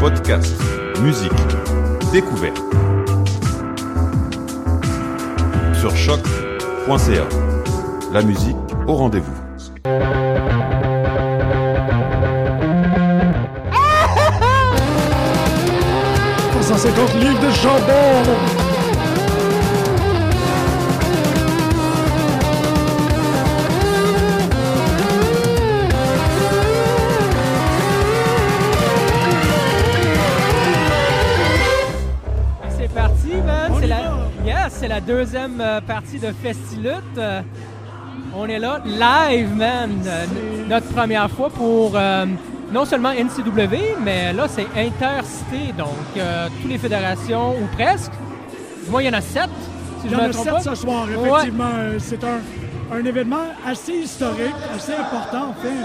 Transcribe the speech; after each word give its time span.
Podcast, 0.00 0.54
musique, 1.00 1.32
découverte. 2.12 2.56
Sur 5.74 5.96
choc.ca. 5.96 7.28
La 8.12 8.22
musique 8.22 8.56
au 8.86 8.94
rendez-vous. 8.94 9.34
Pour 16.52 16.62
150 16.62 17.14
livres 17.14 17.40
de 17.40 17.50
jambon. 17.50 18.67
C'est 34.88 34.94
la 34.94 35.00
deuxième 35.00 35.60
euh, 35.60 35.80
partie 35.80 36.18
de 36.18 36.32
Festilute. 36.42 36.94
Euh, 37.18 37.42
on 38.34 38.46
est 38.46 38.58
là, 38.58 38.80
live, 38.86 39.54
man. 39.54 39.90
Euh, 40.06 40.24
notre 40.68 40.86
première 40.88 41.30
fois 41.30 41.50
pour 41.50 41.92
euh, 41.94 42.24
non 42.72 42.84
seulement 42.86 43.12
NCW, 43.12 43.96
mais 44.02 44.32
là, 44.32 44.46
c'est 44.48 44.66
intercité. 44.76 45.72
Donc, 45.76 45.88
euh, 46.16 46.48
toutes 46.60 46.70
les 46.70 46.78
fédérations, 46.78 47.50
ou 47.50 47.66
presque. 47.76 48.12
Du 48.84 48.90
moins, 48.90 49.02
il 49.02 49.06
y 49.06 49.10
en 49.10 49.18
a 49.18 49.20
sept, 49.20 49.50
si 50.00 50.06
Il 50.06 50.12
y 50.12 50.16
en 50.16 50.20
a 50.20 50.32
sept 50.32 50.52
pas. 50.52 50.60
ce 50.60 50.74
soir, 50.74 51.06
effectivement. 51.10 51.70
C'est 51.98 52.24
un, 52.24 52.40
un 52.96 53.04
événement 53.04 53.46
assez 53.66 53.92
historique, 53.92 54.54
assez 54.74 54.94
important, 54.94 55.50
en 55.50 55.54
fait. 55.54 55.84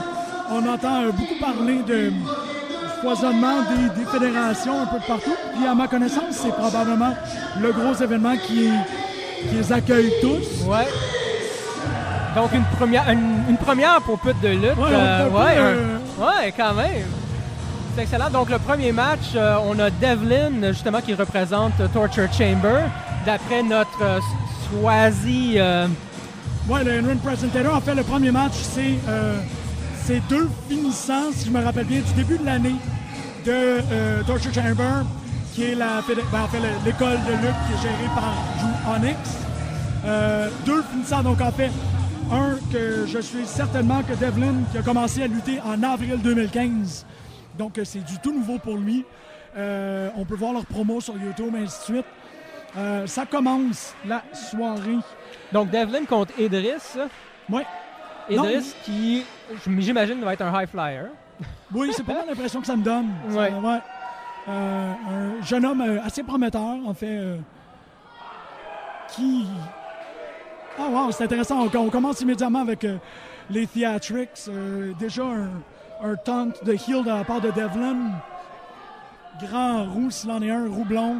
On 0.49 0.67
entend 0.67 1.03
beaucoup 1.07 1.39
parler 1.41 1.81
de 1.85 2.11
foisonnement 3.03 3.57
des, 3.69 3.99
des 3.99 4.07
fédérations 4.09 4.81
un 4.81 4.85
peu 4.85 4.97
de 4.99 5.05
partout. 5.05 5.35
Puis, 5.55 5.67
à 5.67 5.75
ma 5.75 5.87
connaissance, 5.87 6.31
c'est 6.41 6.53
probablement 6.55 7.13
le 7.61 7.71
gros 7.73 7.93
événement 8.01 8.35
qui, 8.37 8.69
qui 9.49 9.55
les 9.55 9.71
accueille 9.71 10.11
tous. 10.21 10.65
Ouais. 10.65 10.87
Donc, 12.35 12.51
une 12.53 12.63
première, 12.77 13.09
une, 13.09 13.43
une 13.49 13.57
première 13.57 14.01
pour 14.01 14.17
pute 14.19 14.39
de 14.41 14.47
lutte. 14.49 14.77
Ouais, 14.77 14.91
Euh, 14.91 15.29
ouais, 15.29 15.55
euh, 15.57 15.97
ouais, 16.19 16.53
quand 16.55 16.73
même. 16.73 17.05
C'est 17.95 18.03
excellent. 18.03 18.29
Donc, 18.31 18.49
le 18.49 18.57
premier 18.57 18.91
match, 18.91 19.33
euh, 19.35 19.55
on 19.69 19.77
a 19.79 19.89
Devlin, 19.91 20.71
justement, 20.71 21.01
qui 21.01 21.13
représente 21.13 21.73
Torture 21.93 22.29
Chamber, 22.35 22.81
d'après 23.25 23.61
notre 23.61 24.01
euh, 24.01 24.19
Ouais, 26.69 26.83
le 26.83 26.99
Henry 27.01 27.15
Presentator, 27.15 27.75
en 27.75 27.81
fait, 27.81 27.93
le 27.93 28.03
premier 28.03 28.31
match, 28.31 28.53
c'est 28.53 28.97
c'est 30.05 30.21
deux 30.29 30.49
finissants, 30.69 31.31
si 31.33 31.45
je 31.45 31.51
me 31.51 31.63
rappelle 31.63 31.85
bien, 31.85 32.01
du 32.01 32.13
début 32.13 32.37
de 32.37 32.45
l'année 32.45 32.75
de 33.45 33.51
euh, 33.91 34.23
Torture 34.23 34.53
Chamber, 34.53 35.03
qui 35.53 35.63
est 35.63 35.75
la, 35.75 36.01
ben, 36.31 36.41
en 36.41 36.47
fait, 36.47 36.59
le- 36.59 36.85
l'école 36.85 37.17
de 37.27 37.31
lutte 37.33 37.55
qui 37.67 37.73
est 37.73 37.81
gérée 37.81 38.09
par 38.15 38.33
Drew 38.59 38.95
Onyx. 38.95 39.17
Euh, 40.05 40.49
deux 40.65 40.83
finissants, 40.91 41.23
donc 41.23 41.39
en 41.41 41.51
fait, 41.51 41.71
un 42.31 42.57
que 42.71 43.05
je 43.07 43.19
suis 43.19 43.45
certainement 43.45 44.01
que 44.03 44.13
Devlin, 44.13 44.53
qui 44.71 44.77
a 44.77 44.81
commencé 44.81 45.23
à 45.23 45.27
lutter 45.27 45.59
en 45.61 45.81
avril 45.83 46.19
2015. 46.21 47.05
Donc, 47.57 47.77
euh, 47.77 47.83
c'est 47.85 48.03
du 48.03 48.17
tout 48.19 48.33
nouveau 48.33 48.57
pour 48.59 48.75
lui. 48.77 49.05
Euh, 49.55 50.09
on 50.17 50.25
peut 50.25 50.35
voir 50.35 50.53
leur 50.53 50.65
promo 50.65 50.99
sur 50.99 51.15
YouTube, 51.17 51.53
ainsi 51.55 51.77
de 51.79 51.83
suite. 51.95 52.05
Euh, 52.75 53.05
ça 53.05 53.25
commence 53.27 53.93
la 54.07 54.23
soirée. 54.33 54.97
donc, 55.51 55.69
Devlin 55.69 56.05
contre 56.05 56.33
Idris. 56.39 56.71
Ouais. 57.49 57.63
Idris, 58.29 58.75
qui, 58.83 59.25
j'imagine, 59.77 60.21
va 60.23 60.33
être 60.33 60.41
un 60.41 60.61
high 60.61 60.67
flyer. 60.69 61.05
Oui, 61.73 61.91
c'est 61.95 62.03
pas 62.05 62.13
mal 62.13 62.25
l'impression 62.29 62.61
que 62.61 62.67
ça 62.67 62.75
me 62.75 62.83
donne. 62.83 63.07
Ouais. 63.29 63.49
Ça, 63.49 63.57
ouais. 63.59 63.79
Euh, 64.47 64.93
un 65.39 65.41
jeune 65.43 65.65
homme 65.65 65.81
euh, 65.81 66.01
assez 66.03 66.21
prometteur, 66.21 66.61
en 66.85 66.93
fait, 66.93 67.07
euh, 67.17 67.37
qui... 69.09 69.47
Ah 70.77 70.87
wow, 70.89 71.11
c'est 71.11 71.23
intéressant. 71.23 71.61
On, 71.73 71.77
on 71.79 71.89
commence 71.89 72.21
immédiatement 72.21 72.61
avec 72.61 72.83
euh, 72.83 72.97
les 73.49 73.65
theatrics. 73.65 74.49
Déjà 74.99 75.23
un, 75.23 75.49
un 76.11 76.15
taunt 76.15 76.51
de 76.63 76.73
heel 76.73 77.03
de 77.03 77.09
la 77.09 77.23
part 77.23 77.41
de 77.41 77.49
Devlin. 77.51 78.11
Grand 79.41 79.85
roux, 79.85 80.11
s'il 80.11 80.29
en 80.29 80.41
est 80.43 80.51
un, 80.51 80.67
roux 80.67 80.85
blond. 80.85 81.17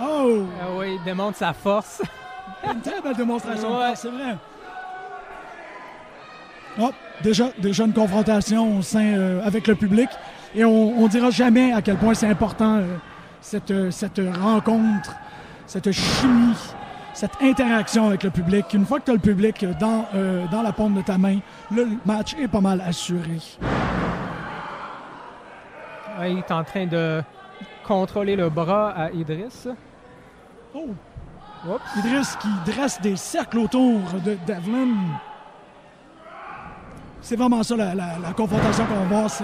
Oh! 0.00 0.44
Ah 0.60 0.66
oui, 0.76 0.96
il 0.98 1.04
démontre 1.04 1.38
sa 1.38 1.52
force. 1.52 2.02
Une 2.64 2.80
très 2.80 3.00
belle 3.00 3.16
démonstration, 3.16 3.78
Ouais. 3.78 3.96
c'est 3.96 4.08
vrai. 4.10 4.36
Oh, 6.78 6.90
déjà, 7.22 7.46
déjà 7.58 7.84
une 7.84 7.92
confrontation 7.92 8.78
au 8.78 8.82
sein, 8.82 9.14
euh, 9.14 9.40
avec 9.44 9.66
le 9.66 9.74
public. 9.74 10.08
Et 10.54 10.64
on 10.64 11.02
ne 11.02 11.08
dira 11.08 11.30
jamais 11.30 11.72
à 11.72 11.82
quel 11.82 11.96
point 11.96 12.14
c'est 12.14 12.28
important 12.28 12.76
euh, 12.76 12.96
cette, 13.40 13.70
euh, 13.70 13.90
cette 13.90 14.20
rencontre, 14.42 15.14
cette 15.66 15.90
chimie, 15.90 16.56
cette 17.14 17.42
interaction 17.42 18.08
avec 18.08 18.24
le 18.24 18.30
public. 18.30 18.66
Une 18.74 18.84
fois 18.84 19.00
que 19.00 19.06
tu 19.06 19.10
as 19.10 19.14
le 19.14 19.20
public 19.20 19.64
dans, 19.80 20.06
dans 20.50 20.62
la 20.62 20.72
paume 20.72 20.94
de 20.94 21.02
ta 21.02 21.16
main, 21.16 21.38
le 21.70 21.88
match 22.04 22.34
est 22.38 22.48
pas 22.48 22.60
mal 22.60 22.82
assuré. 22.82 23.40
Ouais, 26.18 26.32
il 26.32 26.38
est 26.38 26.50
en 26.50 26.64
train 26.64 26.86
de 26.86 27.22
contrôler 27.84 28.36
le 28.36 28.50
bras 28.50 28.90
à 28.90 29.10
Idris. 29.10 29.68
Oh! 30.74 30.88
Oups. 31.68 31.96
Idriss 31.96 32.36
qui 32.36 32.48
dresse 32.70 33.00
des 33.00 33.16
cercles 33.16 33.58
autour 33.58 34.00
de 34.24 34.36
Devlin. 34.46 34.94
C'est 37.26 37.34
vraiment 37.34 37.60
ça 37.64 37.74
la, 37.74 37.92
la- 37.92 38.18
la 38.22 38.32
confrontation 38.32 38.84
qu'on 38.86 38.94
va 38.94 39.04
voir, 39.20 39.28
c'est 39.30 39.42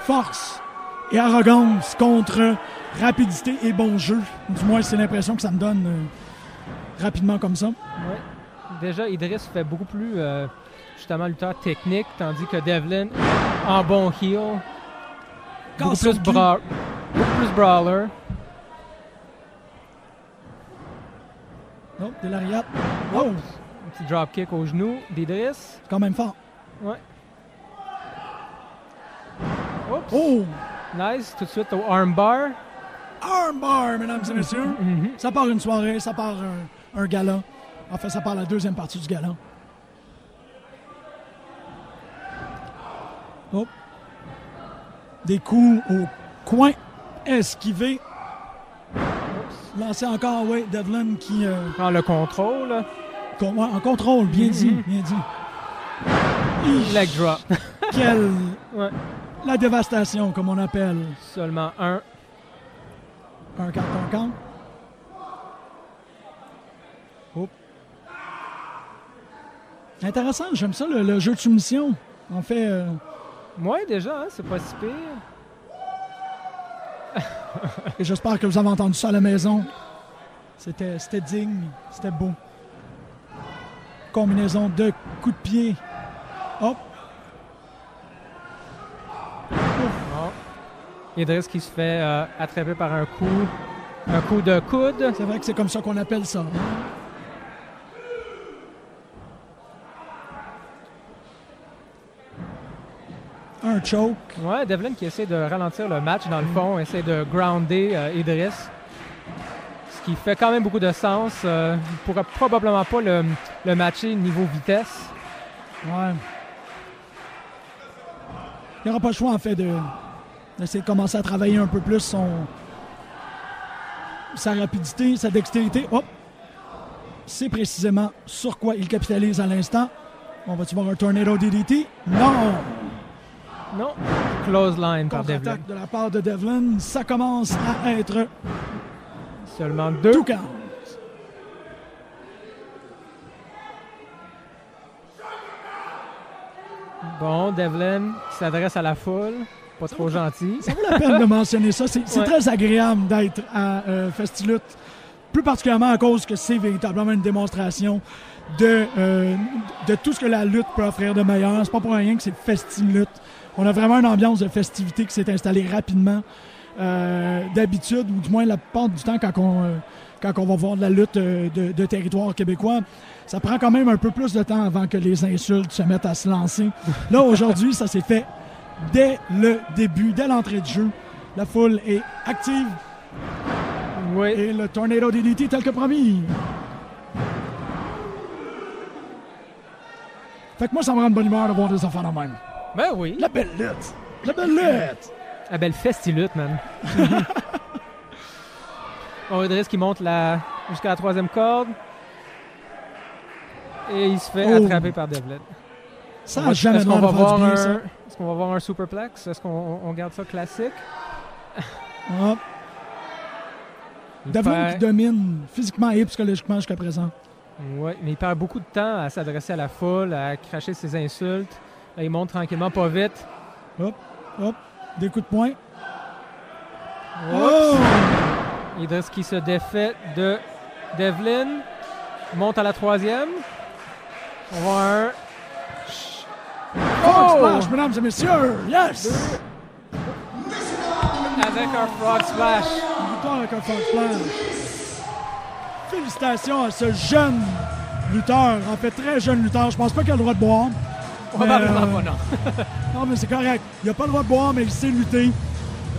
force 0.00 0.60
et 1.10 1.18
arrogance 1.18 1.94
contre 1.94 2.54
rapidité 3.00 3.54
et 3.62 3.72
bon 3.72 3.96
jeu. 3.96 4.20
Du 4.50 4.62
moins, 4.66 4.82
c'est 4.82 4.98
l'impression 4.98 5.34
que 5.34 5.40
ça 5.40 5.50
me 5.50 5.56
donne 5.58 5.86
euh, 5.86 7.02
rapidement 7.02 7.38
comme 7.38 7.56
ça. 7.56 7.68
Ouais. 7.68 8.20
Déjà, 8.82 9.08
Idris 9.08 9.38
fait 9.54 9.64
beaucoup 9.64 9.86
plus, 9.86 10.12
euh, 10.16 10.46
justement, 10.98 11.26
lutteur 11.26 11.58
technique, 11.60 12.06
tandis 12.18 12.44
que 12.46 12.58
Devlin, 12.58 13.06
en 13.66 13.82
bon 13.82 14.12
heel, 14.20 14.60
beaucoup 15.78 15.96
plus, 15.96 16.12
cul. 16.12 16.20
bra- 16.30 16.58
beaucoup 17.14 17.30
plus 17.38 17.48
brawler. 17.56 18.04
Oh, 22.02 22.10
des 22.22 22.28
lariats. 22.28 22.64
Oh, 23.14 23.28
Un 23.28 23.90
petit 23.96 24.04
dropkick 24.12 24.52
au 24.52 24.66
genou 24.66 24.96
d'Idris. 25.10 25.54
c'est 25.54 25.88
quand 25.88 25.98
même 26.00 26.12
fort. 26.14 26.34
Ouais. 26.82 26.96
Oups. 29.90 30.12
Oh, 30.12 30.44
Nice. 30.96 31.34
Tout 31.38 31.44
de 31.44 31.50
suite 31.50 31.72
au 31.72 31.82
armbar. 31.90 32.50
armbar, 33.20 33.98
mesdames 33.98 34.20
et 34.30 34.34
messieurs. 34.34 34.66
Mhm. 34.80 35.10
Ça 35.16 35.30
part 35.32 35.48
une 35.48 35.58
soirée, 35.60 35.98
ça 36.00 36.12
part 36.14 36.36
un, 36.96 37.00
un 37.02 37.06
gala. 37.06 37.40
En 37.90 37.96
fait, 37.98 38.08
ça 38.10 38.20
part 38.20 38.34
la 38.34 38.44
deuxième 38.44 38.74
partie 38.74 38.98
du 38.98 39.06
gala. 39.08 39.28
Oh. 43.52 43.66
Des 45.24 45.38
coups 45.38 45.82
au 45.90 46.06
coin, 46.44 46.72
esquivés. 47.26 48.00
Lancé 49.78 50.06
encore, 50.06 50.44
oui, 50.48 50.64
Devlin 50.70 51.16
qui... 51.18 51.44
euh, 51.46 51.70
Prend 51.76 51.90
le 51.90 52.02
contrôle. 52.02 52.84
con- 53.38 53.54
ouais, 53.54 53.66
en 53.74 53.80
contrôle, 53.80 54.26
bien 54.26 54.48
dit, 54.48 54.70
Mhm. 54.70 54.82
bien 54.86 55.02
dit. 55.02 55.14
Leg 56.94 57.08
drop. 57.16 57.40
Ouais. 58.74 58.90
La 59.46 59.56
dévastation, 59.56 60.32
comme 60.32 60.48
on 60.48 60.58
appelle. 60.58 60.96
Seulement 61.20 61.72
un. 61.78 62.00
Un 63.58 63.70
carton 63.70 63.98
compte. 64.10 64.32
Oh. 67.36 67.48
Intéressant, 70.02 70.46
j'aime 70.54 70.72
ça, 70.72 70.86
le, 70.86 71.02
le 71.02 71.20
jeu 71.20 71.34
de 71.34 71.38
soumission. 71.38 71.94
En 72.32 72.42
fait, 72.42 72.66
euh, 72.66 72.86
Ouais, 73.62 73.86
déjà, 73.86 74.22
hein, 74.22 74.26
c'est 74.30 74.42
pas 74.42 74.58
si 74.58 74.74
pire. 74.76 74.90
et 77.98 78.04
j'espère 78.04 78.38
que 78.38 78.46
vous 78.46 78.58
avez 78.58 78.68
entendu 78.68 78.94
ça 78.94 79.08
à 79.10 79.12
la 79.12 79.20
maison. 79.20 79.64
C'était 80.58 80.98
c'était 80.98 81.20
digne, 81.20 81.68
c'était 81.90 82.10
beau. 82.10 82.32
Combinaison 84.12 84.68
de 84.68 84.92
coups 85.22 85.36
de 85.36 85.40
pied. 85.42 85.76
Hop. 86.60 86.76
Idriss 91.16 91.46
qui 91.46 91.60
se 91.60 91.70
fait 91.70 92.00
euh, 92.00 92.24
attraper 92.38 92.74
par 92.74 92.92
un 92.92 93.04
coup. 93.04 93.46
Un 94.06 94.20
coup 94.22 94.42
de 94.42 94.60
coude. 94.60 95.12
c'est 95.16 95.22
vrai 95.22 95.38
que 95.38 95.44
c'est 95.44 95.54
comme 95.54 95.68
ça 95.68 95.80
qu'on 95.80 95.96
appelle 95.96 96.26
ça. 96.26 96.44
Un 103.62 103.82
choke. 103.82 104.16
Ouais, 104.42 104.66
Devlin 104.66 104.92
qui 104.92 105.06
essaie 105.06 105.24
de 105.24 105.36
ralentir 105.36 105.88
le 105.88 106.00
match 106.00 106.28
dans 106.28 106.40
le 106.40 106.46
fond, 106.48 106.78
essaie 106.78 107.02
de 107.02 107.24
grounder 107.24 107.92
euh, 107.94 108.12
Idriss. 108.14 108.68
Ce 109.90 110.04
qui 110.04 110.14
fait 110.16 110.36
quand 110.36 110.50
même 110.50 110.62
beaucoup 110.62 110.80
de 110.80 110.92
sens. 110.92 111.32
Euh, 111.44 111.76
il 111.78 111.96
pourra 111.98 112.24
probablement 112.24 112.84
pas 112.84 113.00
le, 113.00 113.24
le 113.64 113.74
matcher 113.74 114.14
niveau 114.14 114.44
vitesse. 114.52 115.08
Ouais. 115.86 116.12
Il 118.84 118.88
n'aura 118.88 119.00
pas 119.00 119.08
le 119.08 119.14
choix, 119.14 119.32
en 119.32 119.38
fait, 119.38 119.54
de 119.54 119.70
d'essayer 120.58 120.80
de 120.80 120.86
commencer 120.86 121.18
à 121.18 121.22
travailler 121.22 121.56
un 121.58 121.66
peu 121.66 121.80
plus 121.80 122.00
son 122.00 122.28
sa 124.34 124.54
rapidité, 124.54 125.16
sa 125.16 125.30
dextérité. 125.30 125.86
Hop! 125.92 126.04
C'est 127.26 127.48
précisément 127.48 128.10
sur 128.26 128.58
quoi 128.58 128.74
il 128.74 128.88
capitalise 128.88 129.40
à 129.40 129.46
l'instant. 129.46 129.88
On 130.46 130.56
va-tu 130.56 130.74
voir 130.74 130.88
un 130.88 130.94
Tornado 130.94 131.38
DDT? 131.38 131.86
Non! 132.06 132.52
Non. 133.78 133.94
Close 134.44 134.78
line 134.78 135.08
par 135.08 135.22
Devlin. 135.24 135.38
Contre-attaque 135.38 135.66
de 135.66 135.74
la 135.74 135.86
part 135.86 136.10
de 136.10 136.20
Devlin. 136.20 136.78
Ça 136.78 137.02
commence 137.02 137.52
à 137.84 137.92
être 137.92 138.26
Seulement 139.56 139.90
deux. 139.90 140.12
tout 140.12 140.24
count. 140.24 140.38
Bon, 147.20 147.52
Devlin 147.52 148.12
qui 148.30 148.36
s'adresse 148.36 148.76
à 148.76 148.82
la 148.82 148.94
foule. 148.94 149.34
Pas 149.80 149.88
trop 149.88 150.08
gentil. 150.08 150.58
Ça 150.60 150.72
vaut 150.72 150.78
la 150.90 150.98
peine 150.98 151.18
de 151.18 151.24
mentionner 151.24 151.72
ça. 151.72 151.86
C'est 151.86 152.00
Ouais. 152.18 152.24
très 152.24 152.48
agréable 152.48 153.06
d'être 153.08 153.40
à 153.52 153.82
euh, 153.88 154.10
Festilute, 154.10 154.62
plus 155.32 155.42
particulièrement 155.42 155.90
à 155.90 155.98
cause 155.98 156.24
que 156.26 156.36
c'est 156.36 156.58
véritablement 156.58 157.10
une 157.12 157.22
démonstration 157.22 158.00
de, 158.58 158.84
euh, 158.98 159.34
de 159.88 159.94
tout 159.96 160.12
ce 160.12 160.20
que 160.20 160.26
la 160.26 160.44
lutte 160.44 160.66
peut 160.76 160.84
offrir 160.84 161.12
de 161.14 161.22
meilleur. 161.22 161.60
C'est 161.64 161.72
pas 161.72 161.80
pour 161.80 161.92
rien 161.94 162.14
que 162.16 162.22
c'est 162.22 162.34
Festilute. 162.34 163.08
On 163.58 163.66
a 163.66 163.72
vraiment 163.72 163.98
une 163.98 164.06
ambiance 164.06 164.38
de 164.40 164.48
festivité 164.48 165.04
qui 165.06 165.12
s'est 165.12 165.30
installée 165.32 165.66
rapidement. 165.70 166.22
Euh, 166.80 167.42
D'habitude, 167.54 168.06
ou 168.10 168.20
du 168.20 168.28
moins 168.30 168.44
la 168.44 168.56
plupart 168.56 168.88
du 168.88 169.02
temps, 169.02 169.16
quand 169.18 169.38
on, 169.38 169.62
euh, 169.62 169.76
quand 170.20 170.32
on 170.38 170.44
va 170.46 170.56
voir 170.56 170.76
de 170.76 170.80
la 170.80 170.90
lutte 170.90 171.14
de, 171.14 171.48
de 171.72 171.86
territoire 171.86 172.34
québécois, 172.34 172.80
ça 173.26 173.38
prend 173.40 173.58
quand 173.58 173.70
même 173.70 173.88
un 173.88 173.96
peu 173.96 174.10
plus 174.10 174.32
de 174.32 174.42
temps 174.42 174.62
avant 174.64 174.86
que 174.86 174.96
les 174.96 175.24
insultes 175.24 175.70
se 175.72 175.82
mettent 175.82 176.06
à 176.06 176.14
se 176.14 176.28
lancer. 176.28 176.68
Là, 177.10 177.22
aujourd'hui, 177.22 177.72
ça 177.74 177.86
s'est 177.86 178.00
fait 178.00 178.24
dès 178.92 179.18
le 179.30 179.60
début, 179.76 180.12
dès 180.12 180.26
l'entrée 180.28 180.60
de 180.60 180.66
jeu. 180.66 180.88
La 181.36 181.44
foule 181.46 181.80
est 181.86 182.00
active 182.26 182.66
Oui. 184.14 184.28
et 184.30 184.52
le 184.52 184.68
Tornado 184.68 185.10
DDT 185.10 185.48
tel 185.48 185.62
que 185.62 185.70
promis. 185.70 186.22
Fait 190.58 190.68
que 190.68 190.72
moi, 190.74 190.82
ça 190.82 190.92
me 190.94 191.00
rend 191.00 191.10
de 191.10 191.14
bonne 191.14 191.26
humeur 191.26 191.48
de 191.48 191.52
voir 191.52 191.68
des 191.68 191.84
enfants 191.84 192.02
de 192.02 192.16
même. 192.18 192.34
Ben 192.76 192.90
oui. 192.94 193.16
La 193.18 193.28
belle 193.28 193.48
lutte! 193.58 193.94
La 194.24 194.32
belle 194.32 194.50
lutte! 194.50 195.10
La 195.50 195.58
belle 195.58 195.72
festilute, 195.72 196.34
man. 196.36 196.56
bon, 199.30 199.42
Idriss 199.42 199.66
qui 199.68 199.76
monte 199.76 200.00
la... 200.00 200.38
jusqu'à 200.70 200.90
la 200.90 200.96
troisième 200.96 201.28
corde. 201.28 201.68
Et 203.92 204.06
il 204.08 204.18
se 204.20 204.30
fait 204.30 204.46
Oh. 204.48 204.64
attraper 204.64 204.92
par 204.92 205.08
Devlin. 205.08 205.38
Ça 206.24 206.40
On 206.42 206.46
va- 206.46 206.52
jamais 206.54 206.78
l'air 206.78 206.86
qu'on 206.86 206.96
de 206.96 207.00
va, 207.00 207.08
voir 207.08 207.36
du 207.38 207.42
bien, 207.44 207.54
un... 207.66 207.80
Est-ce 208.14 208.22
qu'on 208.22 208.28
va 208.28 208.34
voir 208.34 208.52
un 208.52 208.60
superplex? 208.60 209.26
Est-ce 209.26 209.40
qu'on 209.40 209.80
on 209.82 209.92
garde 209.92 210.12
ça 210.12 210.22
classique? 210.22 210.70
Il 212.08 212.36
Devlin 214.30 214.70
qui 214.70 214.78
domine 214.78 215.40
physiquement 215.52 215.90
et 215.90 216.04
psychologiquement 216.04 216.54
jusqu'à 216.54 216.76
présent. 216.76 217.10
Ouais, 217.76 217.96
mais 218.00 218.12
il 218.12 218.16
perd 218.16 218.38
beaucoup 218.38 218.60
de 218.60 218.64
temps 218.72 218.98
à 218.98 219.10
s'adresser 219.10 219.54
à 219.54 219.56
la 219.56 219.66
foule, 219.66 220.14
à 220.14 220.36
cracher 220.36 220.74
ses 220.74 220.94
insultes. 220.94 221.60
Là, 221.96 222.04
il 222.04 222.10
monte 222.10 222.28
tranquillement, 222.28 222.70
pas 222.70 222.86
vite. 222.86 223.26
Hop, 223.80 223.96
hop, 224.40 224.54
des 225.00 225.08
coups 225.08 225.24
de 225.24 225.30
poing. 225.30 225.50
Oh! 227.32 227.74
Idriss 228.78 229.10
qui 229.10 229.24
se 229.24 229.34
défait 229.34 229.96
de 230.16 230.38
Devlin. 230.96 231.62
Monte 232.36 232.58
à 232.58 232.62
la 232.62 232.72
troisième. 232.72 233.30
On 234.52 234.60
va 234.70 235.06
un... 235.06 235.10
Frog 237.14 237.38
splash, 237.38 237.70
mesdames 237.70 237.92
et 237.96 238.00
messieurs! 238.00 238.54
Yes! 238.68 239.38
Avec 241.38 241.68
un 241.68 241.86
frog 241.98 242.22
splash. 242.22 242.64
Avec 243.36 243.52
un 243.52 243.60
frog 243.60 243.76
splash. 243.88 244.16
Félicitations 245.90 246.64
à 246.64 246.70
ce 246.72 246.92
jeune 246.92 247.40
lutteur, 248.12 248.58
en 248.72 248.76
fait 248.76 248.90
très 248.90 249.20
jeune 249.20 249.42
lutteur. 249.44 249.70
Je 249.70 249.76
pense 249.76 249.92
pas 249.92 250.02
qu'il 250.02 250.10
a 250.10 250.16
le 250.16 250.22
droit 250.22 250.34
de 250.34 250.40
boire. 250.40 250.66
Probablement 251.32 251.82
euh, 251.82 251.86
pas, 251.86 252.02
non. 252.02 252.64
Non, 252.94 253.06
mais 253.06 253.16
c'est 253.16 253.28
correct. 253.28 253.62
Il 253.84 253.86
n'a 253.86 253.94
pas 253.94 254.04
le 254.04 254.10
droit 254.10 254.22
de 254.22 254.28
boire, 254.28 254.52
mais 254.52 254.62
il 254.62 254.70
sait 254.70 254.88
lutter. 254.88 255.30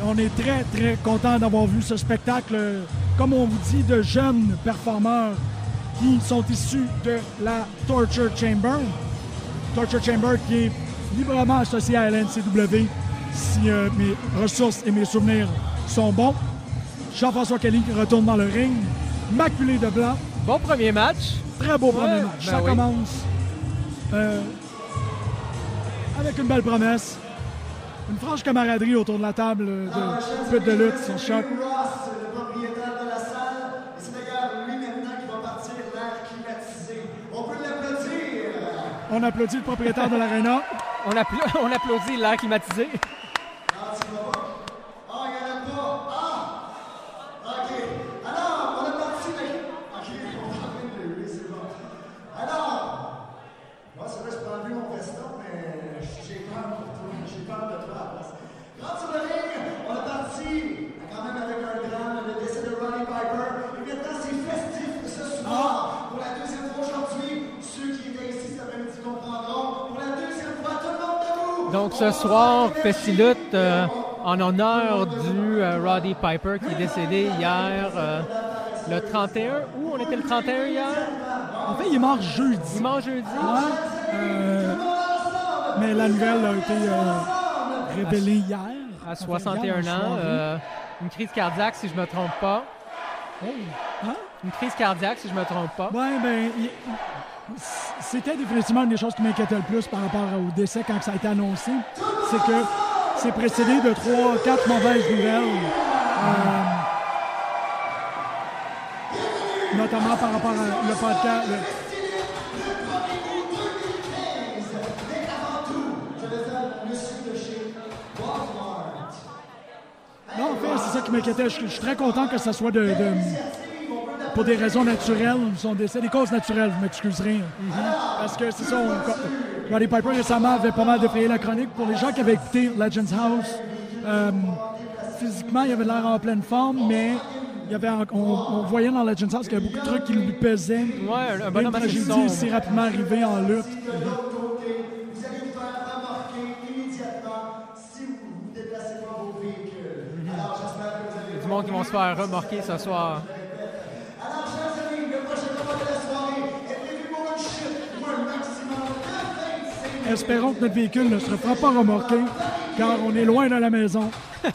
On 0.06 0.18
est 0.18 0.34
très, 0.36 0.64
très 0.74 0.98
content 1.02 1.40
d'avoir 1.40 1.66
vu 1.66 1.82
ce 1.82 1.96
spectacle, 1.96 2.58
comme 3.18 3.32
on 3.32 3.46
vous 3.46 3.58
dit, 3.72 3.84
de 3.84 4.02
jeunes 4.02 4.58
performeurs 4.66 5.34
qui 6.00 6.20
sont 6.20 6.44
issus 6.50 6.88
de 7.06 7.20
la 7.42 7.66
Torture 7.88 8.30
Chamber. 8.36 8.80
Torture 9.74 10.04
Chamber 10.04 10.38
qui 10.48 10.66
est 10.66 10.72
librement 11.18 11.57
associée 11.60 11.98
à 11.98 12.10
la 12.10 12.22
NCW, 12.24 12.86
si 13.34 13.69
euh, 13.69 13.90
mes 13.98 14.16
ressources 14.42 14.84
et 14.86 14.92
mes 14.92 15.06
souvenirs 15.06 15.48
sont 15.88 16.12
bons. 16.12 16.34
Jean-François 17.16 17.60
Kelly 17.60 17.81
qui 17.81 17.94
retourne 17.94 18.26
dans 18.26 18.36
le 18.36 18.45
ring, 18.45 18.74
maculé 19.34 19.78
de 19.78 19.88
blanc. 19.88 20.18
Bon 20.45 20.60
premier 20.60 20.92
match. 20.92 21.36
Très 21.60 21.78
beau 21.78 21.92
premier 21.92 22.22
match. 22.22 22.45
ben 22.45 22.52
Ça 22.52 22.60
oui. 22.62 22.69
commence 22.69 23.12
euh, 24.14 24.42
avec 26.19 26.38
une 26.38 26.48
belle 26.48 26.62
promesse. 26.64 27.18
Une 28.10 28.18
franche 28.18 28.44
camaraderie 28.44 28.95
autour 28.95 29.18
de 29.18 29.24
la 29.24 29.34
table 29.34 29.66
euh, 29.68 29.88
de 29.88 30.57
pute 30.57 30.66
de 30.68 30.72
lutte 30.72 30.98
sur 31.06 31.18
choc. 31.18 31.45
On 39.12 39.24
applaudit 39.24 39.57
le 39.57 39.62
propriétaire 39.64 40.10
de 40.10 40.18
l'aréna. 40.18 40.62
On, 41.06 41.12
appla- 41.12 41.59
on 41.62 41.71
applaudit 41.71 42.18
l'air 42.18 42.38
climatisé. 42.38 42.88
Ce 72.12 72.21
soir, 72.21 72.71
Festilute 72.83 73.54
euh, 73.54 73.88
en 74.24 74.40
honneur 74.40 75.07
du 75.07 75.62
euh, 75.62 75.80
Roddy 75.83 76.14
Piper 76.14 76.57
qui 76.59 76.74
est 76.74 76.78
décédé 76.78 77.30
hier, 77.40 77.90
euh, 77.95 78.21
le 78.90 79.02
31. 79.02 79.62
Où 79.80 79.94
on 79.94 79.97
était 79.97 80.16
le 80.16 80.24
31 80.24 80.66
hier? 80.68 80.85
En 81.68 81.76
fait, 81.76 81.85
il 81.90 81.95
est 81.95 82.00
mort 82.00 82.21
jeudi. 82.21 82.59
Dimanche, 82.76 83.06
jeudi. 83.06 83.28
Ouais. 83.28 83.59
Euh, 84.14 84.76
mais 85.80 85.94
la 85.94 86.07
nouvelle 86.07 86.45
a 86.45 86.52
été 86.52 86.74
révélée 87.95 88.38
hier. 88.38 88.59
À 89.07 89.12
En 89.12 89.16
fait, 89.16 89.24
61 89.24 89.64
hier, 89.64 89.76
en 89.76 89.90
ans. 89.90 90.59
une 91.02 91.09
crise 91.09 91.30
cardiaque, 91.33 91.76
si 91.76 91.88
je 91.90 91.95
me 91.95 92.06
trompe 92.06 92.31
pas. 92.40 92.64
Oh. 93.44 93.50
Hein? 94.06 94.16
Une 94.44 94.52
crise 94.52 94.76
cardiaque, 94.76 95.18
si 95.18 95.28
je 95.28 95.33
me 95.33 95.44
trompe 95.44 95.76
pas. 95.76 95.90
Ouais, 95.92 96.19
ben, 96.21 96.52
il, 96.57 96.69
C'était 98.02 98.35
définitivement 98.35 98.83
une 98.83 98.90
des 98.90 98.97
choses 98.97 99.14
qui 99.14 99.21
m'inquiétait 99.21 99.56
le 99.56 99.61
plus 99.61 99.87
par 99.87 100.02
rapport 100.02 100.21
au 100.37 100.52
décès 100.56 100.83
quand 100.85 101.02
ça 101.02 101.11
a 101.11 101.16
été 101.16 101.28
annoncé. 101.28 101.71
C'est 102.30 102.37
que 102.37 102.57
c'est 103.18 103.31
précédé 103.31 103.81
de 103.81 103.94
trois, 103.94 104.37
quatre 104.44 104.68
mauvaises 104.68 105.09
nouvelles. 105.11 105.44
Euh, 105.44 106.64
notamment 109.78 110.16
par 110.18 110.31
rapport 110.33 110.52
à 110.52 110.87
le 110.87 110.94
podcast. 110.95 111.47
le- 111.49 111.56
Non, 120.37 120.52
en 120.52 120.56
fait, 120.56 120.83
c'est 120.83 120.97
ça 120.97 121.02
qui 121.04 121.11
m'inquiétait. 121.11 121.49
Je, 121.49 121.68
suis 121.68 121.80
très 121.80 121.95
content 121.95 122.28
que 122.28 122.37
ça 122.37 122.52
soit 122.54 122.71
de- 122.71 122.94
pour 124.35 124.44
des 124.44 124.57
raisons 124.57 124.83
naturelles, 124.83 125.37
son 125.57 125.73
décès, 125.73 126.01
des 126.01 126.09
causes 126.09 126.31
naturelles, 126.31 126.69
vous 126.75 126.81
m'excuserez. 126.81 127.39
Parce 128.19 128.35
que 128.35 128.51
c'est 128.51 128.65
ça, 128.65 128.77
on, 128.77 129.71
Roddy 129.73 129.87
Piper 129.87 130.09
récemment 130.09 130.56
avait 130.56 130.73
pas 130.73 130.83
mal 130.83 130.99
défrayé 130.99 131.27
la 131.30 131.37
chronique. 131.39 131.69
Pour 131.69 131.87
les 131.87 131.95
gens 131.95 132.11
qui 132.11 132.19
avaient 132.19 132.33
écouté 132.33 132.69
Legends 132.77 133.15
House, 133.18 133.56
euh, 134.06 134.31
physiquement, 135.19 135.63
il 135.63 135.71
avait 135.71 135.85
l'air 135.85 136.06
en 136.06 136.19
pleine 136.19 136.42
forme, 136.42 136.85
mais 136.87 137.13
il 137.68 137.71
y 137.71 137.75
avait 137.75 137.87
on, 138.11 138.19
on 138.19 138.61
voyait 138.63 138.92
dans 138.92 139.04
Legends 139.06 139.33
House 139.33 139.47
qu'il 139.47 139.57
y 139.57 139.61
avait 139.61 139.69
beaucoup 139.69 139.85
de 139.85 139.89
trucs 139.89 140.04
qui 140.04 140.13
lui 140.13 140.33
pesaient. 140.33 140.83
Ouais, 140.83 141.42
un 141.42 141.47
Une 141.47 141.54
bonhomme 141.54 141.75
assez 141.75 141.87
tragédie 141.87 142.06
sombre. 142.06 142.30
si 142.30 142.49
rapidement 142.49 142.81
arrivée 142.83 143.23
en 143.23 143.37
lutte. 143.37 143.65
Vous 143.65 143.89
allez 145.25 145.39
vous 145.39 145.59
faire 145.59 145.95
remarquer 145.95 146.45
immédiatement 146.75 147.71
si 147.94 148.06
vous 148.06 148.13
vous 148.13 148.54
déplacez 148.54 148.95
pas 148.99 149.15
vos 149.18 149.39
véhicules. 149.42 150.30
Alors, 150.33 150.59
j'espère 150.61 150.92
que 150.92 150.99
vous 151.09 151.19
allez 151.31 151.42
Du 151.42 151.47
monde 151.47 151.65
qui 151.65 151.71
vont 151.71 151.83
se 151.85 151.89
faire 151.89 152.18
remarquer 152.18 152.61
ce 152.61 152.77
soir. 152.77 153.21
Espérons 160.12 160.54
que 160.54 160.62
notre 160.62 160.74
véhicule 160.74 161.09
ne 161.09 161.19
se 161.19 161.31
fera 161.31 161.56
pas 161.56 161.69
remorquer, 161.69 162.19
car 162.78 162.97
on 163.06 163.16
est 163.16 163.26
loin 163.26 163.47
de 163.47 163.56
la 163.56 163.69
maison, 163.69 164.12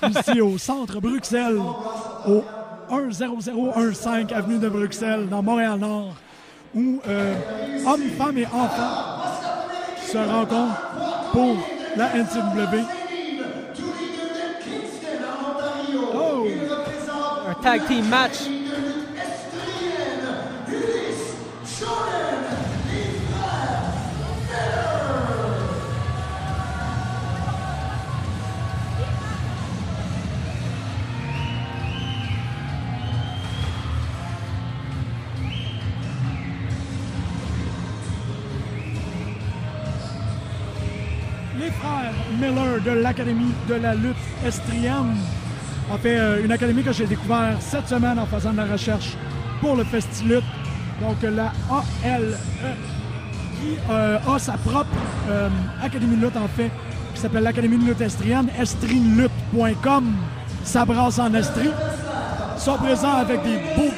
ici 0.09 0.41
au 0.41 0.59
centre 0.59 1.01
Bruxelles, 1.01 1.59
au 2.27 2.45
10015 2.89 3.51
avenue 4.33 4.59
de 4.59 4.69
Bruxelles, 4.69 5.29
dans 5.29 5.43
Montréal-Nord, 5.43 6.15
où 6.75 7.01
euh, 7.09 7.35
hommes, 7.87 8.09
femmes 8.17 8.39
et 8.39 8.47
enfants 8.47 9.23
se 10.07 10.19
rencontrent 10.19 11.31
pour 11.33 11.57
la 11.97 12.09
NCW. 12.17 12.85
Oh! 16.15 16.47
Un 17.49 17.55
tag 17.63 17.87
team 17.87 18.07
match. 18.09 18.60
Les 41.61 41.71
frères 41.71 42.13
Miller 42.41 42.81
de 42.83 42.91
l'Académie 43.03 43.53
de 43.69 43.75
la 43.75 43.95
lutte 43.95 44.17
estrienne 44.47 45.15
ont 45.93 45.99
fait 45.99 46.19
euh, 46.19 46.43
une 46.43 46.53
académie 46.53 46.83
que 46.83 46.93
j'ai 46.93 47.05
découvert 47.07 47.57
cette 47.61 47.87
semaine 47.87 48.19
en 48.19 48.25
faisant 48.25 48.53
de 48.53 48.57
la 48.57 48.65
recherche 48.65 49.17
pour 49.61 49.77
le 49.77 49.85
Festilut. 49.85 50.41
Donc 51.03 51.17
la 51.23 51.53
ALE 52.03 52.37
qui 53.61 53.77
euh, 53.91 54.19
a 54.27 54.39
sa 54.39 54.53
propre 54.53 54.89
euh, 55.29 55.49
académie 55.83 56.17
de 56.17 56.25
lutte 56.25 56.37
en 56.37 56.49
fait, 56.49 56.71
qui 57.15 57.21
s'appelle 57.21 57.43
l'Académie 57.43 57.77
de 57.77 57.85
lutte 57.85 58.01
estrienne, 58.01 58.49
estrinlutte.com. 58.59 60.13
Ça 60.65 60.87
brasse 60.87 61.19
en 61.19 61.35
Estrie. 61.35 61.69
Ils 62.57 62.61
sont 62.61 62.77
présents 62.77 63.17
avec 63.17 63.43
des 63.43 63.59
beaux, 63.77 63.93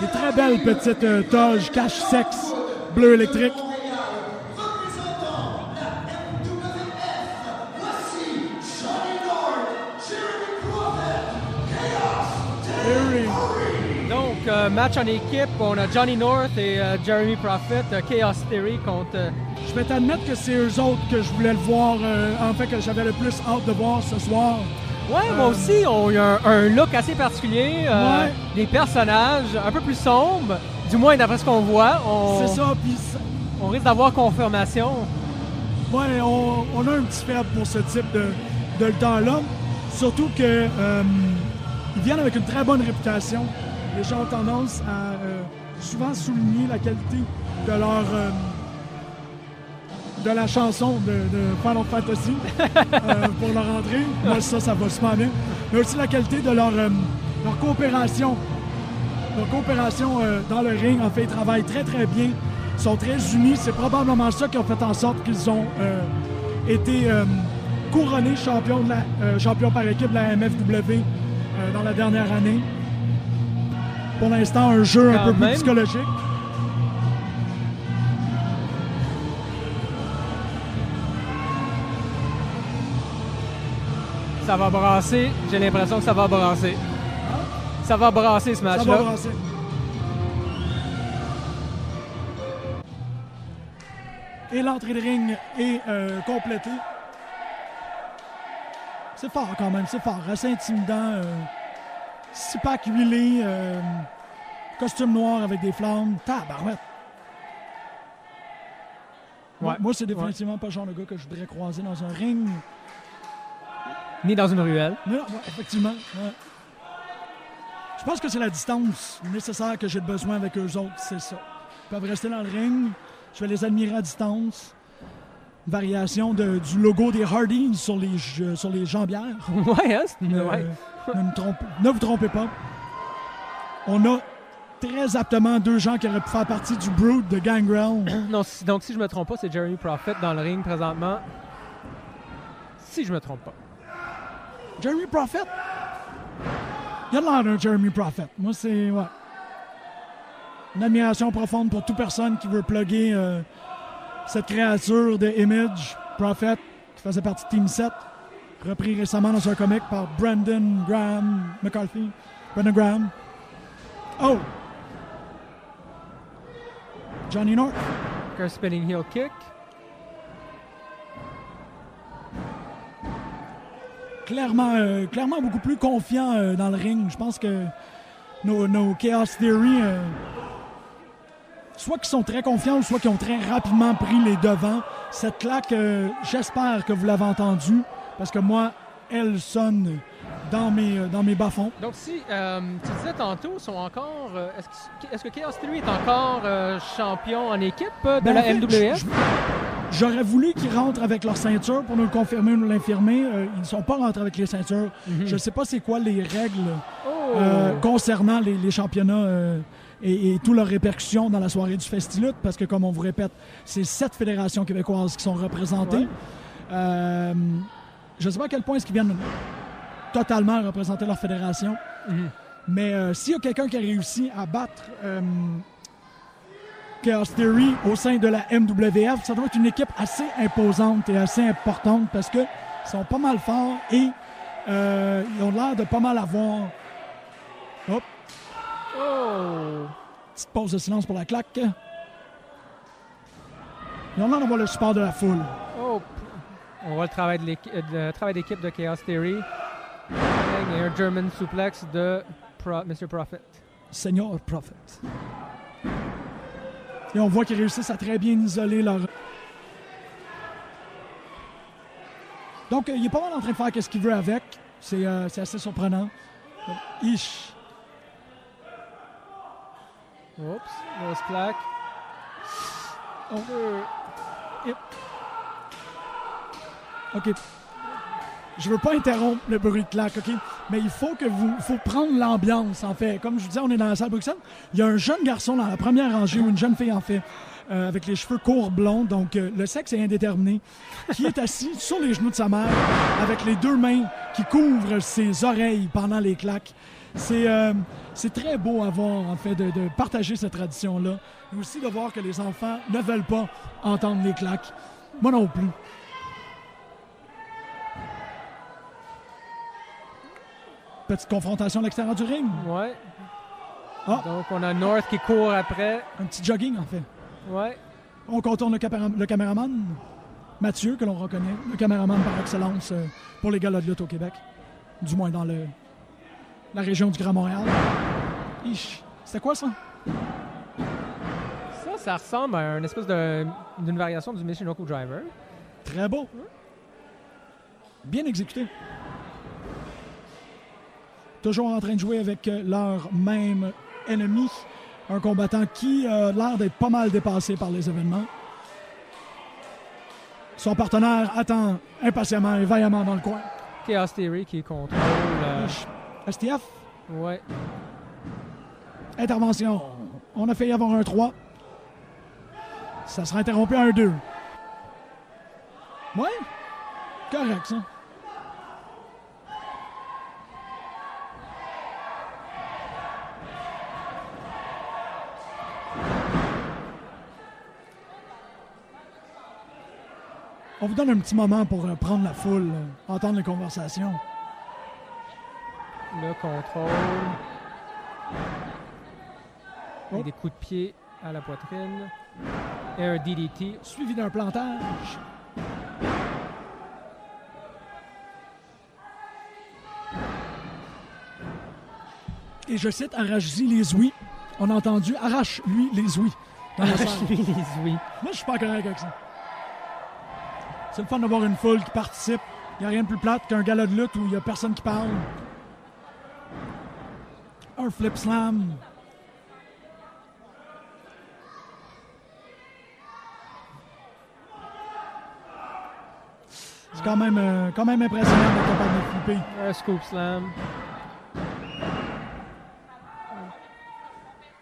des 0.00 0.06
très 0.08 0.32
belles 0.32 0.62
petites 0.64 1.04
euh, 1.04 1.22
toges 1.22 1.70
cache-sexe 1.70 2.54
bleu 2.94 3.14
électrique. 3.14 3.52
Euh, 14.64 14.70
match 14.70 14.96
en 14.96 15.06
équipe, 15.06 15.48
on 15.60 15.76
a 15.76 15.86
Johnny 15.92 16.16
North 16.16 16.56
et 16.56 16.78
euh, 16.80 16.96
Jeremy 17.04 17.36
Prophet, 17.36 17.84
euh, 17.92 18.00
Chaos 18.08 18.32
Theory 18.50 18.78
contre. 18.78 19.14
euh, 19.14 19.30
Je 19.68 19.74
vais 19.74 19.84
t'admettre 19.84 20.24
que 20.26 20.34
c'est 20.34 20.54
eux 20.54 20.80
autres 20.80 21.00
que 21.10 21.20
je 21.22 21.28
voulais 21.32 21.52
le 21.52 21.58
voir, 21.58 21.96
en 22.40 22.54
fait, 22.54 22.66
que 22.66 22.80
j'avais 22.80 23.04
le 23.04 23.12
plus 23.12 23.34
hâte 23.48 23.64
de 23.66 23.72
voir 23.72 24.00
ce 24.02 24.18
soir. 24.18 24.56
Ouais, 25.10 25.30
moi 25.36 25.48
aussi, 25.48 25.84
on 25.86 26.10
y 26.10 26.16
a 26.16 26.38
un, 26.44 26.50
un 26.50 26.68
look 26.68 26.94
assez 26.94 27.14
particulier. 27.14 27.86
Ouais. 27.88 28.32
Des 28.54 28.66
personnages 28.66 29.54
un 29.66 29.70
peu 29.72 29.80
plus 29.80 29.98
sombres, 29.98 30.56
du 30.90 30.96
moins 30.96 31.16
d'après 31.16 31.38
ce 31.38 31.44
qu'on 31.44 31.60
voit. 31.60 32.00
On, 32.08 32.46
C'est 32.46 32.54
ça, 32.54 32.72
puis 32.82 32.94
on 33.62 33.68
risque 33.68 33.84
d'avoir 33.84 34.12
confirmation. 34.12 34.90
ouais, 35.92 36.20
on, 36.22 36.64
on 36.76 36.88
a 36.88 36.92
un 36.98 37.02
petit 37.02 37.24
faible 37.24 37.46
pour 37.54 37.66
ce 37.66 37.78
type 37.80 38.10
de, 38.12 38.26
de 38.84 38.90
temps-là. 38.92 39.40
Surtout 39.92 40.28
que 40.36 40.66
ils 41.96 42.02
viennent 42.02 42.20
avec 42.20 42.34
une 42.36 42.44
très 42.44 42.64
bonne 42.64 42.80
réputation. 42.82 43.44
Les 43.96 44.02
gens 44.02 44.22
ont 44.22 44.26
tendance 44.26 44.82
à 44.88 45.12
euh, 45.12 45.42
souvent 45.80 46.12
souligner 46.14 46.66
la 46.68 46.78
qualité 46.78 47.18
de 47.66 47.72
leur 47.72 48.04
euh, 48.12 48.30
de 50.24 50.30
la 50.30 50.46
chanson 50.46 50.98
de, 51.06 51.12
de 51.12 51.42
Final 51.62 51.84
Fantasy 51.90 52.32
euh, 52.58 53.28
pour 53.38 53.48
leur 53.52 53.68
entrée. 53.76 54.04
Moi, 54.24 54.40
ça, 54.40 54.58
ça 54.58 54.74
va 54.74 54.88
super 54.88 55.16
bien. 55.16 55.28
Mais 55.72 55.80
aussi 55.80 55.96
la 55.96 56.06
qualité 56.06 56.40
de 56.40 56.50
leur, 56.50 56.70
leur 56.72 57.58
coopération. 57.60 58.34
Leur 59.36 59.48
coopération 59.50 60.20
dans 60.48 60.62
le 60.62 60.70
ring, 60.70 61.00
en 61.02 61.10
fait, 61.10 61.24
ils 61.24 61.28
travaillent 61.28 61.64
très, 61.64 61.84
très 61.84 62.06
bien. 62.06 62.30
Ils 62.76 62.82
sont 62.82 62.96
très 62.96 63.16
unis. 63.34 63.56
C'est 63.56 63.74
probablement 63.74 64.30
ça 64.30 64.48
qui 64.48 64.56
a 64.56 64.62
fait 64.62 64.82
en 64.82 64.94
sorte 64.94 65.22
qu'ils 65.24 65.50
ont 65.50 65.66
été 66.68 67.10
couronnés 67.92 68.36
champions, 68.36 68.80
de 68.80 68.88
la, 68.88 69.38
champions 69.38 69.70
par 69.70 69.86
équipe 69.86 70.08
de 70.08 70.14
la 70.14 70.36
MFW 70.36 71.02
dans 71.74 71.82
la 71.82 71.92
dernière 71.92 72.32
année. 72.32 72.60
Pour 74.24 74.32
l'instant, 74.32 74.70
un 74.70 74.82
jeu 74.82 75.14
un 75.14 75.22
peu 75.26 75.34
plus 75.34 75.52
psychologique. 75.52 76.00
Ça 84.46 84.56
va 84.56 84.70
brasser. 84.70 85.30
J'ai 85.50 85.58
l'impression 85.58 85.98
que 85.98 86.04
ça 86.04 86.14
va 86.14 86.26
brasser. 86.26 86.74
Ça 87.82 87.98
va 87.98 88.10
brasser 88.10 88.54
ce 88.54 88.62
Ça 88.62 88.64
va 88.64 88.76
match-là. 88.78 88.96
brasser. 88.96 89.28
Et 94.54 94.62
l'entrée 94.62 94.94
de 94.94 95.00
ring 95.02 95.36
est 95.58 95.82
euh, 95.86 96.22
complétée. 96.22 96.70
C'est 99.16 99.30
fort 99.30 99.54
quand 99.58 99.68
même, 99.70 99.84
c'est 99.86 100.00
fort, 100.00 100.22
assez 100.32 100.50
intimidant. 100.50 101.12
Euh, 101.12 101.22
six 102.34 102.58
packs 102.58 102.86
huilés, 102.86 103.42
euh, 103.44 103.80
costume 104.78 105.12
noir 105.12 105.42
avec 105.42 105.60
des 105.60 105.72
flammes. 105.72 106.16
Tabarouette. 106.24 106.78
Moi- 109.60 109.72
Ouais. 109.72 109.78
Moi, 109.80 109.92
c'est 109.94 110.06
définitivement 110.06 110.58
pas 110.58 110.66
le 110.66 110.72
genre 110.72 110.86
de 110.86 110.92
gars 110.92 111.04
que 111.04 111.16
je 111.16 111.26
voudrais 111.28 111.46
croiser 111.46 111.82
dans 111.82 112.02
un 112.04 112.08
ring. 112.08 112.48
Ni 114.24 114.34
dans 114.34 114.48
une 114.48 114.60
ruelle. 114.60 114.96
Non, 115.06 115.18
ouais, 115.18 115.24
effectivement. 115.46 115.92
Je 117.98 118.04
pense 118.04 118.20
que 118.20 118.28
c'est 118.28 118.38
la 118.38 118.50
distance 118.50 119.20
nécessaire 119.32 119.78
que 119.78 119.86
j'ai 119.88 120.00
besoin 120.00 120.36
avec 120.36 120.56
eux 120.58 120.76
autres, 120.76 120.92
c'est 120.98 121.20
ça. 121.20 121.36
Ils 121.36 121.88
peuvent 121.90 122.04
rester 122.08 122.28
dans 122.28 122.42
le 122.42 122.48
ring, 122.50 122.88
je 123.34 123.40
vais 123.40 123.46
les 123.46 123.64
admirer 123.64 123.96
à 123.96 124.02
distance. 124.02 124.74
Une 125.66 125.72
variation 125.72 126.34
de- 126.34 126.58
du 126.58 126.78
logo 126.78 127.10
des 127.12 127.22
Hardys 127.24 127.74
sur 127.76 127.96
les, 127.96 128.18
je- 128.18 128.54
sur 128.54 128.68
les 128.70 128.84
jambières. 128.84 129.36
ouais, 129.66 129.94
hein? 129.94 130.04
Euh, 130.22 130.64
ne, 131.14 131.22
me 131.22 131.34
trompe- 131.34 131.56
ne 131.82 131.88
vous 131.90 131.98
trompez 131.98 132.28
pas. 132.28 132.48
On 133.86 134.04
a 134.06 134.18
très 134.86 135.16
aptement 135.16 135.58
deux 135.58 135.78
gens 135.78 135.96
qui 135.98 136.08
auraient 136.08 136.20
pu 136.20 136.28
faire 136.30 136.46
partie 136.46 136.76
du 136.76 136.90
Brood 136.90 137.26
de 137.28 137.38
Gangrel. 137.38 138.04
Non, 138.30 138.42
si- 138.42 138.64
donc 138.64 138.82
si 138.82 138.92
je 138.92 138.98
me 138.98 139.08
trompe 139.08 139.28
pas, 139.28 139.36
c'est 139.40 139.52
Jeremy 139.52 139.76
Prophet 139.76 140.14
dans 140.20 140.34
le 140.34 140.40
ring 140.42 140.62
présentement. 140.62 141.18
Si 142.78 143.04
je 143.04 143.12
me 143.12 143.20
trompe 143.20 143.40
pas. 143.40 143.52
Jeremy 144.80 145.06
Prophet? 145.06 145.42
Il 147.12 147.14
y 147.14 147.18
a 147.18 147.20
de 147.20 147.26
l'air 147.26 147.44
d'un 147.44 147.58
Jeremy 147.58 147.90
Prophet. 147.90 148.26
Moi, 148.38 148.52
c'est. 148.52 148.90
Ouais. 148.90 149.04
Une 150.76 150.82
admiration 150.82 151.30
profonde 151.30 151.70
pour 151.70 151.84
toute 151.84 151.96
personne 151.96 152.36
qui 152.38 152.48
veut 152.48 152.62
plugger 152.62 153.12
euh, 153.14 153.40
cette 154.26 154.46
créature 154.46 155.18
de 155.18 155.28
Image, 155.38 155.96
Prophet, 156.18 156.56
qui 156.96 157.02
faisait 157.02 157.22
partie 157.22 157.44
de 157.44 157.50
Team 157.50 157.68
7, 157.68 157.92
repris 158.66 158.94
récemment 158.96 159.32
dans 159.32 159.48
un 159.48 159.54
comic 159.54 159.82
par 159.88 160.08
Brandon 160.18 160.62
Graham 160.88 161.44
McCarthy. 161.62 162.10
Brandon 162.54 162.72
Graham. 162.72 163.08
Oh! 164.20 164.38
Johnny 167.30 167.56
North. 167.56 167.74
Un 168.38 168.48
spinning 168.48 168.88
heel 168.88 169.04
kick. 169.12 169.30
Clairement, 174.26 174.74
euh, 174.74 175.06
clairement 175.06 175.40
beaucoup 175.40 175.58
plus 175.58 175.76
confiant 175.76 176.32
euh, 176.32 176.54
dans 176.54 176.70
le 176.70 176.76
ring. 176.76 177.10
Je 177.10 177.16
pense 177.16 177.38
que 177.38 177.64
nos, 178.42 178.66
nos 178.66 178.94
Chaos 178.94 179.26
Theory, 179.38 179.82
euh, 179.82 180.00
soit 181.76 181.98
qu'ils 181.98 182.08
sont 182.08 182.22
très 182.22 182.42
confiants, 182.42 182.82
soit 182.82 182.98
qu'ils 182.98 183.10
ont 183.10 183.16
très 183.16 183.38
rapidement 183.38 183.94
pris 183.94 184.18
les 184.24 184.36
devants. 184.36 184.80
Cette 185.10 185.38
claque, 185.38 185.72
j'espère 186.24 186.84
que 186.84 186.92
vous 186.92 187.06
l'avez 187.06 187.24
entendue, 187.24 187.82
parce 188.18 188.30
que 188.30 188.40
moi, 188.40 188.72
elle 189.10 189.38
sonne 189.38 190.00
dans 190.50 190.70
mes, 190.70 190.98
euh, 190.98 191.06
dans 191.06 191.22
mes 191.22 191.34
bas-fonds. 191.34 191.70
Donc, 191.80 191.92
si 191.94 192.22
euh, 192.30 192.60
tu 192.84 192.90
disais 192.98 193.12
tantôt, 193.16 193.58
sont 193.58 193.74
encore. 193.74 194.30
euh, 194.36 194.48
est-ce, 194.58 194.68
que, 195.06 195.14
est-ce 195.14 195.24
que 195.24 195.28
Chaos 195.28 195.52
Theory 195.60 195.78
est 195.78 195.88
encore 195.88 196.42
euh, 196.44 196.78
champion 196.96 197.48
en 197.48 197.60
équipe 197.60 197.88
de 198.04 198.20
Ben, 198.20 198.34
la 198.34 198.40
en 198.40 198.44
fait, 198.44 198.54
MWF? 198.54 199.04
J'aurais 199.92 200.22
voulu 200.22 200.52
qu'ils 200.54 200.74
rentrent 200.76 201.02
avec 201.02 201.22
leur 201.24 201.36
ceinture 201.36 201.82
pour 201.84 201.96
nous 201.96 202.02
le 202.04 202.08
confirmer 202.08 202.52
ou 202.52 202.56
nous 202.56 202.68
l'infirmer. 202.68 203.24
Ils 203.54 203.60
ne 203.60 203.64
sont 203.64 203.82
pas 203.82 203.96
rentrés 203.96 204.22
avec 204.22 204.36
les 204.36 204.46
ceintures. 204.46 204.90
Je 205.24 205.32
ne 205.32 205.38
sais 205.38 205.50
pas 205.52 205.64
c'est 205.64 205.80
quoi 205.80 205.98
les 206.00 206.22
règles 206.22 206.70
Oh! 207.06 207.38
concernant 207.80 208.40
les, 208.40 208.54
les 208.56 208.70
championnats 208.70 209.26
et, 210.02 210.34
et 210.34 210.38
toutes 210.42 210.56
leurs 210.56 210.66
répercussions 210.66 211.30
dans 211.30 211.38
la 211.40 211.48
soirée 211.48 211.76
du 211.76 211.84
Festilute, 211.86 212.34
parce 212.42 212.56
que, 212.56 212.64
comme 212.64 212.84
on 212.84 212.90
vous 212.90 213.00
répète, 213.00 213.30
c'est 213.64 213.84
sept 213.84 214.14
fédérations 214.14 214.64
québécoises 214.64 215.16
qui 215.16 215.22
sont 215.22 215.34
représentées. 215.34 216.06
Ouais. 216.70 217.34
Je 218.18 218.26
ne 218.26 218.30
sais 218.30 218.38
pas 218.38 218.44
à 218.46 218.48
quel 218.48 218.62
point 218.62 218.76
est-ce 218.76 218.86
qu'ils 218.86 218.94
viennent 218.94 219.14
totalement 220.14 220.62
représenter 220.62 221.04
leur 221.04 221.18
fédération, 221.18 221.76
Mhm. 222.08 222.28
mais 222.68 222.94
euh, 222.94 223.12
s'il 223.14 223.34
y 223.34 223.36
a 223.36 223.40
quelqu'un 223.40 223.66
qui 223.68 223.76
a 223.76 223.80
réussi 223.80 224.30
à 224.36 224.46
battre 224.46 224.84
euh, 225.04 225.20
Chaos 227.02 227.26
Theory 227.36 227.74
au 227.90 227.96
sein 227.96 228.16
de 228.16 228.28
la 228.28 228.46
MWF, 228.50 229.24
ça 229.24 229.34
doit 229.34 229.44
être 229.46 229.56
une 229.56 229.66
équipe 229.66 229.90
assez 229.98 230.24
imposante 230.38 231.08
et 231.10 231.18
assez 231.18 231.42
importante 231.46 232.08
parce 232.12 232.30
que 232.30 232.38
ils 232.38 232.88
sont 232.90 233.04
pas 233.04 233.18
mal 233.18 233.38
forts 233.38 233.76
et 233.90 234.08
euh, 234.68 235.22
ils 235.36 235.42
ont 235.42 235.50
l'air 235.50 235.74
de 235.76 235.84
pas 235.84 236.00
mal 236.00 236.16
avoir. 236.16 236.60
Hop, 237.90 238.02
Oh! 238.96 239.86
petite 240.34 240.48
pause 240.50 240.72
de 240.72 240.78
silence 240.78 241.04
pour 241.04 241.16
la 241.16 241.24
claque. 241.24 241.58
Ils 244.16 244.22
ont 244.22 244.28
l'air 244.28 244.38
d'avoir 244.40 244.58
le 244.58 244.66
support 244.66 244.94
de 244.94 245.00
la 245.00 245.12
foule. 245.12 245.42
Oh! 245.80 246.00
On 246.86 246.94
voit 246.94 247.04
le 247.04 247.10
travail 247.10 247.38
de 247.38 247.44
l'équi- 247.44 247.70
le 247.92 248.10
travail 248.12 248.34
d'équipe 248.34 248.60
de 248.60 248.70
Chaos 248.70 248.96
Theory. 249.06 249.36
Et 250.74 250.80
un 250.80 250.94
German 250.96 251.30
suplex 251.38 251.84
de 251.92 252.22
Pro- 252.58 252.84
Mr. 252.84 253.06
Prophet. 253.08 253.40
Seigneur 253.90 254.38
Prophet. 254.40 254.74
Et 257.14 257.20
on 257.20 257.28
voit 257.28 257.44
qu'ils 257.44 257.56
réussissent 257.58 257.90
à 257.90 257.96
très 257.96 258.18
bien 258.18 258.32
isoler 258.32 258.82
leur. 258.82 259.00
Donc, 262.70 262.88
euh, 262.88 262.94
il 262.96 263.06
est 263.06 263.10
pas 263.10 263.20
mal 263.20 263.34
en 263.34 263.40
train 263.40 263.50
de 263.50 263.54
faire 263.72 263.82
ce 263.84 263.88
qu'il 263.88 264.00
veut 264.00 264.12
avec. 264.12 264.42
C'est 264.80 265.06
euh, 265.06 265.26
assez 265.26 265.58
surprenant. 265.58 266.08
Donc, 266.66 266.76
Ish. 267.02 267.52
Oups, 270.38 270.60
grosse 271.00 271.22
plaque. 271.28 271.56
Oh. 273.32 273.36
Euh, 273.52 273.80
Yep. 274.66 274.76
OK. 277.16 277.30
Je 278.58 278.70
veux 278.70 278.78
pas 278.78 278.94
interrompre 278.94 279.42
le 279.48 279.58
bruit 279.58 279.82
de 279.84 279.88
claque, 279.88 280.16
OK? 280.16 280.30
Mais 280.70 280.78
il 280.78 280.90
faut 280.90 281.14
que 281.14 281.26
vous... 281.26 281.54
faut 281.60 281.78
prendre 281.84 282.18
l'ambiance, 282.18 282.84
en 282.84 282.94
fait. 282.94 283.20
Comme 283.20 283.38
je 283.38 283.42
vous 283.42 283.48
disais, 283.48 283.60
on 283.60 283.70
est 283.70 283.76
dans 283.76 283.88
la 283.88 283.96
salle 283.96 284.10
Bruxelles. 284.10 284.36
Il 284.72 284.78
y 284.78 284.82
a 284.82 284.86
un 284.86 284.96
jeune 284.96 285.22
garçon 285.24 285.56
dans 285.56 285.66
la 285.66 285.76
première 285.76 286.12
rangée, 286.12 286.40
une 286.40 286.56
jeune 286.56 286.74
fille, 286.74 286.92
en 286.92 287.00
fait, 287.00 287.20
euh, 287.70 287.88
avec 287.88 288.06
les 288.06 288.16
cheveux 288.16 288.38
courts 288.38 288.70
blonds, 288.70 289.04
donc 289.04 289.36
euh, 289.36 289.50
le 289.56 289.66
sexe 289.66 289.92
est 289.92 290.02
indéterminé, 290.02 290.60
qui 291.14 291.26
est 291.26 291.38
assis 291.38 291.70
sur 291.78 291.98
les 291.98 292.14
genoux 292.14 292.30
de 292.30 292.34
sa 292.34 292.48
mère, 292.48 292.68
avec 293.22 293.44
les 293.44 293.56
deux 293.56 293.76
mains 293.76 294.04
qui 294.34 294.44
couvrent 294.44 295.00
ses 295.00 295.44
oreilles 295.44 295.88
pendant 295.92 296.20
les 296.20 296.34
claques. 296.34 296.74
C'est 297.14 297.46
euh, 297.46 297.72
très 298.34 298.58
beau 298.58 298.82
à 298.82 298.90
voir, 298.90 299.28
en 299.30 299.36
fait, 299.36 299.54
de, 299.54 299.66
de 299.66 299.88
partager 299.96 300.34
cette 300.36 300.52
tradition-là. 300.52 301.18
Et 301.54 301.58
aussi 301.60 301.80
de 301.80 301.86
voir 301.86 302.12
que 302.12 302.20
les 302.20 302.40
enfants 302.40 302.78
ne 302.92 303.00
veulent 303.00 303.24
pas 303.24 303.48
entendre 303.82 304.22
les 304.24 304.32
claques. 304.32 304.72
Moi 305.22 305.30
non 305.30 305.46
plus. 305.46 305.68
Petite 311.08 311.28
confrontation 311.28 311.80
à 311.80 311.82
l'extérieur 311.84 312.14
du 312.14 312.22
ring. 312.24 312.46
ouais. 312.66 312.94
Ah. 314.06 314.20
Donc, 314.24 314.44
on 314.50 314.62
a 314.62 314.74
North 314.74 315.06
qui 315.08 315.18
court 315.18 315.50
après. 315.52 316.02
Un 316.20 316.24
petit 316.24 316.44
jogging, 316.44 316.76
en 316.78 316.82
fait. 316.82 317.02
Ouais. 317.48 317.78
On 318.28 318.40
contourne 318.42 318.72
le, 318.72 318.78
capéra- 318.78 319.08
le 319.16 319.24
caméraman, 319.26 319.82
Mathieu, 320.60 320.96
que 320.96 321.06
l'on 321.06 321.14
reconnaît, 321.14 321.54
le 321.70 321.76
caméraman 321.78 322.20
par 322.22 322.38
excellence 322.40 322.92
euh, 322.92 323.06
pour 323.40 323.50
les 323.50 323.58
galas 323.58 323.80
de 323.80 323.86
lutte 323.86 324.02
au 324.02 324.06
Québec. 324.06 324.34
Du 325.00 325.16
moins 325.16 325.30
dans 325.30 325.44
le, 325.44 325.66
la 326.74 326.82
région 326.82 327.08
du 327.08 327.18
Grand 327.18 327.32
Montréal. 327.32 327.62
C'était 329.24 329.40
quoi 329.40 329.54
ça? 329.54 329.68
Ça, 331.84 331.96
ça 331.96 332.12
ressemble 332.14 332.56
à 332.56 332.76
une 332.78 332.84
espèce 332.84 333.06
de- 333.06 333.46
d'une 333.78 333.96
variation 333.96 334.34
du 334.34 334.44
Michinoku 334.44 334.84
Driver. 334.84 335.20
Très 335.84 336.08
beau. 336.08 336.28
Bien 338.04 338.24
exécuté. 338.26 338.66
Toujours 341.44 341.74
en 341.74 341.78
train 341.78 341.92
de 341.92 342.00
jouer 342.00 342.20
avec 342.20 342.48
euh, 342.48 342.62
leur 342.64 343.12
même 343.12 343.70
ennemi. 344.08 344.48
Un 345.10 345.20
combattant 345.20 345.66
qui 345.74 346.06
a 346.06 346.32
l'air 346.32 346.56
d'être 346.56 346.72
pas 346.72 346.88
mal 346.88 347.10
dépassé 347.10 347.54
par 347.54 347.70
les 347.70 347.86
événements. 347.86 348.24
Son 350.56 350.74
partenaire 350.74 351.30
attend 351.36 351.76
impatiemment 352.02 352.56
et 352.56 352.64
vaillamment 352.64 353.04
dans 353.04 353.14
le 353.14 353.20
coin. 353.20 353.42
Chaos 353.86 354.06
Theory 354.06 354.46
qui 354.46 354.62
contrôle. 354.62 354.98
euh. 354.98 355.66
STF, 356.32 356.62
ouais. 357.10 357.42
intervention. 359.18 359.82
On 360.34 360.48
a 360.48 360.54
failli 360.54 360.72
avoir 360.72 360.92
un 360.92 361.02
3. 361.02 361.30
Ça 363.04 363.26
sera 363.26 363.40
interrompu 363.40 363.76
à 363.76 363.82
un 363.82 363.90
2. 363.90 364.10
Ouais, 366.16 366.28
correct 367.30 367.66
ça. 367.66 367.76
On 380.80 380.86
vous 380.88 380.94
donne 380.94 381.10
un 381.10 381.18
petit 381.18 381.34
moment 381.36 381.64
pour 381.64 381.86
euh, 381.86 381.94
prendre 381.94 382.24
la 382.24 382.34
foule, 382.34 382.70
euh, 382.72 383.12
entendre 383.12 383.36
les 383.36 383.44
conversations. 383.44 384.12
Le 386.20 386.32
contrôle. 386.34 386.90
Oh. 390.12 390.16
Et 390.16 390.22
des 390.24 390.32
coups 390.32 390.52
de 390.52 390.58
pied 390.58 390.94
à 391.24 391.32
la 391.32 391.40
poitrine. 391.40 392.10
Et 392.98 393.04
un 393.04 393.18
DDT. 393.18 393.78
suivi 393.82 394.14
d'un 394.14 394.30
plantage. 394.30 395.18
Et 402.68 402.78
je 402.78 402.90
cite 402.90 403.14
Arrache-y 403.14 403.66
les 403.68 403.94
ouïes. 403.94 404.12
On 404.58 404.70
a 404.70 404.74
entendu 404.74 405.14
Arrache-lui 405.16 405.90
les 405.94 406.18
ouïes. 406.18 406.32
Arrache-lui 406.78 407.36
les 407.36 407.82
ouïes. 407.82 407.98
Moi, 408.22 408.32
je 408.32 408.36
suis 408.36 408.46
pas 408.46 408.58
correct 408.58 408.86
avec 408.86 408.98
ça. 408.98 409.14
C'est 410.94 411.02
le 411.02 411.08
fun 411.08 411.18
d'avoir 411.18 411.42
une 411.42 411.56
foule 411.56 411.82
qui 411.82 411.90
participe. 411.90 412.40
Il 412.78 412.82
n'y 412.82 412.86
a 412.86 412.90
rien 412.90 413.02
de 413.02 413.08
plus 413.08 413.18
plate 413.18 413.42
qu'un 413.48 413.62
gala 413.62 413.84
de 413.84 413.96
lutte 413.96 414.14
où 414.14 414.20
il 414.20 414.28
n'y 414.28 414.36
a 414.36 414.40
personne 414.40 414.74
qui 414.74 414.82
parle. 414.82 415.08
Un 417.76 417.90
flip 417.90 418.16
slam. 418.16 418.64
C'est 426.92 427.02
quand 427.02 427.16
même, 427.16 427.38
euh, 427.38 427.70
quand 427.74 427.84
même 427.84 428.00
impressionnant 428.00 428.54
d'être 428.54 428.68
capable 428.68 428.94
de 428.94 429.32
flipper. 429.32 429.40
Un 429.66 429.72
scoop 429.72 430.02
slam. 430.04 430.44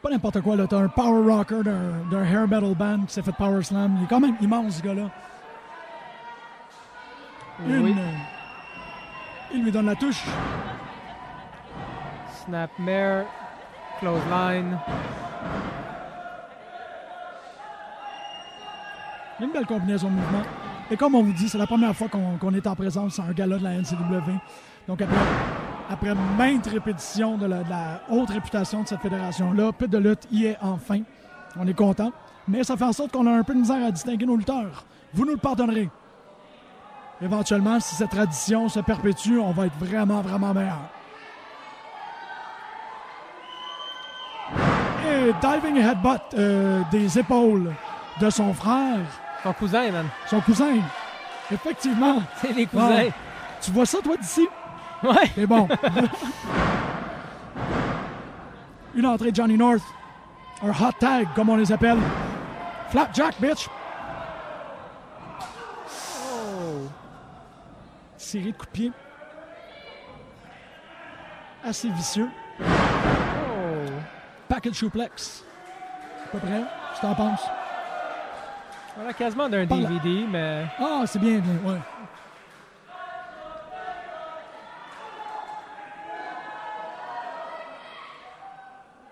Pas 0.03 0.11
n'importe 0.11 0.41
quoi, 0.41 0.57
là. 0.57 0.67
T'as 0.67 0.79
un 0.79 0.89
power 0.89 1.31
rocker 1.31 1.63
d'un 1.63 1.93
d'un 2.11 2.25
hair 2.25 2.49
metal 2.49 2.75
band 2.75 3.01
qui 3.07 3.13
s'est 3.13 3.23
fait 3.23 3.33
power 3.33 3.63
slam. 3.63 3.97
Il 3.99 4.05
est 4.05 4.09
quand 4.09 4.21
même 4.21 4.37
immense, 4.41 4.79
ce 4.79 4.83
gars-là. 4.83 5.11
Une. 7.67 7.85
Oui. 7.85 7.95
Il 9.55 9.65
lui 9.65 9.73
donne 9.73 9.87
la 9.87 9.95
touche. 9.95 10.23
Snapmare. 12.45 13.25
Clothesline. 14.01 14.79
Une 19.41 19.51
belle 19.53 19.67
combinaison 19.67 20.09
de 20.09 20.15
mouvements. 20.15 20.43
Et 20.91 20.97
comme 20.97 21.15
on 21.15 21.23
vous 21.23 21.33
dit, 21.33 21.49
c'est 21.49 21.59
la 21.59 21.67
première 21.67 21.95
fois 21.95 22.09
qu'on 22.09 22.55
est 22.55 22.67
en 22.67 22.75
présence 22.75 23.19
à 23.19 23.25
un 23.25 23.33
gala 23.33 23.59
de 23.59 23.65
la 23.65 23.75
NCW. 23.75 24.33
Donc 24.89 25.01
après, 25.01 25.17
après 25.89 26.15
maintes 26.37 26.67
répétitions 26.67 27.37
de 27.39 27.47
la, 27.47 27.63
de 27.63 27.71
la 27.71 28.01
haute 28.11 28.31
réputation 28.31 28.83
de 28.83 28.89
cette 28.89 29.01
fédération-là, 29.01 29.73
peu 29.73 29.89
de 29.89 29.99
lutte 29.99 30.27
y 30.31 30.47
est 30.47 30.59
enfin. 30.61 31.01
On 31.57 31.67
est 31.67 31.75
content. 31.75 32.13
Mais 32.49 32.65
ça 32.65 32.77
fait 32.77 32.85
en 32.85 32.93
sorte 32.93 33.13
qu'on 33.13 33.27
a 33.27 33.31
un 33.31 33.43
peu 33.43 33.55
de 33.55 33.61
misère 33.61 33.87
à 33.87 33.91
distinguer 33.91 34.27
nos 34.27 34.37
lutteurs. 34.37 34.85
Vous 35.15 35.25
nous 35.25 35.33
le 35.33 35.39
pardonnerez. 35.39 35.89
Éventuellement, 37.23 37.79
si 37.79 37.95
cette 37.95 38.11
tradition 38.11 38.69
se 38.69 38.81
perpétue, 38.81 39.39
on 39.39 39.53
va 39.53 39.67
être 39.67 39.79
vraiment, 39.79 40.21
vraiment 40.23 40.53
meilleur. 40.53 40.81
Et 45.07 45.33
diving 45.41 45.77
headbutt 45.77 46.21
euh, 46.35 46.83
des 46.91 47.19
épaules 47.19 47.73
de 48.21 48.29
son 48.31 48.53
frère, 48.53 48.99
Ton 49.45 49.53
cousin, 49.53 49.91
man. 49.93 50.07
son 50.27 50.41
cousin. 50.41 50.75
Effectivement. 51.53 52.23
C'est 52.41 52.53
les 52.53 52.67
cousins. 52.67 53.05
Tu 53.61 53.71
vois 53.71 53.87
ça, 53.87 53.99
toi, 54.03 54.17
d'ici? 54.17 54.49
Ouais. 55.03 55.31
C'est 55.35 55.47
bon. 55.47 55.69
Une 58.95 59.07
entrée 59.07 59.31
de 59.31 59.37
Johnny 59.37 59.57
North. 59.57 59.83
Un 60.63 60.71
hot 60.71 60.93
tag, 60.99 61.29
comme 61.35 61.49
on 61.51 61.57
les 61.57 61.71
appelle. 61.73 61.99
Flapjack, 62.91 63.41
bitch. 63.41 63.69
Série 68.33 68.53
de 68.53 68.57
coups 68.57 68.69
de 68.69 68.73
pied. 68.73 68.93
Assez 71.63 71.91
vicieux. 71.91 72.31
Oh. 72.63 72.65
Package 74.49 74.73
suplex. 74.73 75.45
À 76.25 76.29
peu 76.29 76.39
près. 76.39 76.63
Tu 76.95 77.01
t'en 77.03 77.15
penses? 77.15 77.43
On 78.99 79.07
a 79.07 79.13
quasiment 79.13 79.51
d'un. 79.51 79.67
DVD, 79.67 80.25
mais 80.31 80.65
Ah, 80.81 81.03
c'est 81.05 81.19
bien, 81.19 81.41
bien, 81.41 81.71
ouais. 81.71 81.79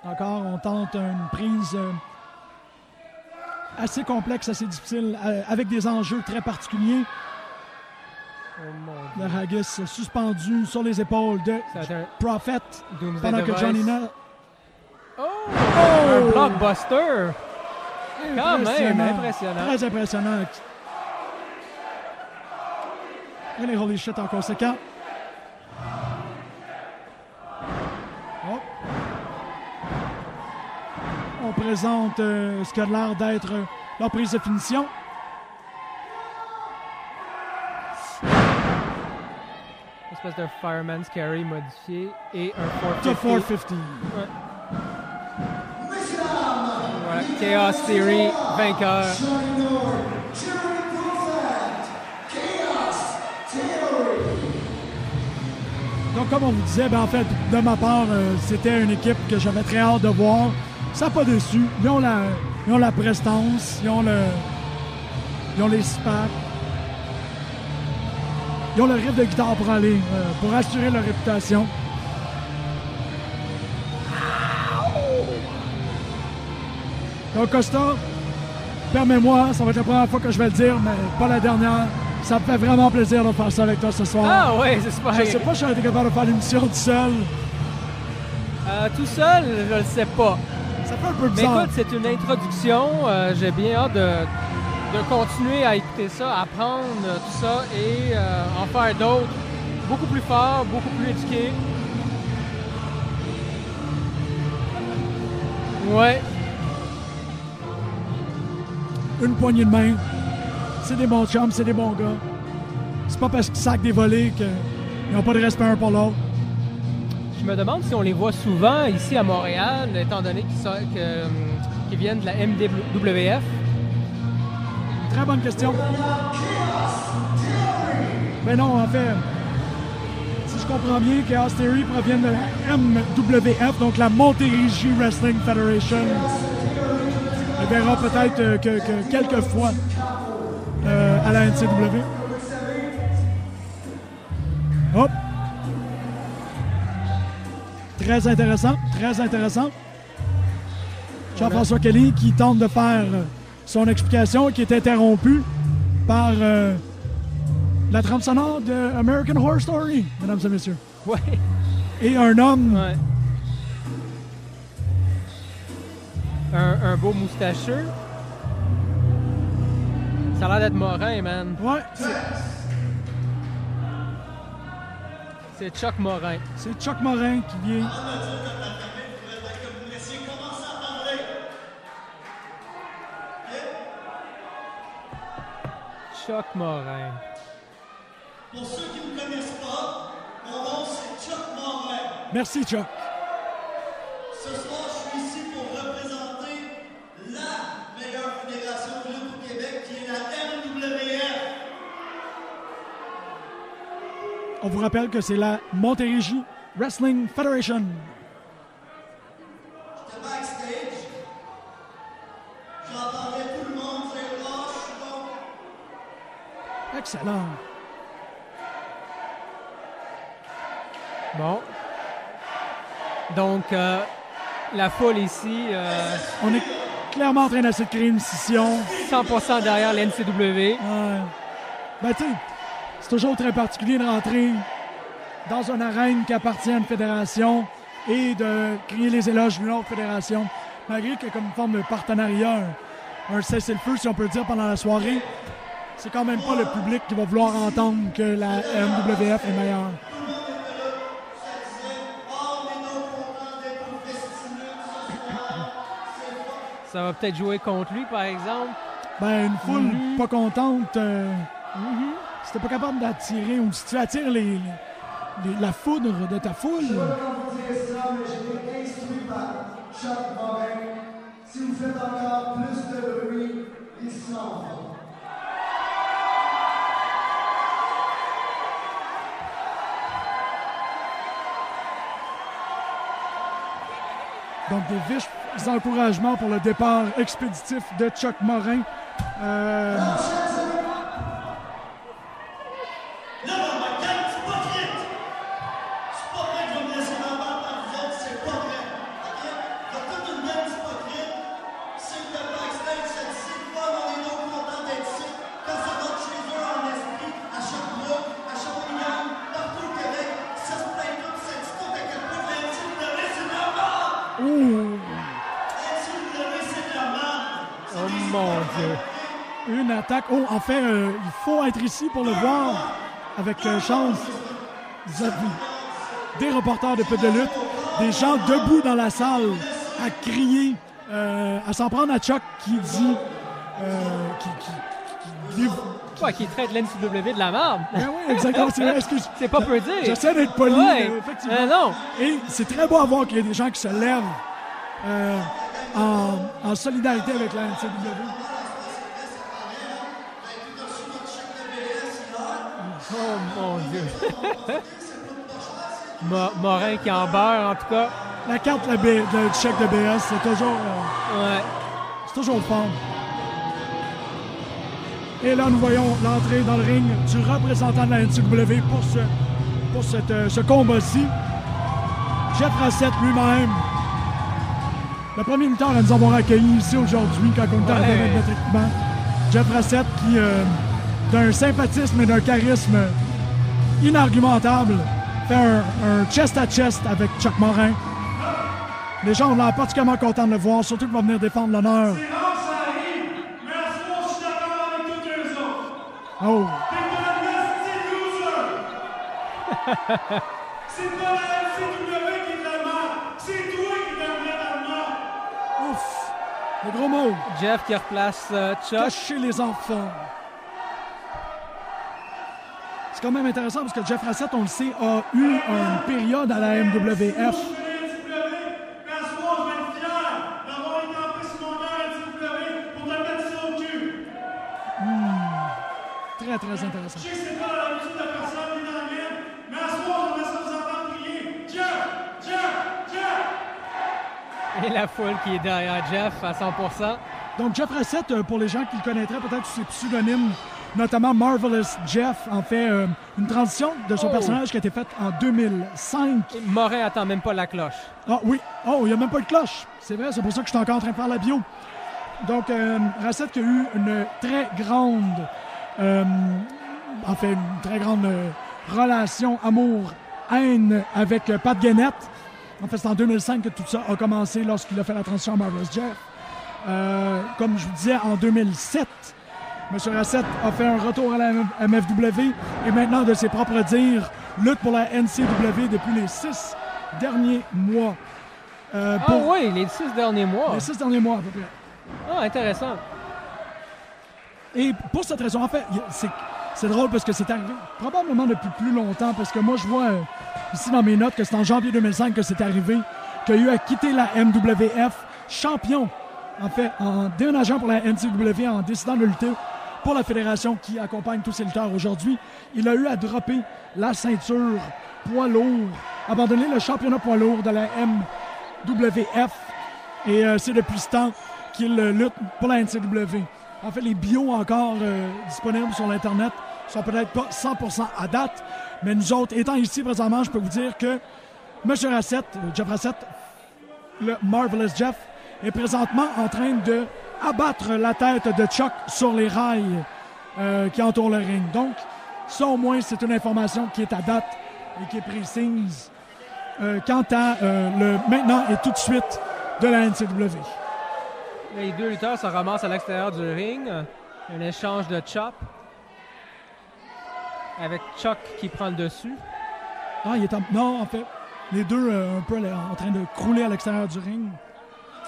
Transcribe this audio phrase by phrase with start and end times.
[0.03, 1.93] Encore, on tente une prise euh,
[3.77, 7.05] assez complexe, assez difficile, euh, avec des enjeux très particuliers.
[8.61, 12.61] Oh Le haggis suspendu sur les épaules de un Prophet
[13.01, 13.57] Doomsday pendant que.
[13.57, 14.01] Johnny Na...
[15.19, 15.23] Oh!
[15.23, 15.51] Oh!
[15.79, 17.33] Un blockbuster!
[18.37, 19.67] Quand même, Impressionnant.
[19.67, 20.45] Très impressionnant.
[23.63, 24.77] Et les holy shit en conséquent.
[28.49, 28.61] Hop.
[31.45, 33.53] On présente euh, ce qui a l'air d'être
[33.99, 34.87] leur prise de finition.
[40.23, 43.79] Espèce de Fireman's Carry modifié et un To 450.
[43.79, 43.79] 450.
[47.07, 49.07] Voilà, Chaos Theory, vainqueur.
[56.15, 59.17] Donc, comme on vous disait, ben, en fait, de ma part, euh, c'était une équipe
[59.29, 60.51] que j'avais très hâte de voir.
[60.93, 61.61] Ça n'a pas déçu.
[61.83, 62.25] Ils ont la,
[62.67, 64.19] ils ont la prestance, ils ont le,
[65.57, 66.29] ils ont les SPAC.
[68.81, 71.67] Ils ont le riff de guitare pour aller, euh, pour assurer leur réputation.
[77.37, 77.79] Donc, Costa,
[78.93, 81.41] permets-moi, ça va être la première fois que je vais le dire, mais pas la
[81.41, 81.87] dernière.
[82.23, 84.25] Ça me fait vraiment plaisir de faire ça avec toi ce soir.
[84.29, 85.13] Ah ouais, c'est super.
[85.15, 87.13] Je sais pas si j'aurais été capable de faire l'émission tout seul.
[88.69, 90.39] Euh, tout seul, je le sais pas.
[90.87, 91.61] Ça fait un peu Mais bizarre.
[91.65, 92.89] écoute, c'est une introduction.
[93.07, 94.09] euh, J'ai bien hâte de,
[94.93, 99.29] de continuer à écouter ça, apprendre euh, tout ça et euh, en faire d'autres.
[99.89, 101.51] Beaucoup plus fort, beaucoup plus éduqué.
[105.93, 106.21] Ouais,
[109.23, 109.95] Une poignée de main.
[110.85, 112.17] C'est des bons chums, c'est des bons gars.
[113.09, 114.47] C'est pas parce qu'ils sacent des volets qu'ils
[115.13, 116.15] n'ont pas de respect un pour l'autre.
[117.39, 121.27] je me demande si on les voit souvent ici à Montréal, étant donné qu'ils euh,
[121.89, 123.43] qu'ils viennent de la MWF.
[125.13, 125.75] Très bonne question.
[128.47, 129.15] Mais non, en fait,
[130.47, 135.99] si je comprends bien, Chaos Theory provient de la MWF, donc la Montérégie Wrestling Federation.
[137.63, 139.71] On verra peut-être euh, que, que quelques fois
[140.87, 142.03] euh, à la NCW.
[144.97, 145.11] Hop.
[147.99, 149.71] Très intéressant, très intéressant.
[151.39, 153.05] Jean-François Kelly qui tente de faire
[153.71, 155.43] son explication qui est interrompue
[156.09, 156.75] par euh,
[157.93, 160.77] la trame sonore de American Horror Story, mesdames et messieurs.
[161.07, 161.19] Ouais,
[162.03, 162.97] Et un homme, ouais.
[166.53, 167.85] Un, un beau moustacheux.
[170.41, 171.55] Ça a l'air d'être Morin, man.
[171.63, 172.05] ouais, c'est-
[175.59, 176.39] C'est Chuck Morin.
[176.57, 177.87] c'est Chuck Morin qui vient.
[186.31, 187.11] Chuck Morin.
[188.53, 190.13] Pour ceux qui ne connaissent pas,
[190.47, 191.99] mon nom c'est Chuck Morin.
[192.33, 192.87] Merci Chuck.
[194.41, 196.55] Ce soir, je suis ici pour représenter
[197.31, 200.21] la meilleure fédération de lutte au Québec qui est la
[200.79, 201.41] MWF.
[204.63, 206.45] On vous rappelle que c'est la Montérégie
[206.77, 207.83] Wrestling Federation.
[217.01, 217.47] Excellent.
[221.39, 221.61] Bon.
[223.35, 224.01] Donc, euh,
[224.75, 226.63] la foule ici, euh, On est
[227.11, 228.81] clairement en train de créer une scission.
[229.09, 230.77] 100% derrière l'NCW.
[232.03, 232.25] Ben, tu
[233.01, 234.51] c'est toujours très particulier de rentrer
[235.49, 237.65] dans une arène qui appartient à une fédération
[238.11, 240.47] et de crier les éloges d'une autre fédération.
[240.87, 242.59] malgré qu'il y a comme une forme de partenariat,
[243.33, 245.19] un, cessez-le-feu, si on peut dire, pendant la soirée,
[246.01, 249.91] c'est quand même pas le public qui va vouloir entendre que la MWF est meilleure.
[256.93, 258.71] Ça va peut-être jouer contre lui, par exemple.
[259.21, 260.17] Ben, une foule Mhm.
[260.17, 261.33] pas contente, euh,
[262.45, 264.43] si t'es pas capable d'attirer, ou si tu attires les,
[265.45, 269.53] les- la foudre de ta foule, Quand vous direz cela, mais j'ai été instruit par
[269.95, 270.65] Chuck Morin.
[271.47, 273.65] Si vous faites encore plus de bruit,
[274.03, 274.65] il s'en
[284.71, 285.29] donc des vifs
[285.67, 288.81] encouragements pour le départ expéditif de Chuck Morin.
[289.43, 289.99] Euh,
[320.33, 322.93] Oh, en fait, euh, il faut être ici pour le voir
[323.39, 324.17] avec euh, chance.
[326.39, 327.51] Des reporters de peu de lutte,
[327.99, 329.49] des gens debout dans la salle
[330.05, 330.75] à crier,
[331.11, 333.17] euh, à s'en prendre à Chuck qui dit.
[333.83, 335.71] euh, qui, qui- qui dit-
[336.23, 337.81] Ouais, qui traite l'NCW de la merde.
[337.95, 338.69] Ben oui, exactement.
[339.39, 339.95] c'est pas peu dire.
[340.05, 341.09] J'essaie d'être poli, Ouais.
[341.11, 341.57] mais effectivement.
[341.59, 341.93] Euh, non.
[342.21, 344.23] Et c'est très beau à voir qu'il y a des gens qui se lèvent
[345.07, 345.39] euh,
[345.97, 348.40] en, en solidarité avec la NCW.
[353.13, 353.17] Oh
[353.57, 354.03] mon Dieu.
[356.29, 358.09] Mo- Morin qui en beurre, en tout cas.
[358.49, 360.77] La carte la B- de, du chèque de BS, c'est toujours,
[361.35, 361.63] euh, Ouais.
[362.27, 362.87] c'est toujours fort.
[365.43, 369.19] Et là, nous voyons l'entrée dans le ring du représentant de la NCW pour ce,
[369.95, 371.25] pour cette, euh, ce combat-ci.
[372.59, 373.71] Jeff Rassett lui-même.
[375.39, 377.99] Le premier lutteur à nous avoir accueillis ici aujourd'hui quand on était Ouais.
[377.99, 378.91] avec notre équipement.
[379.51, 380.63] Jeff Rassett qui, euh,
[381.33, 382.99] d'un sympathisme et d'un charisme
[384.03, 384.97] inargumentable,
[385.49, 387.93] fait un, un chest-à-chest avec Chuck Morin.
[389.25, 392.15] Les gens ont l'air particulièrement contents de le voir, surtout qu'il va venir défendre l'honneur.
[396.43, 396.67] Oh!
[400.89, 402.65] C'est pas la qui est
[403.39, 405.91] c'est toi qui devrais être la merde!
[405.91, 406.33] ouf!
[406.87, 409.05] Le gros mot, Jeff qui replace euh, Chuck.
[409.05, 410.11] cacher les enfants.
[413.21, 416.51] C'est quand même intéressant parce que Jeff Rassett, on le sait, a eu une période
[416.51, 417.55] à la MWF.
[423.77, 424.27] Cul.
[426.39, 427.21] Très, très intéressant.
[434.83, 437.19] Et la foule qui est derrière Jeff à 100%.
[437.59, 440.53] Donc, Jeff Rassett, euh, pour les gens qui le connaîtraient, peut-être sous ses pseudonymes,
[440.97, 443.07] notamment Marvelous Jeff, en fait euh,
[443.39, 444.31] une transition de son Oh.
[444.33, 446.55] personnage qui a été faite en 2005.
[446.55, 447.95] Et Morin attend même pas la cloche.
[448.29, 448.61] Ah oui.
[448.87, 449.87] Oh, il n'y a même pas de cloche.
[450.01, 451.61] C'est vrai, c'est pour ça que je suis encore en train de faire la bio.
[452.49, 455.47] Donc, euh, Rassett qui a eu une très grande,
[456.01, 456.25] euh,
[457.27, 458.49] en fait, une très grande euh,
[458.91, 462.31] relation amour-haine avec Pat Guennette.
[462.83, 465.53] En fait, c'est en 2005 que tout ça a commencé lorsqu'il a fait la transition
[465.53, 466.17] à Marvelous Jeff.
[467.59, 469.07] Comme je vous disais, en 2007,
[469.93, 469.99] M.
[470.15, 471.53] Rassett a fait un retour à la
[471.87, 472.53] MFW
[472.87, 474.31] et maintenant, de ses propres dires,
[474.63, 476.77] lutte pour la NCW depuis les six
[477.19, 478.15] derniers mois.
[478.95, 480.71] Euh, Ah pour oui, les six derniers mois.
[480.75, 481.69] les six derniers mois à peu près.
[482.31, 482.97] Ah, intéressant.
[484.75, 486.29] Et pour cette raison, en fait, c'est,
[486.77, 490.05] c'est drôle parce que c'est arrivé probablement depuis plus longtemps, parce que moi, je vois
[490.11, 490.21] euh,
[490.73, 492.99] ici dans mes notes que c'est en janvier 2005 que c'est arrivé,
[493.45, 495.13] qu'il a eu à quitter la MWF
[495.49, 496.09] champion,
[496.63, 499.51] en fait, en déménageant pour la NCW, en décidant de lutter
[500.03, 502.39] pour la fédération qui accompagne tous ces lutteurs aujourd'hui.
[502.75, 503.61] Il a eu à dropper
[503.97, 504.79] la ceinture
[505.31, 505.89] poids lourd,
[506.29, 507.89] abandonner le championnat poids lourd de la
[508.87, 509.51] MWF.
[510.27, 511.33] Et euh, c'est depuis ce temps
[511.73, 513.43] qu'il euh, lutte pour la NCW.
[513.83, 516.53] En fait, les bios encore euh, disponibles sur l'Internet
[516.89, 518.63] sont peut-être pas 100% à date,
[519.03, 521.19] mais nous autres, étant ici présentement, je peux vous dire que
[521.85, 521.95] M.
[522.13, 523.17] Rassett, Jeff Rassett,
[524.21, 525.17] le Marvelous Jeff,
[525.65, 527.05] est présentement en train de
[527.43, 530.05] abattre la tête de Chuck sur les rails
[530.59, 531.71] euh, qui entourent le ring.
[531.73, 531.95] Donc,
[532.49, 534.57] ça au moins, c'est une information qui est à date
[535.01, 536.11] et qui est précise
[536.81, 539.41] euh, quant à euh, le maintenant et tout de suite
[539.81, 540.59] de la NCW.
[541.77, 543.89] Les deux lutteurs se ramassent à l'extérieur du ring.
[543.89, 545.55] Un échange de chop.
[547.81, 549.35] Avec Chuck qui prend le dessus.
[550.25, 550.63] Ah, il est en...
[550.73, 551.25] Non, en fait,
[551.73, 554.49] les deux euh, un peu là, en train de crouler à l'extérieur du ring.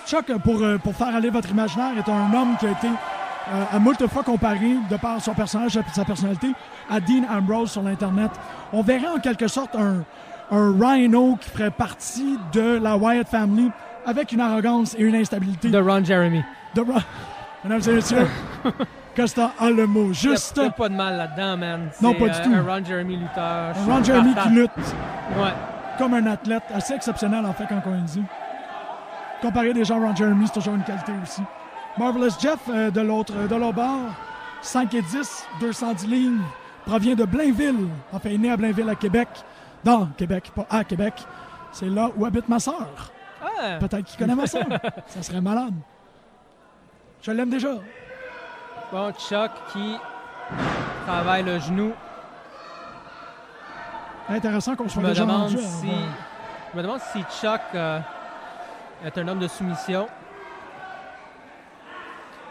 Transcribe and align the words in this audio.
Chuck, 0.07 0.27
pour, 0.43 0.63
euh, 0.63 0.79
pour 0.79 0.95
faire 0.95 1.15
aller 1.15 1.31
votre 1.31 1.51
imaginaire, 1.51 1.93
est 1.99 2.09
un 2.11 2.33
homme 2.35 2.57
qui 2.59 2.67
a 2.67 2.71
été 2.71 2.89
euh, 2.89 3.65
à 3.73 3.79
moult 3.79 4.07
fois 4.09 4.23
comparé, 4.23 4.77
de 4.91 4.97
par 4.97 5.21
son 5.21 5.33
personnage 5.35 5.77
et 5.77 5.83
sa 5.93 6.05
personnalité, 6.05 6.49
à 6.91 7.01
Dean 7.01 7.23
Ambrose 7.31 7.71
sur 7.73 7.83
l'Internet. 7.83 8.31
On 8.73 8.83
verrait 8.83 9.09
en 9.17 9.19
quelque 9.21 9.49
sorte 9.49 9.75
un, 9.77 10.05
un 10.51 10.75
Rhino 10.79 11.37
qui 11.41 11.49
ferait 11.51 11.71
partie 11.71 12.39
de 12.53 12.79
la 12.83 12.97
Wyatt 12.97 13.29
Family 13.29 13.71
avec 14.07 14.33
une 14.33 14.41
arrogance 14.41 14.95
et 14.99 15.03
une 15.03 15.15
instabilité. 15.15 15.71
De 15.71 15.79
Ron 15.79 16.05
Jeremy. 16.05 16.43
De 16.75 16.81
Ron- 16.83 17.01
Mesdames 17.65 17.81
et 17.89 17.95
messieurs, 17.95 18.27
Costa 19.17 19.53
a 19.61 19.71
le 19.71 19.87
mot 19.87 20.07
Il 20.09 20.15
juste. 20.15 20.57
n'y 20.59 20.67
a 20.67 20.71
pas 20.71 20.89
de 20.89 20.95
mal 20.95 21.17
là-dedans, 21.17 21.57
man. 21.57 21.89
Non, 22.01 22.13
pas 22.15 22.25
du 22.29 22.31
euh, 22.31 22.45
tout. 22.45 22.51
Un 22.55 22.63
Ron 22.63 22.85
Jeremy 22.85 23.17
lutteur. 23.17 23.75
Un 23.89 23.93
Ron 23.95 24.03
Jeremy 24.03 24.35
qui 24.35 24.49
lutte 24.55 24.71
Ouais. 25.37 25.53
comme 25.99 26.15
un 26.15 26.27
athlète, 26.27 26.65
assez 26.75 26.95
exceptionnel 26.95 27.45
en 27.47 27.53
fait 27.53 27.65
quand 27.69 27.81
on 27.87 27.91
le 27.93 27.99
dit. 28.01 28.23
Comparé 29.43 29.73
des 29.75 29.85
gens 29.85 29.99
Ron 30.01 30.15
Jeremy, 30.15 30.47
c'est 30.47 30.55
toujours 30.55 30.75
une 30.75 30.85
qualité 30.85 31.13
aussi. 31.23 31.43
Marvelous 31.99 32.31
Jeff, 32.41 32.61
euh, 32.69 32.91
de 32.91 33.01
l'autre 33.01 33.35
de 33.49 33.55
l'autre 33.57 33.75
bord, 33.75 34.11
5 34.63 34.95
et 34.95 35.03
10, 35.03 35.47
210 35.61 36.07
livres, 36.07 36.45
provient 36.87 37.15
de 37.17 37.25
Blainville. 37.25 37.89
En 38.13 38.19
fait, 38.21 38.31
il 38.31 38.35
est 38.37 38.39
né 38.39 38.51
à 38.53 38.57
Blainville, 38.57 38.89
à 38.89 38.95
Québec. 38.95 39.29
Dans 39.85 40.07
Québec, 40.17 40.53
pas 40.55 40.67
à 40.71 40.85
Québec. 40.85 41.15
C'est 41.73 41.87
là 41.89 42.09
où 42.17 42.25
habite 42.25 42.49
ma 42.49 42.61
sœur. 42.61 42.89
Ah, 43.43 43.79
Peut-être 43.81 44.05
qu'il 44.05 44.19
connaît 44.19 44.37
ma 44.37 44.47
sœur. 44.47 44.65
Ça 45.09 45.23
serait 45.23 45.41
malade. 45.41 45.75
Je 47.21 47.33
l'aime 47.33 47.51
déjà. 47.51 47.75
bon, 48.93 49.13
Chuck 49.13 49.51
qui 49.73 49.97
travaille 51.07 51.43
le 51.43 51.59
genou. 51.59 51.93
Intéressant 54.29 54.77
qu'on 54.77 54.85
Je 54.87 54.93
soit 54.93 55.03
me 55.03 55.09
déjà 55.09 55.23
demande 55.23 55.43
rendu 55.43 55.57
à 55.57 55.61
si, 55.61 55.91
je 56.73 56.77
me 56.77 56.83
demande 56.83 57.01
si 57.13 57.23
Chuck 57.41 57.61
euh, 57.75 57.99
est 59.05 59.19
un 59.19 59.29
homme 59.29 59.39
de 59.39 59.49
soumission. 59.49 60.09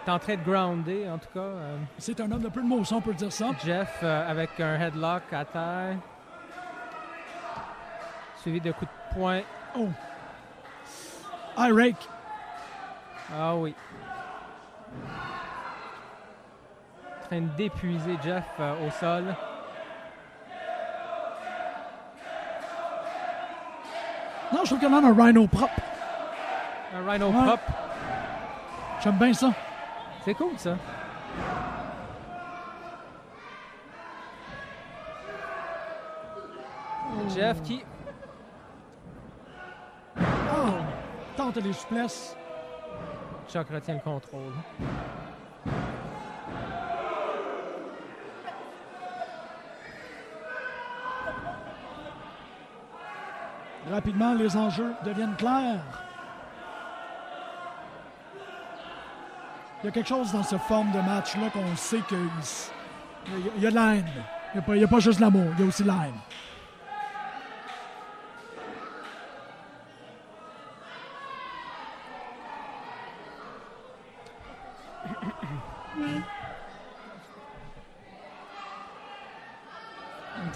T'es 0.05 0.11
en 0.11 0.19
train 0.19 0.35
de 0.35 0.43
grounder, 0.43 1.07
en 1.09 1.17
tout 1.17 1.29
cas. 1.33 1.39
euh, 1.39 1.77
C'est 1.97 2.19
un 2.19 2.31
homme 2.31 2.41
de 2.41 2.49
peu 2.49 2.61
de 2.61 2.65
mots, 2.67 2.81
on 2.91 3.01
peut 3.01 3.13
dire 3.13 3.31
ça. 3.31 3.49
Jeff 3.63 3.99
euh, 4.01 4.29
avec 4.29 4.59
un 4.59 4.79
headlock 4.79 5.21
à 5.31 5.45
terre. 5.45 5.95
Suivi 8.41 8.59
de 8.59 8.71
coups 8.71 8.89
de 8.91 9.13
poing. 9.15 9.41
Oh. 9.77 9.87
High 11.57 11.71
rake. 11.73 12.09
Ah 13.37 13.55
oui. 13.55 13.75
En 17.21 17.27
train 17.27 17.41
d'épuiser 17.55 18.17
Jeff 18.23 18.43
euh, 18.59 18.87
au 18.87 18.89
sol. 18.91 19.35
Non, 24.51 24.59
je 24.63 24.65
trouve 24.65 24.79
qu'il 24.79 24.89
y 24.89 24.91
en 24.91 25.03
a 25.03 25.07
un 25.07 25.13
rhino 25.13 25.47
propre. 25.47 25.79
Un 26.93 27.09
rhino 27.09 27.27
Ouais. 27.29 27.45
pop. 27.45 27.59
J'aime 29.03 29.17
bien 29.17 29.33
ça. 29.33 29.51
C'est 30.23 30.33
cool 30.33 30.57
ça. 30.57 30.75
Jeff 37.33 37.61
qui. 37.63 37.83
Oh. 40.17 40.79
Tente 41.37 41.57
les 41.57 41.73
souplesses. 41.73 42.35
Chuck 43.49 43.69
retient 43.69 43.95
le 43.95 43.99
contrôle. 44.01 44.53
Rapidement, 53.89 54.33
les 54.33 54.55
enjeux 54.55 54.93
deviennent 55.03 55.35
clairs. 55.35 56.03
Il 59.83 59.87
y 59.87 59.89
a 59.89 59.91
quelque 59.91 60.07
chose 60.09 60.31
dans 60.31 60.43
cette 60.43 60.61
forme 60.61 60.91
de 60.91 60.99
match-là 60.99 61.49
qu'on 61.51 61.75
sait 61.75 62.01
qu'il 62.07 62.17
il 63.57 63.63
y 63.63 63.67
a- 63.67 63.69
de 63.71 63.75
la 63.75 63.95
haine. 63.95 64.05
Il 64.67 64.73
n'y 64.73 64.81
a, 64.83 64.85
a 64.85 64.87
pas 64.89 64.99
juste 64.99 65.19
l'amour, 65.19 65.45
il 65.57 65.61
y 65.61 65.63
a 65.63 65.67
aussi 65.67 65.83
de 65.83 65.87
la 65.87 65.93
haine. 66.05 66.19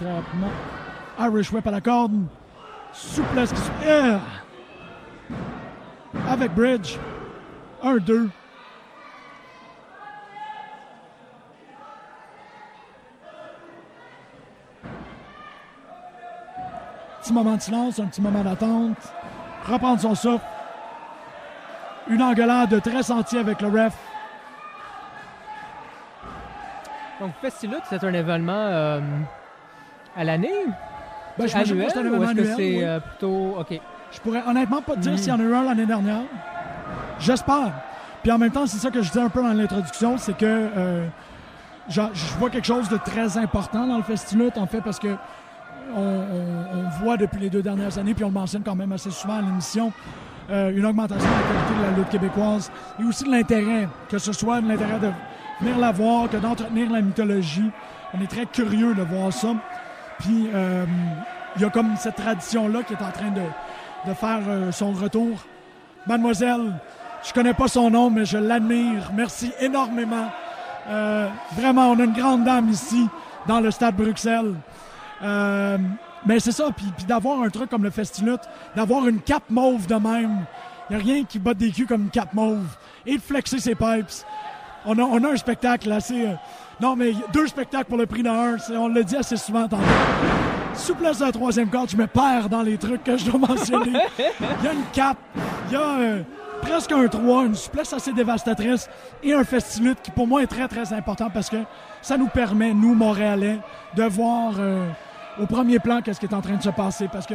Rapidement. 0.00 0.52
Irish 1.18 1.52
whip 1.52 1.66
à 1.66 1.70
la 1.70 1.80
corde. 1.80 2.12
Souplesse 2.92 3.52
qui. 3.52 3.60
Ah! 3.88 4.20
Avec 6.28 6.52
bridge. 6.54 6.96
1-2. 7.82 8.28
Moment 17.36 17.56
de 17.56 17.60
silence, 17.62 17.98
un 18.00 18.06
petit 18.06 18.20
moment 18.20 18.42
d'attente. 18.42 18.96
Reprendre 19.68 20.00
son 20.00 20.14
souffle. 20.14 20.44
Une 22.08 22.22
engueulade 22.22 22.80
très 22.82 23.02
sentie 23.02 23.36
avec 23.38 23.60
le 23.60 23.68
ref. 23.68 23.94
Donc, 27.20 27.32
Festilut, 27.40 27.76
c'est 27.88 28.02
un 28.04 28.12
événement 28.12 28.52
euh, 28.54 29.00
à 30.16 30.24
l'année? 30.24 30.50
Ben, 31.38 31.46
j'imagine 31.48 31.72
annuel? 31.76 31.90
c'est 31.92 31.98
un 31.98 32.06
événement 32.06 32.26
que 32.26 32.30
annuel, 32.40 32.54
oui. 32.58 32.84
euh, 32.84 33.00
plutôt. 33.00 33.56
OK. 33.58 33.80
Je 34.12 34.20
pourrais 34.20 34.42
honnêtement 34.46 34.82
pas 34.82 34.94
te 34.94 35.00
dire 35.00 35.12
Mm. 35.12 35.16
s'il 35.18 35.28
y 35.28 35.32
en 35.32 35.40
a 35.40 35.42
eu 35.42 35.54
un 35.54 35.64
l'année 35.64 35.86
dernière. 35.86 36.22
J'espère. 37.18 37.72
Puis 38.22 38.30
en 38.32 38.38
même 38.38 38.50
temps, 38.50 38.66
c'est 38.66 38.78
ça 38.78 38.90
que 38.90 39.00
je 39.02 39.08
disais 39.08 39.22
un 39.22 39.28
peu 39.28 39.42
dans 39.42 39.52
l'introduction, 39.52 40.18
c'est 40.18 40.36
que 40.36 40.44
euh, 40.46 41.06
je, 41.88 42.00
je 42.12 42.34
vois 42.38 42.50
quelque 42.50 42.66
chose 42.66 42.88
de 42.88 42.96
très 42.98 43.36
important 43.38 43.86
dans 43.86 43.96
le 43.96 44.02
Festilut, 44.02 44.50
en 44.56 44.66
fait, 44.66 44.80
parce 44.80 44.98
que 44.98 45.16
on, 45.94 47.02
voit 47.02 47.16
depuis 47.16 47.40
les 47.40 47.50
deux 47.50 47.62
dernières 47.62 47.98
années, 47.98 48.14
puis 48.14 48.24
on 48.24 48.28
le 48.28 48.34
mentionne 48.34 48.62
quand 48.62 48.74
même 48.74 48.92
assez 48.92 49.10
souvent 49.10 49.34
à 49.34 49.42
l'émission, 49.42 49.92
euh, 50.50 50.70
une 50.70 50.86
augmentation 50.86 51.28
de 51.28 51.34
la 51.34 51.40
qualité 51.40 51.74
de 51.78 51.90
la 51.90 51.98
lutte 51.98 52.08
québécoise 52.08 52.70
et 53.00 53.04
aussi 53.04 53.24
de 53.24 53.30
l'intérêt, 53.30 53.88
que 54.08 54.18
ce 54.18 54.32
soit 54.32 54.60
de 54.60 54.68
l'intérêt 54.68 54.98
de 54.98 55.10
venir 55.60 55.78
la 55.78 55.92
voir, 55.92 56.28
que 56.30 56.36
d'entretenir 56.36 56.90
la 56.90 57.00
mythologie. 57.00 57.70
On 58.14 58.22
est 58.22 58.28
très 58.28 58.46
curieux 58.46 58.94
de 58.94 59.02
voir 59.02 59.32
ça. 59.32 59.48
Puis 60.20 60.48
euh, 60.54 60.84
il 61.56 61.62
y 61.62 61.64
a 61.64 61.70
comme 61.70 61.96
cette 61.96 62.16
tradition-là 62.16 62.82
qui 62.82 62.94
est 62.94 63.02
en 63.02 63.10
train 63.10 63.30
de, 63.30 64.14
faire 64.14 64.40
euh, 64.48 64.72
son 64.72 64.92
retour. 64.92 65.44
Mademoiselle, 66.06 66.74
je 67.26 67.32
connais 67.32 67.54
pas 67.54 67.68
son 67.68 67.90
nom, 67.90 68.08
mais 68.08 68.24
je 68.24 68.38
l'admire. 68.38 69.10
Merci 69.14 69.52
énormément. 69.60 70.30
Vraiment, 71.56 71.90
on 71.90 71.98
a 71.98 72.04
une 72.04 72.12
grande 72.12 72.44
dame 72.44 72.68
ici, 72.70 73.08
dans 73.48 73.58
le 73.58 73.72
stade 73.72 73.96
Bruxelles. 73.96 74.54
Euh, 75.22 75.78
mais 76.26 76.40
c'est 76.40 76.52
ça, 76.52 76.68
puis, 76.76 76.86
d'avoir 77.06 77.42
un 77.42 77.48
truc 77.48 77.70
comme 77.70 77.84
le 77.84 77.90
Festilut, 77.90 78.38
d'avoir 78.74 79.06
une 79.06 79.20
cape 79.20 79.48
mauve 79.50 79.86
de 79.86 79.94
même. 79.94 80.44
Il 80.88 80.96
n'y 80.96 81.02
a 81.02 81.04
rien 81.04 81.24
qui 81.24 81.38
botte 81.38 81.58
des 81.58 81.70
culs 81.70 81.86
comme 81.86 82.02
une 82.02 82.10
cape 82.10 82.34
mauve. 82.34 82.66
Et 83.04 83.16
de 83.16 83.22
flexer 83.22 83.58
ses 83.58 83.74
pipes. 83.74 84.06
On 84.84 84.98
a, 84.98 85.02
on 85.02 85.22
a 85.24 85.32
un 85.32 85.36
spectacle 85.36 85.90
assez... 85.90 86.26
euh, 86.26 86.34
non, 86.80 86.94
mais 86.94 87.12
deux 87.32 87.46
spectacles 87.46 87.86
pour 87.86 87.96
le 87.96 88.06
prix 88.06 88.22
d'un. 88.22 88.56
On 88.72 88.88
le 88.88 89.02
dit 89.02 89.16
assez 89.16 89.36
souvent 89.36 89.66
tantôt. 89.66 89.82
Souplesse 90.74 91.18
de 91.18 91.24
la 91.24 91.32
troisième 91.32 91.70
corde, 91.70 91.88
je 91.88 91.96
me 91.96 92.06
perds 92.06 92.50
dans 92.50 92.62
les 92.62 92.76
trucs 92.76 93.02
que 93.02 93.16
je 93.16 93.30
dois 93.30 93.40
mentionner. 93.40 93.98
Il 94.18 94.24
y 94.64 94.68
a 94.68 94.72
une 94.72 94.84
cape, 94.92 95.16
il 95.68 95.72
y 95.72 95.76
a 95.76 95.98
euh, 95.98 96.22
presque 96.60 96.92
un 96.92 97.08
3, 97.08 97.46
une 97.46 97.54
souplesse 97.54 97.94
assez 97.94 98.12
dévastatrice 98.12 98.88
et 99.22 99.32
un 99.32 99.42
festilute 99.42 100.02
qui 100.02 100.10
pour 100.10 100.26
moi 100.26 100.42
est 100.42 100.46
très 100.46 100.68
très 100.68 100.92
important 100.92 101.30
parce 101.30 101.48
que 101.48 101.56
ça 102.02 102.18
nous 102.18 102.28
permet, 102.28 102.74
nous 102.74 102.94
Montréalais, 102.94 103.58
de 103.96 104.02
voir 104.02 104.52
euh, 104.58 104.86
au 105.40 105.46
premier 105.46 105.78
plan 105.78 106.00
qu'est-ce 106.02 106.20
qui 106.20 106.26
est 106.26 106.34
en 106.34 106.40
train 106.40 106.56
de 106.56 106.62
se 106.62 106.70
passer? 106.70 107.08
Parce 107.10 107.26
que 107.26 107.34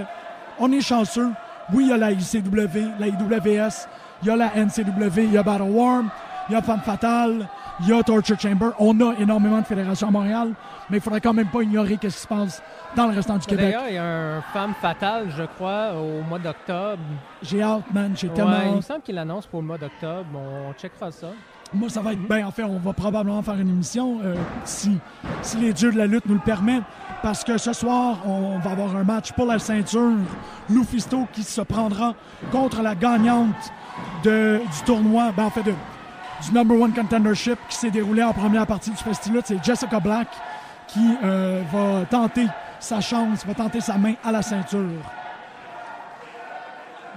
on 0.60 0.72
est 0.72 0.82
chanceux. 0.82 1.30
Oui, 1.74 1.86
il 1.86 1.90
y 1.90 1.94
a 1.94 1.98
la 1.98 2.12
ICW, 2.12 3.00
la 3.00 3.08
IWS, 3.08 3.88
il 4.24 4.28
y 4.28 4.30
a 4.30 4.36
la 4.36 4.48
NCW, 4.56 5.20
il 5.24 5.32
y 5.34 5.38
a 5.38 5.44
Battle 5.44 5.64
Worm, 5.70 6.10
il 6.50 6.54
y 6.54 6.56
a 6.56 6.62
Femme 6.62 6.82
Fatale, 6.82 7.48
il 7.80 7.88
y 7.88 7.94
a 7.94 8.04
Torture 8.04 8.38
Chamber. 8.40 8.70
On 8.80 9.00
a 9.00 9.14
énormément 9.20 9.60
de 9.60 9.66
fédérations 9.66 10.10
à 10.10 10.12
Montréal, 10.12 10.52
mais 10.90 10.98
il 10.98 11.02
faudrait 11.02 11.22
quand 11.22 11.34
même 11.34 11.48
pas 11.48 11.62
ignorer 11.62 11.94
ce 11.96 12.00
qui 12.08 12.12
se 12.12 12.28
passe 12.28 12.62
dans 12.96 13.08
le 13.08 13.16
restant 13.16 13.38
du 13.38 13.46
Québec. 13.46 13.66
D'ailleurs, 13.68 13.88
il 13.88 13.96
y 13.96 13.98
a 13.98 14.04
un 14.38 14.42
femme 14.54 14.74
fatale, 14.82 15.30
je 15.38 15.44
crois, 15.44 15.92
au 15.94 16.22
mois 16.28 16.40
d'octobre. 16.40 17.02
J'ai 17.42 17.62
hâte, 17.62 17.84
man. 17.94 18.12
J'ai 18.16 18.28
Ouais, 18.28 18.34
tellement 18.34 18.58
il 18.72 18.76
me 18.78 18.82
semble 18.82 19.02
qu'il 19.02 19.16
l'annonce 19.16 19.46
pour 19.46 19.62
le 19.62 19.68
mois 19.68 19.78
d'octobre. 19.78 20.26
On 20.36 20.74
checkera 20.74 21.12
ça. 21.12 21.28
Moi, 21.74 21.88
ça 21.88 22.02
va 22.02 22.12
être 22.12 22.28
bien. 22.28 22.46
En 22.46 22.52
fait, 22.52 22.64
on 22.64 22.80
va 22.80 22.92
probablement 22.92 23.42
faire 23.44 23.54
une 23.54 23.70
émission 23.70 24.20
euh, 24.26 24.36
si, 24.66 24.98
si 25.42 25.56
les 25.58 25.72
dieux 25.72 25.92
de 25.94 25.98
la 25.98 26.06
lutte 26.06 26.26
nous 26.26 26.34
le 26.34 26.42
permettent. 26.42 26.84
Parce 27.22 27.44
que 27.44 27.58
ce 27.58 27.74
soir, 27.74 28.18
on 28.26 28.58
va 28.60 28.72
avoir 28.72 28.96
un 28.96 29.04
match 29.04 29.32
pour 29.34 29.46
la 29.46 29.60
ceinture. 29.60 30.14
Lufisto 30.70 31.28
qui 31.32 31.44
se 31.44 31.62
prendra 31.62 32.16
contre 32.52 32.82
la 32.82 32.96
gagnante 32.96 33.72
du 34.24 34.60
tournoi. 34.86 35.32
Ben, 35.36 35.46
en 35.46 35.50
fait, 35.52 35.64
du 35.64 36.52
number 36.52 36.80
one 36.80 36.94
contendership 36.94 37.60
qui 37.70 37.76
s'est 37.76 37.92
déroulé 37.92 38.24
en 38.24 38.34
première 38.34 38.66
partie 38.66 38.90
du 38.90 38.98
festival. 38.98 39.44
C'est 39.46 39.64
Jessica 39.64 40.00
Black 40.00 40.28
qui 40.88 41.16
euh, 41.24 41.62
va 41.72 42.06
tenter 42.06 42.48
sa 42.80 43.00
chance, 43.00 43.46
va 43.46 43.54
tenter 43.54 43.82
sa 43.82 43.98
main 43.98 44.16
à 44.24 44.32
la 44.32 44.42
ceinture. 44.42 44.90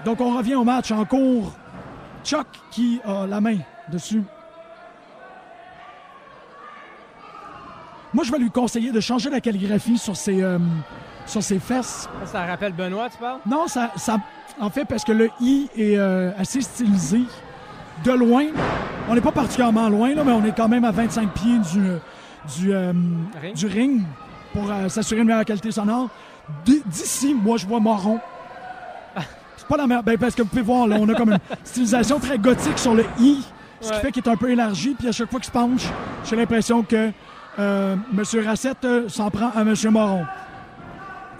Donc 0.05 0.21
on 0.21 0.37
revient 0.37 0.55
au 0.55 0.65
match 0.65 0.91
en 0.91 1.05
cours. 1.07 1.53
Chuck 2.23 2.47
qui 2.71 3.01
a 3.07 3.27
la 3.27 3.41
main 3.41 3.59
dessus. 3.89 4.23
Moi, 8.15 8.23
je 8.25 8.31
vais 8.33 8.39
lui 8.39 8.51
conseiller 8.51 8.93
de 8.93 9.01
changer 9.01 9.29
la 9.29 9.41
calligraphie 9.41 9.99
sur 9.99 10.15
ses, 10.17 10.41
euh, 10.43 10.59
sur 11.27 11.43
ses 11.43 11.59
fesses. 11.59 12.09
Ça, 12.27 12.47
rappelle 12.47 12.73
Benoît, 12.73 13.11
tu 13.11 13.19
parles? 13.19 13.41
Non, 13.45 13.67
ça, 13.67 13.91
ça, 13.97 14.19
en 14.61 14.71
fait, 14.71 14.85
parce 14.85 15.03
que 15.05 15.13
le 15.13 15.31
I 15.41 15.69
est 15.77 15.97
euh, 15.99 16.31
assez 16.39 16.61
stylisé. 16.61 17.23
De 18.05 18.11
loin, 18.13 18.47
on 19.09 19.15
n'est 19.15 19.21
pas 19.21 19.31
particulièrement 19.33 19.89
loin, 19.89 20.15
là, 20.15 20.23
mais 20.25 20.33
on 20.33 20.45
est 20.45 20.55
quand 20.57 20.69
même 20.69 20.85
à 20.85 20.91
25 20.91 21.33
pieds 21.33 21.59
du, 21.73 21.81
du, 22.59 22.73
euh, 22.75 22.93
Ring. 23.41 23.55
du 23.55 23.67
ring 23.67 24.03
pour 24.53 24.69
s'assurer 24.89 25.21
une 25.21 25.29
meilleure 25.29 25.45
qualité 25.45 25.71
sonore. 25.71 26.09
D'ici, 26.65 27.35
moi, 27.35 27.57
je 27.57 27.67
vois 27.67 27.79
marron. 27.81 28.19
C'est 29.57 29.67
pas 29.69 29.77
la 29.77 29.87
meilleure. 29.87 30.03
Ben, 30.03 30.19
parce 30.19 30.35
que 30.35 30.43
vous 30.43 30.49
pouvez 30.49 30.63
voir, 30.63 30.87
là, 30.89 30.97
on 31.01 31.09
a 31.09 31.15
comme 31.15 31.31
une 31.33 31.39
stylisation 31.63 32.19
très 32.19 32.37
gothique 32.39 32.79
sur 32.79 32.95
le 32.95 33.05
I, 33.21 33.45
ce 33.81 33.89
qui 33.91 33.95
Ouais. 33.95 34.01
fait 34.03 34.13
qu'il 34.13 34.25
est 34.25 34.29
un 34.29 34.37
peu 34.37 34.51
élargi. 34.51 34.95
Puis 34.99 35.09
à 35.09 35.13
chaque 35.13 35.31
fois 35.31 35.39
qu'il 35.39 35.47
se 35.47 35.53
penche, 35.53 35.83
j'ai 36.25 36.35
l'impression 36.37 36.83
que 36.83 37.11
euh, 37.59 37.97
M. 38.13 38.45
Racette 38.45 38.85
euh, 38.85 39.09
s'en 39.09 39.31
prend 39.31 39.51
à 39.51 39.63
M. 39.63 39.75
Moron. 39.91 40.25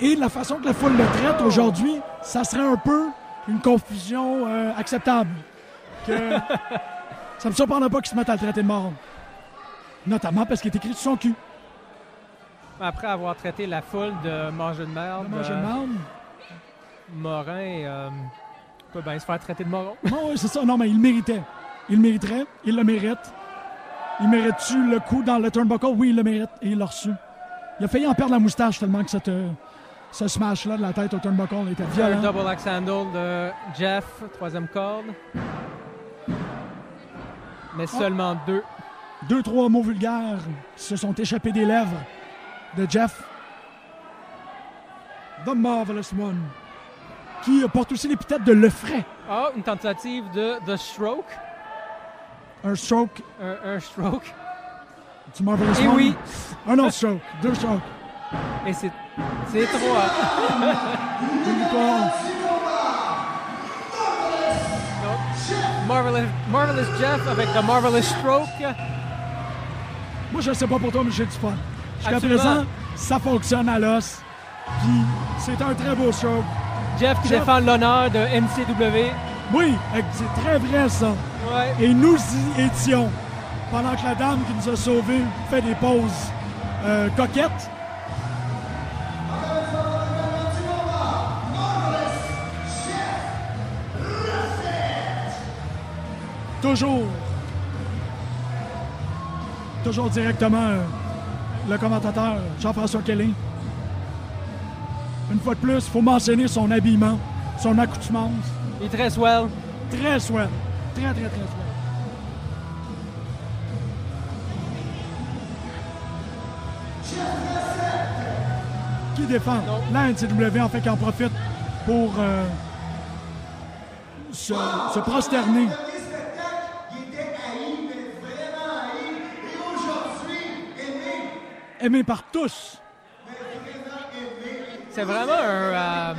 Et 0.01 0.17
la 0.17 0.29
façon 0.29 0.57
que 0.57 0.67
la 0.67 0.75
foule 0.75 0.97
le 0.97 1.05
traite 1.05 1.41
aujourd'hui, 1.43 1.97
ça 2.23 2.45
serait 2.45 2.67
un 2.67 2.77
peu 2.77 3.07
une 3.49 3.61
confusion 3.61 4.47
euh, 4.47 4.73
acceptable. 4.77 5.31
Que 6.07 6.13
ça 7.39 7.49
me 7.49 7.55
surprendrait 7.55 7.91
pas 7.91 8.01
qu'il 8.01 8.11
se 8.11 8.17
mette 8.17 8.29
à 8.29 8.33
le 8.33 8.39
traiter 8.39 8.63
de 8.63 8.67
moron. 8.67 8.93
Notamment 10.07 10.45
parce 10.45 10.61
qu'il 10.61 10.73
est 10.73 10.77
écrit 10.77 10.95
sur 10.95 11.13
son 11.13 11.17
cul. 11.17 11.35
Après 12.81 13.07
avoir 13.07 13.37
traité 13.37 13.67
la 13.67 13.83
foule 13.83 14.13
de 14.25 14.51
manger 14.51 14.85
de 14.85 14.91
merde, 14.91 15.29
manger 15.29 15.51
de 15.51 15.55
euh, 15.55 15.63
marde. 15.63 15.91
Morin 17.17 18.11
peut 18.93 19.03
bien 19.03 19.19
se 19.19 19.25
faire 19.25 19.39
traiter 19.39 19.65
de 19.65 19.69
moron. 19.69 19.95
Non, 20.05 20.31
oui, 20.31 20.37
c'est 20.37 20.49
ça. 20.49 20.65
Non, 20.65 20.77
mais 20.77 20.89
il 20.89 20.97
le 20.97 21.01
méritait. 21.01 21.43
Il 21.89 21.97
le 21.97 22.03
mériterait. 22.03 22.47
Il 22.65 22.77
le 22.77 22.85
mérite. 22.85 23.33
Il 24.21 24.29
mérite-tu 24.29 24.91
le 24.91 25.01
coup 25.01 25.23
dans 25.23 25.39
le 25.39 25.51
turnbuckle? 25.51 25.87
Oui, 25.97 26.11
il 26.11 26.17
le 26.17 26.23
mérite. 26.23 26.51
Et 26.63 26.69
il 26.69 26.79
l'a 26.79 26.87
reçu. 26.87 27.11
Il 27.81 27.85
a 27.85 27.89
failli 27.89 28.07
en 28.07 28.15
perdre 28.15 28.33
la 28.33 28.39
moustache 28.39 28.79
tellement 28.79 29.03
que 29.03 29.11
cette, 29.11 29.29
euh, 29.29 29.49
ce 30.13 30.29
smash-là 30.29 30.77
de 30.77 30.83
la 30.83 30.93
tête 30.93 31.13
au 31.15 31.19
turnbuckle 31.19 31.71
était 31.73 31.83
Un 31.83 31.87
violent. 31.87 32.21
double 32.33 32.49
axe 32.49 32.67
handle 32.67 33.13
de 33.13 33.51
Jeff, 33.77 34.05
troisième 34.35 34.69
corde. 34.69 35.07
Mais 37.77 37.87
seulement 37.87 38.37
deux. 38.47 38.63
Deux, 39.29 39.43
trois 39.43 39.69
mots 39.69 39.83
vulgaires 39.83 40.39
se 40.77 40.95
sont 40.97 41.13
échappés 41.15 41.51
des 41.51 41.65
lèvres 41.65 41.97
de 42.77 42.87
Jeff. 42.89 43.23
The 45.45 45.55
Marvelous 45.55 46.13
One. 46.21 46.41
Qui 47.43 47.63
porte 47.73 47.93
aussi 47.93 48.07
l'épithète 48.09 48.45
de 48.45 48.53
Le 48.53 48.71
Frais. 48.71 49.05
Ah, 49.29 49.49
une 49.57 49.63
tentative 49.63 50.25
de 50.33 50.55
The 50.67 50.77
Stroke. 50.77 51.25
Un 52.65 52.75
stroke 52.75 53.23
Un, 53.43 53.75
un 53.77 53.81
stroke. 53.81 54.33
du 55.37 55.43
Marvelous 55.43 55.81
Et 55.81 55.87
One. 55.89 55.95
oui, 55.97 56.15
Un 56.69 56.79
autre 56.79 56.93
stroke. 56.93 57.21
Deux 57.43 57.55
strokes. 57.55 57.81
et 58.67 58.73
c'est 58.73 58.91
c'est 59.53 59.67
trois. 59.67 60.05
Marvelous, 65.87 66.27
Marvelous 66.51 66.87
Jeff 66.99 67.21
avec 67.29 67.47
The 67.53 67.63
Marvelous 67.67 68.03
Stroke. 68.03 68.49
Moi, 70.33 70.41
je 70.41 70.53
sais 70.53 70.67
pas 70.67 70.79
pour 70.79 70.91
toi, 70.91 71.03
mais 71.05 71.11
j'ai 71.11 71.27
du 71.27 71.33
fun. 71.33 71.53
Jusqu'à 72.01 72.19
présent, 72.21 72.65
ça 72.97 73.19
fonctionne 73.19 73.69
à 73.69 73.79
l'os. 73.79 74.19
Puis, 74.83 75.03
c'est 75.39 75.61
un 75.63 75.75
très 75.75 75.95
beau 75.95 76.11
show. 76.11 76.43
Jeff 76.99 77.21
qui 77.23 77.29
Jeff. 77.29 77.41
défend 77.41 77.61
l'honneur 77.61 78.11
de 78.11 78.19
NCW. 78.19 79.11
Oui, 79.53 79.75
c'est 80.13 80.43
très 80.43 80.59
vrai, 80.59 80.89
ça. 80.89 81.09
Ouais. 81.09 81.85
Et 81.85 81.93
nous 81.93 82.17
y 82.17 82.61
étions. 82.63 83.11
Pendant 83.71 83.95
que 83.97 84.05
la 84.05 84.15
dame 84.15 84.41
qui 84.47 84.69
nous 84.69 84.73
a 84.73 84.77
sauvés 84.77 85.23
fait 85.51 85.61
des 85.61 85.75
pauses 85.75 86.31
euh, 86.85 87.09
coquettes. 87.17 87.71
Toujours. 96.63 97.03
Toujours 99.83 100.09
directement 100.09 100.57
euh, 100.63 100.83
le 101.69 101.77
commentateur 101.77 102.37
Jean-François 102.61 103.03
Kelly. 103.03 103.35
Une 105.33 105.41
fois 105.41 105.55
de 105.55 105.61
plus, 105.61 105.75
il 105.75 105.81
faut 105.81 106.01
mentionner 106.01 106.49
son 106.49 106.71
habillement, 106.71 107.19
son 107.59 107.79
accoutrement. 107.79 108.31
Il 108.85 108.89
est 108.89 108.97
très 108.99 109.09
swell. 109.09 109.49
Très 109.91 110.21
swell. 110.21 110.49
Très, 110.95 111.05
très, 111.05 111.13
très 111.15 111.29
swell. 111.29 111.49
Qui 119.17 119.23
défend? 119.23 119.57
La 119.91 120.09
NCW, 120.11 120.61
en 120.61 120.69
fait, 120.69 120.83
qui 120.83 120.91
en 120.91 120.99
profite 120.99 121.33
pour 121.87 122.13
euh, 122.19 122.45
se, 124.31 124.53
se 124.53 124.99
prosterner. 124.99 125.69
Aimé 131.81 132.05
par 132.05 132.23
tous. 132.25 132.83
C'est 134.91 135.05
vraiment 135.05 135.33
un, 135.33 136.13
euh, 136.13 136.15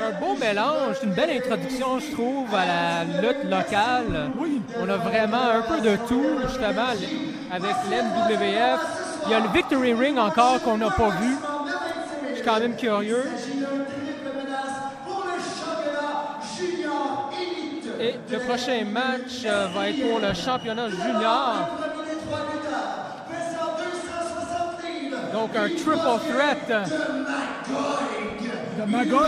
un 0.00 0.20
beau 0.20 0.34
mélange. 0.36 0.96
Une 1.02 1.12
belle 1.12 1.30
introduction, 1.30 1.98
je 1.98 2.12
trouve, 2.12 2.54
à 2.54 2.66
la 2.66 3.20
lutte 3.20 3.44
locale. 3.44 4.30
Oui. 4.38 4.60
On 4.80 4.88
a 4.88 4.96
vraiment 4.96 5.50
un 5.54 5.62
peu 5.62 5.80
de 5.80 5.96
tout, 6.08 6.24
justement, 6.46 6.88
avec 7.50 7.76
l'NWF. 7.90 8.80
Il 9.26 9.32
y 9.32 9.34
a 9.34 9.40
le 9.40 9.48
Victory 9.52 9.94
Ring 9.94 10.18
encore 10.18 10.62
qu'on 10.62 10.78
n'a 10.78 10.90
pas 10.90 11.10
vu. 11.10 11.36
Je 12.30 12.34
suis 12.36 12.44
quand 12.44 12.60
même 12.60 12.76
curieux. 12.76 13.24
Et 18.00 18.14
le 18.30 18.38
prochain 18.38 18.84
match 18.84 19.44
euh, 19.44 19.66
va 19.74 19.88
être 19.90 20.08
pour 20.08 20.20
le 20.20 20.32
championnat 20.32 20.88
junior. 20.88 21.68
Premier 21.80 22.10
des 22.10 22.16
trois 22.24 22.46
lutteurs, 22.52 23.26
pesant 23.28 23.74
260 23.76 25.02
livres. 25.02 25.32
Donc 25.32 25.56
un 25.56 25.68
triple 25.68 26.30
threat. 26.30 26.88
De 28.78 28.84
Magog. 28.84 29.20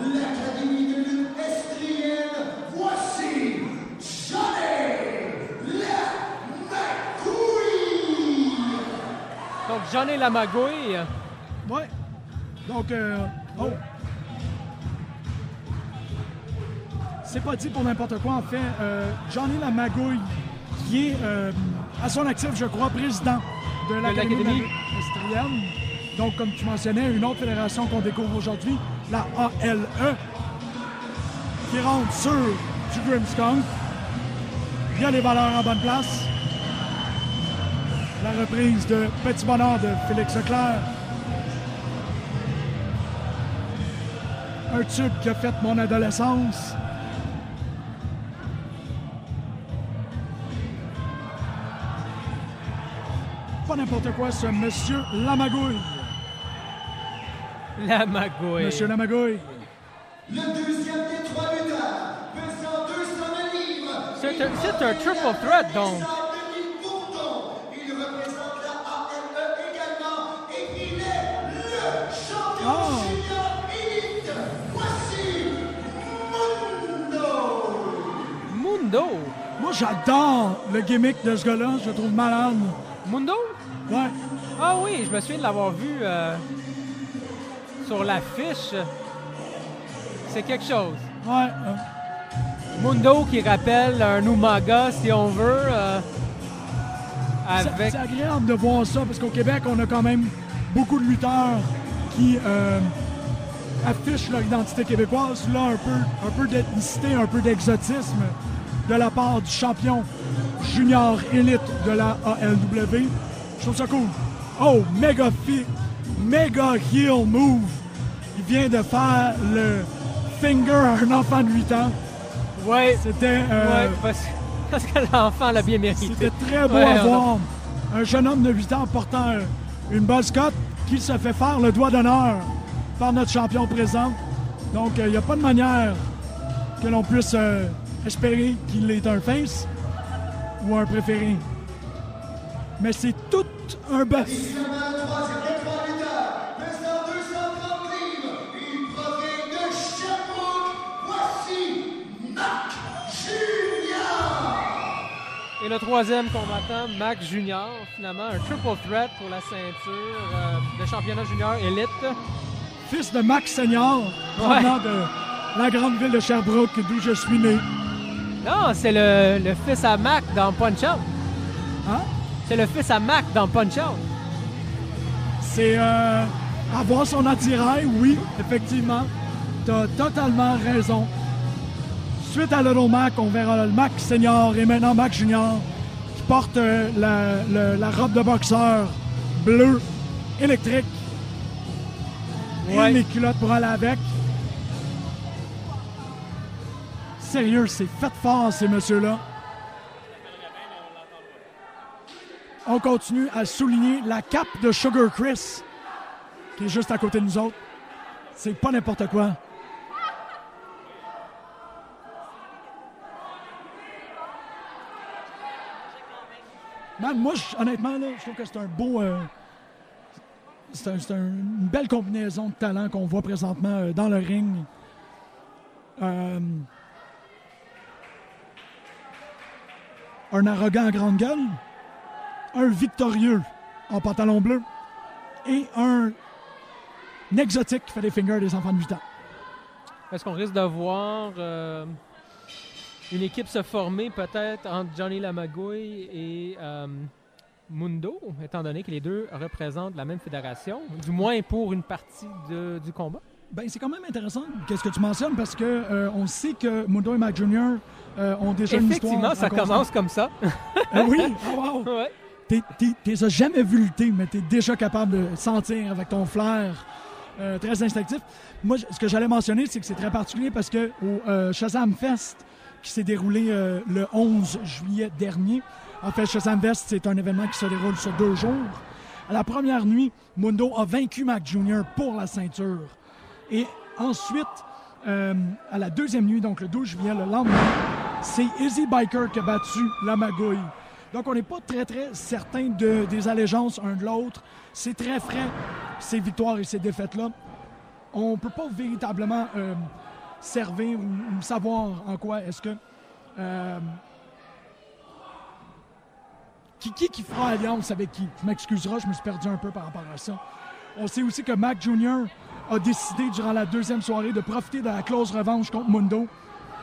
L'Académie 0.00 0.86
de 0.86 1.00
lutte 1.04 1.36
estrienne, 1.38 2.48
voici 2.74 3.60
Johnny. 4.00 5.84
Donc 9.68 9.80
Johnny 9.92 10.16
Lamagouille. 10.16 10.96
Ouais. 11.68 11.88
Donc, 12.66 12.90
euh, 12.90 13.18
oh. 13.60 13.68
C'est 17.24 17.42
pas 17.42 17.54
dit 17.54 17.68
pour 17.68 17.84
n'importe 17.84 18.18
quoi, 18.22 18.32
en 18.32 18.42
fait. 18.42 18.56
Euh, 18.80 19.12
Johnny 19.30 19.58
Lamagouille, 19.60 20.20
qui 20.88 21.08
est 21.08 21.16
euh, 21.22 21.52
à 22.02 22.08
son 22.08 22.26
actif, 22.26 22.50
je 22.54 22.64
crois, 22.64 22.88
président 22.88 23.42
de 23.90 23.96
l'Académie 23.96 24.44
la 24.44 24.98
estrienne. 24.98 25.77
Donc, 26.18 26.34
comme 26.34 26.50
tu 26.50 26.64
mentionnais, 26.64 27.12
une 27.12 27.24
autre 27.24 27.38
fédération 27.38 27.86
qu'on 27.86 28.00
découvre 28.00 28.36
aujourd'hui, 28.36 28.76
la 29.12 29.24
ALE, 29.62 29.86
qui 31.70 31.78
rentre 31.78 32.12
sur 32.12 32.32
du 32.32 33.08
Grimskunk. 33.08 33.62
Il 34.96 35.02
y 35.02 35.04
a 35.04 35.10
les 35.12 35.20
valeurs 35.20 35.52
en 35.60 35.62
bonne 35.62 35.78
place. 35.78 36.24
La 38.24 38.32
reprise 38.32 38.84
de 38.88 39.06
Petit 39.22 39.46
Bonheur 39.46 39.78
de 39.78 39.90
Félix 40.08 40.34
Leclerc. 40.34 40.80
Un 44.74 44.82
tube 44.82 45.12
qui 45.22 45.28
a 45.28 45.34
fait 45.36 45.54
mon 45.62 45.78
adolescence. 45.78 46.74
Pas 53.68 53.76
n'importe 53.76 54.10
quoi, 54.16 54.32
ce 54.32 54.48
Monsieur 54.48 54.98
Lamagouille. 55.14 55.97
Lamagouille. 57.86 58.64
Monsieur 58.64 58.86
Lamagouille. 58.86 59.38
Le 60.30 60.36
deuxième 60.36 61.04
des 61.08 61.24
trois 61.32 61.52
lutteurs, 61.52 62.28
pesant 62.34 62.86
220 62.86 63.52
livres. 63.54 63.98
C'est 64.20 64.42
un, 64.42 64.50
c'est 64.60 64.84
un 64.84 64.94
triple 64.94 65.34
threat, 65.42 65.72
donc. 65.74 65.94
Il 67.74 67.92
représente 67.94 68.58
la 68.62 68.76
ALE 68.92 69.56
également 69.70 70.46
et 70.52 70.64
il 70.76 70.98
est 71.00 71.26
le 71.54 71.90
champion 72.12 72.66
Ah. 72.66 73.00
junior. 73.72 74.36
Voici 74.74 75.28
Mundo. 77.12 77.28
Mundo. 78.54 79.04
Moi, 79.60 79.72
j'adore 79.72 80.64
le 80.72 80.80
gimmick 80.82 81.16
de 81.24 81.36
ce 81.36 81.44
gars-là. 81.46 81.70
Je 81.82 81.88
le 81.88 81.94
trouve 81.94 82.12
malade. 82.12 82.54
Mundo? 83.06 83.32
Ouais. 83.90 84.10
Ah 84.60 84.74
oui, 84.82 85.04
je 85.06 85.10
me 85.14 85.20
souviens 85.20 85.38
de 85.38 85.42
l'avoir 85.44 85.70
vu 85.70 85.88
euh, 86.02 86.36
sur 87.88 88.04
l'affiche. 88.04 88.74
C'est 90.28 90.42
quelque 90.42 90.64
chose. 90.64 90.94
Ouais. 91.26 91.46
euh, 91.66 91.74
Mundo 92.82 93.26
qui 93.30 93.40
rappelle 93.40 94.00
un 94.00 94.22
Umaga, 94.22 94.90
si 94.92 95.10
on 95.12 95.28
veut, 95.28 95.62
euh, 95.66 96.00
c'est- 97.62 97.68
avec... 97.68 97.90
C'est 97.92 97.98
agréable 97.98 98.46
de 98.46 98.54
voir 98.54 98.86
ça 98.86 99.00
parce 99.06 99.18
qu'au 99.18 99.30
Québec, 99.30 99.62
on 99.66 99.78
a 99.80 99.86
quand 99.86 100.02
même 100.02 100.26
beaucoup 100.74 101.00
de 101.00 101.04
lutteurs 101.04 101.58
qui 102.14 102.38
euh, 102.46 102.78
affichent 103.86 104.30
leur 104.30 104.42
identité 104.42 104.84
québécoise. 104.84 105.48
Là, 105.52 105.60
un 105.72 105.76
peu, 105.76 106.26
un 106.28 106.30
peu 106.36 106.46
d'ethnicité, 106.46 107.14
un 107.14 107.26
peu 107.26 107.40
d'exotisme 107.40 108.22
de 108.88 108.94
la 108.94 109.10
part 109.10 109.40
du 109.40 109.50
champion 109.50 110.02
junior 110.74 111.18
élite 111.32 111.60
de 111.86 111.90
la 111.92 112.16
ALW. 112.24 113.06
Je 113.58 113.62
trouve 113.62 113.76
ça 113.76 113.86
cool. 113.86 114.06
Oh, 114.60 114.82
méga 115.00 115.30
fi- 115.46 115.64
méga 116.20 116.74
heel 116.92 117.24
move. 117.26 117.62
Vient 118.48 118.68
de 118.68 118.82
faire 118.82 119.34
le 119.52 119.84
finger 120.40 120.72
à 120.72 120.94
un 121.04 121.10
enfant 121.12 121.42
de 121.42 121.50
8 121.50 121.72
ans. 121.72 121.90
Ouais, 122.64 122.98
C'était 123.02 123.40
euh, 123.50 123.86
ouais, 123.88 123.90
parce, 124.02 124.18
parce 124.70 124.84
que 124.84 124.98
l'enfant 125.12 125.52
l'a 125.52 125.62
bien 125.62 125.78
mérité. 125.78 126.08
c'était 126.18 126.32
très 126.46 126.66
beau 126.66 126.74
Ouais, 126.74 126.84
à 126.84 127.02
voir. 127.02 127.36
Un 127.94 128.04
jeune 128.04 128.26
homme 128.26 128.42
de 128.42 128.50
8 128.50 128.72
ans 128.72 128.86
portant 128.90 129.28
euh, 129.28 129.40
une 129.90 130.06
cut 130.06 130.54
qui 130.86 130.98
se 130.98 131.16
fait 131.18 131.32
faire 131.32 131.60
le 131.60 131.72
doigt 131.72 131.90
d'honneur 131.90 132.36
par 132.98 133.12
notre 133.12 133.30
champion 133.30 133.66
présent. 133.66 134.12
Donc, 134.72 134.92
il 134.98 135.06
n'y 135.06 135.16
a 135.16 135.22
pas 135.22 135.36
de 135.36 135.42
manière 135.42 135.92
que 136.82 136.88
l'on 136.88 137.02
puisse 137.02 137.32
euh, 137.34 137.66
espérer 138.06 138.56
qu'il 138.68 138.90
est 138.90 139.06
un 139.06 139.20
face 139.20 139.66
ou 140.66 140.76
un 140.76 140.86
préféré. 140.86 141.36
Mais 142.80 142.92
c'est 142.92 143.14
tout 143.30 143.44
un 143.92 144.04
bœuf. 144.04 144.30
Et 155.68 155.70
le 155.70 155.78
troisième 155.78 156.24
combattant, 156.28 156.88
Mac 156.98 157.22
Junior, 157.22 157.68
finalement, 157.94 158.24
un 158.24 158.38
triple 158.38 158.74
threat 158.88 159.10
pour 159.18 159.28
la 159.28 159.38
ceinture 159.38 160.32
euh, 160.34 160.82
de 160.82 160.88
championnat 160.88 161.24
junior 161.24 161.56
élite. 161.56 162.16
Fils 162.90 163.12
de 163.12 163.20
Max 163.20 163.52
Senior, 163.52 164.00
provenant 164.38 164.78
de 164.78 165.02
la 165.58 165.68
grande 165.68 165.98
ville 165.98 166.12
de 166.12 166.20
Sherbrooke, 166.20 166.70
d'où 166.88 166.98
je 167.02 167.12
suis 167.12 167.38
né. 167.38 167.58
Non, 168.46 168.72
c'est 168.72 168.92
le, 168.92 169.44
le 169.44 169.54
fils 169.66 169.84
à 169.84 169.98
Mac 169.98 170.24
dans 170.34 170.54
Punch 170.54 170.82
Out. 170.84 171.00
Hein? 171.90 172.00
C'est 172.46 172.56
le 172.56 172.64
fils 172.66 172.90
à 172.90 172.98
Mac 172.98 173.26
dans 173.34 173.46
Punch 173.46 173.76
Out. 173.76 173.98
C'est 175.42 175.74
euh, 175.76 176.24
avoir 176.74 177.06
son 177.06 177.26
attirail, 177.26 177.84
oui, 177.84 178.16
effectivement. 178.40 179.02
T'as 179.66 179.86
totalement 179.98 180.56
raison. 180.64 181.06
Suite 182.38 182.52
à 182.52 182.62
Little 182.62 182.88
Mac, 182.88 183.14
on 183.18 183.26
verra 183.30 183.66
le 183.66 183.72
Mac 183.72 183.90
Senior 183.96 184.54
et 184.56 184.64
maintenant 184.64 184.94
Mac 184.94 185.12
Junior 185.12 185.56
qui 186.14 186.22
porte 186.22 186.56
euh, 186.56 186.88
la 187.80 187.90
robe 187.90 188.12
de 188.12 188.22
boxeur 188.22 188.86
bleue 189.44 189.80
électrique 190.40 190.84
Ouais. 192.68 192.92
et 192.92 192.94
les 192.94 193.02
culottes 193.02 193.38
pour 193.40 193.50
aller 193.50 193.66
avec. 193.66 193.98
Sérieux, 197.18 197.66
c'est 197.66 197.88
fait 197.98 198.12
fort 198.22 198.52
ces 198.52 198.68
messieurs-là. 198.68 199.18
On 202.68 202.78
continue 202.78 203.26
à 203.34 203.44
souligner 203.44 204.00
la 204.06 204.22
cape 204.22 204.46
de 204.62 204.70
Sugar 204.70 205.12
Chris 205.12 205.64
qui 206.56 206.66
est 206.66 206.68
juste 206.68 206.92
à 206.92 206.98
côté 206.98 207.18
de 207.18 207.24
nous 207.24 207.36
autres. 207.36 207.56
C'est 208.36 208.54
pas 208.54 208.70
n'importe 208.70 209.08
quoi. 209.08 209.32
Man, 217.00 217.16
moi, 217.18 217.34
honnêtement, 217.58 217.96
là, 217.98 218.08
je 218.16 218.22
trouve 218.22 218.34
que 218.34 218.44
c'est 218.44 218.56
un 218.58 218.66
beau. 218.66 219.00
euh, 219.00 219.20
c'est 220.72 220.88
un- 220.90 221.16
une 221.16 221.68
belle 221.72 221.88
combinaison 221.88 222.48
de 222.48 222.54
talents 222.54 222.88
qu'on 222.88 223.06
voit 223.06 223.22
présentement 223.22 223.68
euh, 223.70 223.92
dans 223.92 224.08
le 224.08 224.16
ring. 224.18 224.56
Euh, 226.02 226.40
un 230.32 230.46
arrogant 230.46 230.86
à 230.86 230.90
grande 230.90 231.16
gueule, 231.16 231.38
un 232.54 232.68
victorieux 232.68 233.40
en 233.90 234.00
pantalon 234.00 234.40
bleu 234.40 234.60
et 235.46 235.66
un, 235.76 236.10
exotique 237.36 237.84
qui 237.86 237.92
fait 237.92 238.00
des 238.02 238.10
fingers 238.10 238.40
des 238.40 238.54
enfants 238.54 238.72
de 238.72 238.78
8 238.78 238.92
ans. 238.92 239.00
Est-ce 240.12 240.24
qu'on 240.24 240.32
risque 240.32 240.52
de 240.54 240.60
voir 240.60 241.32
euh, 241.38 241.86
une 243.12 243.22
équipe 243.22 243.48
se 243.48 243.62
former 243.62 244.10
peut-être 244.10 244.66
entre 244.66 244.90
Johnny 244.96 245.18
Lamagouille 245.20 246.08
et 246.12 246.56
euh, 246.60 246.86
Mundo, 247.70 248.20
étant 248.44 248.62
donné 248.62 248.82
que 248.82 248.90
les 248.90 249.00
deux 249.00 249.28
représentent 249.32 249.96
la 249.96 250.04
même 250.04 250.18
fédération, 250.18 250.80
du 251.02 251.10
moins 251.10 251.40
pour 251.42 251.72
une 251.72 251.82
partie 251.82 252.26
de- 252.50 252.78
du 252.84 252.92
combat? 252.92 253.20
Ben, 253.50 253.64
c'est 253.68 253.78
quand 253.78 253.88
même 253.88 254.04
intéressant 254.06 254.42
qu'est-ce 254.66 254.82
que 254.82 254.90
tu 254.90 255.00
mentionnes 255.00 255.34
parce 255.34 255.54
que 255.54 255.64
euh, 255.64 256.10
on 256.14 256.26
sait 256.26 256.52
que 256.52 256.86
Mundo 256.86 257.14
et 257.14 257.18
Mac 257.18 257.34
Jr. 257.34 257.78
euh, 258.18 258.36
ont 258.40 258.52
déjà 258.52 258.76
une 258.76 258.90
histoire. 258.90 259.12
Effectivement, 259.14 259.34
ça 259.34 259.48
commence 259.48 259.90
comme 259.90 260.08
ça. 260.10 260.28
Ah 260.92 261.02
oui, 261.08 261.18
oh, 261.56 261.60
wow. 261.60 261.82
ouais. 261.98 262.10
T'es- 262.46 262.62
t'es- 262.78 262.92
T'es 263.04 263.24
as 263.24 263.28
jamais 263.30 263.62
vu 263.62 263.78
lutter, 263.84 264.10
mais 264.10 264.26
t'es 264.26 264.42
déjà 264.42 264.76
capable 264.76 265.30
de 265.30 265.36
sentir 265.36 265.90
avec 265.92 266.10
ton 266.10 266.26
flair 266.26 266.84
très 267.60 267.82
instinctif. 267.82 268.18
Moi, 268.64 268.78
ce 268.78 268.98
que 268.98 269.06
j'allais 269.08 269.28
mentionner, 269.28 269.64
c'est 269.66 269.78
que 269.80 269.86
c'est 269.86 269.94
très 269.94 270.10
particulier 270.10 270.50
parce 270.50 270.68
que 270.68 270.90
au 271.02 271.52
Shazam 271.52 271.94
Fest, 271.94 272.44
qui 272.82 272.90
s'est 272.90 273.04
déroulé 273.04 273.46
euh, 273.48 273.80
le 273.88 274.06
11 274.12 274.60
juillet 274.64 275.10
dernier, 275.18 275.62
en 276.02 276.12
fait, 276.12 276.26
Shazam 276.26 276.60
Fest, 276.60 276.84
c'est 276.88 277.06
un 277.06 277.16
événement 277.16 277.46
qui 277.48 277.58
se 277.58 277.66
déroule 277.66 277.96
sur 277.96 278.12
deux 278.12 278.34
jours. 278.36 278.52
À 279.28 279.32
la 279.32 279.42
première 279.42 279.84
nuit, 279.84 280.12
Mundo 280.36 280.72
a 280.76 280.84
vaincu 280.84 281.24
Mac 281.24 281.44
Jr. 281.44 281.82
pour 281.96 282.14
la 282.14 282.26
ceinture. 282.26 282.86
Et 283.50 283.66
ensuite, 283.98 284.46
euh, 285.06 285.34
à 285.70 285.78
la 285.78 285.90
deuxième 285.90 286.26
nuit, 286.26 286.40
donc 286.40 286.60
le 286.60 286.68
12 286.68 286.88
juillet, 286.88 287.14
le 287.14 287.30
lendemain, 287.30 287.52
c'est 288.22 288.46
Easy 288.60 288.86
Biker 288.86 289.30
qui 289.32 289.40
a 289.40 289.42
battu 289.42 289.80
la 290.06 290.16
magouille. 290.16 290.58
Donc, 291.12 291.26
on 291.26 291.34
n'est 291.34 291.42
pas 291.42 291.58
très, 291.66 291.84
très 291.84 292.10
certain 292.12 292.68
de, 292.68 293.06
des 293.06 293.26
allégeances 293.26 293.80
un 293.82 293.96
de 293.96 294.04
l'autre. 294.04 294.42
C'est 294.72 294.94
très 294.96 295.18
frais, 295.18 295.48
ces 295.98 296.20
victoires 296.20 296.58
et 296.58 296.64
ces 296.64 296.78
défaites-là. 296.78 297.30
On 298.12 298.32
ne 298.32 298.36
peut 298.36 298.50
pas 298.50 298.68
véritablement 298.70 299.46
euh, 299.56 299.74
servir 300.40 300.98
ou, 300.98 301.42
savoir 301.42 302.02
en 302.06 302.16
quoi 302.16 302.42
est-ce 302.42 302.62
que. 302.62 302.76
euh, 303.38 303.78
qui, 306.80 306.92
qui 306.92 307.08
qui 307.08 307.22
fera 307.22 307.48
alliance 307.48 307.90
avec 307.90 308.12
qui? 308.12 308.28
Tu 308.38 308.46
m'excuseras, 308.46 308.98
je 309.00 309.08
me 309.08 309.12
suis 309.12 309.22
perdu 309.22 309.48
un 309.48 309.56
peu 309.56 309.70
par 309.70 309.86
rapport 309.86 310.04
à 310.14 310.16
ça. 310.16 310.38
On 310.96 311.06
sait 311.06 311.22
aussi 311.22 311.42
que 311.42 311.52
Mac 311.52 311.80
Jr. 311.82 312.26
a 312.70 312.78
décidé 312.78 313.28
durant 313.30 313.52
la 313.52 313.66
deuxième 313.66 314.00
soirée 314.02 314.32
de 314.32 314.40
profiter 314.40 314.80
de 314.80 314.86
la 314.86 315.02
clause 315.02 315.32
revanche 315.34 315.70
contre 315.70 315.88
Mundo 315.90 316.26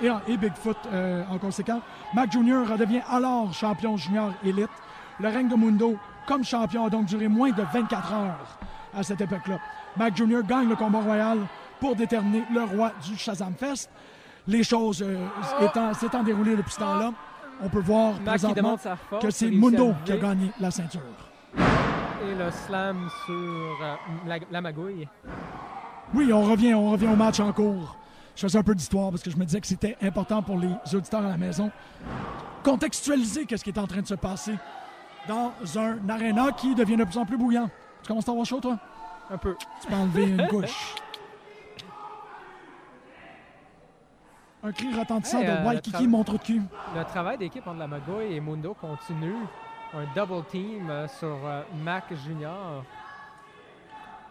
et, 0.01 0.09
et 0.27 0.37
Bigfoot 0.37 0.77
euh, 0.91 1.23
en 1.29 1.37
conséquence. 1.37 1.81
Mac 2.13 2.31
Jr. 2.31 2.63
redevient 2.69 3.01
alors 3.09 3.53
champion 3.53 3.95
junior 3.95 4.31
élite. 4.43 4.69
Le 5.19 5.29
règne 5.29 5.47
de 5.47 5.55
Mundo 5.55 5.97
comme 6.27 6.43
champion 6.43 6.85
a 6.85 6.89
donc 6.89 7.05
duré 7.05 7.27
moins 7.29 7.51
de 7.51 7.63
24 7.73 8.13
heures 8.13 8.57
à 8.93 9.03
cette 9.03 9.21
époque-là. 9.21 9.59
Mac 9.97 10.15
Jr. 10.17 10.41
gagne 10.45 10.67
le 10.67 10.75
combat 10.75 10.99
royal 10.99 11.37
pour 11.85 11.95
déterminer 11.95 12.43
le 12.51 12.63
roi 12.63 12.91
du 13.05 13.15
Shazam 13.15 13.53
Fest. 13.53 13.91
Les 14.47 14.63
choses 14.63 15.03
euh, 15.03 15.27
étant, 15.61 15.93
s'étant 15.93 16.23
déroulées 16.23 16.55
depuis 16.55 16.71
ce 16.73 16.79
temps-là, 16.79 17.13
on 17.61 17.69
peut 17.69 17.79
voir 17.79 18.13
Mac 18.13 18.23
présentement 18.23 18.75
force. 18.77 19.23
que 19.23 19.29
c'est 19.29 19.51
Mundo 19.51 19.93
qui 20.03 20.11
a 20.13 20.17
gagné 20.17 20.49
la 20.59 20.71
ceinture. 20.71 21.01
Et 21.55 22.33
le 22.35 22.49
slam 22.49 23.07
sur 23.25 23.33
euh, 23.35 23.95
la, 24.25 24.39
la 24.49 24.61
magouille. 24.61 25.07
Oui, 26.15 26.33
on 26.33 26.41
revient, 26.41 26.73
on 26.73 26.89
revient 26.89 27.07
au 27.07 27.15
match 27.15 27.39
en 27.39 27.53
cours. 27.53 27.95
Je 28.35 28.41
faisais 28.41 28.57
un 28.57 28.63
peu 28.63 28.73
d'histoire 28.73 29.11
parce 29.11 29.21
que 29.21 29.29
je 29.29 29.37
me 29.37 29.45
disais 29.45 29.61
que 29.61 29.67
c'était 29.67 29.95
important 30.01 30.41
pour 30.41 30.57
les 30.57 30.95
auditeurs 30.95 31.23
à 31.23 31.29
la 31.29 31.37
maison. 31.37 31.69
Contextualiser 32.63 33.45
qu'est-ce 33.45 33.63
qui 33.63 33.69
est 33.69 33.79
en 33.79 33.85
train 33.87 34.01
de 34.01 34.07
se 34.07 34.15
passer 34.15 34.55
dans 35.27 35.51
un 35.77 36.09
aréna 36.09 36.51
qui 36.51 36.73
devient 36.73 36.97
de 36.97 37.03
plus 37.03 37.17
en 37.19 37.25
plus 37.25 37.37
bouillant. 37.37 37.69
Tu 38.01 38.07
commences 38.07 38.27
à 38.27 38.31
avoir 38.31 38.45
chaud, 38.47 38.59
toi? 38.59 38.79
Un 39.29 39.37
peu. 39.37 39.55
Tu 39.81 39.87
peux 39.87 39.95
enlever 39.95 40.23
une 40.23 40.47
couche. 40.49 40.95
Un 44.65 44.71
cri 44.71 44.97
retentissant 44.97 45.39
Hey, 45.41 45.47
euh, 45.47 45.55
de 45.57 45.59
le 45.61 45.65
Waikiki, 45.67 45.91
travail- 45.91 46.07
mon 46.07 46.23
trou 46.23 46.37
de 46.37 46.41
cul. 46.43 46.61
Le 46.95 47.03
travail 47.05 47.37
d'équipe 47.37 47.67
entre 47.67 47.77
la 47.79 47.87
magouille 47.87 48.33
et 48.33 48.39
Mundo 48.39 48.75
continue. 48.79 49.35
Un 49.93 50.05
double 50.15 50.43
team 50.49 50.89
euh, 50.89 51.07
sur 51.07 51.37
euh, 51.45 51.61
Mac 51.83 52.05
Junior. 52.25 52.83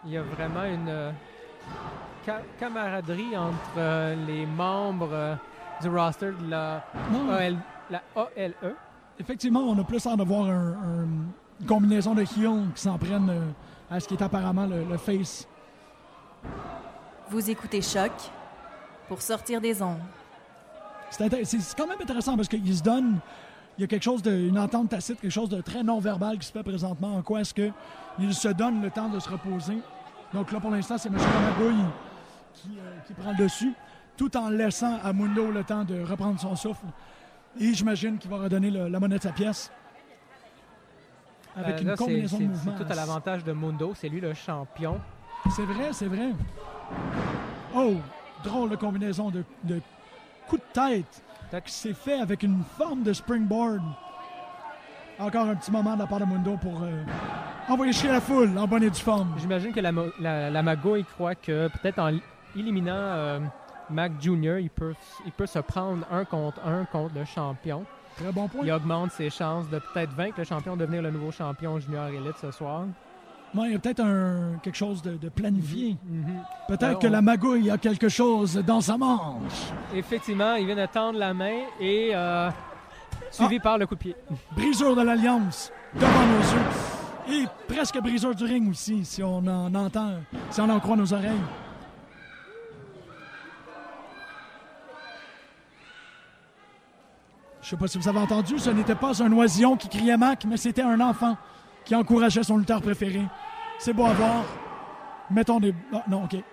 Il 0.05 0.11
y 0.11 0.17
a 0.17 0.21
vraiment 0.23 0.65
une 0.65 0.89
euh, 0.89 1.11
ca- 2.25 2.41
camaraderie 2.59 3.35
entre 3.37 3.55
euh, 3.77 4.15
les 4.27 4.45
membres 4.45 5.09
euh, 5.11 5.35
du 5.81 5.87
roster 5.89 6.31
de 6.39 6.49
la 6.49 6.83
AL 7.31 7.57
la 7.89 8.01
ALE. 8.15 8.53
Effectivement, 9.17 9.61
on 9.61 9.79
a 9.79 9.83
plus 9.83 10.05
hâte 10.05 10.17
de 10.19 10.23
voir 10.23 10.45
un- 10.49 10.73
un- 10.73 11.07
une 11.61 11.65
combinaison 11.67 12.13
de 12.13 12.21
heels 12.23 12.71
qui 12.75 12.81
s'en 12.81 12.97
prennent 12.97 13.29
euh, 13.29 13.49
à 13.89 13.99
ce 14.01 14.07
qui 14.07 14.15
est 14.15 14.21
apparemment 14.21 14.65
le, 14.65 14.83
le 14.83 14.97
face. 14.97 15.47
Vous 17.29 17.49
écoutez 17.49 17.81
Choc 17.81 18.11
pour 19.07 19.21
sortir 19.21 19.61
des 19.61 19.81
ondes. 19.81 19.97
C'est 21.09 21.75
quand 21.77 21.87
même 21.87 22.01
intéressant 22.01 22.35
parce 22.35 22.47
qu'il 22.47 22.75
se 22.75 22.83
donne, 22.83 23.19
il 23.77 23.81
y 23.81 23.83
a 23.83 23.87
quelque 23.87 24.03
chose 24.03 24.21
de, 24.21 24.31
une 24.31 24.59
entente 24.59 24.89
tacite, 24.89 25.19
quelque 25.21 25.31
chose 25.31 25.49
de 25.49 25.61
très 25.61 25.83
non-verbal 25.83 26.37
qui 26.39 26.47
se 26.47 26.51
fait 26.51 26.63
présentement. 26.63 27.15
En 27.15 27.21
quoi 27.21 27.41
est-ce 27.41 27.53
qu'il 27.53 28.33
se 28.33 28.47
donne 28.49 28.81
le 28.81 28.91
temps 28.91 29.09
de 29.09 29.19
se 29.19 29.29
reposer. 29.29 29.77
Donc 30.33 30.51
là, 30.51 30.59
pour 30.59 30.71
l'instant, 30.71 30.97
c'est 30.97 31.09
M. 31.09 31.15
Magouille 31.15 31.75
qui, 32.53 32.69
euh, 32.77 32.97
qui 33.07 33.13
prend 33.13 33.31
le 33.31 33.37
dessus, 33.37 33.73
tout 34.17 34.35
en 34.35 34.49
laissant 34.49 34.97
à 35.03 35.13
Mundo 35.13 35.51
le 35.51 35.63
temps 35.63 35.83
de 35.83 36.01
reprendre 36.01 36.39
son 36.39 36.55
souffle. 36.55 36.85
Et 37.59 37.73
j'imagine 37.73 38.17
qu'il 38.17 38.29
va 38.29 38.37
redonner 38.37 38.69
le- 38.71 38.87
la 38.89 38.99
monnaie 38.99 39.17
de 39.17 39.23
sa 39.23 39.31
pièce. 39.31 39.71
Avec 41.55 41.75
Euh, 41.77 41.81
une 41.81 41.87
là, 41.87 41.95
combinaison 41.95 42.37
de 42.39 42.43
mouvements. 42.45 42.73
C'est 42.77 42.83
tout 42.85 42.91
à 42.91 42.95
l'avantage 42.95 43.43
de 43.45 43.53
Mundo. 43.53 43.93
C'est 43.95 44.09
lui 44.09 44.19
le 44.19 44.33
champion. 44.33 44.99
C'est 45.55 45.63
vrai, 45.63 45.89
c'est 45.93 46.07
vrai. 46.07 46.31
Oh, 47.73 47.93
drôle 48.43 48.69
de 48.71 48.75
combinaison 48.75 49.29
de, 49.29 49.43
de 49.63 49.81
coups 50.47 50.61
de 50.61 50.81
tête 50.81 51.25
qui 51.61 51.71
s'est 51.71 51.93
fait 51.93 52.19
avec 52.19 52.43
une 52.43 52.63
forme 52.77 53.03
de 53.03 53.13
springboard. 53.13 53.81
Encore 55.19 55.47
un 55.47 55.55
petit 55.55 55.71
moment 55.71 55.93
de 55.93 55.99
la 55.99 56.07
part 56.07 56.19
de 56.19 56.25
Mundo 56.25 56.57
pour 56.61 56.83
euh, 56.83 57.03
envoyer 57.69 57.93
chier 57.93 58.09
la 58.09 58.19
foule 58.19 58.57
en 58.57 58.67
bonne 58.67 58.83
et 58.83 58.89
due 58.89 58.99
forme. 58.99 59.33
J'imagine 59.37 59.71
que 59.71 59.79
la, 59.79 59.91
la, 60.51 60.75
croit 61.15 61.35
que 61.35 61.69
peut-être 61.69 61.99
en 61.99 62.11
éliminant 62.55 62.93
euh, 62.93 63.39
Mac 63.89 64.11
Jr., 64.19 64.59
il 64.59 64.69
peut, 64.69 64.93
il 65.25 65.31
peut 65.31 65.45
se 65.45 65.59
prendre 65.59 66.05
un 66.11 66.25
contre 66.25 66.59
un 66.65 66.83
contre 66.85 67.15
le 67.15 67.23
champion. 67.23 67.85
Très 68.17 68.31
bon 68.31 68.47
point. 68.47 68.61
Il 68.63 68.71
augmente 68.71 69.11
ses 69.11 69.29
chances 69.29 69.69
de 69.69 69.79
peut-être 69.79 70.11
vaincre 70.11 70.39
le 70.39 70.43
champion, 70.43 70.75
devenir 70.75 71.01
le 71.01 71.11
nouveau 71.11 71.31
champion 71.31 71.79
junior 71.79 72.07
élite 72.07 72.37
ce 72.41 72.51
soir. 72.51 72.85
Ouais, 73.55 73.67
il 73.67 73.71
y 73.71 73.75
a 73.75 73.79
peut-être 73.79 74.01
un, 74.01 74.57
quelque 74.61 74.75
chose 74.75 75.01
de, 75.01 75.11
de 75.15 75.29
planifié. 75.29 75.95
Mhm. 76.09 76.25
Peut-être 76.67 76.83
Euh, 76.97 76.99
que 76.99 77.07
on- 77.07 77.11
la 77.11 77.21
magouille 77.21 77.69
a 77.71 77.77
quelque 77.77 78.09
chose 78.09 78.55
dans 78.67 78.81
sa 78.81 78.97
manche. 78.97 79.71
Effectivement, 79.93 80.55
il 80.55 80.65
vient 80.65 80.75
de 80.75 80.85
tendre 80.87 81.17
la 81.19 81.33
main 81.33 81.61
et 81.79 82.11
euh, 82.13 82.49
suivi 83.31 83.59
par 83.59 83.77
le 83.77 83.87
coup 83.87 83.95
de 83.95 83.99
pied. 83.99 84.15
Brisure 84.55 84.95
de 84.95 85.01
l'Alliance 85.03 85.71
devant 85.93 86.25
nos 86.25 87.37
yeux. 87.37 87.41
Et 87.43 87.73
presque 87.73 87.97
brisure 88.01 88.35
du 88.35 88.43
ring 88.43 88.69
aussi, 88.69 89.03
si 89.05 89.23
on 89.23 89.37
en 89.47 89.73
entend, 89.73 90.11
si 90.51 90.59
on 90.61 90.69
en 90.69 90.79
croit 90.79 90.95
nos 90.97 91.11
oreilles. 91.13 91.31
Je 97.61 97.69
sais 97.69 97.77
pas 97.77 97.87
si 97.87 97.97
vous 97.97 98.07
avez 98.07 98.19
entendu, 98.19 98.59
ce 98.59 98.69
n'était 98.69 98.95
pas 98.95 99.23
un 99.23 99.31
oisillon 99.31 99.75
qui 99.75 99.89
criait 99.89 100.17
Mac, 100.17 100.45
mais 100.45 100.57
c'était 100.57 100.83
un 100.83 100.99
enfant 100.99 101.35
qui 101.83 101.95
encourageait 101.95 102.43
son 102.43 102.57
lutteur 102.57 102.81
préféré. 102.81 103.21
C'est 103.79 103.93
beau 103.93 104.05
à 104.05 104.13
voir. 104.13 104.43
Mettons 105.29 105.59
des. 105.59 105.73
Ah, 105.93 106.03
non, 106.07 106.23
OK. 106.25 106.33
Il 106.33 106.43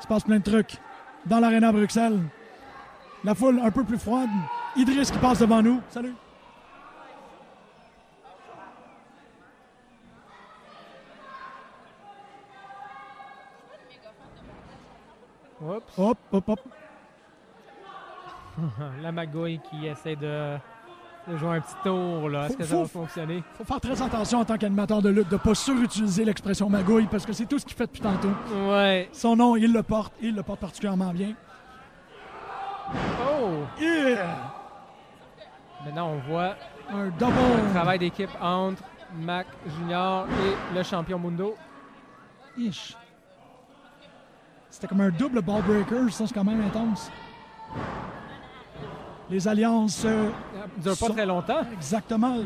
se 0.00 0.06
passe 0.06 0.24
plein 0.24 0.38
de 0.38 0.42
trucs. 0.42 0.78
Dans 1.26 1.40
l'aréna 1.40 1.68
à 1.68 1.72
Bruxelles. 1.72 2.20
La 3.24 3.34
foule 3.34 3.60
un 3.60 3.70
peu 3.70 3.84
plus 3.84 3.98
froide. 3.98 4.30
Idriss 4.76 5.10
qui 5.10 5.18
passe 5.18 5.38
devant 5.38 5.62
nous. 5.62 5.80
Salut. 5.90 6.14
Hop, 15.96 16.18
hop, 16.32 16.48
hop. 16.48 16.60
La 19.00 19.12
Magouille 19.12 19.60
qui 19.60 19.86
essaie 19.86 20.16
de, 20.16 20.56
de 21.28 21.36
jouer 21.36 21.56
un 21.56 21.60
petit 21.60 21.74
tour. 21.84 22.28
là. 22.28 22.46
Est-ce 22.46 22.56
que 22.56 22.64
ça 22.64 22.76
va 22.76 22.84
fonctionner? 22.86 23.42
faut 23.56 23.64
faire 23.64 23.80
très 23.80 24.02
attention 24.02 24.40
en 24.40 24.44
tant 24.44 24.56
qu'animateur 24.58 25.00
de 25.02 25.08
lutte 25.08 25.28
de 25.28 25.34
ne 25.34 25.38
pas 25.40 25.54
surutiliser 25.54 26.24
l'expression 26.24 26.68
magouille 26.68 27.06
parce 27.06 27.24
que 27.24 27.32
c'est 27.32 27.46
tout 27.46 27.58
ce 27.58 27.64
qu'il 27.64 27.76
fait 27.76 27.86
depuis 27.86 28.00
tantôt. 28.00 28.30
Ouais. 28.68 29.08
Son 29.12 29.36
nom, 29.36 29.54
il 29.56 29.72
le 29.72 29.82
porte, 29.82 30.12
il 30.20 30.34
le 30.34 30.42
porte 30.42 30.60
particulièrement 30.60 31.12
bien. 31.12 31.34
Oh! 33.30 33.64
Yeah! 33.80 34.36
Maintenant, 35.84 36.10
on 36.10 36.18
voit 36.30 36.56
Un 36.90 37.06
un 37.06 37.08
double. 37.10 37.32
travail 37.72 37.98
d'équipe 37.98 38.30
entre 38.40 38.82
Mac 39.16 39.46
Junior 39.78 40.26
et 40.26 40.74
le 40.76 40.82
champion 40.82 41.18
Mundo. 41.18 41.54
Ish. 42.56 42.96
C'était 44.70 44.86
comme 44.88 45.00
un 45.00 45.10
double 45.10 45.42
ball 45.42 45.62
breaker, 45.62 46.10
ça 46.10 46.26
c'est 46.26 46.34
quand 46.34 46.44
même 46.44 46.60
intense. 46.62 47.10
Les 49.32 49.48
alliances, 49.48 50.02
euh, 50.04 50.28
Ça 50.82 50.90
dure 50.90 50.98
pas 51.08 51.14
très 51.14 51.24
longtemps. 51.26 51.62
exactement. 51.72 52.36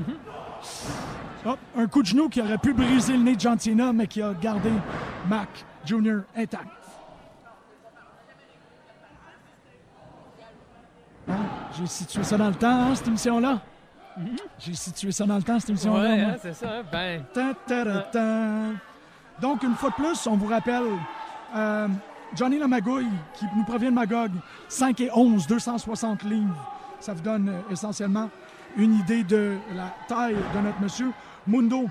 Hop, 1.45 1.59
un 1.77 1.87
coup 1.89 2.01
de 2.03 2.07
genou 2.07 2.29
qui 2.29 2.41
aurait 2.41 2.59
pu 2.59 2.73
briser 2.73 3.15
le 3.15 3.23
nez 3.25 3.35
de 3.35 3.41
Cena, 3.59 3.93
mais 3.93 4.07
qui 4.07 4.23
a 4.23 4.33
gardé 4.35 4.71
Mac 5.29 5.49
Jr. 5.85 6.19
intact. 6.37 6.69
Hein? 11.29 11.35
J'ai 11.77 11.87
situé 11.87 12.23
ça 12.23 12.39
dans 12.39 12.49
le 12.49 12.55
temps, 12.55 12.69
hein, 12.71 12.95
cette 12.95 13.09
émission-là? 13.09 13.61
J'ai 14.61 14.75
situé 14.75 15.11
ça 15.13 15.27
dans 15.27 15.37
le 15.37 15.43
temps, 15.43 15.59
cette 15.59 15.71
émission-là. 15.71 16.11
Hein, 16.31 16.37
c'est 16.41 16.55
ça. 16.55 16.83
Ben, 16.91 17.23
Ta, 17.35 17.53
ta, 17.67 17.85
ta, 17.85 18.01
ta. 18.03 18.23
Donc, 19.41 19.63
une 19.65 19.75
fois 19.75 19.91
de 19.91 19.95
plus, 19.97 20.27
on 20.29 20.37
vous 20.37 20.47
rappelle, 20.47 20.85
euh, 21.55 21.89
Johnny 22.35 22.59
Lamagouille, 22.59 23.09
qui 23.35 23.45
nous 23.57 23.65
provient 23.65 23.91
de 23.91 23.95
Magog, 23.97 24.31
5 24.69 25.01
et 25.01 25.11
11, 25.13 25.47
260 25.49 26.23
livres. 26.23 26.73
Ça 27.01 27.13
vous 27.15 27.23
donne 27.23 27.49
euh, 27.49 27.73
essentiellement 27.73 28.31
une 28.77 28.95
idée 28.95 29.25
de 29.25 29.57
la 29.75 29.95
taille 30.09 30.37
de 30.55 30.61
notre 30.61 30.81
monsieur. 30.81 31.11
Mundo, 31.47 31.87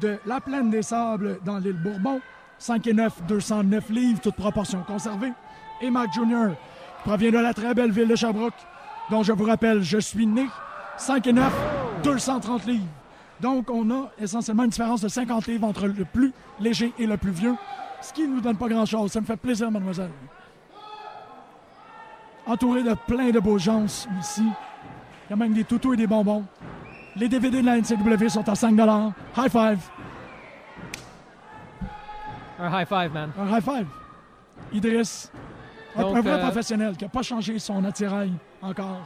de 0.00 0.18
la 0.26 0.40
plaine 0.40 0.70
des 0.70 0.82
sables 0.82 1.38
dans 1.44 1.58
l'île 1.58 1.72
Bourbon, 1.82 2.20
5 2.58 2.86
et 2.86 2.92
9, 2.92 3.22
209 3.26 3.90
livres, 3.90 4.20
toute 4.20 4.36
proportion 4.36 4.82
conservée. 4.86 5.32
Et 5.80 5.90
Mac 5.90 6.12
Jr., 6.12 6.54
qui 7.02 7.08
provient 7.08 7.32
de 7.32 7.38
la 7.38 7.52
très 7.52 7.74
belle 7.74 7.90
ville 7.90 8.08
de 8.08 8.14
Sherbrooke, 8.14 8.54
dont 9.10 9.22
je 9.22 9.32
vous 9.32 9.44
rappelle, 9.44 9.82
je 9.82 9.98
suis 9.98 10.26
né, 10.26 10.46
5 10.96 11.26
et 11.26 11.32
9, 11.32 11.52
230 12.04 12.66
livres. 12.66 12.84
Donc, 13.40 13.68
on 13.70 13.90
a 13.90 14.10
essentiellement 14.20 14.62
une 14.62 14.70
différence 14.70 15.00
de 15.00 15.08
50 15.08 15.48
livres 15.48 15.66
entre 15.66 15.88
le 15.88 16.04
plus 16.04 16.32
léger 16.60 16.92
et 16.98 17.06
le 17.06 17.16
plus 17.16 17.32
vieux, 17.32 17.56
ce 18.00 18.12
qui 18.12 18.22
ne 18.22 18.34
nous 18.36 18.40
donne 18.40 18.56
pas 18.56 18.68
grand-chose. 18.68 19.10
Ça 19.10 19.20
me 19.20 19.26
fait 19.26 19.36
plaisir, 19.36 19.70
mademoiselle. 19.70 20.10
Entouré 22.46 22.82
de 22.82 22.94
plein 23.06 23.30
de 23.30 23.38
beaux 23.40 23.58
gens 23.58 23.84
ici. 23.84 24.42
Il 24.42 25.30
y 25.30 25.32
a 25.32 25.36
même 25.36 25.52
des 25.54 25.64
toutous 25.64 25.94
et 25.94 25.96
des 25.96 26.06
bonbons. 26.06 26.44
Les 27.16 27.28
DVD 27.28 27.60
de 27.60 27.66
la 27.66 27.76
NCW 27.78 28.28
sont 28.28 28.48
à 28.48 28.54
5 28.54 28.72
High 29.36 29.50
five. 29.50 29.78
un 32.58 32.80
high 32.80 32.86
five, 32.86 33.12
man. 33.12 33.30
Un 33.38 33.56
high 33.56 33.62
five. 33.62 33.86
Idriss. 34.72 35.30
Un- 35.96 36.02
Donc, 36.02 36.16
un 36.16 36.20
vrai 36.22 36.32
euh, 36.32 36.38
professionnel 36.42 36.96
qui 36.96 37.04
n'a 37.04 37.10
pas 37.10 37.22
changé 37.22 37.58
son 37.58 37.84
attirail 37.84 38.32
encore. 38.62 39.00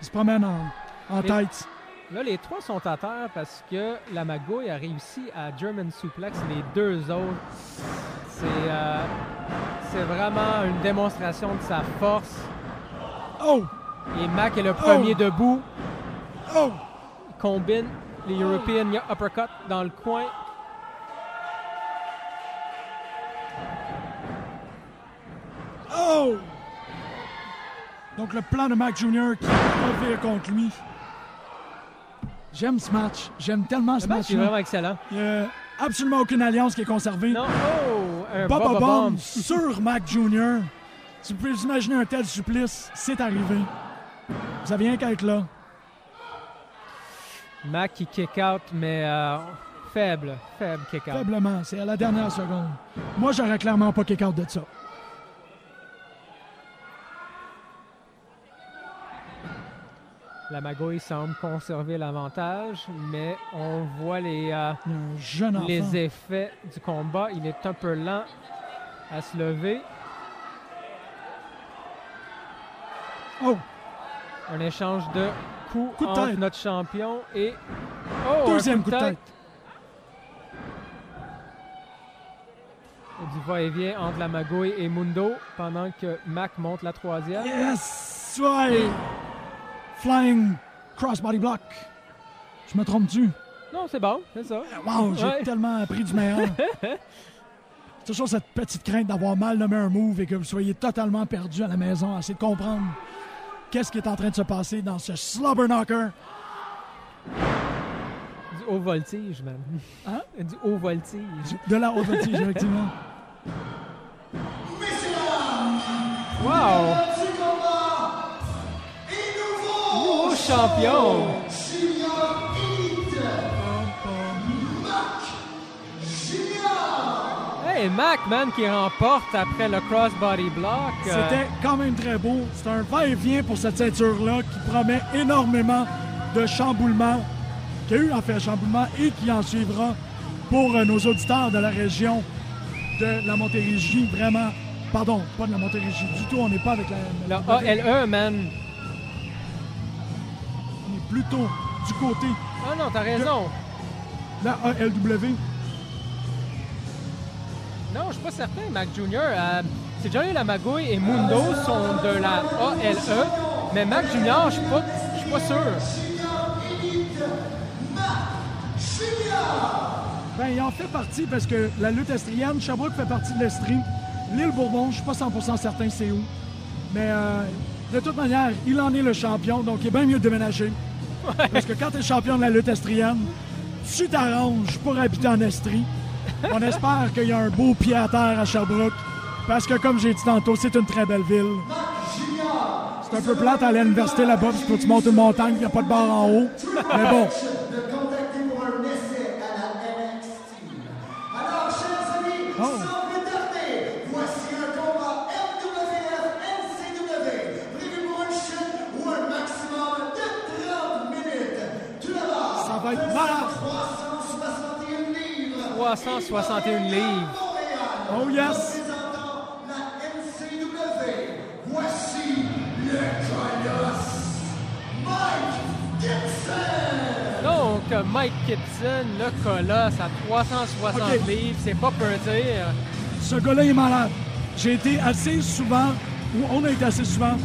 Il 0.00 0.04
se 0.06 0.10
promène 0.10 0.44
en, 0.44 0.70
en 1.10 1.22
tête. 1.22 1.66
Là, 2.12 2.22
les 2.22 2.38
trois 2.38 2.60
sont 2.60 2.84
à 2.86 2.96
terre 2.96 3.28
parce 3.34 3.62
que 3.70 3.96
la 4.14 4.24
Magouille 4.24 4.70
a 4.70 4.76
réussi 4.76 5.22
à 5.36 5.54
German 5.56 5.90
Suplex 5.90 6.38
les 6.48 6.62
deux 6.74 6.98
autres. 7.10 7.34
C'est 8.30 8.46
euh, 8.46 8.98
c'est 9.90 10.02
vraiment 10.04 10.64
une 10.66 10.80
démonstration 10.80 11.54
de 11.54 11.60
sa 11.62 11.80
force. 11.98 12.36
Oh! 13.44 13.64
Et 14.22 14.28
Mac 14.28 14.56
est 14.56 14.62
le 14.62 14.72
premier 14.74 15.14
Oh! 15.14 15.22
debout. 15.24 15.60
Oh! 16.56 16.70
Il 17.28 17.34
combine 17.40 17.86
les 18.26 18.40
European 18.40 18.86
Uppercut 19.10 19.48
dans 19.68 19.82
le 19.82 19.90
coin. 19.90 20.24
Oh! 25.96 26.36
Donc 28.16 28.34
le 28.34 28.42
plan 28.42 28.68
de 28.68 28.74
Mac 28.74 28.96
Jr. 28.96 29.34
qui 29.40 29.46
revient 29.46 30.16
contre 30.20 30.50
lui. 30.50 30.70
J'aime 32.52 32.78
ce 32.78 32.90
match. 32.90 33.30
J'aime 33.38 33.64
tellement 33.66 34.00
ce 34.00 34.08
Le 34.08 34.14
match 34.14 34.30
vraiment 34.32 34.56
excellent. 34.56 34.98
Il 35.12 35.18
n'y 35.18 35.22
a 35.28 35.46
absolument 35.78 36.18
aucune 36.18 36.42
alliance 36.42 36.74
qui 36.74 36.80
est 36.80 36.86
conservée. 36.86 37.32
Non, 37.32 37.44
oh! 37.46 38.24
Un 38.34 38.46
Bomb. 38.46 39.16
sur 39.18 39.80
Mac 39.80 40.02
Jr. 40.06 40.60
Tu 41.28 41.34
peux 41.34 41.52
vous 41.52 41.64
imaginer 41.64 41.96
un 41.96 42.06
tel 42.06 42.24
supplice? 42.24 42.90
C'est 42.94 43.20
arrivé. 43.20 43.58
Vous 44.64 44.72
avez 44.72 44.88
rien 44.88 44.96
qu'à 44.96 45.12
être 45.12 45.20
là. 45.20 45.44
Mac 47.66 47.92
qui 47.92 48.06
kick 48.06 48.30
out, 48.38 48.62
mais 48.72 49.04
euh, 49.04 49.36
faible, 49.92 50.38
faible 50.58 50.82
kick 50.90 51.06
out. 51.06 51.12
Faiblement. 51.12 51.62
C'est 51.64 51.80
à 51.80 51.84
la 51.84 51.98
dernière 51.98 52.32
seconde. 52.32 52.70
Moi, 53.18 53.32
j'aurais 53.32 53.58
clairement 53.58 53.92
pas 53.92 54.04
kick 54.04 54.22
out 54.22 54.34
de 54.34 54.46
ça. 54.48 54.62
La 60.50 60.62
Magouille 60.62 60.98
semble 60.98 61.34
conserver 61.34 61.98
l'avantage, 61.98 62.86
mais 63.12 63.36
on 63.52 63.82
voit 64.00 64.20
les, 64.20 64.50
euh, 64.50 64.72
les 65.66 65.94
effets 65.94 66.52
du 66.72 66.80
combat. 66.80 67.28
Il 67.34 67.46
est 67.46 67.66
un 67.66 67.74
peu 67.74 67.92
lent 67.92 68.24
à 69.12 69.20
se 69.20 69.36
lever. 69.36 69.82
Oh! 73.44 73.56
Un 74.52 74.60
échange 74.60 75.04
de 75.14 75.28
coups 75.72 75.96
Coup 75.96 76.04
de 76.06 76.10
entre 76.10 76.26
tête. 76.28 76.38
notre 76.38 76.56
champion 76.56 77.18
et. 77.34 77.54
Oh, 78.28 78.46
Deuxième 78.50 78.82
coup 78.82 78.90
de 78.90 78.98
tête. 78.98 79.18
Du 83.32 83.40
va-et-vient 83.46 83.98
entre 84.00 84.18
la 84.20 84.28
magouille 84.28 84.74
et 84.78 84.88
Mundo 84.88 85.32
pendant 85.56 85.90
que 86.00 86.18
Mac 86.26 86.56
monte 86.56 86.82
la 86.82 86.92
troisième. 86.92 87.44
Yes! 87.44 88.38
Ouais! 88.40 88.84
Flying 89.96 90.52
crossbody 90.96 91.38
block. 91.38 91.60
Je 92.72 92.78
me 92.78 92.84
trompe-tu? 92.84 93.28
Non, 93.74 93.86
c'est 93.90 93.98
bon, 93.98 94.20
c'est 94.34 94.44
ça. 94.44 94.62
Wow, 94.86 95.14
j'ai 95.16 95.24
Ouais. 95.24 95.42
tellement 95.42 95.78
appris 95.78 96.04
du 96.04 96.14
meilleur. 96.14 96.48
C'est 96.80 96.98
toujours 98.06 98.28
cette 98.28 98.46
petite 98.54 98.84
crainte 98.84 99.08
d'avoir 99.08 99.36
mal 99.36 99.58
nommé 99.58 99.76
un 99.76 99.88
move 99.88 100.20
et 100.20 100.26
que 100.26 100.36
vous 100.36 100.44
soyez 100.44 100.74
totalement 100.74 101.26
perdu 101.26 101.64
à 101.64 101.66
la 101.68 101.76
maison 101.76 102.14
à 102.14 102.20
essayer 102.20 102.34
de 102.34 102.38
comprendre 102.38 102.82
qu'est-ce 103.70 103.90
qui 103.90 103.98
est 103.98 104.08
en 104.08 104.16
train 104.16 104.30
de 104.30 104.34
se 104.34 104.42
passer 104.42 104.82
dans 104.82 104.98
ce 104.98 105.16
slobber 105.16 105.66
knocker. 105.66 106.10
Du 108.56 108.64
haut 108.68 108.78
voltige, 108.78 109.42
man. 109.42 109.58
Hein? 110.06 110.20
Du 110.38 110.54
haut 110.64 110.76
voltige. 110.76 111.56
De 111.68 111.76
la 111.76 111.92
haute 111.92 112.06
voltige, 112.06 112.40
effectivement. 112.40 112.88
Wow! 116.44 116.94
Nouveau 119.94 120.36
champion! 120.36 121.26
Mac, 124.82 125.22
man, 127.86 128.50
qui 128.56 128.68
remporte 128.68 129.34
après 129.34 129.68
le 129.68 129.80
crossbody 129.80 130.50
block. 130.50 130.92
Euh, 131.06 131.28
C'était 131.28 131.46
quand 131.62 131.76
même 131.76 131.94
très 131.94 132.18
beau. 132.18 132.40
C'est 132.54 132.68
un 132.68 132.82
va-et-vient 132.82 133.42
pour 133.42 133.56
cette 133.56 133.78
ceinture-là 133.78 134.38
qui 134.42 134.70
promet 134.70 135.00
énormément 135.14 135.86
de 136.34 136.46
chamboulements, 136.46 137.24
qu'il 137.86 137.96
y 137.96 138.00
a 138.00 138.02
eu 138.04 138.12
en 138.12 138.20
fait 138.22 138.40
chamboulement 138.40 138.86
et 139.00 139.10
qui 139.10 139.30
en 139.30 139.42
suivra 139.42 139.94
pour 140.50 140.74
euh, 140.74 140.84
nos 140.84 140.98
auditeurs 140.98 141.50
de 141.50 141.58
la 141.58 141.68
région 141.70 142.22
de 143.00 143.26
la 143.26 143.36
Montérégie. 143.36 144.08
Vraiment, 144.12 144.48
pardon, 144.92 145.22
pas 145.38 145.46
de 145.46 145.52
la 145.52 145.58
Montérégie 145.58 146.06
du 146.16 146.24
tout, 146.24 146.38
on 146.38 146.48
n'est 146.48 146.58
pas 146.58 146.72
avec 146.72 146.86
la. 147.28 147.38
Le 147.38 147.70
ALE, 148.02 148.06
man. 148.08 148.34
On 150.90 150.96
est 150.96 151.08
plutôt 151.10 151.48
du 151.86 151.94
côté 151.94 152.26
Ah 152.66 152.74
non, 152.76 152.84
t'as 152.92 153.00
raison. 153.00 153.42
de 154.42 154.46
la 154.46 154.58
ALW. 154.64 155.34
Non, 157.94 158.02
je 158.08 158.14
suis 158.14 158.22
pas 158.22 158.30
certain, 158.30 158.62
Mac 158.70 158.88
Jr. 158.94 159.18
Euh, 159.22 159.62
c'est 160.02 160.12
Johnny 160.12 160.32
Lamagouille 160.32 160.90
et 160.90 160.98
Mundo 160.98 161.40
sont 161.64 162.02
de 162.02 162.20
la 162.20 162.38
ALE, 162.38 162.96
mais 163.74 163.84
Mac 163.84 164.06
Jr., 164.12 164.46
je 164.46 164.52
suis 164.52 164.62
pas, 164.62 164.82
je 165.14 165.20
suis 165.20 165.30
pas 165.30 165.40
sûr. 165.40 165.56
Ben, 170.38 170.48
il 170.54 170.60
en 170.60 170.70
fait 170.70 170.84
partie 170.84 171.22
parce 171.22 171.46
que 171.46 171.70
la 171.80 171.90
lutte 171.90 172.10
estrienne, 172.10 172.60
Sherbrooke 172.60 172.92
fait 172.94 173.08
partie 173.08 173.32
de 173.34 173.40
l'Estrie. 173.40 173.78
L'île 174.36 174.52
Bourbon, 174.52 174.90
je 174.90 174.96
suis 174.96 175.04
pas 175.04 175.12
100% 175.12 175.56
certain 175.56 175.90
c'est 175.90 176.10
où. 176.10 176.20
Mais 176.94 177.08
euh, 177.08 177.42
de 177.92 178.00
toute 178.00 178.16
manière, 178.16 178.50
il 178.66 178.80
en 178.80 178.92
est 178.94 179.02
le 179.02 179.12
champion, 179.12 179.62
donc 179.62 179.78
il 179.80 179.88
est 179.88 179.90
bien 179.90 180.04
mieux 180.04 180.18
de 180.18 180.22
déménager. 180.22 180.72
Parce 181.52 181.64
que 181.64 181.72
quand 181.72 181.90
tu 181.90 181.98
es 181.98 182.02
champion 182.02 182.36
de 182.36 182.42
la 182.42 182.50
lutte 182.50 182.68
estrienne, 182.68 183.18
tu 183.96 184.08
t'arranges 184.08 184.78
pour 184.84 184.96
habiter 184.98 185.28
en 185.28 185.40
Estrie. 185.40 185.82
On 186.44 186.62
espère 186.62 187.10
qu'il 187.14 187.28
y 187.28 187.32
a 187.32 187.38
un 187.38 187.50
beau 187.50 187.74
pied 187.74 187.94
à 187.94 188.08
terre 188.08 188.38
à 188.38 188.44
Sherbrooke. 188.44 188.92
Parce 189.46 189.66
que, 189.66 189.74
comme 189.74 189.98
j'ai 189.98 190.12
dit 190.12 190.22
tantôt, 190.24 190.56
c'est 190.56 190.74
une 190.74 190.84
très 190.84 191.06
belle 191.06 191.22
ville. 191.22 191.56
C'est 193.10 193.16
un 193.16 193.22
peu 193.22 193.34
plate 193.34 193.62
à 193.62 193.72
l'université 193.72 194.26
là-bas, 194.26 194.48
parce 194.50 194.64
que 194.64 194.74
tu 194.74 194.86
montes 194.86 195.06
une 195.06 195.14
montagne, 195.14 195.54
il 195.54 195.60
n'y 195.60 195.64
a 195.64 195.70
pas 195.70 195.82
de 195.82 195.88
barre 195.88 196.10
en 196.10 196.28
haut. 196.28 196.48
Mais 196.74 197.10
bon, 197.10 197.26
361 215.96 216.80
livres. 216.90 217.32
Oh 218.14 218.28
yes! 218.28 218.82
Voici 221.66 222.44
le 222.84 222.98
colosse, 223.28 224.04
Mike 225.04 226.00
Gibson. 226.00 227.42
Donc, 227.42 228.04
Mike 228.12 228.32
Gibson, 228.46 229.06
le 229.18 229.42
colosse 229.42 230.00
à 230.00 230.10
360 230.28 231.00
Ok. 231.00 231.26
livres, 231.26 231.58
c'est 231.64 231.74
pas 231.78 231.90
peu 231.98 232.04
dire. 232.30 232.66
Ce 233.22 233.36
gars-là 233.36 233.64
est 233.64 233.72
malade. 233.72 234.10
J'ai 234.58 234.74
été 234.74 235.00
assez 235.00 235.40
souvent, 235.40 235.88
ou 236.36 236.44
on 236.52 236.64
a 236.64 236.70
été 236.70 236.84
assez 236.84 237.04
souvent, 237.04 237.36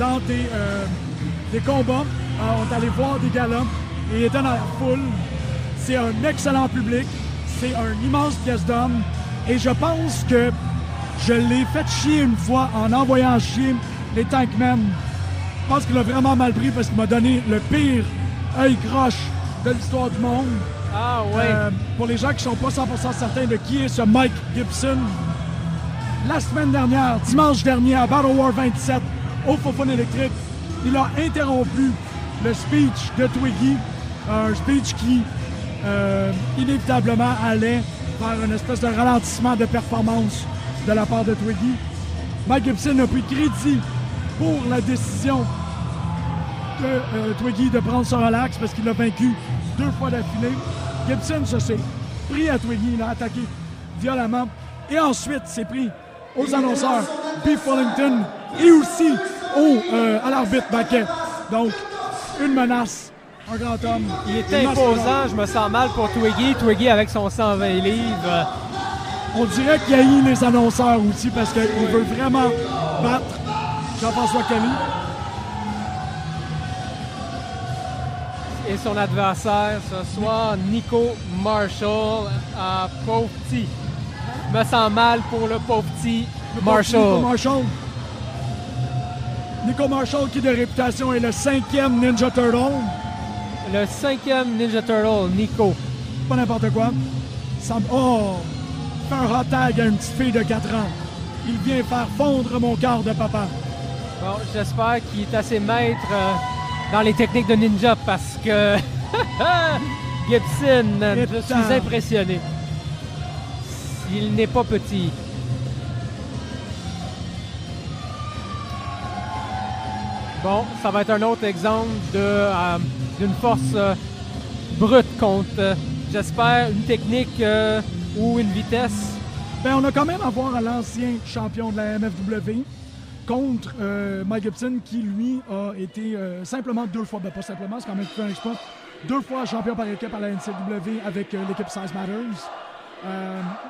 dans 0.00 0.18
des, 0.26 0.46
euh, 0.52 0.84
des 1.52 1.60
combats. 1.60 2.04
Euh, 2.04 2.42
on 2.58 2.72
est 2.72 2.76
allé 2.76 2.88
voir 2.88 3.18
des 3.20 3.28
galas 3.28 3.62
et 4.12 4.18
il 4.18 4.24
était 4.24 4.38
dans 4.38 4.50
la 4.50 4.58
foule. 4.78 5.00
C'est 5.76 5.96
un 5.96 6.12
excellent 6.28 6.68
public. 6.68 7.06
C'est 7.62 7.76
un 7.76 7.92
immense 8.04 8.34
pièce 8.44 8.64
d'homme. 8.64 9.02
Et 9.48 9.56
je 9.56 9.70
pense 9.70 10.24
que 10.28 10.50
je 11.24 11.32
l'ai 11.32 11.64
fait 11.66 11.86
chier 11.88 12.22
une 12.22 12.36
fois 12.36 12.68
en 12.74 12.92
envoyant 12.92 13.38
chier 13.38 13.76
les 14.16 14.24
Tankmen. 14.24 14.80
Je 15.62 15.72
pense 15.72 15.86
qu'il 15.86 15.96
a 15.96 16.02
vraiment 16.02 16.34
mal 16.34 16.52
pris 16.52 16.72
parce 16.72 16.88
qu'il 16.88 16.96
m'a 16.96 17.06
donné 17.06 17.40
le 17.48 17.60
pire 17.60 18.04
œil 18.58 18.76
croche 18.88 19.20
de 19.64 19.70
l'histoire 19.70 20.10
du 20.10 20.18
monde. 20.18 20.48
Ah 20.92 21.22
ouais. 21.32 21.42
Euh, 21.44 21.70
pour 21.96 22.08
les 22.08 22.16
gens 22.16 22.32
qui 22.34 22.42
sont 22.42 22.56
pas 22.56 22.68
100% 22.68 23.12
certains 23.16 23.46
de 23.46 23.54
qui 23.54 23.84
est 23.84 23.88
ce 23.88 24.02
Mike 24.02 24.32
Gibson, 24.56 24.98
la 26.28 26.40
semaine 26.40 26.72
dernière, 26.72 27.20
dimanche 27.20 27.62
dernier, 27.62 27.94
à 27.94 28.08
Battle 28.08 28.34
War 28.34 28.50
27, 28.50 29.00
au 29.46 29.56
Fofone 29.56 29.90
électrique, 29.90 30.32
il 30.84 30.96
a 30.96 31.08
interrompu 31.16 31.92
le 32.44 32.54
speech 32.54 33.12
de 33.16 33.28
Twiggy, 33.28 33.76
un 34.28 34.52
speech 34.52 34.94
qui, 34.96 35.22
euh, 35.84 36.32
inévitablement, 36.58 37.32
allait 37.44 37.82
vers 38.20 38.44
une 38.44 38.52
espèce 38.52 38.80
de 38.80 38.86
ralentissement 38.86 39.56
de 39.56 39.64
performance 39.66 40.44
de 40.86 40.92
la 40.92 41.06
part 41.06 41.24
de 41.24 41.34
Twiggy. 41.34 41.74
Mike 42.48 42.64
Gibson 42.64 42.98
a 42.98 43.06
pris 43.06 43.22
crédit 43.22 43.78
pour 44.38 44.60
la 44.68 44.80
décision 44.80 45.40
de 46.80 46.86
euh, 46.86 47.32
Twiggy 47.40 47.70
de 47.70 47.80
prendre 47.80 48.06
son 48.06 48.24
relax 48.24 48.58
parce 48.58 48.72
qu'il 48.72 48.84
l'a 48.84 48.92
vaincu 48.92 49.30
deux 49.78 49.90
fois 49.98 50.10
d'affilée. 50.10 50.52
Gibson 51.08 51.44
se 51.44 51.58
s'est 51.58 51.78
pris 52.30 52.48
à 52.48 52.58
Twiggy, 52.58 52.94
il 52.94 53.02
a 53.02 53.10
attaqué 53.10 53.40
violemment. 54.00 54.48
Et 54.90 54.98
ensuite, 54.98 55.46
s'est 55.46 55.64
pris 55.64 55.88
aux 56.36 56.54
annonceurs 56.54 57.04
Beef 57.44 57.66
Wellington 57.66 58.24
et 58.60 58.70
aussi 58.70 59.12
au, 59.56 59.94
euh, 59.94 60.18
à 60.24 60.30
l'arbitre 60.30 60.66
Baquet. 60.70 61.04
Donc, 61.50 61.70
une 62.42 62.54
menace, 62.54 63.11
un 63.52 63.56
grand 63.56 63.84
homme. 63.84 64.04
Il 64.28 64.36
était 64.38 64.62
mastodonte. 64.62 64.98
imposant, 64.98 65.28
je 65.28 65.34
me 65.34 65.46
sens 65.46 65.70
mal 65.70 65.88
pour 65.90 66.10
Twiggy. 66.12 66.54
Twiggy 66.54 66.88
avec 66.88 67.10
son 67.10 67.28
120 67.28 67.68
livres. 67.80 68.48
On 69.36 69.44
dirait 69.44 69.78
qu'il 69.80 69.94
haït 69.94 70.22
les 70.22 70.44
annonceurs 70.44 71.00
aussi 71.08 71.28
parce 71.30 71.52
qu'il 71.52 71.62
veut 71.62 72.02
vraiment 72.02 72.48
battre 73.02 73.38
Jean-François 74.00 74.42
Kelly. 74.48 74.72
Et 78.70 78.76
son 78.76 78.96
adversaire 78.96 79.80
ce 79.90 80.14
soir, 80.20 80.56
Nico 80.70 81.14
Marshall, 81.42 82.30
à 82.58 82.88
pauvre 83.04 83.28
petit. 83.48 83.66
Je 84.52 84.58
me 84.58 84.64
sens 84.64 84.90
mal 84.90 85.20
pour 85.30 85.48
le 85.48 85.58
pauvre 85.66 85.84
petit 86.00 86.26
Nico. 86.54 87.20
Marshall. 87.20 87.64
Nico 89.66 89.88
Marshall, 89.88 90.28
qui 90.30 90.40
de 90.40 90.50
réputation 90.50 91.12
est 91.12 91.20
le 91.20 91.32
cinquième 91.32 92.00
Ninja 92.00 92.30
Turtle. 92.30 92.72
Le 93.72 93.86
cinquième 93.86 94.56
Ninja 94.56 94.82
Turtle, 94.82 95.30
Nico. 95.34 95.74
Pas 96.28 96.36
n'importe 96.36 96.70
quoi. 96.72 96.90
Ça 97.60 97.76
Oh! 97.90 98.36
Fait 99.08 99.14
un 99.14 99.40
hot 99.40 99.44
tag 99.50 99.80
à 99.80 99.84
une 99.86 99.96
petite 99.96 100.12
fille 100.18 100.32
de 100.32 100.42
4 100.42 100.74
ans. 100.74 100.88
Il 101.48 101.56
vient 101.58 101.82
faire 101.82 102.06
fondre 102.16 102.60
mon 102.60 102.76
cœur 102.76 103.02
de 103.02 103.12
papa. 103.12 103.46
Bon, 104.20 104.36
j'espère 104.54 104.96
qu'il 105.10 105.22
est 105.22 105.34
assez 105.36 105.58
maître 105.58 105.98
euh, 106.12 106.32
dans 106.92 107.00
les 107.00 107.12
techniques 107.14 107.48
de 107.48 107.54
ninja 107.54 107.96
parce 108.06 108.38
que 108.44 108.76
Gibson, 110.28 110.86
je 111.00 111.40
suis 111.40 111.74
impressionné. 111.74 112.40
Il 114.14 114.34
n'est 114.34 114.46
pas 114.46 114.62
petit. 114.64 115.10
Bon, 120.42 120.64
ça 120.82 120.90
va 120.90 121.02
être 121.02 121.10
un 121.10 121.22
autre 121.22 121.44
exemple 121.44 121.88
euh, 122.16 122.78
d'une 123.20 123.32
force 123.34 123.60
euh, 123.76 123.94
brute 124.76 125.06
contre, 125.20 125.46
euh, 125.60 125.74
j'espère, 126.10 126.68
une 126.68 126.82
technique 126.82 127.40
ou 128.18 128.40
une 128.40 128.50
vitesse. 128.50 129.16
Ben, 129.62 129.76
on 129.76 129.84
a 129.84 129.92
quand 129.92 130.04
même 130.04 130.20
à 130.20 130.30
voir 130.30 130.56
à 130.56 130.60
l'ancien 130.60 131.12
champion 131.24 131.70
de 131.70 131.76
la 131.76 131.96
MFW. 132.00 132.64
contre 133.24 133.72
Mike 134.26 134.42
Gibson 134.42 134.80
qui, 134.84 135.02
lui, 135.02 135.40
a 135.48 135.78
été 135.78 136.16
simplement 136.42 136.86
deux 136.86 137.04
fois, 137.04 137.20
ben 137.22 137.30
pas 137.30 137.42
simplement, 137.42 137.76
c'est 137.78 137.86
quand 137.86 137.94
même 137.94 138.06
un 138.18 138.28
exploit, 138.28 138.54
deux 139.06 139.20
fois 139.20 139.44
champion 139.44 139.76
par 139.76 139.86
équipe 139.86 140.12
à 140.12 140.18
la 140.18 140.30
NCW 140.30 141.06
avec 141.06 141.32
l'équipe 141.32 141.68
Size 141.68 141.94
Matters. 141.94 142.50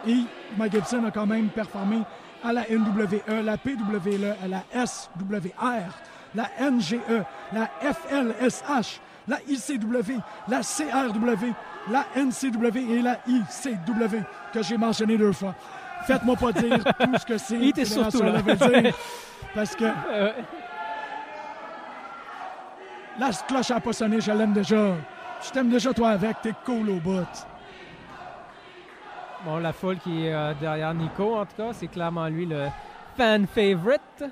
Et 0.08 0.20
Mike 0.56 0.72
Gibson 0.72 1.04
a 1.04 1.10
quand 1.10 1.26
même 1.26 1.48
performé 1.48 1.98
à 2.42 2.54
la 2.54 2.62
NWE, 2.62 3.42
la 3.44 3.58
PWE, 3.58 4.34
à 4.42 4.48
la 4.48 4.86
SWR, 4.86 5.92
la 6.34 6.48
NGE, 6.70 6.96
la 7.52 7.68
FLSH, 7.80 9.00
la 9.28 9.38
ICW, 9.48 10.18
la 10.48 10.60
CRW, 10.60 11.52
la 11.90 12.04
NCW 12.16 12.78
et 12.98 13.02
la 13.02 13.18
ICW 13.26 14.16
que 14.52 14.62
j'ai 14.62 14.76
mentionné 14.76 15.16
deux 15.16 15.32
fois. 15.32 15.54
Faites-moi 16.06 16.36
pas 16.36 16.52
dire 16.52 16.82
tout 17.00 17.18
ce 17.18 17.26
que 17.26 17.38
c'est. 17.38 17.56
Il 17.56 17.68
était 17.68 17.84
surtout 17.84 18.22
là. 18.22 18.40
dire, 18.42 18.94
parce 19.54 19.76
que 19.76 19.84
Euh, 19.84 20.32
la 23.18 23.30
cloche 23.46 23.70
a 23.70 23.80
pas 23.80 23.92
sonné, 23.92 24.20
je 24.20 24.32
l'aime 24.32 24.52
déjà. 24.52 24.94
Je 25.44 25.50
t'aime 25.50 25.68
déjà 25.68 25.92
toi 25.92 26.10
avec, 26.10 26.40
t'es 26.40 26.54
cool 26.64 26.88
au 26.90 26.96
bout. 27.00 27.26
bon, 29.44 29.58
la 29.58 29.72
foule 29.72 29.98
qui 29.98 30.26
est 30.26 30.32
euh, 30.34 30.54
derrière 30.60 30.94
Nico, 30.94 31.36
en 31.36 31.44
tout 31.44 31.56
cas, 31.56 31.72
c'est 31.72 31.88
clairement 31.88 32.26
lui 32.28 32.46
le 32.46 32.68
fan 33.16 33.46
favorite. 33.46 34.24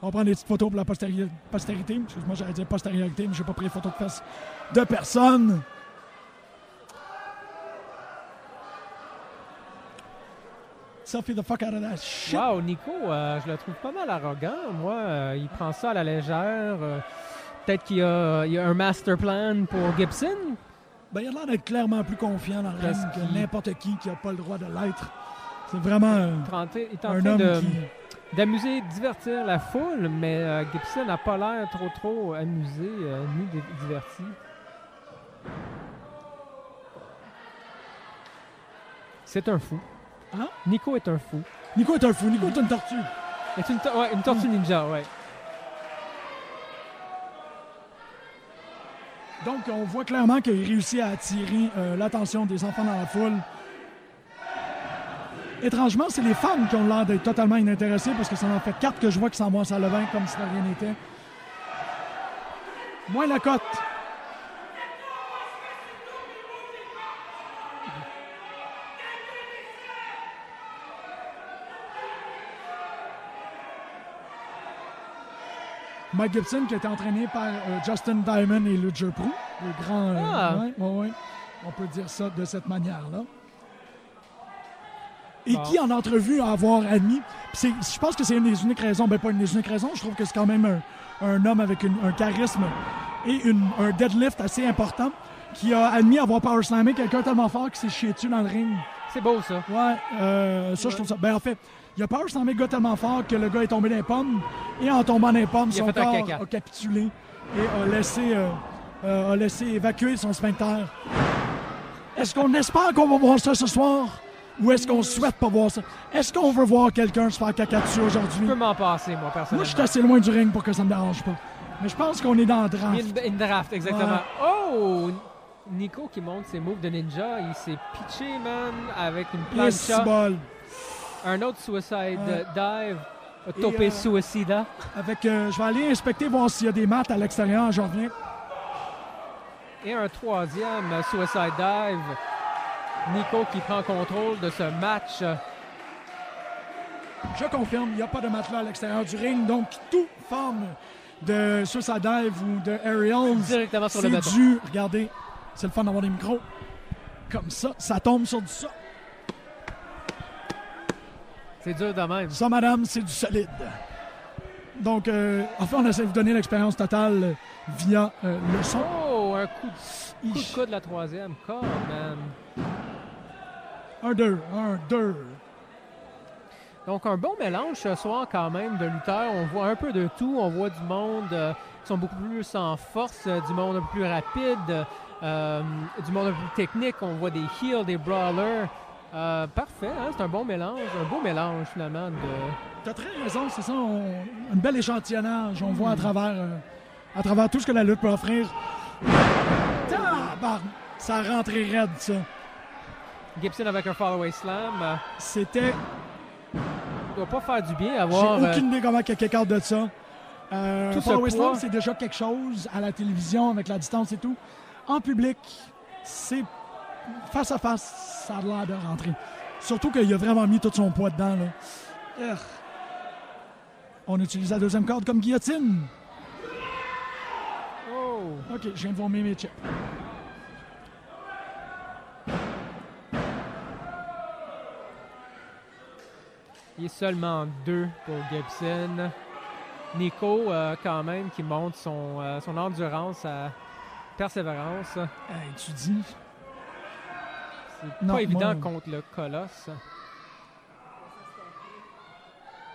On 0.00 0.10
prend 0.10 0.22
des 0.24 0.30
petites 0.32 0.46
photos 0.46 0.68
pour 0.70 0.76
la 0.76 0.84
postéri- 0.84 1.28
postérité. 1.50 2.00
Excuse-moi, 2.04 2.36
j'allais 2.36 2.52
dire 2.52 2.66
postériorité, 2.66 3.26
mais 3.26 3.34
j'ai 3.34 3.44
pas 3.44 3.52
pris 3.52 3.66
de 3.66 3.70
photos 3.70 3.92
de 3.92 3.96
face 3.98 4.22
de 4.74 4.84
personne. 4.84 5.60
Selfie 11.04 11.34
the 11.34 11.42
fuck 11.42 11.62
out 11.62 11.72
of 11.74 11.80
that 11.80 11.96
shit. 11.96 12.34
Wow, 12.34 12.60
Nico, 12.60 12.90
euh, 12.90 13.40
je 13.44 13.50
le 13.50 13.56
trouve 13.56 13.74
pas 13.76 13.92
mal 13.92 14.10
arrogant. 14.10 14.72
Moi, 14.74 14.92
euh, 14.94 15.36
il 15.38 15.48
prend 15.48 15.72
ça 15.72 15.90
à 15.90 15.94
la 15.94 16.04
légère. 16.04 16.36
euh, 16.82 16.98
Peut-être 17.64 17.84
qu'il 17.84 17.98
y 17.98 18.02
a, 18.02 18.44
il 18.44 18.52
y 18.52 18.58
a 18.58 18.66
un 18.66 18.74
master 18.74 19.16
plan 19.16 19.64
pour 19.68 19.96
Gibson. 19.96 20.36
Ben, 21.12 21.22
il 21.22 21.28
a 21.28 21.30
l'air 21.32 21.46
d'être 21.46 21.64
clairement 21.64 22.04
plus 22.04 22.16
confiant 22.16 22.62
dans 22.62 22.72
le 22.72 22.78
que 22.78 23.34
n'importe 23.38 23.72
qui 23.74 23.96
qui 23.96 24.10
a 24.10 24.14
pas 24.16 24.30
le 24.32 24.36
droit 24.38 24.58
de 24.58 24.66
l'être. 24.66 25.10
C'est 25.70 25.78
vraiment 25.80 26.30
Tenté- 26.50 26.88
Il 26.90 26.94
est 26.98 27.04
en 27.06 27.10
un 27.12 27.26
homme 27.26 27.36
de- 27.38 27.60
qui... 27.60 27.66
d'amuser, 28.34 28.80
divertir 28.92 29.44
la 29.46 29.58
foule, 29.58 30.08
mais 30.08 30.36
euh, 30.36 30.64
Gibson 30.72 31.04
n'a 31.06 31.16
pas 31.18 31.36
l'air 31.36 31.68
trop 31.70 31.88
trop 31.94 32.34
amusé 32.34 32.88
euh, 33.00 33.24
ni 33.36 33.46
di- 33.46 33.62
diverti. 33.80 34.22
C'est 39.24 39.48
un 39.48 39.58
fou. 39.58 39.78
Hein? 40.34 40.48
Nico 40.66 40.96
est 40.96 41.08
un 41.08 41.18
fou. 41.18 41.42
Nico 41.76 41.94
est 41.94 42.04
un 42.04 42.12
fou. 42.12 42.26
Nico 42.30 42.46
est 42.48 42.56
une 42.56 42.68
tortue. 42.68 42.94
C'est 43.56 43.68
une, 43.72 43.78
to- 43.80 43.98
ouais, 43.98 44.12
une 44.12 44.22
tortue 44.22 44.48
ninja, 44.48 44.86
ouais. 44.86 45.02
Donc, 49.44 49.60
on 49.70 49.84
voit 49.84 50.04
clairement 50.04 50.40
qu'il 50.40 50.64
réussit 50.66 51.00
à 51.00 51.08
attirer 51.08 51.70
euh, 51.76 51.96
l'attention 51.96 52.44
des 52.46 52.64
enfants 52.64 52.84
dans 52.84 52.98
la 52.98 53.06
foule. 53.06 53.34
Étrangement, 55.62 56.06
c'est 56.08 56.22
les 56.22 56.34
femmes 56.34 56.68
qui 56.68 56.76
ont 56.76 56.86
l'air 56.86 57.04
d'être 57.04 57.24
totalement 57.24 57.56
inintéressées 57.56 58.12
parce 58.16 58.28
que 58.28 58.36
ça 58.36 58.46
en 58.46 58.60
fait 58.60 58.74
quatre 58.80 59.00
que 59.00 59.10
je 59.10 59.18
vois 59.18 59.28
qui 59.28 59.36
s'en 59.38 59.50
vont 59.50 59.60
à 59.62 59.78
bain 59.78 60.04
comme 60.12 60.26
si 60.26 60.36
de 60.36 60.42
rien 60.42 60.62
n'était. 60.62 60.94
Moins 63.10 63.26
la 63.26 63.38
cote. 63.38 63.60
Mike 76.14 76.32
Gibson 76.32 76.64
qui 76.66 76.74
a 76.74 76.76
été 76.78 76.88
entraîné 76.88 77.26
par 77.32 77.44
euh, 77.48 77.78
Justin 77.84 78.16
Diamond 78.24 78.64
et 78.66 78.76
Luger 78.76 79.10
Prou, 79.14 79.30
le 79.62 79.84
grand. 79.84 80.08
euh, 80.08 80.16
Ah. 80.24 80.56
ouais, 80.58 80.72
ouais, 80.78 80.98
ouais. 81.00 81.12
On 81.66 81.70
peut 81.72 81.86
dire 81.88 82.08
ça 82.08 82.30
de 82.30 82.44
cette 82.44 82.66
manière-là. 82.66 83.22
Et 85.48 85.54
Bon. 85.54 85.62
qui, 85.62 85.78
en 85.78 85.90
entrevue, 85.90 86.40
a 86.40 86.50
avoir 86.52 86.82
admis. 86.86 87.20
Je 87.54 87.98
pense 87.98 88.14
que 88.14 88.22
c'est 88.24 88.36
une 88.36 88.44
des 88.44 88.62
uniques 88.62 88.80
raisons, 88.80 89.06
ben 89.08 89.18
pas 89.18 89.30
une 89.30 89.38
des 89.38 89.52
uniques 89.52 89.66
raisons, 89.66 89.90
je 89.94 90.00
trouve 90.00 90.14
que 90.14 90.24
c'est 90.24 90.34
quand 90.34 90.46
même 90.46 90.80
un, 91.22 91.26
un 91.26 91.44
homme 91.46 91.60
avec 91.60 91.82
une- 91.82 91.96
un 92.04 92.12
charisme 92.12 92.62
et 93.26 93.40
une- 93.48 93.66
un 93.80 93.90
deadlift 93.90 94.40
assez 94.40 94.66
important 94.66 95.10
qui 95.54 95.72
a 95.72 95.88
admis 95.88 96.18
avoir 96.18 96.40
power 96.40 96.62
slammé 96.62 96.92
quelqu'un 96.92 97.22
tellement 97.22 97.48
fort 97.48 97.70
qu'il 97.70 97.76
s'est 97.90 97.96
chié 97.96 98.12
dessus 98.12 98.28
dans 98.28 98.42
le 98.42 98.48
ring. 98.48 98.68
C'est 99.12 99.22
beau 99.22 99.40
ça. 99.40 99.62
Ouais, 99.70 99.94
euh, 100.20 100.76
ça, 100.76 100.90
je 100.90 100.94
trouve 100.96 101.08
ça. 101.08 101.16
Ben, 101.18 101.34
en 101.34 101.40
fait, 101.40 101.56
il 101.96 102.02
a 102.02 102.06
power 102.06 102.28
slammé 102.28 102.52
le 102.52 102.58
gars 102.58 102.68
tellement 102.68 102.94
fort 102.94 103.26
que 103.26 103.34
le 103.36 103.48
gars 103.48 103.62
est 103.62 103.66
tombé 103.68 103.88
dans 103.88 103.96
les 103.96 104.02
pommes. 104.02 104.40
Et 104.82 104.90
en 104.90 105.02
tombant 105.02 105.32
dans 105.32 105.38
les 105.38 105.46
pommes, 105.46 105.70
Il 105.72 105.80
a 105.80 105.86
son 105.86 105.92
corps 105.92 106.12
caca. 106.26 106.38
a 106.42 106.46
capitulé 106.46 107.08
et 107.56 107.82
a 107.82 107.86
laissé, 107.86 108.20
euh, 108.34 108.48
euh, 109.04 109.32
a 109.32 109.36
laissé 109.36 109.64
évacuer 109.66 110.16
son 110.18 110.32
sphincter. 110.34 110.84
Est-ce 112.16 112.34
qu'on 112.34 112.52
espère 112.54 112.92
qu'on 112.94 113.08
va 113.08 113.16
voir 113.16 113.38
ça 113.38 113.54
ce 113.54 113.66
soir? 113.66 114.20
Ou 114.62 114.72
est-ce 114.72 114.86
qu'on 114.86 115.02
souhaite 115.02 115.36
pas 115.36 115.48
voir 115.48 115.70
ça? 115.70 115.82
Est-ce 116.12 116.32
qu'on 116.32 116.50
veut 116.52 116.64
voir 116.64 116.92
quelqu'un 116.92 117.30
se 117.30 117.38
faire 117.38 117.54
caca 117.54 117.80
dessus 117.80 118.00
aujourd'hui? 118.00 118.40
Je 118.42 118.46
peux 118.46 118.54
m'en 118.54 118.74
passer, 118.74 119.12
moi, 119.12 119.30
personnellement. 119.32 119.56
Moi, 119.56 119.64
je 119.64 119.70
suis 119.70 119.80
assez 119.80 120.02
loin 120.02 120.18
du 120.18 120.30
ring 120.30 120.50
pour 120.50 120.64
que 120.64 120.72
ça 120.72 120.82
me 120.82 120.88
dérange 120.88 121.22
pas. 121.22 121.36
Mais 121.80 121.88
je 121.88 121.94
pense 121.94 122.20
qu'on 122.20 122.36
est 122.38 122.46
dans 122.46 122.64
le 122.64 122.68
draft. 122.68 123.00
Une, 123.00 123.32
une 123.32 123.36
draft, 123.36 123.72
exactement. 123.72 124.14
Ouais. 124.14 124.46
Oh! 124.72 125.10
Nico 125.70 126.08
qui 126.12 126.20
monte 126.20 126.46
ses 126.46 126.60
moves 126.60 126.80
de 126.80 126.88
ninja, 126.88 127.40
il 127.40 127.54
s'est 127.54 127.78
pitché, 127.92 128.26
man, 128.38 128.72
avec 128.98 129.26
une 129.34 129.40
plancha. 129.42 130.00
bol. 130.02 130.36
Un 131.24 131.42
autre 131.42 131.60
suicide 131.60 132.18
euh, 132.28 132.44
dive. 132.54 132.98
Topé 133.60 133.86
euh, 133.86 133.90
suicida. 133.90 134.66
Avec, 134.96 135.24
euh, 135.24 135.50
je 135.50 135.58
vais 135.58 135.64
aller 135.64 135.90
inspecter, 135.90 136.26
voir 136.28 136.50
s'il 136.50 136.66
y 136.66 136.68
a 136.68 136.72
des 136.72 136.86
maths 136.86 137.10
à 137.10 137.16
l'extérieur. 137.16 137.70
Je 137.70 137.80
reviens. 137.80 138.08
Et 139.84 139.92
un 139.92 140.08
troisième 140.08 140.90
suicide 141.10 141.52
dive. 141.56 142.16
Nico 143.14 143.44
qui 143.52 143.58
prend 143.60 143.82
contrôle 143.82 144.38
de 144.40 144.50
ce 144.50 144.64
match. 144.80 145.22
Je 147.38 147.44
confirme, 147.46 147.90
il 147.90 147.96
n'y 147.96 148.02
a 148.02 148.06
pas 148.06 148.20
de 148.20 148.28
matelas 148.28 148.60
à 148.60 148.62
l'extérieur 148.62 149.04
du 149.04 149.16
ring, 149.16 149.46
donc 149.46 149.66
toute 149.90 150.08
forme 150.28 150.66
de 151.22 151.62
suicide 151.64 152.00
dive 152.00 152.34
ou 152.42 152.60
de 152.64 152.78
aerials, 152.84 153.36
Directement 153.36 153.88
sur 153.88 154.02
le 154.02 154.20
c'est 154.22 154.32
du... 154.34 154.58
Regardez, 154.68 155.08
c'est 155.54 155.66
le 155.66 155.72
fun 155.72 155.84
d'avoir 155.84 156.02
des 156.02 156.10
micros. 156.10 156.38
Comme 157.30 157.50
ça, 157.50 157.72
ça 157.78 158.00
tombe 158.00 158.24
sur 158.24 158.40
du 158.40 158.48
ça. 158.48 158.68
C'est 161.60 161.74
dur 161.74 161.92
de 161.92 162.02
même. 162.02 162.30
Ça, 162.30 162.48
madame, 162.48 162.84
c'est 162.84 163.00
du 163.02 163.12
solide. 163.12 163.48
Donc, 164.80 165.08
euh, 165.08 165.44
en 165.58 165.66
fait, 165.66 165.76
on 165.76 165.86
essaie 165.86 166.02
de 166.02 166.06
vous 166.06 166.12
donner 166.12 166.32
l'expérience 166.32 166.76
totale 166.76 167.34
via 167.78 168.12
euh, 168.24 168.38
le 168.56 168.62
son. 168.62 168.78
Oh, 169.10 169.34
un 169.34 169.46
coup 169.46 169.66
de, 170.22 170.32
coup 170.32 170.38
de 170.38 170.54
coude 170.54 170.70
la 170.70 170.80
troisième. 170.80 171.34
Come, 171.46 171.62
man. 171.62 172.16
Un, 174.02 174.12
deux, 174.12 174.38
un, 174.54 174.78
deux. 174.88 175.14
Donc, 176.86 177.04
un 177.04 177.16
bon 177.16 177.32
mélange 177.38 177.76
ce 177.76 177.94
soir 177.94 178.26
quand 178.30 178.48
même 178.50 178.78
de 178.78 178.86
lutteurs. 178.86 179.30
On 179.34 179.46
voit 179.46 179.66
un 179.66 179.74
peu 179.76 179.92
de 179.92 180.08
tout. 180.16 180.38
On 180.40 180.48
voit 180.48 180.70
du 180.70 180.80
monde 180.88 181.32
euh, 181.32 181.52
qui 181.82 181.88
sont 181.88 181.98
beaucoup 181.98 182.16
plus 182.16 182.54
en 182.54 182.76
force, 182.76 183.24
euh, 183.26 183.40
du 183.46 183.52
monde 183.52 183.76
un 183.76 183.80
peu 183.80 183.86
plus 183.92 184.04
rapide, 184.06 184.86
euh, 185.22 185.62
du 186.06 186.12
monde 186.12 186.28
un 186.28 186.30
peu 186.30 186.36
plus 186.36 186.66
technique. 186.66 186.94
On 187.02 187.14
voit 187.14 187.30
des 187.30 187.42
heals, 187.62 187.84
des 187.84 187.96
brawlers. 187.98 188.68
Parfait, 189.10 189.88
hein? 189.88 190.10
c'est 190.16 190.22
un 190.22 190.28
bon 190.28 190.44
mélange, 190.44 190.80
un 191.00 191.08
beau 191.08 191.20
mélange 191.22 191.66
finalement 191.72 192.08
de... 192.08 192.14
T'as 192.84 192.92
très 192.92 193.08
raison, 193.22 193.48
c'est 193.48 193.62
ça. 193.62 193.72
on- 193.72 194.22
un 194.52 194.56
bel 194.56 194.76
échantillonnage. 194.76 195.62
On 195.62 195.72
voit 195.72 195.90
à 195.92 195.96
travers, 195.96 196.32
euh, 196.34 196.56
à 197.16 197.22
travers 197.22 197.48
tout 197.48 197.58
ce 197.58 197.66
que 197.66 197.72
la 197.72 197.84
lutte 197.84 198.00
peut 198.00 198.08
offrir. 198.10 198.46
Tabarn- 199.88 200.60
Ça 200.98 201.16
a 201.16 201.22
rentré 201.22 201.64
raide, 201.64 201.88
ça. 201.96 202.12
Gibson 203.40 203.66
avec 203.66 203.86
un 203.86 203.94
follow-away 203.94 204.30
slam. 204.30 204.74
euh, 204.82 204.94
C'était. 205.18 205.74
doit 207.16 207.26
pas 207.26 207.40
faire 207.40 207.62
du 207.62 207.74
bien 207.74 207.92
J'ai 207.92 207.98
avoir... 207.98 208.42
euh, 208.42 208.50
aucune 208.52 208.68
idée 208.68 208.80
comment 208.80 208.98
il 209.00 209.16
quelqu'un 209.16 209.44
de 209.44 209.58
ça. 209.60 209.88
Euh, 210.52 210.94
Tout 210.94 211.00
ce 211.00 211.10
Follow 211.10 211.28
Slam, 211.28 211.54
c'est 211.56 211.68
déjà 211.68 211.92
quelque 211.94 212.14
chose 212.14 212.68
à 212.74 212.80
la 212.80 212.90
télévision 212.90 213.50
avec 213.50 213.68
la 213.68 213.78
distance 213.78 214.12
et 214.12 214.16
tout. 214.16 214.34
En 214.86 215.00
public, 215.00 215.36
c'est 216.04 216.42
face 217.30 217.52
à 217.52 217.58
face, 217.58 218.24
ça 218.26 218.38
a 218.38 218.40
l'air 218.42 218.66
de 218.66 218.74
rentrer. 218.86 219.12
Surtout 219.60 219.90
qu'il 219.90 220.12
a 220.12 220.16
vraiment 220.16 220.46
mis 220.46 220.58
tout 220.58 220.70
son 220.72 220.90
poids 220.90 221.10
dedans. 221.10 221.36
Là. 222.18 222.34
On 224.06 224.18
utilise 224.20 224.50
la 224.50 224.58
deuxième 224.58 224.86
corde 224.86 225.04
comme 225.04 225.20
guillotine. 225.20 225.82
oh! 227.92 228.20
Ok, 228.54 228.62
je 228.74 228.82
viens 228.82 228.92
de 228.92 228.96
vomir 228.96 229.24
mes 229.24 229.34
chips. 229.34 229.50
Il 236.78 236.84
est 236.84 236.88
seulement 236.88 237.46
deux 237.64 237.88
pour 238.06 238.14
Gibson. 238.30 239.10
Nico, 239.96 240.50
euh, 240.52 240.76
quand 240.82 241.02
même, 241.02 241.30
qui 241.30 241.42
montre 241.42 241.76
son, 241.76 242.20
euh, 242.20 242.40
son 242.40 242.56
endurance, 242.56 243.18
sa 243.18 243.50
persévérance. 244.16 244.96
Hey, 244.96 245.50
tu 245.56 245.72
dis? 245.72 246.02
C'est 247.80 248.06
pas 248.06 248.22
évident 248.22 248.54
moi- 248.54 248.54
contre 248.56 248.90
le 248.90 249.02
Colosse. 249.14 249.70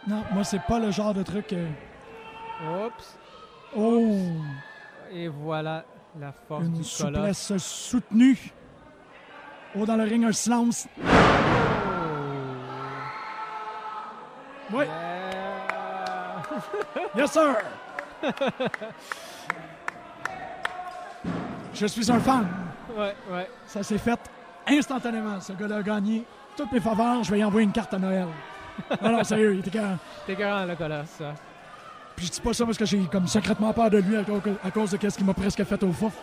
Non, 0.07 0.23
moi, 0.33 0.43
c'est 0.43 0.63
pas 0.63 0.79
le 0.79 0.91
genre 0.91 1.13
de 1.13 1.23
truc. 1.23 1.53
euh, 1.53 1.67
Oups. 2.87 3.17
Oh! 3.75 4.17
Et 5.11 5.27
voilà 5.27 5.85
la 6.19 6.31
force 6.31 6.63
Une 6.65 6.73
du 6.73 6.81
colosse. 6.81 6.87
souplesse 6.91 7.57
soutenue. 7.57 8.51
Oh, 9.75 9.85
dans 9.85 9.95
le 9.95 10.03
ring, 10.03 10.23
un 10.25 10.31
slam. 10.31 10.69
Oui, 14.73 14.85
yes, 17.15 17.31
sir! 17.31 17.55
Je 21.73 21.85
suis 21.85 22.11
un 22.11 22.19
fan. 22.19 22.47
ouais, 22.97 23.15
ouais. 23.31 23.49
Ça 23.67 23.83
s'est 23.83 23.97
fait 23.97 24.19
instantanément. 24.67 25.39
Ce 25.41 25.53
gars-là 25.53 25.77
a 25.77 25.81
gagné 25.83 26.23
toutes 26.55 26.71
mes 26.71 26.79
faveurs. 26.79 27.23
Je 27.23 27.31
vais 27.31 27.39
y 27.39 27.43
envoyer 27.43 27.65
une 27.65 27.71
carte 27.71 27.93
à 27.93 27.99
Noël. 27.99 28.27
Non, 29.01 29.11
non, 29.11 29.23
sérieux, 29.23 29.53
il 29.53 29.59
était 29.59 29.77
quand 29.77 29.97
T'es 30.25 30.35
grand, 30.35 30.65
le 30.65 30.75
colosse. 30.75 31.09
ça. 31.19 31.33
Puis 32.15 32.25
je 32.27 32.31
dis 32.31 32.41
pas 32.41 32.53
ça 32.53 32.65
parce 32.65 32.77
que 32.77 32.85
j'ai 32.85 32.99
comme 33.05 33.27
secrètement 33.27 33.73
peur 33.73 33.89
de 33.89 33.97
lui 33.99 34.17
à 34.17 34.23
cause, 34.23 34.41
à 34.63 34.71
cause 34.71 34.91
de 34.91 35.09
ce 35.09 35.17
qu'il 35.17 35.25
m'a 35.25 35.33
presque 35.33 35.63
fait 35.63 35.83
au 35.83 35.91
fouf. 35.91 36.13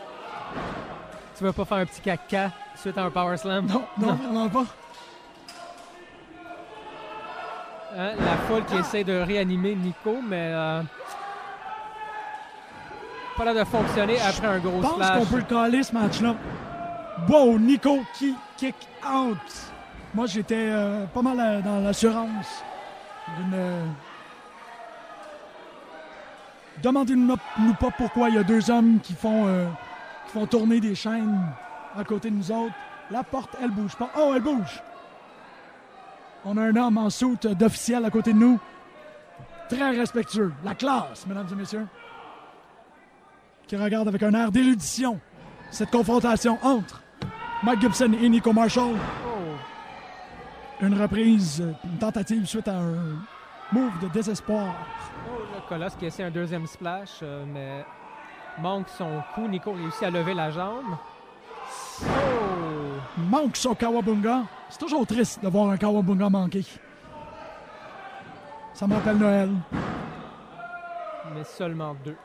Tu 1.36 1.44
veux 1.44 1.52
pas 1.52 1.64
faire 1.64 1.78
un 1.78 1.86
petit 1.86 2.00
caca 2.00 2.50
suite 2.76 2.98
à 2.98 3.04
un 3.04 3.10
power 3.10 3.36
slam? 3.36 3.66
Non, 3.66 3.84
non, 3.98 4.14
vraiment 4.14 4.48
pas. 4.48 4.64
Hein, 7.96 8.12
La 8.24 8.36
foule 8.46 8.64
qui 8.64 8.76
essaie 8.76 9.04
de 9.04 9.20
réanimer 9.20 9.74
Nico, 9.74 10.16
mais 10.26 10.50
euh, 10.52 10.82
pas 13.36 13.44
l'air 13.44 13.54
de 13.54 13.64
fonctionner 13.68 14.16
après 14.20 14.46
un 14.46 14.58
gros 14.58 14.80
Je 14.82 14.86
pense 14.88 15.10
qu'on 15.10 15.26
peut 15.26 15.36
le 15.38 15.42
caler 15.42 15.82
ce 15.82 15.92
match-là. 15.92 16.34
Wow, 17.28 17.58
Nico 17.58 17.98
qui 18.14 18.34
kick 18.56 18.76
out. 19.04 19.36
Moi, 20.14 20.26
j'étais 20.26 20.54
euh, 20.70 21.06
pas 21.06 21.22
mal 21.22 21.38
euh, 21.40 21.60
dans 21.62 21.80
l'assurance 21.80 22.62
d'une. 23.38 23.54
euh, 23.54 23.84
Demandez-nous 26.82 27.36
nous 27.58 27.74
pas 27.74 27.90
pourquoi 27.96 28.28
il 28.30 28.36
y 28.36 28.38
a 28.38 28.42
deux 28.42 28.70
hommes 28.70 29.00
qui 29.02 29.12
font, 29.12 29.44
qui 30.26 30.32
font 30.32 30.46
tourner 30.46 30.80
des 30.80 30.94
chaînes 30.94 31.38
à 31.94 32.02
côté 32.04 32.30
de 32.30 32.36
nous 32.36 32.50
autres. 32.50 32.72
La 33.10 33.22
porte, 33.22 33.50
elle 33.62 33.70
bouge 33.70 33.94
pas. 33.96 34.08
Oh, 34.16 34.32
elle 34.34 34.40
bouge. 34.40 34.80
On 36.44 36.56
a 36.56 36.62
un 36.62 36.76
homme 36.76 36.98
en 36.98 37.10
soute 37.10 37.46
d'officiel 37.46 38.04
à 38.04 38.10
côté 38.10 38.32
de 38.32 38.38
nous. 38.38 38.58
Très 39.68 39.90
respectueux. 39.90 40.52
La 40.64 40.74
classe, 40.74 41.26
mesdames 41.26 41.46
et 41.52 41.54
messieurs. 41.54 41.86
Qui 43.66 43.76
regarde 43.76 44.08
avec 44.08 44.22
un 44.22 44.34
air 44.34 44.50
d'érudition 44.50 45.20
cette 45.70 45.90
confrontation 45.90 46.58
entre 46.62 47.02
Mike 47.62 47.80
Gibson 47.82 48.12
et 48.20 48.28
Nico 48.28 48.52
Marshall. 48.52 48.96
Oh, 49.26 50.84
Une 50.84 51.00
reprise, 51.00 51.62
une 51.84 51.98
tentative 51.98 52.46
suite 52.46 52.66
à 52.66 52.78
un 52.78 53.22
move 53.70 53.98
de 54.02 54.08
désespoir. 54.08 54.74
oh, 55.28 55.42
le 55.54 55.68
colosse 55.68 55.94
qui 55.94 56.06
essaie 56.06 56.24
un 56.24 56.30
deuxième 56.30 56.66
splash, 56.66 57.20
euh, 57.22 57.44
mais 57.46 57.84
manque 58.58 58.88
son 58.88 59.22
coup. 59.34 59.46
Nico 59.46 59.72
réussit 59.72 60.02
à 60.02 60.10
lever 60.10 60.34
la 60.34 60.50
jambe. 60.50 60.96
Oh! 62.02 62.59
Manque 63.28 63.56
son 63.56 63.74
Kawabunga. 63.74 64.42
C'est 64.68 64.78
toujours 64.78 65.06
triste 65.06 65.42
de 65.42 65.48
voir 65.48 65.70
un 65.70 65.76
Kawabunga 65.76 66.28
manquer. 66.28 66.64
Ça 68.74 68.86
me 68.86 68.94
rappelle 68.94 69.18
Noël. 69.18 69.50
Mais 71.34 71.44
seulement 71.44 71.94
deux. 72.04 72.16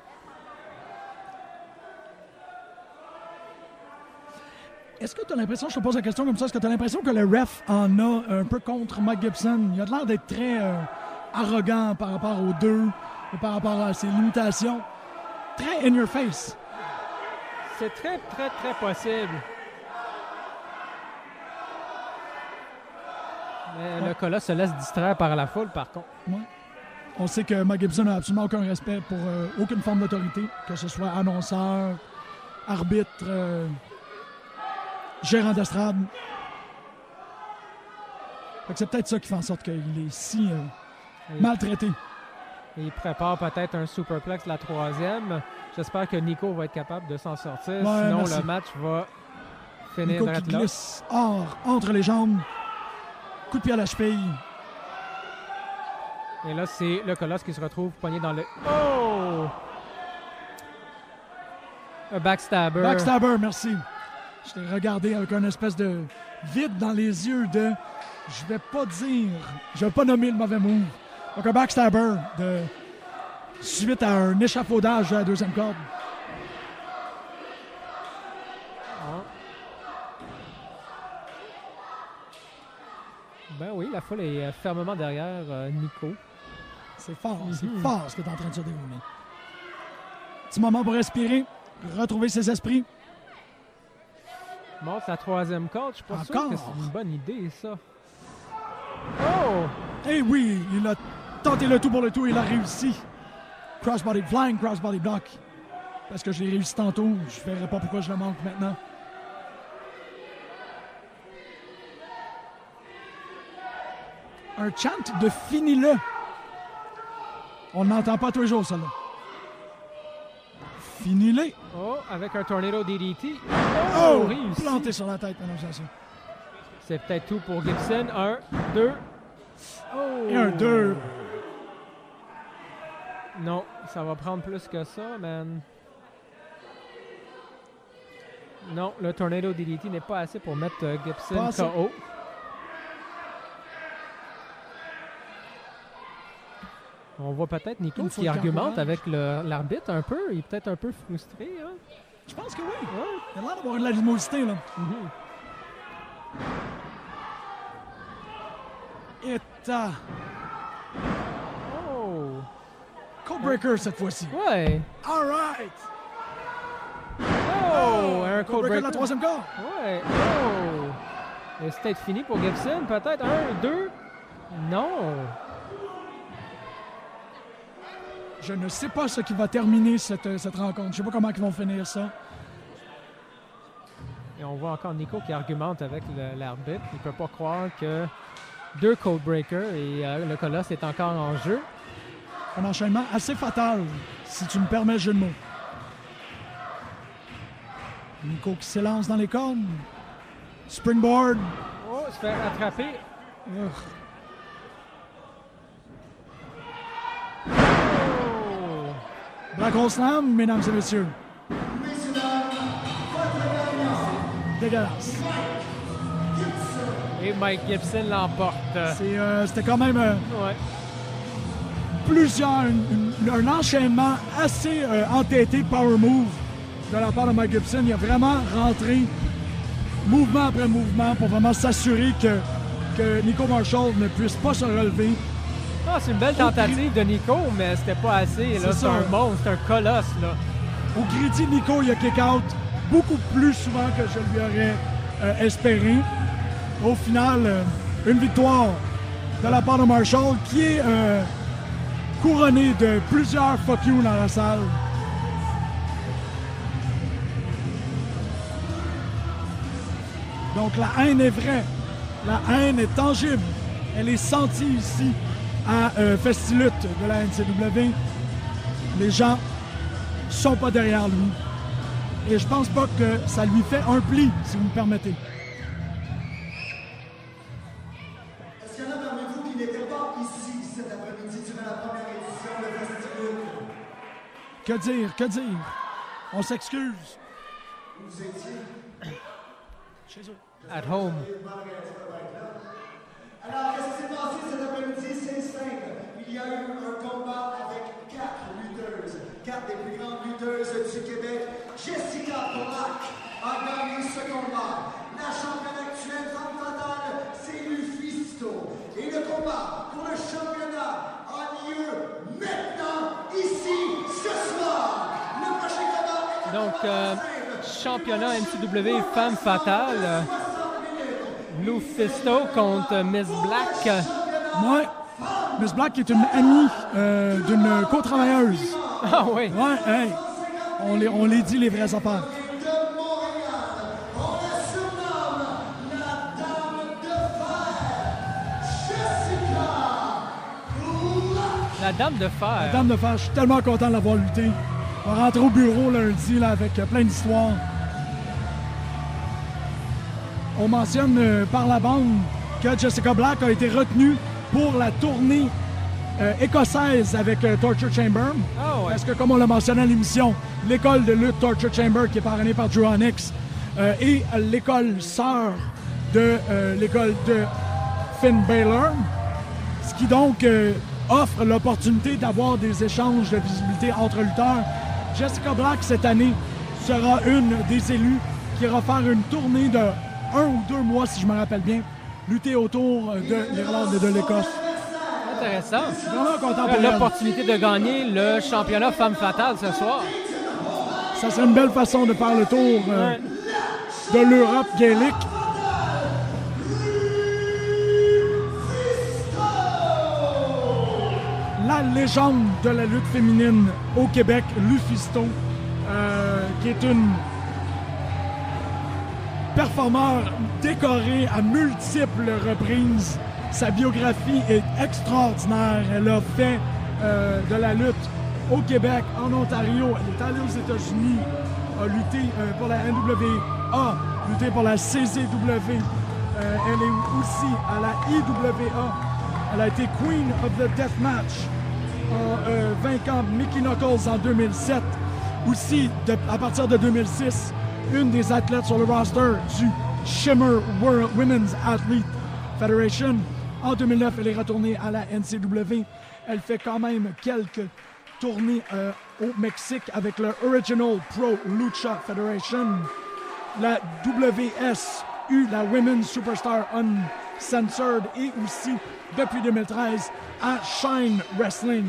Est-ce 5.00 5.14
que 5.14 5.26
tu 5.26 5.34
as 5.34 5.36
l'impression, 5.36 5.68
je 5.68 5.76
te 5.76 5.80
pose 5.82 5.96
la 5.96 6.02
question 6.02 6.26
comme 6.26 6.38
ça, 6.38 6.46
est-ce 6.46 6.54
que 6.54 6.58
tu 6.58 6.66
as 6.66 6.70
l'impression 6.70 7.02
que 7.02 7.10
le 7.10 7.26
ref 7.26 7.62
en 7.68 8.00
a 8.00 8.24
un 8.30 8.46
peu 8.46 8.60
contre 8.60 9.02
Mike 9.02 9.22
Gibson? 9.22 9.72
Il 9.76 9.82
a 9.82 9.86
l'air 9.86 10.06
d'être 10.06 10.26
très 10.26 10.62
euh, 10.62 10.74
arrogant 11.34 11.93
par 11.96 12.12
rapport 12.14 12.39
aux 12.39 12.54
deux 12.62 12.86
et 13.34 13.38
par 13.38 13.56
rapport 13.56 13.82
à 13.82 13.93
ses 13.93 14.08
limitations. 14.08 14.80
Très 15.58 15.88
in 15.88 15.93
your 15.93 16.08
face. 16.08 16.58
C'est 17.78 17.93
très, 17.93 18.18
très, 18.20 18.50
très 18.50 18.74
possible. 18.80 19.34
Mais 23.78 24.07
le 24.07 24.13
colosse 24.13 24.45
se 24.45 24.53
laisse 24.53 24.73
distraire 24.76 25.15
par 25.17 25.36
la 25.36 25.47
foule, 25.47 25.69
par 25.69 25.91
contre. 25.91 26.07
On 27.17 27.28
sait 27.28 27.43
que 27.43 27.63
Mike 27.63 27.82
Gibson 27.82 28.03
n'a 28.03 28.15
absolument 28.15 28.43
aucun 28.43 28.61
respect 28.61 28.99
pour 29.07 29.17
euh, 29.17 29.47
aucune 29.59 29.82
forme 29.82 30.01
d'autorité, 30.01 30.41
que 30.67 30.76
ce 30.76 30.88
soit 30.88 31.09
annonceur, 31.09 31.95
arbitre, 32.67 33.09
euh, 33.23 33.67
gérant 35.23 35.53
d'estrade. 35.53 35.95
C'est 38.73 38.89
peut-être 38.89 39.07
ça 39.07 39.19
qui 39.19 39.28
fait 39.28 39.36
en 39.36 39.41
sorte 39.41 39.63
qu'il 39.63 39.73
est 40.05 40.11
si 40.11 40.49
euh, 40.51 41.39
maltraité. 41.39 41.89
Il 42.78 42.91
prépare 42.91 43.38
peut-être 43.38 43.76
un 43.76 43.86
superplex 43.86 44.45
la 44.45 44.57
troisième. 44.57 45.41
J'espère 45.78 46.09
que 46.09 46.17
Nico 46.17 46.53
va 46.53 46.65
être 46.65 46.73
capable 46.73 47.07
de 47.07 47.15
s'en 47.15 47.38
sortir. 47.38 47.76
Ouais, 47.76 47.82
Sinon, 47.84 48.17
merci. 48.17 48.38
le 48.38 48.43
match 48.43 48.65
va 48.78 49.05
finir 49.95 50.21
Nico 50.21 50.34
qui 50.34 50.41
glisse 50.41 51.03
hors, 51.09 51.57
entre 51.65 51.93
les 51.93 52.03
jambes. 52.03 52.39
Coup 53.56 53.60
de 53.60 53.64
pied 53.64 53.72
à 53.72 53.78
la 53.78 53.86
cheville. 53.86 54.20
Et 56.45 56.53
là, 56.53 56.66
c'est 56.66 57.01
le 57.06 57.16
colosse 57.16 57.41
qui 57.41 57.53
se 57.53 57.62
retrouve 57.62 57.89
poigné 58.01 58.20
dans 58.20 58.34
le. 58.34 58.43
Oh! 58.68 59.45
Un 62.12 62.20
backstabber. 62.20 62.82
Backstabber, 62.82 63.38
merci. 63.39 63.74
Je 64.45 64.53
t'ai 64.56 64.74
regardé 64.74 65.16
avec 65.16 65.32
un 65.32 65.45
espèce 65.45 65.74
de 65.74 66.01
vide 66.53 66.78
dans 66.78 66.91
les 66.91 67.30
yeux 67.30 67.47
de 67.47 67.72
je 68.28 68.45
vais 68.45 68.60
pas 68.60 68.86
dire, 68.86 69.30
je 69.74 69.86
vais 69.86 69.91
pas 69.91 70.03
nommer 70.03 70.32
le 70.32 70.38
mauvais 70.38 70.60
move. 70.60 70.84
Donc 71.38 71.47
un 71.47 71.53
backstabber 71.53 72.16
de 72.38 72.60
suite 73.62 74.03
à 74.03 74.12
un 74.12 74.38
échafaudage 74.41 75.14
à 75.14 75.20
la 75.20 75.24
deuxième 75.24 75.53
corde. 75.53 75.76
Ah. 79.01 79.22
Ben 83.58 83.70
oui, 83.74 83.85
la 83.96 84.02
foule 84.02 84.20
est 84.20 84.43
euh, 84.43 84.52
fermement 84.52 84.96
derrière 84.96 85.43
euh, 85.50 85.70
Nico. 85.72 86.14
C'est 86.98 87.16
fort, 87.16 87.39
c'est 87.54 87.82
fort 87.82 88.04
ce 88.10 88.16
qui 88.16 88.22
est 88.22 88.30
en 88.30 88.36
train 88.36 88.50
de 88.50 88.54
se 88.54 88.60
dérouler. 88.60 89.00
Petit 90.50 90.60
moment 90.60 90.84
pour 90.84 90.93
respirer, 90.93 91.46
retrouver 91.98 92.28
ses 92.28 92.50
esprits. 92.50 92.84
Monte 94.82 95.08
la 95.08 95.16
troisième 95.16 95.70
corde. 95.70 95.91
Je 95.91 95.96
suis 95.96 96.04
pas 96.04 96.24
sûr 96.26 96.36
Encore? 96.36 96.50
que 96.50 96.56
c'est 96.58 96.84
une 96.84 96.89
bonne 96.89 97.12
idée, 97.14 97.50
ça. 97.50 97.78
Oh! 99.22 99.64
Eh 100.10 100.22
oui, 100.22 100.60
il 100.74 100.86
a 100.86 100.96
tenté 101.41 101.66
le 101.66 101.80
tout 101.80 101.89
pour 101.89 102.02
le 102.02 102.12
tout, 102.12 102.26
il 102.26 102.38
a 102.38 102.41
réussi. 102.41 102.93
Crossbody 103.82 104.24
flying, 104.24 104.58
crossbody 104.58 105.00
block. 105.00 105.24
Parce 106.10 106.22
que 106.22 106.34
je 106.34 106.43
l'ai 106.43 106.50
réussi 106.52 106.76
tantôt, 106.76 107.12
je 107.30 107.50
verrai 107.50 107.68
pas 107.68 107.80
pourquoi 107.80 108.02
je 108.02 108.10
le 108.10 108.18
manque 108.18 108.36
maintenant. 108.43 108.76
Un 114.58 114.70
chant 114.76 115.20
de 115.22 115.30
finis-le. 115.30 115.93
On 117.74 117.84
n'entend 117.84 118.18
pas 118.18 118.32
tous 118.32 118.41
les 118.41 118.47
jours, 118.47 118.66
ça, 118.66 118.78
là. 118.78 118.84
Finis-le. 121.03 121.51
Oh, 121.78 121.97
avec 122.10 122.36
un 122.36 122.43
tornado 122.43 122.84
DDT. 122.84 123.36
Oh, 123.97 124.26
réussi. 124.28 124.62
planté 124.62 124.91
sur 124.91 125.08
la 125.08 125.18
tête, 125.18 125.36
Sanson. 125.62 125.84
C'est 126.80 127.01
peut-être 127.01 127.26
tout 127.26 127.41
pour 127.45 127.64
Gibson. 127.64 128.08
Un, 128.16 128.38
deux. 128.74 128.91
Oh! 129.93 130.30
Et 130.30 130.36
un 130.36 130.49
deux. 130.51 130.95
Non, 133.41 133.66
ça 133.88 134.03
va 134.03 134.16
prendre 134.16 134.41
plus 134.41 134.68
que 134.68 134.84
ça, 134.84 135.18
man. 135.20 135.60
Non, 138.72 138.93
le 139.01 139.14
Tornado 139.14 139.51
DDT 139.51 139.89
n'est 139.89 139.99
pas 139.99 140.20
assez 140.20 140.39
pour 140.39 140.56
mettre 140.56 140.84
euh, 140.84 140.97
Gibson. 141.06 141.49
KO. 141.56 141.91
On 147.20 147.32
voit 147.32 147.47
peut-être 147.47 147.80
Nico 147.80 148.03
qui 148.07 148.28
argumente 148.28 148.78
avec 148.78 148.99
l'arbitre 149.05 149.89
un 149.89 150.01
peu. 150.01 150.20
Il 150.32 150.39
est 150.39 150.41
peut-être 150.41 150.68
un 150.68 150.76
peu 150.76 150.91
frustré. 150.91 151.49
Hein? 151.63 151.72
Je 152.28 152.34
pense 152.34 152.53
que 152.55 152.61
oui. 152.61 152.68
Ouais. 152.82 153.22
Il 153.36 153.39
a 153.39 153.41
l'air 153.41 153.55
d'avoir 153.55 153.80
de 153.80 153.84
l'animosité, 153.84 154.45
là. 154.45 154.55
Mhm. 154.78 155.09
Et 159.28 159.39
ta 159.63 159.91
Oh! 161.78 162.41
Codebreaker 163.26 163.80
cette 163.80 163.97
fois-ci. 163.97 164.28
Ouais! 164.34 164.82
All 165.07 165.28
right. 165.30 165.72
Oh! 167.20 168.24
un 168.24 168.43
Codebreaker 168.43 168.61
code 168.61 168.78
de 168.78 168.84
la 168.84 168.91
troisième 168.91 169.20
corde. 169.20 169.41
Ouais! 169.59 170.01
Oh! 170.05 170.86
C'est 171.72 171.82
peut-être 171.82 171.99
fini 172.01 172.24
pour 172.24 172.38
Gibson, 172.41 172.82
peut-être. 172.88 173.24
Un, 173.24 173.53
deux. 173.61 173.89
Non! 174.70 174.89
Je 178.46 178.54
ne 178.54 178.70
sais 178.70 178.89
pas 178.89 179.08
ce 179.08 179.22
qui 179.22 179.34
va 179.34 179.48
terminer 179.48 179.98
cette, 179.98 180.38
cette 180.38 180.56
rencontre. 180.56 180.91
Je 180.91 180.98
sais 180.98 181.04
pas 181.04 181.10
comment 181.10 181.32
ils 181.32 181.41
vont 181.41 181.52
finir 181.52 181.88
ça. 181.88 182.12
Et 184.39 184.43
on 184.43 184.54
voit 184.56 184.74
encore 184.74 184.93
Nico 184.93 185.20
qui 185.26 185.34
argumente 185.34 185.82
avec 185.82 186.04
l'arbitre. 186.38 186.84
Il 186.93 187.00
peut 187.00 187.12
pas 187.12 187.28
croire 187.28 187.70
que 187.80 188.06
deux 188.80 188.96
Code 188.98 189.24
Breakers 189.24 189.74
et 189.74 190.06
euh, 190.06 190.26
le 190.28 190.38
Colosse 190.38 190.70
est 190.70 190.84
encore 190.84 191.14
en 191.14 191.36
jeu. 191.38 191.60
Un 192.58 192.66
enchaînement 192.66 193.06
assez 193.12 193.34
fatal, 193.34 193.84
si 194.26 194.46
tu 194.46 194.60
me 194.60 194.68
permets 194.68 195.00
jeu 195.00 195.14
de 195.14 195.20
mots. 195.20 195.34
Nico 198.24 198.56
qui 198.60 198.66
s'élance 198.66 199.08
dans 199.08 199.16
les 199.16 199.28
cornes. 199.28 199.66
Springboard. 200.68 201.39
Oh, 201.91 202.04
se 202.12 202.20
fait 202.20 202.34
attraper. 202.34 202.91
Hole 209.62 209.89
Slam, 209.89 210.36
mesdames 210.36 210.62
et 210.68 210.72
messieurs. 210.72 211.06
Dégueulasse. 214.60 215.18
Et 217.24 217.34
Mike 217.39 217.62
Gibson 217.68 218.03
l'emporte. 218.10 218.56
Euh, 218.76 219.45
C'était 219.47 219.64
quand 219.64 219.78
même 219.78 219.97
euh, 219.97 220.14
Ouais. 220.14 220.56
plusieurs, 222.08 222.66
une- 222.68 223.14
une- 223.26 223.30
un 223.47 223.47
enchaînement 223.60 224.16
assez 224.39 224.84
euh, 224.84 225.03
entêté 225.12 225.64
power 225.64 225.97
move 225.97 226.28
de 226.93 226.97
la 226.97 227.12
part 227.12 227.28
de 227.28 227.32
Mike 227.32 227.51
Gibson. 227.51 227.82
Il 227.86 227.93
a 227.93 227.97
vraiment 227.97 228.36
rentré 228.56 228.99
mouvement 230.08 230.47
après 230.47 230.68
mouvement 230.68 231.16
pour 231.16 231.28
vraiment 231.28 231.53
s'assurer 231.53 232.14
que, 232.22 232.38
que 232.97 233.22
Nico 233.26 233.47
Marshall 233.47 233.93
ne 233.97 234.08
puisse 234.10 234.36
pas 234.36 234.53
se 234.53 234.66
relever. 234.66 235.10
Ah, 235.88 235.97
c'est 235.99 236.11
une 236.11 236.17
belle 236.17 236.36
tentative 236.36 236.93
de 236.93 237.01
Nico, 237.01 237.38
mais 237.57 237.75
c'était 237.75 237.99
pas 238.01 238.17
assez. 238.17 238.57
là. 238.59 238.69
C'est 238.71 238.86
un 238.88 239.01
monstre, 239.09 239.38
c'est 239.43 239.49
un 239.49 239.55
colosse. 239.67 240.05
Là. 240.21 240.36
Au 240.97 241.03
crédit 241.03 241.45
de 241.45 241.51
Nico, 241.55 241.81
il 241.83 241.91
a 241.91 241.95
kick-out 241.95 242.43
beaucoup 242.91 243.17
plus 243.33 243.53
souvent 243.53 243.88
que 243.97 244.03
je 244.11 244.19
lui 244.33 244.39
aurais 244.45 244.73
euh, 245.23 245.45
espéré. 245.45 245.95
Au 246.83 246.95
final, 246.95 247.41
euh, 247.45 247.63
une 248.07 248.19
victoire 248.19 248.67
de 249.43 249.47
la 249.49 249.61
part 249.61 249.77
de 249.77 249.83
Marshall 249.83 250.36
qui 250.49 250.61
est 250.61 250.81
euh, 250.83 251.21
couronnée 252.21 252.73
de 252.79 252.99
plusieurs 253.11 253.57
fuck 253.65 253.79
you 253.86 254.01
dans 254.01 254.13
la 254.13 254.27
salle. 254.27 254.59
Donc 260.55 260.71
la 260.77 261.03
haine 261.05 261.21
est 261.21 261.29
vraie. 261.29 261.63
La 262.25 262.41
haine 262.55 262.79
est 262.79 262.95
tangible. 262.95 263.43
Elle 263.97 264.09
est 264.09 264.17
sentie 264.17 264.77
ici 264.79 265.11
à 265.68 265.91
euh, 265.97 266.18
Festilute 266.18 266.74
de 267.01 267.07
la 267.07 267.24
NCW. 267.24 267.91
Les 268.99 269.11
gens 269.11 269.38
sont 270.30 270.55
pas 270.55 270.72
derrière 270.72 271.07
lui. 271.07 271.32
Et 272.30 272.39
je 272.39 272.47
pense 272.47 272.68
pas 272.70 272.88
que 272.97 273.20
ça 273.28 273.45
lui 273.45 273.61
fait 273.63 273.82
un 273.88 273.99
pli, 274.01 274.32
si 274.45 274.57
vous 274.57 274.63
me 274.63 274.70
permettez. 274.70 275.13
Est-ce 278.63 278.76
qu'il 278.76 278.86
y 278.86 278.88
en 278.88 278.91
a 278.91 278.97
parmi 278.97 279.22
vous 279.34 279.43
qui 279.51 279.57
n'étaient 279.57 279.86
pas 279.86 280.16
ici 280.22 280.68
cet 280.76 280.91
après-midi 280.91 281.38
durant 281.45 281.68
la 281.68 281.74
première 281.74 282.07
édition 282.09 282.53
de 282.61 282.66
Festival? 282.80 283.36
Que 284.66 284.74
dire, 284.80 285.16
que 285.16 285.24
dire? 285.26 285.59
On 286.34 286.41
s'excuse. 286.41 287.20
Vous 287.99 288.22
étiez. 288.22 289.11
Chez 290.07 290.22
eux. 290.22 290.38
At 290.72 290.82
home. 290.89 291.13
Alors, 293.43 293.76
qu'est-ce 293.76 293.86
qui 293.86 294.01
s'est 294.01 294.09
passé 294.09 294.38
cet 294.49 294.61
après-midi? 294.61 295.07
C'est 295.13 295.41
simple. 295.41 295.89
Il 296.28 296.34
y 296.34 296.39
a 296.39 296.47
eu 296.47 296.55
un 296.55 297.07
combat 297.07 297.55
avec 297.70 297.84
quatre 298.09 298.45
lutteuses, 298.63 299.20
quatre 299.46 299.68
des 299.68 299.76
plus 299.76 299.98
grandes 300.00 300.26
lutteuses 300.26 300.74
du 300.96 301.02
Québec. 301.02 301.41
Jessica 301.78 302.50
Polak 302.54 303.02
a 303.43 303.54
gagné 303.62 304.02
ce 304.04 304.22
combat. 304.32 304.89
La 305.16 305.30
championne 305.30 305.86
actuelle 305.86 306.34
femme 306.34 306.58
fatale, 306.58 307.30
c'est 307.43 307.70
Lufisto. 307.70 308.74
Et 308.98 309.06
le 309.12 309.22
combat 309.22 309.91
pour 309.93 310.06
le 310.06 310.16
championnat 310.18 311.26
a 311.30 311.70
lieu 311.70 311.86
maintenant, 312.39 313.22
ici, 313.36 313.78
ce 314.10 314.58
soir. 314.58 315.14
Le 315.39 315.50
prochain 315.60 315.86
combat 315.93 316.24
est 316.41 316.58
Donc, 316.58 316.84
euh, 316.84 317.16
championnat 317.84 318.39
NCW 318.39 319.02
Femme 319.14 319.36
Fatale. 319.38 320.24
Blue 321.60 321.80
Fisto 321.80 322.48
contre 322.54 323.04
Miss 323.04 323.28
Black. 323.28 324.04
Moi, 324.62 324.82
Miss 325.62 325.74
Black 325.74 326.00
est 326.00 326.10
une 326.10 326.26
amie 326.34 326.68
euh, 326.96 327.39
d'une 327.41 327.86
co-travailleuse. 327.91 328.76
Ah 329.04 329.26
oui. 329.34 329.52
Ouais, 329.56 329.93
hey, 329.93 330.10
on 330.84 330.96
les, 330.96 331.08
on 331.08 331.26
les 331.26 331.41
dit 331.41 331.58
les 331.58 331.70
vraies 331.70 331.93
affaires. 331.93 332.24
la 341.86 341.93
Dame 341.93 342.18
de 342.18 342.28
Fer. 342.28 342.62
La 342.66 342.72
Dame 342.72 342.88
de 342.88 342.96
Fer. 342.96 343.12
Je 343.18 343.24
suis 343.24 343.32
tellement 343.32 343.62
content 343.62 343.88
de 343.88 343.93
l'avoir 343.93 344.16
lutté. 344.16 344.50
On 345.06 345.14
va 345.14 345.26
rentrer 345.26 345.39
au 345.39 345.50
bureau 345.50 345.91
lundi 345.91 346.39
là, 346.39 346.50
avec 346.50 346.80
euh, 346.80 346.86
plein 346.86 347.04
d'histoires. 347.04 347.52
On 350.60 350.68
mentionne 350.68 351.16
euh, 351.20 351.46
par 351.46 351.68
la 351.68 351.80
bande 351.80 352.18
que 352.64 352.76
Jessica 352.76 353.14
Black 353.14 353.43
a 353.43 353.52
été 353.52 353.70
retenue 353.70 354.16
pour 354.52 354.74
la 354.80 354.89
tournée 354.89 355.48
euh, 356.22 356.34
écossaise 356.39 357.13
avec 357.13 357.43
euh, 357.43 357.57
Torture 357.57 357.93
Chamber. 357.93 358.32
Ah 358.57 358.80
ouais. 358.80 358.89
Parce 358.89 359.03
que, 359.03 359.11
comme 359.11 359.32
on 359.32 359.38
l'a 359.38 359.47
mentionné 359.47 359.82
à 359.82 359.86
l'émission, 359.86 360.34
l'école 360.70 361.03
de 361.03 361.11
lutte 361.11 361.38
Torture 361.41 361.74
Chamber, 361.74 362.09
qui 362.09 362.20
est 362.20 362.22
parrainée 362.22 362.53
par 362.53 362.70
Drew 362.70 362.86
Onyx, 362.86 363.34
euh, 363.78 363.93
et 363.99 364.24
l'école 364.38 365.01
sœur 365.01 365.51
de 366.13 366.38
l'école 366.80 367.13
de 367.28 367.39
Finn 368.22 368.41
Balor, 368.47 368.93
ce 369.86 369.93
qui 369.95 370.05
donc 370.05 370.45
offre 371.09 371.43
l'opportunité 371.43 372.16
d'avoir 372.16 372.57
des 372.57 372.86
échanges 372.86 373.32
de 373.32 373.38
visibilité 373.38 373.91
entre 373.91 374.22
lutteurs. 374.22 374.63
Jessica 375.18 375.53
Black, 375.53 375.80
cette 375.82 376.05
année, 376.05 376.32
sera 376.88 377.20
une 377.28 377.57
des 377.68 377.91
élus 377.91 378.20
qui 378.57 378.63
ira 378.63 378.82
faire 378.82 379.11
une 379.11 379.24
tournée 379.24 379.68
de 379.68 379.80
un 380.34 380.45
ou 380.45 380.63
deux 380.70 380.82
mois, 380.82 381.05
si 381.05 381.20
je 381.20 381.28
me 381.28 381.36
rappelle 381.36 381.61
bien, 381.61 381.82
lutter 382.30 382.55
autour 382.55 383.13
de 383.16 383.53
l'Irlande 383.53 383.93
et 383.93 383.99
de 383.99 384.13
l'Écosse. 384.13 384.64
Intéressant. 385.46 386.82
L'opportunité 386.82 387.43
de 387.43 387.58
gagner 387.58 388.06
le 388.06 388.39
championnat 388.41 388.91
Femme 388.91 389.16
Fatale 389.16 389.56
ce 389.60 389.72
soir. 389.78 390.02
Ça 391.22 391.30
serait 391.30 391.46
une 391.46 391.54
belle 391.54 391.70
façon 391.70 392.06
de 392.06 392.14
faire 392.14 392.36
le 392.36 392.46
tour 392.46 392.82
euh, 392.89 393.12
Ouais. 393.12 393.20
de 394.14 394.26
l'Europe 394.30 394.68
gaélique. 394.80 395.14
La 401.67 401.82
légende 401.82 402.43
de 402.63 402.70
la 402.70 402.86
lutte 402.86 403.05
féminine 403.12 403.67
au 403.97 404.08
Québec, 404.08 404.43
Lufisto, 404.70 405.26
euh, 405.89 406.47
qui 406.62 406.70
est 406.70 406.84
une 406.84 407.09
performeur 409.55 410.32
décoré 410.62 411.28
à 411.36 411.42
multiples 411.42 412.32
reprises. 412.47 413.17
Sa 413.55 413.71
biographie 413.71 414.41
est 414.49 414.63
extraordinaire. 414.83 415.82
Elle 415.95 416.09
a 416.09 416.19
fait 416.36 416.59
euh, 417.01 417.39
de 417.49 417.55
la 417.55 417.73
lutte 417.73 417.95
au 418.51 418.57
Québec, 418.57 419.05
en 419.17 419.32
Ontario. 419.32 419.95
Elle 419.95 420.13
est 420.13 420.29
allée 420.29 420.41
aux 420.41 420.59
États-Unis, 420.59 421.19
a 421.82 421.86
lutté 421.87 422.17
euh, 422.37 422.51
pour 422.59 422.67
la 422.67 422.79
NWA, 422.79 423.95
lutté 424.29 424.51
pour 424.51 424.63
la 424.63 424.75
CZW. 424.75 425.71
Euh, 425.71 426.57
elle 426.67 426.82
est 426.82 426.95
aussi 427.17 427.53
à 427.71 427.79
la 427.79 427.93
IWA. 428.13 428.93
Elle 429.53 429.61
a 429.61 429.67
été 429.69 429.87
Queen 430.03 430.33
of 430.43 430.51
the 430.59 430.69
Deathmatch 430.75 431.47
en 432.11 432.83
vainquant 432.83 433.23
Mickey 433.32 433.61
Knuckles 433.61 434.09
en 434.09 434.17
2007. 434.17 434.83
Aussi, 435.49 435.89
à 436.29 436.37
partir 436.37 436.67
de 436.67 436.75
2006, 436.75 437.53
une 437.93 438.11
des 438.11 438.33
athlètes 438.33 438.65
sur 438.65 438.77
le 438.77 438.83
roster 438.83 439.32
du 439.57 439.69
Shimmer 440.05 440.59
World 440.82 441.09
Women's 441.15 441.55
Athlete 441.65 442.03
Federation. 442.59 443.15
En 443.66 443.74
2009, 443.74 444.13
elle 444.20 444.28
est 444.28 444.36
retournée 444.36 444.78
à 444.78 444.92
la 444.92 445.05
NCW. 445.08 445.83
Elle 446.28 446.39
fait 446.39 446.59
quand 446.59 446.78
même 446.78 447.13
quelques 447.20 447.67
tournées 448.20 448.62
euh, 448.71 448.92
au 449.20 449.32
Mexique 449.39 449.89
avec 449.92 450.20
le 450.20 450.36
Original 450.46 451.00
Pro 451.09 451.36
Lucha 451.47 452.00
Federation 452.05 452.78
la 453.59 453.79
WSU, 454.05 455.47
la 455.51 455.63
Women's 455.63 456.09
Superstar 456.09 456.67
Uncensored, 456.74 458.04
et 458.16 458.32
aussi, 458.43 458.75
depuis 459.17 459.42
2013, 459.42 460.12
à 460.43 460.59
Shine 460.63 461.21
Wrestling. 461.37 461.87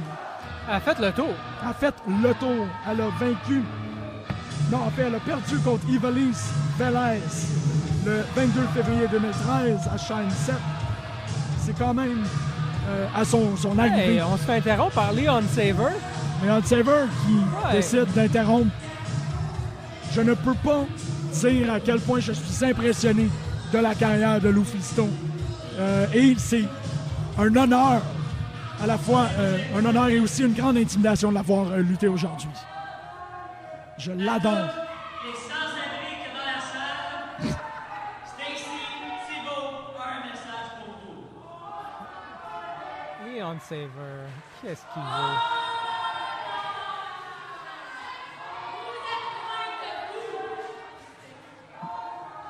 Elle 0.69 0.77
a 0.77 0.81
fait 0.81 0.99
le 0.99 1.13
tour. 1.13 1.35
A 1.63 1.75
fait 1.75 1.95
le 2.09 2.33
tour. 2.35 2.67
Elle 2.91 3.01
a 3.03 3.09
vaincu. 3.19 3.63
Non, 4.71 4.79
en 4.79 4.91
fait, 4.91 5.03
elle 5.03 5.15
a 5.15 5.21
perdu 5.21 5.59
contre 5.59 5.87
Ivelisse 5.91 6.53
Velez 6.79 7.21
le 8.07 8.23
22 8.35 8.61
février 8.75 9.09
2013 9.11 9.91
à 9.93 9.99
Shine 9.99 10.31
7. 10.31 10.55
C'est 11.67 11.77
quand 11.77 11.93
même 11.95 12.23
euh, 12.89 13.07
à 13.13 13.25
son, 13.25 13.57
son 13.57 13.77
arrivée. 13.77 14.15
Hey, 14.17 14.23
on 14.23 14.37
se 14.37 14.43
fait 14.45 14.55
interrompre 14.59 14.95
par 14.95 15.13
Leon 15.13 15.43
Saver. 15.53 15.95
Hunt 16.49 16.63
Saver 16.65 17.07
qui 17.27 17.33
Ouais. 17.35 17.73
décide 17.73 18.07
d'interrompre. 18.15 18.71
Je 20.13 20.21
ne 20.21 20.35
peux 20.35 20.55
pas 20.55 20.85
dire 21.33 21.73
à 21.73 21.81
quel 21.81 21.99
point 21.99 22.21
je 22.21 22.31
suis 22.33 22.65
impressionné 22.65 23.29
de 23.73 23.79
la 23.79 23.95
carrière 23.97 24.41
de 24.41 24.49
Lou 24.49 24.63
Fisto. 24.65 25.09
Euh, 25.79 26.07
et 26.15 26.37
c'est 26.39 26.65
un 27.37 27.55
honneur, 27.57 28.01
à 28.81 28.87
la 28.87 28.97
fois 28.97 29.27
euh, 29.39 29.59
un 29.77 29.85
honneur 29.85 30.07
et 30.09 30.21
aussi 30.21 30.43
une 30.45 30.53
grande 30.55 30.77
intimidation 30.77 31.31
de 31.31 31.35
l'avoir 31.35 31.77
lutté 31.79 32.07
aujourd'hui. 32.07 32.49
Je 33.99 34.13
l'adore. 34.13 34.69
Qu'est-ce 44.63 44.83
qu'il 44.93 45.03
veut? 45.03 45.37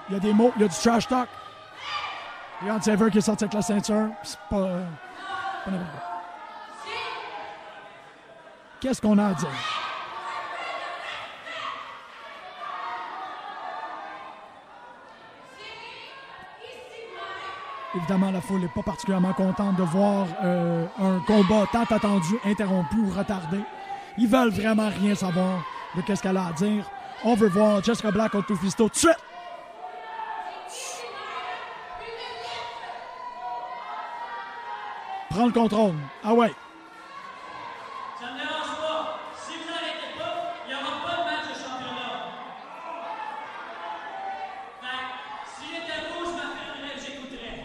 Il 0.08 0.14
y 0.14 0.16
a 0.16 0.20
des 0.20 0.32
mots, 0.32 0.52
il 0.56 0.62
y 0.62 0.64
a 0.64 0.68
du 0.68 0.74
trash 0.74 1.08
talk. 1.08 1.28
Leon 2.64 2.80
Saver 2.80 3.10
qui 3.10 3.18
est 3.18 3.22
sorti 3.22 3.44
avec 3.44 3.54
la 3.54 3.62
ceinture. 3.62 4.08
C'est 4.22 4.38
pas. 4.48 4.56
euh. 4.56 4.84
Qu'est-ce 8.80 9.00
qu'on 9.00 9.18
a 9.18 9.26
à 9.26 9.34
dire? 9.34 9.48
Évidemment, 17.96 18.30
la 18.30 18.42
foule 18.42 18.60
n'est 18.60 18.68
pas 18.68 18.82
particulièrement 18.82 19.32
contente 19.32 19.76
de 19.76 19.82
voir 19.82 20.26
euh, 20.44 20.86
un 20.98 21.18
combat 21.20 21.64
tant 21.72 21.84
attendu 21.84 22.38
interrompu 22.44 22.98
ou 22.98 23.10
retardé. 23.10 23.58
Ils 24.18 24.28
veulent 24.28 24.50
vraiment 24.50 24.90
rien 24.90 25.14
savoir 25.14 25.64
de 25.96 26.02
qu'est-ce 26.02 26.22
qu'elle 26.22 26.36
a 26.36 26.48
à 26.48 26.52
dire. 26.52 26.84
On 27.24 27.34
veut 27.34 27.48
voir 27.48 27.82
Jessica 27.82 28.10
Black 28.10 28.32
contre 28.32 28.52
Lufisto 28.52 28.84
tout 28.84 28.90
de 28.90 28.96
suite. 28.96 29.16
Prends 35.30 35.46
le 35.46 35.52
contrôle. 35.52 35.94
Ah 36.22 36.34
ouais. 36.34 36.52
Ça 38.20 38.26
me 38.32 38.38
dérange 38.38 38.76
pas. 38.78 39.18
Si 39.36 39.52
vous 39.58 39.68
n'arrêtez 39.70 40.18
pas, 40.18 40.34
il 40.66 40.68
n'y 40.68 40.74
aura 40.74 40.96
pas 41.04 41.16
de 41.16 41.24
match 41.24 41.48
de 41.48 41.54
championnat. 41.54 42.16
Fait 44.80 45.00
que, 45.02 45.48
si 45.56 45.64
j'étais 45.74 46.00
vous, 46.08 46.24
je 46.24 46.30
m'appellerais 46.32 46.94
et 46.94 47.00
j'écouterais. 47.00 47.64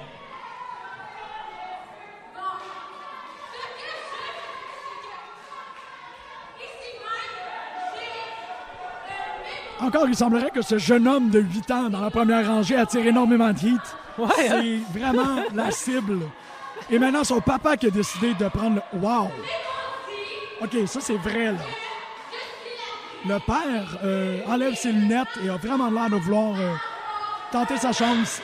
Encore, 9.80 10.01
il 10.12 10.16
semblerait 10.18 10.52
que 10.52 10.62
ce 10.62 10.78
jeune 10.78 11.08
homme 11.08 11.30
de 11.30 11.40
8 11.40 11.72
ans 11.72 11.90
dans 11.90 12.02
la 12.02 12.12
première 12.12 12.46
rangée 12.46 12.76
attire 12.76 13.06
énormément 13.08 13.52
de 13.54 13.60
hit. 13.60 13.82
Ouais, 14.18 14.28
hein? 14.50 14.62
C'est 14.94 15.00
vraiment 15.00 15.44
la 15.56 15.72
cible. 15.72 16.20
Et 16.90 17.00
maintenant, 17.00 17.24
son 17.24 17.40
papa 17.40 17.78
qui 17.78 17.88
a 17.88 17.90
décidé 17.92 18.34
de 18.34 18.48
prendre 18.50 18.76
le. 18.94 19.00
Wow! 19.00 19.32
OK, 20.62 20.76
ça, 20.88 21.00
c'est 21.00 21.16
vrai, 21.18 21.54
là. 21.54 21.60
Le 23.26 23.40
père 23.40 23.98
euh, 24.04 24.42
enlève 24.48 24.76
ses 24.76 24.92
lunettes 24.92 25.28
et 25.46 25.50
a 25.50 25.56
vraiment 25.56 25.90
l'air 25.90 26.10
de 26.10 26.16
vouloir 26.18 26.60
euh, 26.60 26.74
tenter 27.52 27.78
sa 27.78 27.94
chance. 27.94 28.42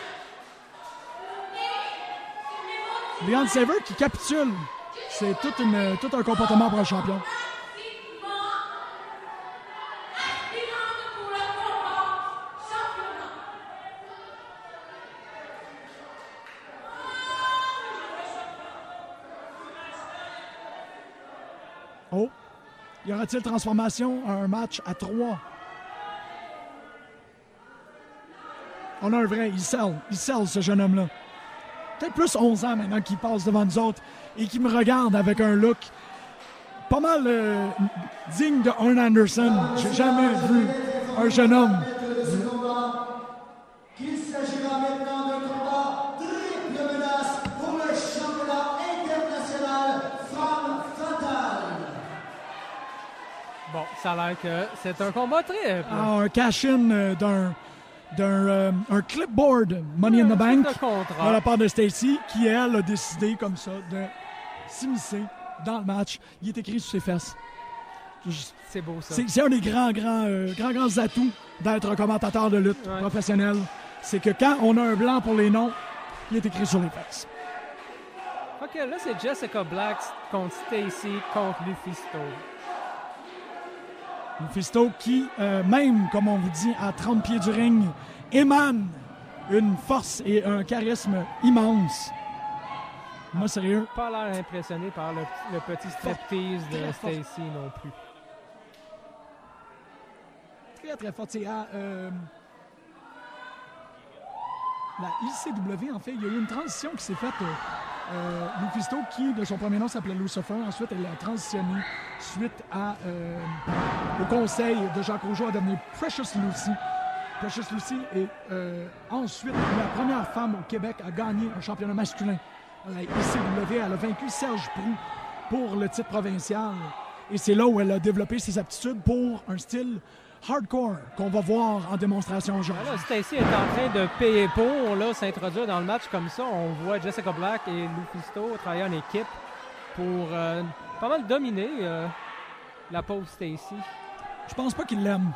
Leon 3.27 3.45
Saver 3.47 3.73
qui 3.83 3.93
capitule. 3.95 4.53
C'est 5.09 5.33
tout, 5.41 5.53
une- 5.61 5.97
tout 5.99 6.15
un 6.15 6.23
comportement 6.23 6.69
pour 6.69 6.79
un 6.79 6.83
champion. 6.85 7.19
Oh! 22.11 22.29
Y 23.05 23.11
aura-t-il 23.27 23.43
transformation 23.43 24.21
à 24.25 24.31
un 24.31 24.47
match 24.47 24.81
à 24.85 24.93
trois? 24.93 25.37
On 29.01 29.11
a 29.13 29.17
un 29.17 29.25
vrai, 29.25 29.49
il 29.49 29.59
sell, 29.59 29.95
il 30.09 30.17
sell 30.17 30.47
ce 30.47 30.61
jeune 30.61 30.79
homme-là. 30.79 31.07
Peut-être 31.99 32.13
plus 32.13 32.35
11 32.35 32.63
ans 32.65 32.75
maintenant 32.77 33.01
qu'il 33.01 33.17
passe 33.17 33.43
devant 33.43 33.65
nous 33.65 33.77
autres 33.77 34.01
et 34.37 34.45
qui 34.47 34.59
me 34.59 34.69
regarde 34.69 35.15
avec 35.15 35.41
un 35.41 35.55
look 35.55 35.77
pas 36.89 36.99
mal 37.01 37.23
euh, 37.25 37.67
digne 38.37 38.61
de 38.61 38.69
Arn 38.69 38.97
Anderson. 38.97 39.53
J'ai 39.75 39.93
jamais 39.93 40.29
vu 40.49 40.65
un 41.17 41.29
jeune 41.29 41.53
homme. 41.53 41.77
Ça 54.07 54.13
a 54.13 54.27
l'air 54.27 54.39
que 54.41 54.67
c'est 54.81 55.01
un 55.01 55.11
combat 55.11 55.43
triple. 55.43 55.85
Ah, 55.91 56.19
un 56.19 56.29
cash-in 56.29 56.89
euh, 56.91 57.15
d'un 57.15 57.53
d'un 58.17 58.47
euh, 58.47 58.71
un 58.89 59.01
clipboard 59.01 59.83
Money 59.97 60.21
in 60.21 60.29
the 60.29 60.37
Bank 60.37 60.65
de 60.65 61.31
la 61.31 61.41
part 61.41 61.57
de 61.57 61.67
Stacy 61.67 62.17
qui, 62.29 62.47
elle, 62.47 62.77
a 62.77 62.81
décidé 62.81 63.35
comme 63.37 63.57
ça 63.57 63.71
de 63.91 64.03
s'immiscer 64.69 65.23
dans 65.65 65.79
le 65.79 65.83
match. 65.83 66.19
Il 66.41 66.47
est 66.49 66.57
écrit 66.57 66.79
sur 66.79 66.91
ses 66.91 66.99
fesses. 67.01 67.35
C'est 68.69 68.81
beau 68.81 68.97
ça. 69.01 69.13
C'est 69.13 69.27
c'est 69.29 69.41
un 69.41 69.49
des 69.49 69.59
grands, 69.59 69.91
grands, 69.91 70.23
euh, 70.25 70.53
grands, 70.57 70.71
grands 70.71 70.97
atouts 70.97 71.31
d'être 71.59 71.91
un 71.91 71.95
commentateur 71.97 72.49
de 72.49 72.57
lutte 72.57 72.87
Ouais. 72.87 73.01
professionnel. 73.01 73.57
C'est 74.01 74.21
que 74.21 74.29
quand 74.29 74.57
on 74.61 74.77
a 74.77 74.83
un 74.83 74.95
blanc 74.95 75.19
pour 75.19 75.33
les 75.33 75.49
noms, 75.49 75.71
il 76.31 76.37
est 76.37 76.45
écrit 76.45 76.65
sur 76.65 76.79
les 76.79 76.89
fesses. 76.89 77.27
Ok, 78.63 78.73
là 78.75 78.95
c'est 78.99 79.19
Jessica 79.19 79.63
Black 79.65 79.97
contre 80.31 80.55
Stacy 80.67 81.11
contre 81.33 81.59
Lufisto. 81.65 82.19
Mephisto 84.39 84.91
qui, 84.99 85.27
euh, 85.39 85.63
même, 85.63 86.09
comme 86.11 86.27
on 86.27 86.37
vous 86.37 86.49
dit, 86.49 86.73
à 86.79 86.91
30 86.91 87.23
pieds 87.23 87.39
du 87.39 87.49
ring, 87.49 87.83
émane 88.31 88.87
une 89.49 89.75
force 89.77 90.21
et 90.25 90.43
un 90.43 90.63
charisme 90.63 91.25
immense. 91.43 92.11
Moi, 93.33 93.47
sérieux, 93.47 93.87
Pas 93.95 94.09
l'air 94.09 94.39
impressionné 94.39 94.89
par 94.91 95.13
le, 95.13 95.21
le 95.51 95.59
petit 95.59 95.89
striptease 95.89 96.67
de. 96.69 96.91
Stacy 96.91 97.41
non 97.41 97.71
plus. 97.81 97.91
très, 100.81 100.95
très 100.95 101.11
fort. 101.11 101.25
C'est 101.29 101.45
à 101.45 101.67
euh, 101.73 102.09
la 105.01 105.09
ICW, 105.23 105.93
en 105.93 105.99
fait, 105.99 106.11
il 106.11 106.21
y 106.21 106.25
a 106.25 106.29
eu 106.29 106.39
une 106.39 106.47
transition 106.47 106.91
qui 106.95 107.03
s'est 107.03 107.15
faite. 107.15 107.33
Euh, 107.41 107.45
euh, 108.13 108.47
qui, 109.15 109.33
de 109.33 109.43
son 109.43 109.57
premier 109.57 109.77
nom, 109.77 109.87
s'appelait 109.87 110.13
Lucifer. 110.13 110.53
Ensuite, 110.65 110.89
elle 110.91 111.05
a 111.05 111.15
transitionné 111.19 111.81
suite 112.19 112.63
euh, 112.75 113.37
au 114.21 114.25
conseil 114.25 114.77
de 114.95 115.01
Jacques 115.01 115.23
Rougeau 115.23 115.47
à 115.47 115.51
devenir 115.51 115.77
Precious 115.93 116.39
Lucy. 116.39 116.71
Precious 117.39 117.73
Lucy 117.73 117.97
est 118.15 118.27
euh, 118.51 118.87
ensuite 119.09 119.53
la 119.53 119.87
première 119.95 120.27
femme 120.31 120.55
au 120.55 120.63
Québec 120.67 120.95
à 121.05 121.11
gagner 121.11 121.49
un 121.55 121.61
championnat 121.61 121.93
masculin 121.93 122.37
à 122.87 122.91
la 122.91 123.03
ICW. 123.03 123.73
Elle 123.73 123.93
a 123.93 123.95
vaincu 123.95 124.29
Serge 124.29 124.69
Prou 124.73 124.93
pour 125.49 125.75
le 125.75 125.87
titre 125.89 126.09
provincial. 126.09 126.73
Et 127.29 127.37
c'est 127.37 127.55
là 127.55 127.67
où 127.67 127.79
elle 127.79 127.91
a 127.91 127.99
développé 127.99 128.39
ses 128.39 128.57
aptitudes 128.57 129.01
pour 129.01 129.43
un 129.47 129.57
style 129.57 129.99
hardcore 130.49 130.95
qu'on 131.15 131.29
va 131.29 131.41
voir 131.41 131.91
en 131.91 131.97
démonstration 131.97 132.57
aujourd'hui. 132.57 132.85
Là, 132.85 132.97
Stacy 132.97 133.35
est 133.35 133.41
en 133.41 133.75
train 133.75 134.01
de 134.01 134.07
payer 134.19 134.47
pour 134.53 134.95
là, 134.95 135.13
s'introduire 135.13 135.67
dans 135.67 135.79
le 135.79 135.85
match 135.85 136.03
comme 136.11 136.29
ça. 136.29 136.43
On 136.43 136.69
voit 136.83 136.99
Jessica 136.99 137.31
Black 137.31 137.61
et 137.67 137.87
Lufisto 137.87 138.55
travailler 138.57 138.83
en 138.83 138.91
équipe 138.91 139.27
pour 139.95 140.27
euh, 140.31 140.63
pas 140.99 141.09
mal 141.09 141.25
dominer 141.27 141.69
euh, 141.81 142.07
la 142.91 143.01
pauvre 143.01 143.27
Stacy. 143.27 143.75
Je 144.47 144.53
pense 144.53 144.73
pas 144.73 144.83
qu'ils 144.83 145.03
l'aiment. 145.03 145.31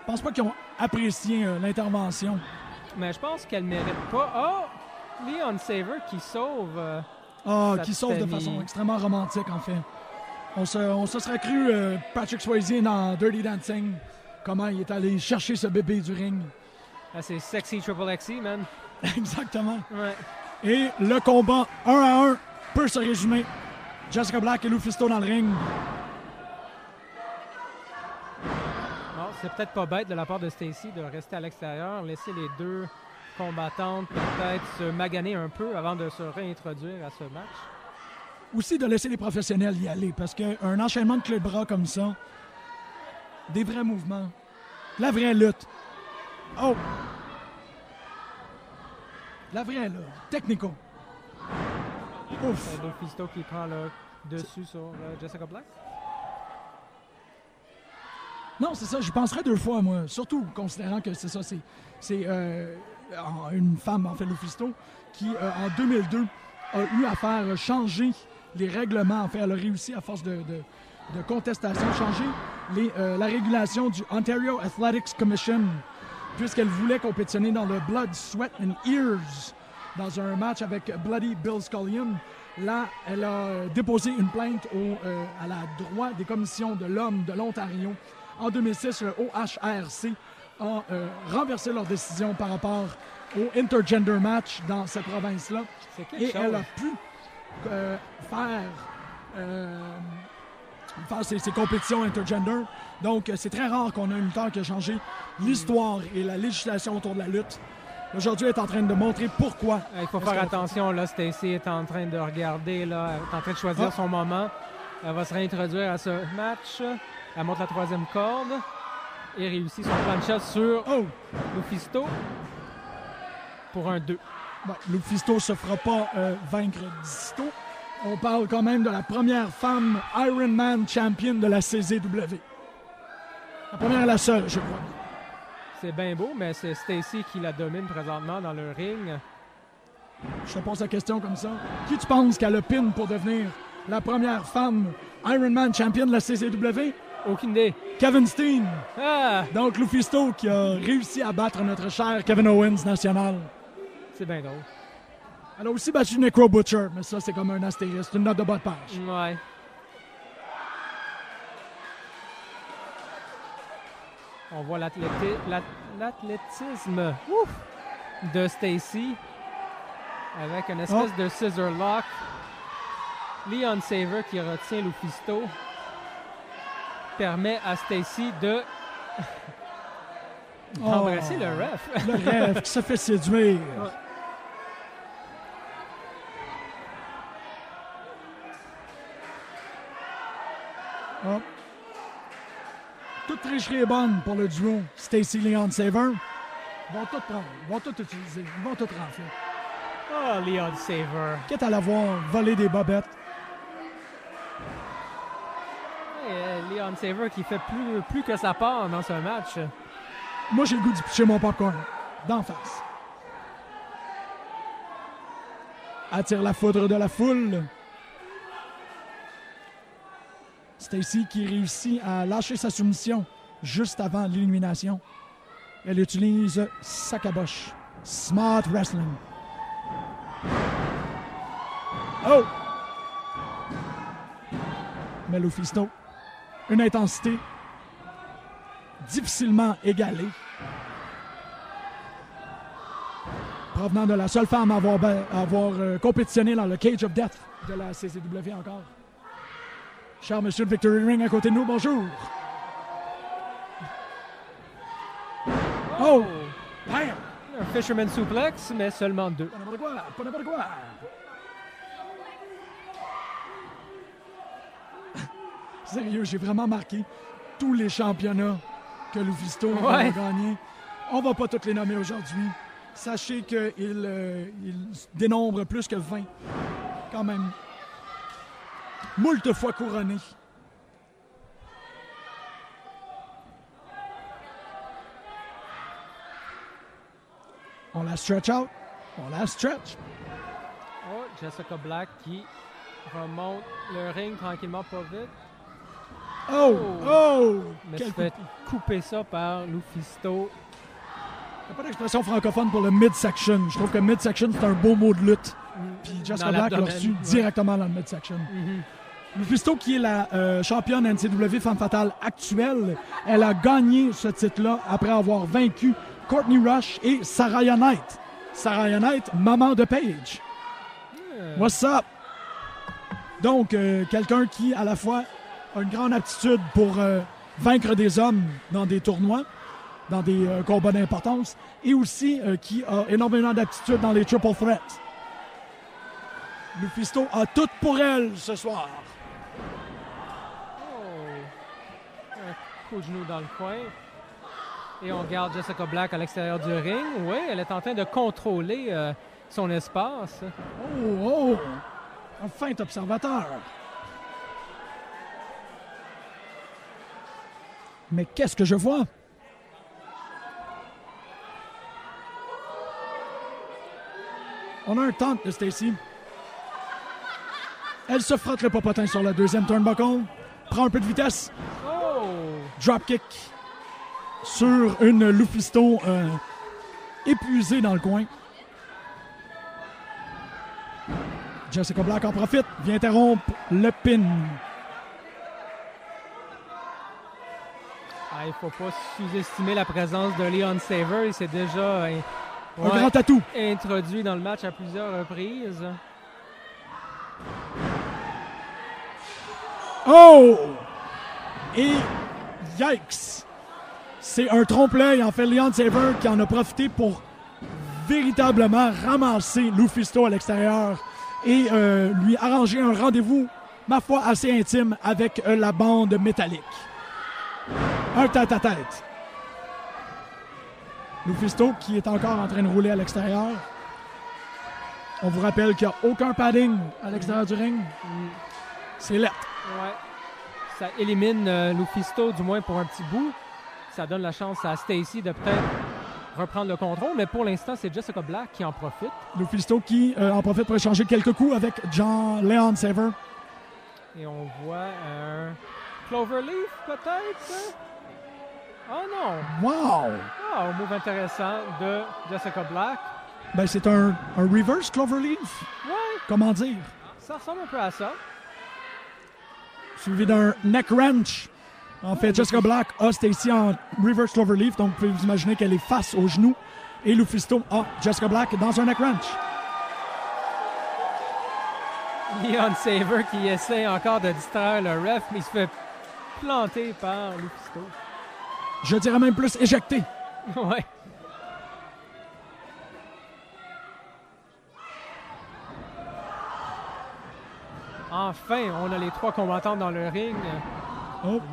Je 0.00 0.06
pense 0.06 0.20
pas 0.20 0.32
qu'ils 0.32 0.44
ont 0.44 0.54
apprécié 0.78 1.44
euh, 1.44 1.58
l'intervention. 1.58 2.38
Mais 2.96 3.12
je 3.12 3.18
pense 3.18 3.44
qu'elle 3.46 3.64
mérite 3.64 4.10
pas. 4.10 4.32
Oh! 4.36 5.26
Leon 5.26 5.58
Saver 5.58 5.98
qui 6.08 6.20
sauve. 6.20 6.80
Ah, 7.44 7.74
qui 7.82 7.92
sauve 7.92 8.18
de 8.18 8.26
façon 8.26 8.60
extrêmement 8.60 8.98
romantique, 8.98 9.48
en 9.50 9.58
fait. 9.58 9.72
On 10.56 10.64
se, 10.64 10.78
on 10.78 11.06
se 11.06 11.18
serait 11.20 11.38
cru 11.38 11.72
euh, 11.72 11.96
Patrick 12.14 12.40
Swayze 12.40 12.82
dans 12.82 13.14
Dirty 13.14 13.42
Dancing, 13.42 13.92
comment 14.44 14.68
il 14.68 14.80
est 14.80 14.90
allé 14.90 15.18
chercher 15.18 15.54
ce 15.56 15.66
bébé 15.68 16.00
du 16.00 16.12
ring. 16.12 16.40
ah, 17.14 17.22
c'est 17.22 17.38
sexy 17.38 17.80
triple 17.80 18.16
XC, 18.16 18.40
man. 18.42 18.64
Exactement. 19.16 19.78
Ouais. 19.92 20.14
Et 20.64 20.88
le 20.98 21.20
combat 21.20 21.66
1 21.86 21.92
à 21.92 22.30
1 22.30 22.36
peut 22.74 22.88
se 22.88 22.98
résumer. 22.98 23.44
Jessica 24.10 24.40
Black 24.40 24.64
et 24.64 24.68
Lufisto 24.68 25.08
dans 25.08 25.20
le 25.20 25.26
ring. 25.26 25.46
Bon, 29.16 29.24
c'est 29.40 29.52
peut-être 29.52 29.72
pas 29.72 29.86
bête 29.86 30.08
de 30.08 30.14
la 30.14 30.26
part 30.26 30.40
de 30.40 30.48
Stacy 30.48 30.90
de 30.96 31.02
rester 31.02 31.36
à 31.36 31.40
l'extérieur, 31.40 32.02
laisser 32.02 32.32
les 32.32 32.48
deux 32.58 32.88
combattantes 33.36 34.08
peut-être 34.08 34.64
se 34.78 34.90
maganer 34.90 35.36
un 35.36 35.48
peu 35.48 35.76
avant 35.76 35.94
de 35.94 36.08
se 36.10 36.22
réintroduire 36.24 37.06
à 37.06 37.10
ce 37.10 37.22
match. 37.24 37.46
Aussi 38.56 38.78
de 38.78 38.86
laisser 38.86 39.08
les 39.08 39.16
professionnels 39.16 39.76
y 39.80 39.88
aller, 39.88 40.12
parce 40.16 40.34
qu'un 40.34 40.80
enchaînement 40.80 41.18
de 41.18 41.22
clés 41.22 41.38
de 41.38 41.44
bras 41.44 41.66
comme 41.66 41.84
ça, 41.86 42.16
des 43.52 43.64
vrais 43.64 43.84
mouvements, 43.84 44.30
la 44.98 45.10
vraie 45.10 45.34
lutte. 45.34 45.66
Oh! 46.62 46.74
La 49.52 49.62
vraie, 49.62 49.88
là. 49.88 50.00
Technico. 50.28 50.74
Ouf. 52.44 52.76
C'est 52.76 52.82
Lufisto 52.82 53.26
qui 53.32 53.40
prend 53.40 53.66
le 53.66 53.90
dessus 54.30 54.64
sur 54.64 54.80
euh, 54.80 55.14
Jessica 55.20 55.46
Black. 55.46 55.64
Non, 58.60 58.74
c'est 58.74 58.84
ça, 58.84 59.00
j'y 59.00 59.10
penserais 59.10 59.42
deux 59.42 59.56
fois, 59.56 59.80
moi. 59.80 60.06
Surtout 60.06 60.44
considérant 60.54 61.00
que 61.00 61.14
c'est 61.14 61.28
ça, 61.28 61.42
c'est, 61.42 61.60
c'est 62.00 62.22
euh, 62.26 62.74
une 63.52 63.76
femme, 63.76 64.06
en 64.06 64.14
fait, 64.14 64.26
Lufisto, 64.26 64.72
qui, 65.12 65.28
euh, 65.34 65.50
en 65.50 65.68
2002, 65.76 66.26
a 66.74 66.80
eu 66.82 67.06
à 67.06 67.14
faire 67.14 67.56
changer 67.56 68.10
les 68.56 68.68
règlements. 68.68 69.22
En 69.22 69.28
fait, 69.28 69.38
elle 69.38 69.52
a 69.52 69.54
réussi, 69.54 69.94
à 69.94 70.00
force 70.00 70.22
de, 70.22 70.36
de, 70.36 70.62
de 71.16 71.22
contestation, 71.26 71.86
changer 71.94 72.24
les, 72.74 72.90
euh, 72.98 73.16
la 73.16 73.26
régulation 73.26 73.88
du 73.88 74.02
Ontario 74.10 74.58
Athletics 74.60 75.16
Commission, 75.18 75.60
puisqu'elle 76.36 76.68
voulait 76.68 76.98
compétitionner 76.98 77.52
dans 77.52 77.64
le 77.64 77.80
Blood, 77.88 78.14
Sweat 78.14 78.52
and 78.60 78.74
Ears 78.88 79.54
dans 79.96 80.20
un 80.20 80.36
match 80.36 80.62
avec 80.62 80.92
Bloody 81.04 81.34
Bill 81.34 81.60
Scullion. 81.60 82.08
Là, 82.62 82.86
elle 83.06 83.24
a 83.24 83.66
déposé 83.74 84.10
une 84.10 84.28
plainte 84.28 84.66
au, 84.74 85.06
euh, 85.06 85.24
à 85.42 85.46
la 85.46 85.56
droit 85.78 86.12
des 86.12 86.24
commissions 86.24 86.74
de 86.74 86.86
l'homme 86.86 87.24
de 87.24 87.32
l'Ontario. 87.32 87.92
En 88.40 88.50
2006, 88.50 89.02
le 89.02 89.14
OHRC 89.18 90.12
a 90.60 90.82
euh, 90.90 91.06
renversé 91.32 91.72
leur 91.72 91.84
décision 91.84 92.34
par 92.34 92.50
rapport 92.50 92.86
au 93.36 93.58
intergender 93.58 94.18
match 94.18 94.60
dans 94.66 94.86
cette 94.86 95.04
province-là. 95.04 95.62
Et 96.18 96.26
chose. 96.26 96.32
elle 96.34 96.54
a 96.54 96.62
pu 96.76 96.92
faire, 97.64 98.70
euh, 99.36 99.98
faire 101.08 101.24
ses, 101.24 101.38
ses 101.38 101.50
compétitions 101.52 102.02
intergender. 102.04 102.62
Donc, 103.02 103.28
euh, 103.28 103.34
c'est 103.36 103.50
très 103.50 103.66
rare 103.68 103.92
qu'on 103.92 104.10
ait 104.10 104.18
une 104.18 104.26
lutteur 104.26 104.50
qui 104.50 104.60
a 104.60 104.62
changé 104.64 104.96
l'histoire 105.40 106.00
et 106.14 106.22
la 106.22 106.36
législation 106.36 106.96
autour 106.96 107.14
de 107.14 107.20
la 107.20 107.26
lutte. 107.28 107.60
Aujourd'hui, 108.16 108.46
elle 108.48 108.54
est 108.54 108.58
en 108.58 108.66
train 108.66 108.82
de 108.82 108.94
montrer 108.94 109.28
pourquoi. 109.38 109.80
Euh, 109.94 110.00
Il 110.02 110.08
faut 110.08 110.20
faire 110.20 110.42
attention, 110.42 110.92
là, 110.92 111.06
Stacy 111.06 111.48
est 111.48 111.68
en 111.68 111.84
train 111.84 112.06
de 112.06 112.18
regarder, 112.18 112.86
là, 112.86 113.10
elle 113.16 113.20
est 113.34 113.36
en 113.36 113.40
train 113.42 113.52
de 113.52 113.56
choisir 113.58 113.88
Ah. 113.88 113.94
son 113.94 114.08
moment. 114.08 114.48
Elle 115.04 115.12
va 115.14 115.24
se 115.24 115.34
réintroduire 115.34 115.92
à 115.92 115.98
ce 115.98 116.10
match. 116.34 116.82
Elle 117.36 117.44
monte 117.44 117.60
la 117.60 117.66
troisième 117.66 118.04
corde 118.12 118.48
et 119.38 119.46
réussit 119.48 119.84
son 119.84 119.90
plancha 120.04 120.40
sur 120.40 120.82
Oh! 120.88 121.04
Lufisto 121.56 122.04
pour 123.72 123.88
un 123.90 124.00
2. 124.00 124.18
Bon, 124.68 124.74
Lufisto 124.90 125.32
ne 125.32 125.38
se 125.38 125.54
fera 125.54 125.78
pas 125.78 126.10
euh, 126.14 126.34
vaincre 126.52 126.80
d'ici 127.02 127.32
On 128.04 128.18
parle 128.18 128.46
quand 128.48 128.60
même 128.60 128.82
de 128.82 128.90
la 128.90 129.02
première 129.02 129.48
femme 129.48 129.98
Ironman 130.14 130.86
champion 130.86 131.32
de 131.32 131.46
la 131.46 131.60
CZW. 131.60 132.36
La 133.72 133.78
première 133.78 134.02
et 134.02 134.06
la 134.06 134.18
seule, 134.18 134.46
je 134.46 134.58
crois. 134.58 134.78
C'est 135.80 135.92
bien 135.92 136.14
beau, 136.14 136.32
mais 136.36 136.52
c'est 136.52 136.74
Stacy 136.74 137.24
qui 137.32 137.40
la 137.40 137.52
domine 137.52 137.86
présentement 137.86 138.42
dans 138.42 138.52
le 138.52 138.72
ring. 138.76 139.18
Je 140.46 140.52
te 140.52 140.58
pose 140.58 140.80
la 140.80 140.88
question 140.88 141.18
comme 141.18 141.36
ça. 141.36 141.52
Qui 141.88 141.96
tu 141.96 142.06
penses 142.06 142.36
qu'elle 142.36 142.56
a 142.56 142.60
pin 142.60 142.90
pour 142.94 143.06
devenir 143.06 143.46
la 143.88 144.02
première 144.02 144.44
femme 144.44 144.92
Ironman 145.24 145.72
champion 145.72 146.04
de 146.04 146.12
la 146.12 146.20
CZW? 146.20 146.92
Aucune 147.26 147.52
idée. 147.52 147.74
Kevin 147.98 148.26
Steen. 148.26 148.66
Ah! 149.00 149.44
Donc 149.54 149.78
Lufisto 149.78 150.30
qui 150.32 150.46
a 150.46 150.72
réussi 150.72 151.22
à 151.22 151.32
battre 151.32 151.62
notre 151.62 151.90
cher 151.90 152.22
Kevin 152.22 152.48
Owens 152.48 152.84
national. 152.84 153.36
C'est 154.18 154.26
bien 154.26 154.40
drôle. 154.40 154.58
Elle 155.60 155.68
a 155.68 155.70
aussi 155.70 155.92
battu 155.92 156.18
Necro 156.18 156.48
Butcher, 156.48 156.88
mais 156.92 157.04
ça 157.04 157.20
c'est 157.20 157.32
comme 157.32 157.52
un 157.52 157.62
astérisque, 157.62 158.12
une 158.14 158.24
note 158.24 158.36
de 158.36 158.42
bas 158.42 158.56
de 158.56 158.62
page. 158.62 158.98
Ouais. 159.08 159.36
On 164.52 164.62
voit 164.62 164.78
l'athléti- 164.78 165.36
l'ath- 165.48 165.62
l'athlétisme 165.98 167.14
de 168.34 168.48
Stacy 168.48 169.14
avec 170.42 170.68
une 170.70 170.80
espèce 170.80 171.14
de 171.16 171.28
scissor 171.28 171.70
lock. 171.70 172.04
Leon 173.50 173.80
Saver 173.80 174.22
qui 174.30 174.40
retient 174.40 174.80
Lufisto 174.82 175.42
permet 177.16 177.58
à 177.64 177.76
Stacy 177.76 178.32
de 178.40 178.62
Oh. 180.84 181.08
le 181.08 181.18
ref. 181.18 182.06
Le 182.06 182.30
rêve 182.30 182.62
qui 182.62 182.70
se 182.70 182.82
fait 182.82 182.96
séduire. 182.96 183.58
Ouais. 183.58 183.88
Hop. 191.28 191.42
Toute 193.26 193.42
tricherie 193.42 193.82
est 193.82 193.86
bonne 193.86 194.20
pour 194.24 194.34
le 194.34 194.48
duo 194.48 194.80
Stacy 194.96 195.38
Leon 195.38 195.70
Saver. 195.70 196.12
Ils 196.90 196.98
vont 196.98 197.04
tout 197.04 197.20
prendre, 197.20 197.44
ils 197.62 197.72
vont 197.72 197.80
tout 197.80 197.90
utiliser, 198.00 198.42
ils 198.42 198.64
vont 198.64 198.74
tout 198.74 198.86
rentrer. 198.86 199.22
Oh, 200.10 200.40
Leon 200.46 200.74
Saver. 200.76 201.36
Quitte 201.46 201.62
à 201.62 201.68
l'avoir 201.68 202.18
volé 202.32 202.56
des 202.56 202.68
bobettes. 202.68 203.04
Et, 206.26 206.30
euh, 206.30 206.60
Leon 206.70 206.96
Saver 206.96 207.28
qui 207.28 207.42
fait 207.42 207.60
plus, 207.68 208.00
plus 208.08 208.22
que 208.22 208.36
sa 208.36 208.54
part 208.54 208.88
dans 208.88 209.02
ce 209.02 209.12
match. 209.12 209.58
Moi, 210.52 210.64
j'ai 210.64 210.76
le 210.76 210.82
goût 210.82 210.92
d'y 210.92 211.02
pitcher 211.02 211.26
mon 211.26 211.38
popcorn. 211.38 211.74
D'en 212.26 212.42
face. 212.42 212.82
Attire 216.10 216.40
la 216.40 216.54
foudre 216.54 216.88
de 216.88 216.94
la 216.94 217.08
foule. 217.08 217.62
Stacy 220.78 221.26
qui 221.28 221.46
réussit 221.46 222.00
à 222.04 222.24
lâcher 222.24 222.56
sa 222.56 222.70
soumission 222.70 223.24
juste 223.62 224.00
avant 224.00 224.26
l'élimination. 224.26 225.00
Elle 225.84 225.98
utilise 226.00 226.66
sa 226.80 227.18
caboche. 227.18 227.72
Smart 228.04 228.62
Wrestling. 228.70 229.02
Oh! 232.26 232.44
Mais 235.30 235.40
Lufisto, 235.40 235.88
une 236.70 236.80
intensité 236.80 237.36
difficilement 239.10 239.76
égalée. 239.84 240.28
Provenant 243.74 244.06
de 244.06 244.14
la 244.14 244.26
seule 244.28 244.46
femme 244.46 244.70
à 244.72 244.76
avoir, 244.76 244.98
ba- 244.98 245.24
à 245.32 245.40
avoir, 245.42 245.72
euh, 245.78 245.98
compétitionné 245.98 246.54
dans 246.54 246.66
le 246.66 246.76
Cage 246.76 247.04
of 247.04 247.12
Death 247.12 247.38
de 247.68 247.74
la 247.74 247.92
CCW 247.92 248.52
encore. 248.58 248.82
Cher 250.20 250.42
monsieur 250.42 250.64
Victory 250.64 251.04
Ring 251.04 251.22
à 251.22 251.28
côté 251.28 251.48
de 251.48 251.54
nous, 251.54 251.64
bonjour. 251.64 252.04
Oh! 256.00 256.24
Bam! 256.86 257.14
Un 257.60 257.64
Fisherman 257.74 258.08
Suplex, 258.08 258.72
mais 258.76 258.90
seulement 258.90 259.30
deux. 259.30 259.46
Pas 259.46 259.58
n'importe 259.58 259.78
quoi, 259.78 260.04
pas 260.16 260.24
n'importe 260.24 260.44
quoi. 260.44 260.66
Sérieux, 265.84 266.24
j'ai 266.24 266.38
vraiment 266.38 266.68
marqué 266.68 267.04
tous 267.58 267.74
les 267.74 267.88
championnats 267.88 268.58
que 269.12 269.20
Lufisto 269.20 269.70
a 269.86 270.04
gagnés. 270.04 270.56
On 271.10 271.22
va 271.22 271.32
pas 271.34 271.48
tous 271.48 271.66
les 271.66 271.74
nommer 271.74 271.96
aujourd'hui. 271.96 272.44
Sachez 272.94 273.42
qu'il 273.42 273.72
euh, 274.04 274.46
il 274.62 274.88
dénombre 275.14 275.64
plus 275.64 275.88
que 275.88 275.96
20. 275.96 276.22
Quand 277.10 277.24
même. 277.24 277.50
Moult 279.16 279.52
fois 279.52 279.72
couronné. 279.72 280.16
On 287.94 288.04
la 288.04 288.16
stretch 288.16 288.48
out. 288.48 288.68
On 289.18 289.28
la 289.30 289.46
stretch. 289.46 289.96
Oh, 291.10 291.24
Jessica 291.40 291.76
Black 291.76 292.08
qui 292.22 292.44
remonte 293.12 293.64
le 293.92 294.10
ring 294.10 294.36
tranquillement, 294.36 294.84
pas 294.84 295.02
vite. 295.10 295.28
Oh! 296.50 296.76
Oh! 297.06 297.62
Mais 297.90 297.98
Quel 297.98 298.08
se 298.08 298.12
coup 298.12 298.20
fait 298.20 298.32
couper 298.68 299.00
ça 299.00 299.24
par 299.24 299.66
Lufisto. 299.66 300.50
Il 300.50 301.66
n'y 301.66 301.72
a 301.72 301.76
pas 301.76 301.82
d'expression 301.82 302.22
francophone 302.22 302.70
pour 302.70 302.80
le 302.80 302.90
midsection. 302.90 303.68
Je 303.68 303.76
trouve 303.76 303.90
que 303.90 303.98
midsection, 303.98 304.48
c'est 304.52 304.64
un 304.64 304.72
beau 304.72 304.94
mot 304.94 305.12
de 305.12 305.20
lutte. 305.20 305.56
Puis 306.02 306.20
Jessica 306.24 306.50
Black 306.50 306.70
l'a 306.70 306.78
reçu 306.78 307.14
directement 307.22 307.76
dans 307.76 307.84
le 307.84 307.90
midsection. 307.90 308.36
Lufisto, 309.36 309.76
qui 309.76 309.96
est 309.96 309.98
la 309.98 310.28
euh, 310.32 310.62
championne 310.62 311.06
NCW 311.06 311.60
Femme 311.60 311.76
Fatale 311.76 312.12
actuelle, 312.22 312.96
elle 313.26 313.42
a 313.42 313.54
gagné 313.54 314.12
ce 314.12 314.28
titre-là 314.28 314.80
après 314.88 315.10
avoir 315.10 315.44
vaincu 315.44 315.92
Courtney 316.28 316.58
Rush 316.58 316.98
et 317.02 317.20
Saraya 317.22 317.76
Knight. 317.76 318.18
Saraya 318.52 318.98
Knight, 318.98 319.30
maman 319.34 319.74
de 319.74 319.84
Paige. 319.84 320.40
What's 321.58 321.84
up? 321.84 322.04
Donc, 323.42 323.74
euh, 323.74 324.04
quelqu'un 324.10 324.46
qui, 324.46 324.74
à 324.74 324.82
la 324.82 324.96
fois, 324.96 325.22
a 325.76 325.82
une 325.82 325.90
grande 325.90 326.12
aptitude 326.12 326.60
pour 326.74 326.98
euh, 326.98 327.20
vaincre 327.60 327.94
des 327.94 328.18
hommes 328.18 328.42
dans 328.72 328.86
des 328.86 329.00
tournois, 329.00 329.44
dans 330.10 330.22
des 330.22 330.48
combats 330.66 330.90
d'importance, 330.90 331.56
et 331.84 331.94
aussi 331.94 332.40
qui 332.62 332.82
a 332.88 333.04
énormément 333.10 333.52
d'aptitude 333.52 334.00
dans 334.00 334.12
les 334.12 334.24
triple 334.24 334.54
threats. 334.54 334.80
Lufisto 336.80 337.26
a 337.32 337.44
tout 337.46 337.68
pour 337.80 337.98
elle 337.98 338.36
ce 338.36 338.54
soir. 338.54 338.88
Oh. 340.80 341.02
Un 342.36 342.88
coup 342.88 342.96
de 342.96 343.02
genou 343.02 343.24
dans 343.24 343.40
le 343.40 343.46
coin. 343.56 343.76
Et 345.02 345.12
on 345.12 345.24
garde 345.24 345.52
Jessica 345.54 345.86
Black 345.86 346.12
à 346.14 346.18
l'extérieur 346.18 346.58
du 346.58 346.72
ring. 346.72 347.20
Oui, 347.20 347.38
elle 347.48 347.60
est 347.60 347.70
en 347.70 347.80
train 347.80 347.94
de 347.94 348.04
contrôler 348.04 348.88
euh, 348.90 349.12
son 349.48 349.70
espace. 349.70 350.40
Oh, 350.42 351.18
oh! 351.22 351.56
Un 352.44 352.48
fin 352.48 352.72
observateur. 352.78 353.46
Mais 358.10 358.24
qu'est-ce 358.24 358.56
que 358.56 358.64
je 358.64 358.74
vois? 358.74 359.04
On 364.86 364.96
a 364.96 365.02
un 365.02 365.12
taunt 365.12 365.36
de 365.44 365.50
Stacy. 365.50 365.92
Elle 368.08 368.22
se 368.22 368.36
frotte 368.36 368.62
le 368.62 368.70
popotin 368.70 369.06
sur 369.06 369.22
la 369.22 369.32
deuxième 369.32 369.66
turnbuckle, 369.66 370.22
prend 370.70 370.86
un 370.86 370.90
peu 370.90 371.00
de 371.00 371.04
vitesse, 371.04 371.52
Oh! 371.86 372.22
dropkick 372.84 373.22
sur 374.44 374.96
une 375.02 375.28
Lufisto 375.30 375.98
euh, 376.06 376.26
épuisée 377.26 377.80
dans 377.80 377.92
le 377.94 378.00
coin. 378.00 378.24
Jessica 381.70 382.02
Black 382.02 382.24
en 382.24 382.32
profite, 382.32 382.64
vient 382.84 382.94
interrompre 382.94 383.42
le 383.70 383.90
pin. 383.90 384.22
Ah, 388.32 388.46
il 388.46 388.52
faut 388.54 388.70
pas 388.70 388.90
sous-estimer 389.16 389.74
la 389.74 389.84
présence 389.84 390.34
de 390.38 390.44
Leon 390.44 390.78
Saver. 390.78 391.26
Il 391.26 391.34
s'est 391.34 391.48
déjà 391.48 391.80
euh, 392.06 392.18
Un 392.82 392.88
grand 392.88 393.16
atout. 393.16 393.42
introduit 393.56 394.22
dans 394.22 394.34
le 394.34 394.40
match 394.40 394.64
à 394.64 394.70
plusieurs 394.72 395.18
reprises. 395.18 395.84
Oh! 400.10 400.56
Et 401.76 401.92
yikes! 402.78 403.44
C'est 404.20 404.48
un 404.48 404.64
trompe-l'œil, 404.64 405.22
en 405.22 405.30
fait, 405.30 405.44
Leon 405.44 405.70
Saver 405.72 406.14
qui 406.20 406.28
en 406.28 406.40
a 406.40 406.46
profité 406.46 406.88
pour 406.88 407.20
véritablement 408.08 408.90
ramasser 409.04 409.70
Lufisto 409.76 410.24
à 410.24 410.30
l'extérieur 410.30 410.98
et 411.44 411.66
euh, 411.70 412.12
lui 412.24 412.36
arranger 412.38 412.80
un 412.80 412.94
rendez-vous, 412.94 413.48
ma 413.86 414.00
foi, 414.00 414.22
assez 414.24 414.50
intime 414.50 414.96
avec 415.02 415.42
euh, 415.46 415.56
la 415.56 415.72
bande 415.72 416.18
métallique. 416.18 416.62
Un 418.16 418.28
tête-à-tête. 418.28 419.04
Lufisto 421.26 421.74
qui 421.80 421.98
est 421.98 422.08
encore 422.08 422.38
en 422.38 422.48
train 422.48 422.62
de 422.62 422.68
rouler 422.68 422.90
à 422.90 422.96
l'extérieur. 422.96 423.48
On 425.22 425.28
vous 425.28 425.40
rappelle 425.40 425.74
qu'il 425.74 425.86
n'y 425.86 425.92
a 425.92 426.10
aucun 426.10 426.32
padding 426.32 426.76
à 427.02 427.10
l'extérieur 427.10 427.44
du 427.44 427.54
ring. 427.54 427.76
C'est 428.98 429.18
lettre. 429.18 429.34
Ouais. 429.80 429.94
Ça 430.78 430.86
élimine 430.98 431.46
euh, 431.48 431.72
Lufisto, 431.72 432.32
du 432.32 432.42
moins 432.42 432.60
pour 432.60 432.78
un 432.78 432.84
petit 432.84 433.02
bout. 433.04 433.32
Ça 433.92 434.06
donne 434.06 434.22
la 434.22 434.32
chance 434.32 434.64
à 434.64 434.76
Stacy 434.76 435.22
de 435.22 435.32
peut-être 435.32 435.58
reprendre 436.36 436.68
le 436.68 436.76
contrôle, 436.76 437.10
mais 437.16 437.26
pour 437.26 437.44
l'instant, 437.44 437.74
c'est 437.76 437.92
Jessica 437.92 438.22
Black 438.22 438.52
qui 438.52 438.64
en 438.64 438.70
profite. 438.72 439.10
Lufisto 439.36 439.80
qui 439.80 440.14
euh, 440.16 440.30
en 440.32 440.40
profite 440.40 440.66
pour 440.66 440.76
échanger 440.76 441.04
quelques 441.04 441.32
coups 441.32 441.56
avec 441.56 441.74
John 441.90 442.48
Leon 442.48 442.76
Saver. 442.76 443.08
Et 444.18 444.24
on 444.26 444.48
voit 444.64 444.76
un 445.06 445.48
Cloverleaf, 446.08 446.70
peut-être? 446.86 447.74
Oh 448.90 449.02
non! 449.10 449.68
Wow! 449.68 450.12
Ah, 450.56 450.62
un 450.68 450.72
move 450.78 450.92
intéressant 450.92 451.56
de 451.80 452.00
Jessica 452.30 452.62
Black. 452.70 452.98
Ben, 453.54 453.66
c'est 453.66 453.86
un, 453.86 454.14
un 454.36 454.42
reverse 454.42 454.90
Cloverleaf. 454.90 455.38
Ouais, 455.86 455.92
Comment 456.28 456.52
dire? 456.52 456.76
ça 457.18 457.34
ressemble 457.34 457.60
un 457.64 457.66
peu 457.66 457.78
à 457.80 457.90
ça. 457.90 458.12
Suivi 460.08 460.24
d'un 460.24 460.54
neck 460.64 460.90
wrench. 460.90 461.50
En 462.02 462.16
fait, 462.16 462.34
Jessica 462.34 462.62
Black 462.62 462.88
a 462.98 463.12
Stacy 463.12 463.52
en 463.52 463.74
reverse 464.02 464.32
Cloverleaf, 464.32 464.74
donc 464.76 464.88
vous 464.88 464.94
pouvez 464.94 465.10
vous 465.10 465.24
imaginer 465.24 465.54
qu'elle 465.54 465.74
est 465.74 465.86
face 465.86 466.14
au 466.14 466.26
genou. 466.26 466.54
Et 467.04 467.14
Lufisto 467.14 467.62
a 467.70 467.84
Jessica 468.02 468.26
Black 468.26 468.58
dans 468.58 468.80
un 468.80 468.86
neck 468.86 468.98
wrench. 468.98 469.26
Leon 472.42 472.74
Saver 472.76 473.24
qui 473.30 473.48
essaie 473.48 473.86
encore 473.86 474.20
de 474.20 474.32
distraire 474.32 474.80
le 474.80 474.92
ref, 474.92 475.24
mais 475.30 475.40
il 475.40 475.42
se 475.42 475.50
fait 475.50 475.68
planter 476.40 476.94
par 476.98 477.32
Lufisto. 477.32 477.80
Je 478.84 478.96
dirais 478.96 479.18
même 479.18 479.34
plus 479.34 479.58
éjecté. 479.60 480.02
ouais. 480.56 480.86
Enfin, 488.10 488.70
on 488.82 488.90
a 488.92 488.98
les 488.98 489.10
trois 489.10 489.32
combattants 489.32 489.76
dans 489.76 489.90
le 489.90 490.08
ring. 490.08 490.36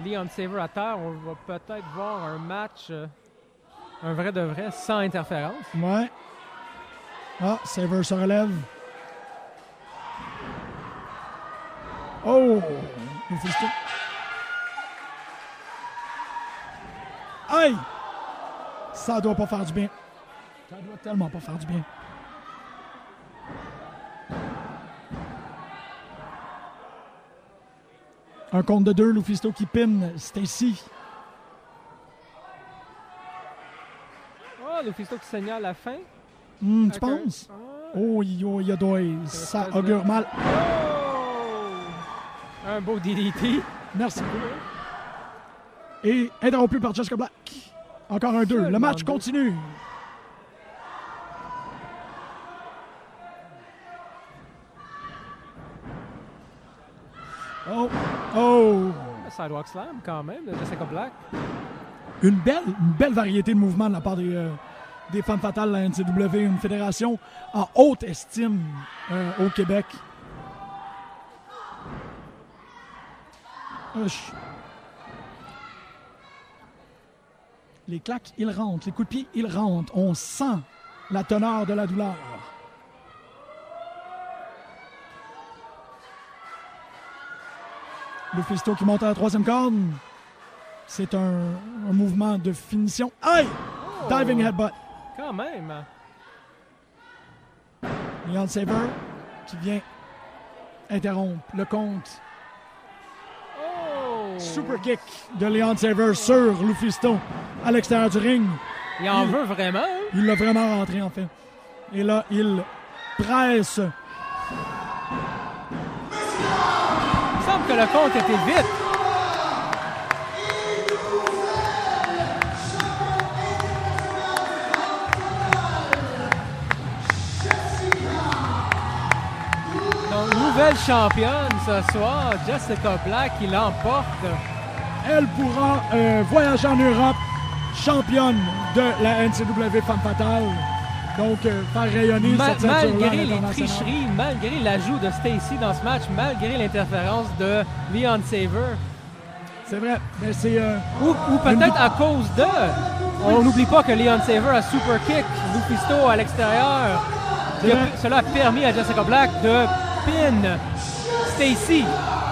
Leon 0.06 0.28
Saver 0.30 0.60
à 0.62 0.68
terre, 0.68 0.98
on 1.00 1.12
va 1.12 1.36
peut-être 1.48 1.86
voir 1.96 2.24
un 2.24 2.38
match, 2.38 2.88
euh, 2.92 3.08
un 4.04 4.14
vrai 4.14 4.32
de 4.32 4.42
vrai, 4.42 4.70
sans 4.72 5.00
interférence. 5.00 5.56
ouais. 5.76 6.10
Ah, 7.42 7.58
Saver 7.66 8.04
se 8.04 8.14
relève. 8.14 8.52
Oh! 12.26 12.62
Aïe! 17.50 17.76
Ça 18.94 19.20
doit 19.20 19.36
pas 19.36 19.46
faire 19.48 19.66
du 19.66 19.74
bien. 19.74 19.90
Ça 20.70 20.78
doit 20.78 20.98
tellement 21.04 21.30
pas 21.30 21.40
faire 21.40 21.56
du 21.56 21.66
bien. 21.66 21.82
Un 28.56 28.64
compte 28.64 28.86
de 28.86 28.94
deux, 28.94 29.12
Lufisto 29.12 29.52
qui 29.52 29.66
pine 29.66 30.14
Stacy. 30.16 30.82
Oh, 34.64 34.82
Lufisto 34.86 35.18
qui 35.18 35.26
signale 35.26 35.62
la 35.62 35.74
fin. 35.74 35.98
Hmm, 36.62 36.90
tu 36.90 36.98
penses? 37.02 37.50
Ah. 37.52 37.98
Oh, 37.98 38.24
yo, 38.24 38.62
yo, 38.62 38.78
doy. 38.78 39.18
Ça 39.26 39.68
augure 39.76 40.06
mal. 40.06 40.26
Oh! 40.38 40.40
Un 42.66 42.80
beau 42.80 42.98
DDT. 42.98 43.62
Merci. 43.94 44.22
Et 46.06 46.32
interrompu 46.42 46.80
par 46.80 46.94
Jessica 46.94 47.18
Black. 47.18 47.32
Encore 48.08 48.36
un 48.36 48.46
deux. 48.46 48.70
Le 48.70 48.80
match 48.80 49.04
continue. 49.04 49.54
Sidewalk 59.36 59.68
Slam 59.68 60.00
quand 60.04 60.24
même 60.24 60.46
de 60.46 60.58
Jessica 60.58 60.86
Black. 60.86 61.12
Une 62.24 62.36
belle, 62.36 62.64
une 62.68 62.94
belle 62.98 63.14
variété 63.14 63.54
de 63.54 63.60
mouvements 63.60 63.90
de 63.90 63.94
la 63.94 64.02
part 64.02 64.16
des, 64.16 64.34
euh, 64.34 64.50
des 65.12 65.22
femmes 65.22 65.40
fatales 65.40 65.70
de 65.70 65.74
la 65.74 65.90
NCW, 65.90 66.38
une 66.38 66.58
fédération 66.58 67.20
en 67.54 67.68
haute 67.76 68.04
estime 68.04 68.62
euh, 69.12 69.46
au 69.46 69.50
Québec. 69.50 69.86
Hush. 73.98 74.32
Les 77.88 78.00
claques, 78.00 78.32
ils 78.38 78.50
rentrent. 78.50 78.88
Les 78.88 78.92
coups 78.92 79.08
de 79.08 79.16
pied, 79.16 79.28
ils 79.36 79.48
rentrent. 79.48 79.96
On 79.96 80.14
sent 80.14 80.60
la 81.12 81.24
teneur 81.24 81.66
de 81.66 81.74
la 81.74 81.86
douleur. 81.86 82.16
Le 88.36 88.42
Fisto 88.44 88.76
qui 88.76 88.86
monte 88.86 89.04
à 89.04 89.08
la 89.08 89.16
troisième 89.16 89.44
corde. 89.44 89.74
C'est 90.88 91.14
un, 91.14 91.20
un 91.90 91.94
mouvement 91.94 92.38
de 92.38 92.52
finition. 92.52 93.12
Aïe! 93.22 93.48
Diving 94.10 94.42
headbutt. 94.46 94.72
Quand 95.18 95.34
même. 95.34 95.74
Leon 98.28 98.48
Saber 98.48 98.74
qui 99.48 99.58
vient 99.58 99.80
interrompre 100.90 101.44
le 101.56 101.66
compte. 101.66 102.22
Oh! 103.60 104.38
Super 104.38 104.80
kick 104.82 105.00
de 105.40 105.46
Leon 105.48 105.76
Saber 105.78 106.14
sur 106.14 106.54
Lufisto 106.64 107.18
à 107.66 107.72
l'extérieur 107.72 108.10
du 108.10 108.18
ring. 108.18 108.46
Il 109.02 109.10
en 109.10 109.24
Il- 109.24 109.32
veut 109.32 109.44
vraiment. 109.44 109.80
hein? 109.80 110.00
Il 110.14 110.26
l'a 110.26 110.36
vraiment 110.36 110.78
rentré 110.78 111.02
en 111.02 111.10
fait. 111.10 111.28
Et 111.94 112.04
là, 112.04 112.26
il 112.32 112.62
presse. 113.18 113.80
Il 117.48 117.52
semble 117.52 117.68
que 117.68 117.74
le 117.74 117.86
compte 117.88 118.16
était 118.16 118.44
vite. 118.48 118.66
Nouvelle 130.34 130.76
championne 130.78 131.30
ce 131.66 131.92
soir, 131.92 132.34
Jessica 132.48 132.98
Black, 133.06 133.38
qui 133.38 133.46
l'emporte. 133.46 134.06
Elle 135.08 135.28
pourra 135.28 135.84
euh, 135.94 136.24
voyager 136.32 136.68
en 136.68 136.76
Europe, 136.78 137.16
championne 137.76 138.40
de 138.76 139.04
la 139.04 139.28
NCW 139.28 139.82
Femme 139.86 140.00
Fatale. 140.04 140.75
Donc, 141.18 141.38
euh, 141.46 141.62
faire 141.74 141.92
rayonner 141.94 142.30
Ma- 142.38 142.48
cette 142.50 142.64
malgré 142.64 143.26
les 143.26 143.40
tricheries, 143.52 144.08
malgré 144.18 144.60
l'ajout 144.62 144.98
de 145.00 145.10
Stacy 145.12 145.56
dans 145.62 145.74
ce 145.74 145.82
match, 145.84 146.02
malgré 146.16 146.58
l'interférence 146.58 147.28
de 147.40 147.64
Leon 147.94 148.20
Saver, 148.26 148.76
C'est 149.70 149.78
vrai, 149.78 149.98
mais 150.22 150.34
c'est... 150.34 150.58
euh, 150.60 150.78
ou, 151.02 151.10
ou 151.34 151.38
peut-être 151.38 151.80
à 151.82 151.90
cause 151.92 152.28
de. 152.38 152.44
On 153.26 153.42
n'oublie 153.44 153.66
pas 153.66 153.82
que 153.82 153.94
Leon 153.94 154.20
Saver 154.26 154.50
a 154.56 154.62
super 154.62 155.00
kick, 155.08 155.26
Lufisto 155.54 156.08
à 156.10 156.16
l'extérieur. 156.18 157.02
cela 158.02 158.18
a 158.18 158.22
permis 158.24 158.66
à 158.66 158.74
Jessica 158.74 159.02
Black 159.04 159.30
de 159.42 159.66
pin 160.06 160.58
Stacy. 161.36 161.84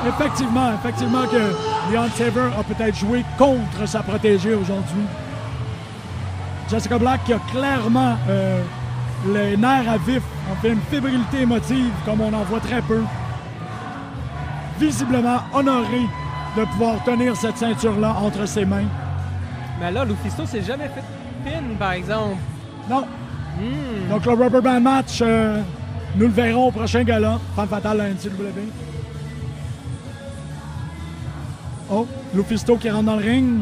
Effectivement, 0.05 0.71
effectivement 0.83 1.23
que 1.31 1.91
Leon 1.93 2.09
Saver 2.17 2.49
a 2.59 2.63
peut-être 2.63 2.95
joué 2.97 3.23
contre 3.37 3.87
sa 3.87 4.01
protégée 4.03 4.53
aujourd'hui. 4.53 5.05
Jessica 6.73 6.97
Black 6.97 7.23
qui 7.25 7.33
a 7.33 7.39
clairement 7.51 8.17
euh, 8.27 8.63
les 9.31 9.55
nerfs 9.55 9.87
à 9.87 9.97
vif, 9.99 10.23
en 10.51 10.55
fait 10.55 10.69
une 10.69 10.81
fébrilité 10.81 11.41
émotive 11.41 11.91
comme 12.03 12.19
on 12.19 12.33
en 12.33 12.41
voit 12.45 12.61
très 12.61 12.81
peu. 12.81 13.03
Visiblement 14.79 15.41
honorée 15.53 16.07
de 16.57 16.65
pouvoir 16.65 17.03
tenir 17.03 17.35
cette 17.35 17.57
ceinture-là 17.57 18.15
entre 18.19 18.47
ses 18.47 18.65
mains. 18.65 18.87
Mais 19.79 19.91
là, 19.91 20.03
Lufisto 20.03 20.47
s'est 20.47 20.63
jamais 20.63 20.89
fait 20.89 21.03
pin, 21.45 21.61
par 21.77 21.91
exemple. 21.91 22.37
Non. 22.89 23.05
Donc 24.09 24.25
le 24.25 24.31
rubber 24.33 24.61
band 24.61 24.81
match, 24.81 25.19
euh, 25.21 25.61
nous 26.15 26.25
le 26.25 26.33
verrons 26.33 26.69
au 26.69 26.71
prochain 26.71 27.03
gala. 27.03 27.39
Femme 27.55 27.67
fatale 27.67 28.01
à 28.01 28.09
NCW. 28.09 28.63
Oh, 31.91 32.07
Lufisto 32.33 32.77
qui 32.77 32.89
rentre 32.89 33.05
dans 33.05 33.17
le 33.17 33.23
ring. 33.23 33.59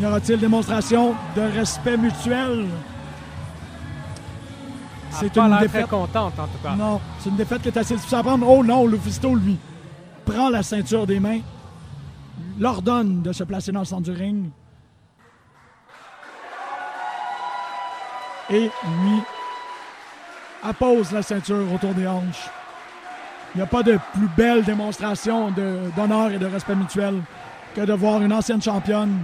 Y 0.00 0.06
aura-t-il 0.06 0.38
démonstration 0.38 1.14
de 1.34 1.40
respect 1.42 1.96
mutuel? 1.96 2.66
C'est 5.10 5.18
C'est 5.26 5.34
pas 5.34 5.46
une 5.46 5.58
défaite. 5.58 5.86
très 5.86 5.90
contente, 5.90 6.38
en 6.38 6.44
tout 6.46 6.58
cas. 6.62 6.76
Non, 6.76 7.00
c'est 7.18 7.30
une 7.30 7.36
défaite 7.36 7.62
qui 7.62 7.68
est 7.68 7.76
assez 7.76 7.94
difficile 7.96 8.18
à 8.18 8.22
prendre. 8.22 8.48
Oh 8.48 8.62
non, 8.62 8.86
Lufisto, 8.86 9.34
lui, 9.34 9.56
prend 10.24 10.50
la 10.50 10.62
ceinture 10.62 11.06
des 11.06 11.18
mains, 11.18 11.40
l'ordonne 12.60 13.22
de 13.22 13.32
se 13.32 13.42
placer 13.42 13.72
dans 13.72 13.80
le 13.80 13.84
centre 13.86 14.02
du 14.02 14.12
ring 14.12 14.50
et 18.50 18.60
lui 18.60 19.18
appose 20.62 21.10
la 21.12 21.22
ceinture 21.22 21.72
autour 21.74 21.94
des 21.94 22.06
hanches. 22.06 22.48
Il 23.54 23.58
n'y 23.58 23.62
a 23.62 23.66
pas 23.66 23.82
de 23.82 23.98
plus 24.14 24.28
belle 24.36 24.62
démonstration 24.64 25.50
d'honneur 25.96 26.30
et 26.30 26.38
de 26.38 26.46
respect 26.46 26.74
mutuel 26.76 27.20
que 27.74 27.80
de 27.80 27.92
voir 27.92 28.22
une 28.22 28.32
ancienne 28.32 28.62
championne 28.62 29.18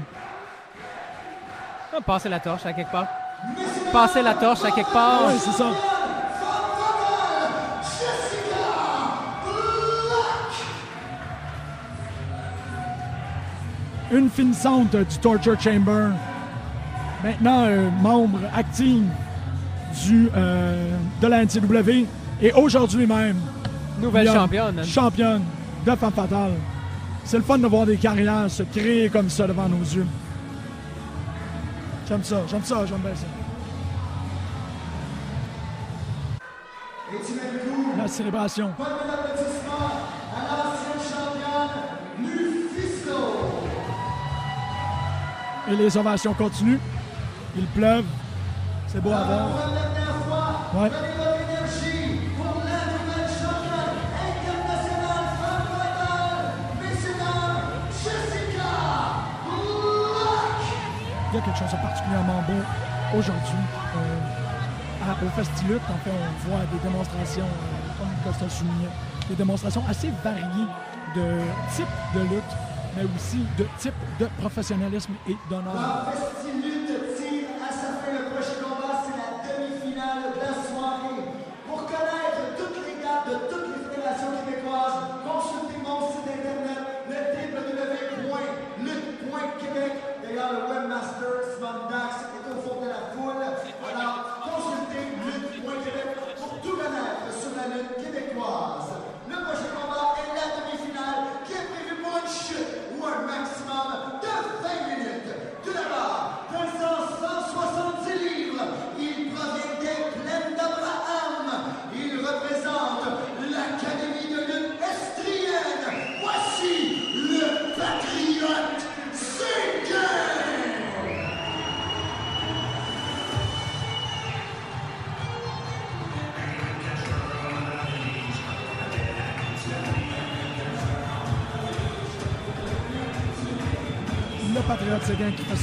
passer 2.00 2.28
la 2.28 2.40
torche 2.40 2.66
à 2.66 2.72
quelque 2.72 2.90
part. 2.90 3.06
Passer 3.92 4.22
la 4.22 4.34
torche 4.34 4.64
à 4.64 4.70
quelque 4.70 4.92
part. 4.92 5.22
Oui, 5.28 5.34
c'est 5.38 5.52
ça. 5.52 5.70
Une 14.12 14.28
finissante 14.28 14.94
du 14.94 15.18
Torture 15.18 15.60
Chamber. 15.60 16.10
Maintenant, 17.22 17.64
euh, 17.66 17.88
membre 18.02 18.38
actif 18.54 19.02
du, 20.04 20.28
euh, 20.36 20.90
de 21.22 21.26
la 21.26 21.42
NCW. 21.44 22.06
Et 22.42 22.52
aujourd'hui 22.52 23.06
même, 23.06 23.36
Nouvelle 24.00 24.28
championne. 24.28 24.74
man. 24.74 24.84
Championne 24.84 25.42
de 25.86 25.90
Femme 25.96 26.12
Fatale. 26.12 26.52
C'est 27.24 27.38
le 27.38 27.42
fun 27.42 27.58
de 27.58 27.66
voir 27.66 27.86
des 27.86 27.96
carrières 27.96 28.50
se 28.50 28.62
créer 28.64 29.08
comme 29.08 29.30
ça 29.30 29.46
devant 29.46 29.68
nos 29.68 29.78
yeux. 29.78 30.06
J'aime 32.06 32.22
ça, 32.22 32.36
j'aime 32.46 32.64
ça, 32.64 32.84
j'aime 32.86 32.98
bien 32.98 33.14
ça. 33.14 33.26
La 37.96 38.08
célébration. 38.08 38.72
Bonne 38.76 38.86
applaudissement 38.86 39.90
à 40.36 40.38
l'ancienne 40.58 41.00
championne 41.10 41.70
Lufisto. 42.20 43.18
Et 45.70 45.76
les 45.76 45.96
ovations 45.96 46.34
continuent. 46.34 46.80
Il 47.56 47.66
pleuve. 47.68 48.04
C'est 48.88 49.00
beau 49.00 49.12
à 49.12 49.24
voir. 49.24 49.48
Ouais. 50.74 50.90
Il 61.32 61.38
y 61.38 61.40
a 61.40 61.44
quelque 61.44 61.58
chose 61.58 61.72
de 61.72 61.76
particulièrement 62.14 62.42
beau 62.46 63.18
aujourd'hui. 63.18 63.64
euh, 63.96 65.26
au 65.26 65.30
Festilute, 65.30 65.82
en 65.82 65.98
fait, 66.04 66.10
on 66.10 66.48
voit 66.48 66.64
des 66.72 66.78
démonstrations, 66.88 67.42
euh, 67.44 67.98
comme 67.98 68.32
Costa 68.32 68.46
des 69.28 69.34
démonstrations 69.34 69.82
assez 69.88 70.10
variées 70.22 70.68
de 71.14 71.22
type 71.74 71.86
de 72.14 72.20
lutte, 72.20 72.52
mais 72.96 73.02
aussi 73.16 73.38
de 73.58 73.66
type 73.78 73.94
de 74.20 74.26
professionnalisme 74.38 75.12
et 75.28 75.36
d'honneur. 75.50 75.74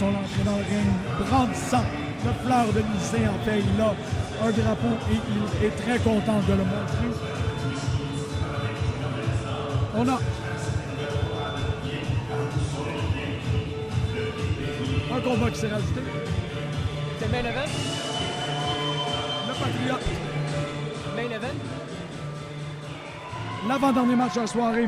Son 0.02 0.08
entrée 0.08 0.44
dans 0.44 0.58
le 0.58 0.66
ring, 0.66 0.90
brandissant 1.30 1.86
le 2.26 2.32
fleur 2.44 2.66
de 2.74 2.80
lycée. 2.80 3.28
En 3.28 3.46
fait, 3.46 3.60
il 3.60 3.82
a 3.82 3.94
un 4.44 4.52
drapeau 4.52 4.94
et 5.12 5.20
il 5.30 5.66
est 5.66 5.76
très 5.84 6.00
content 6.00 6.40
de 6.48 6.54
le 6.54 6.66
montrer. 6.74 7.10
On 9.96 10.08
a 10.08 10.20
un 15.16 15.22
combat 15.22 15.52
qui 15.52 15.60
s'est 15.60 15.68
rajouté. 15.68 16.02
C'est 17.20 17.26
le 17.26 17.32
main 17.32 17.50
event? 17.50 17.72
Le 19.48 19.54
Patriote, 19.54 20.08
Main 21.16 21.36
event? 21.36 21.60
l'avant-dernier 23.70 24.16
match 24.16 24.34
de 24.34 24.40
la 24.40 24.48
soirée. 24.48 24.88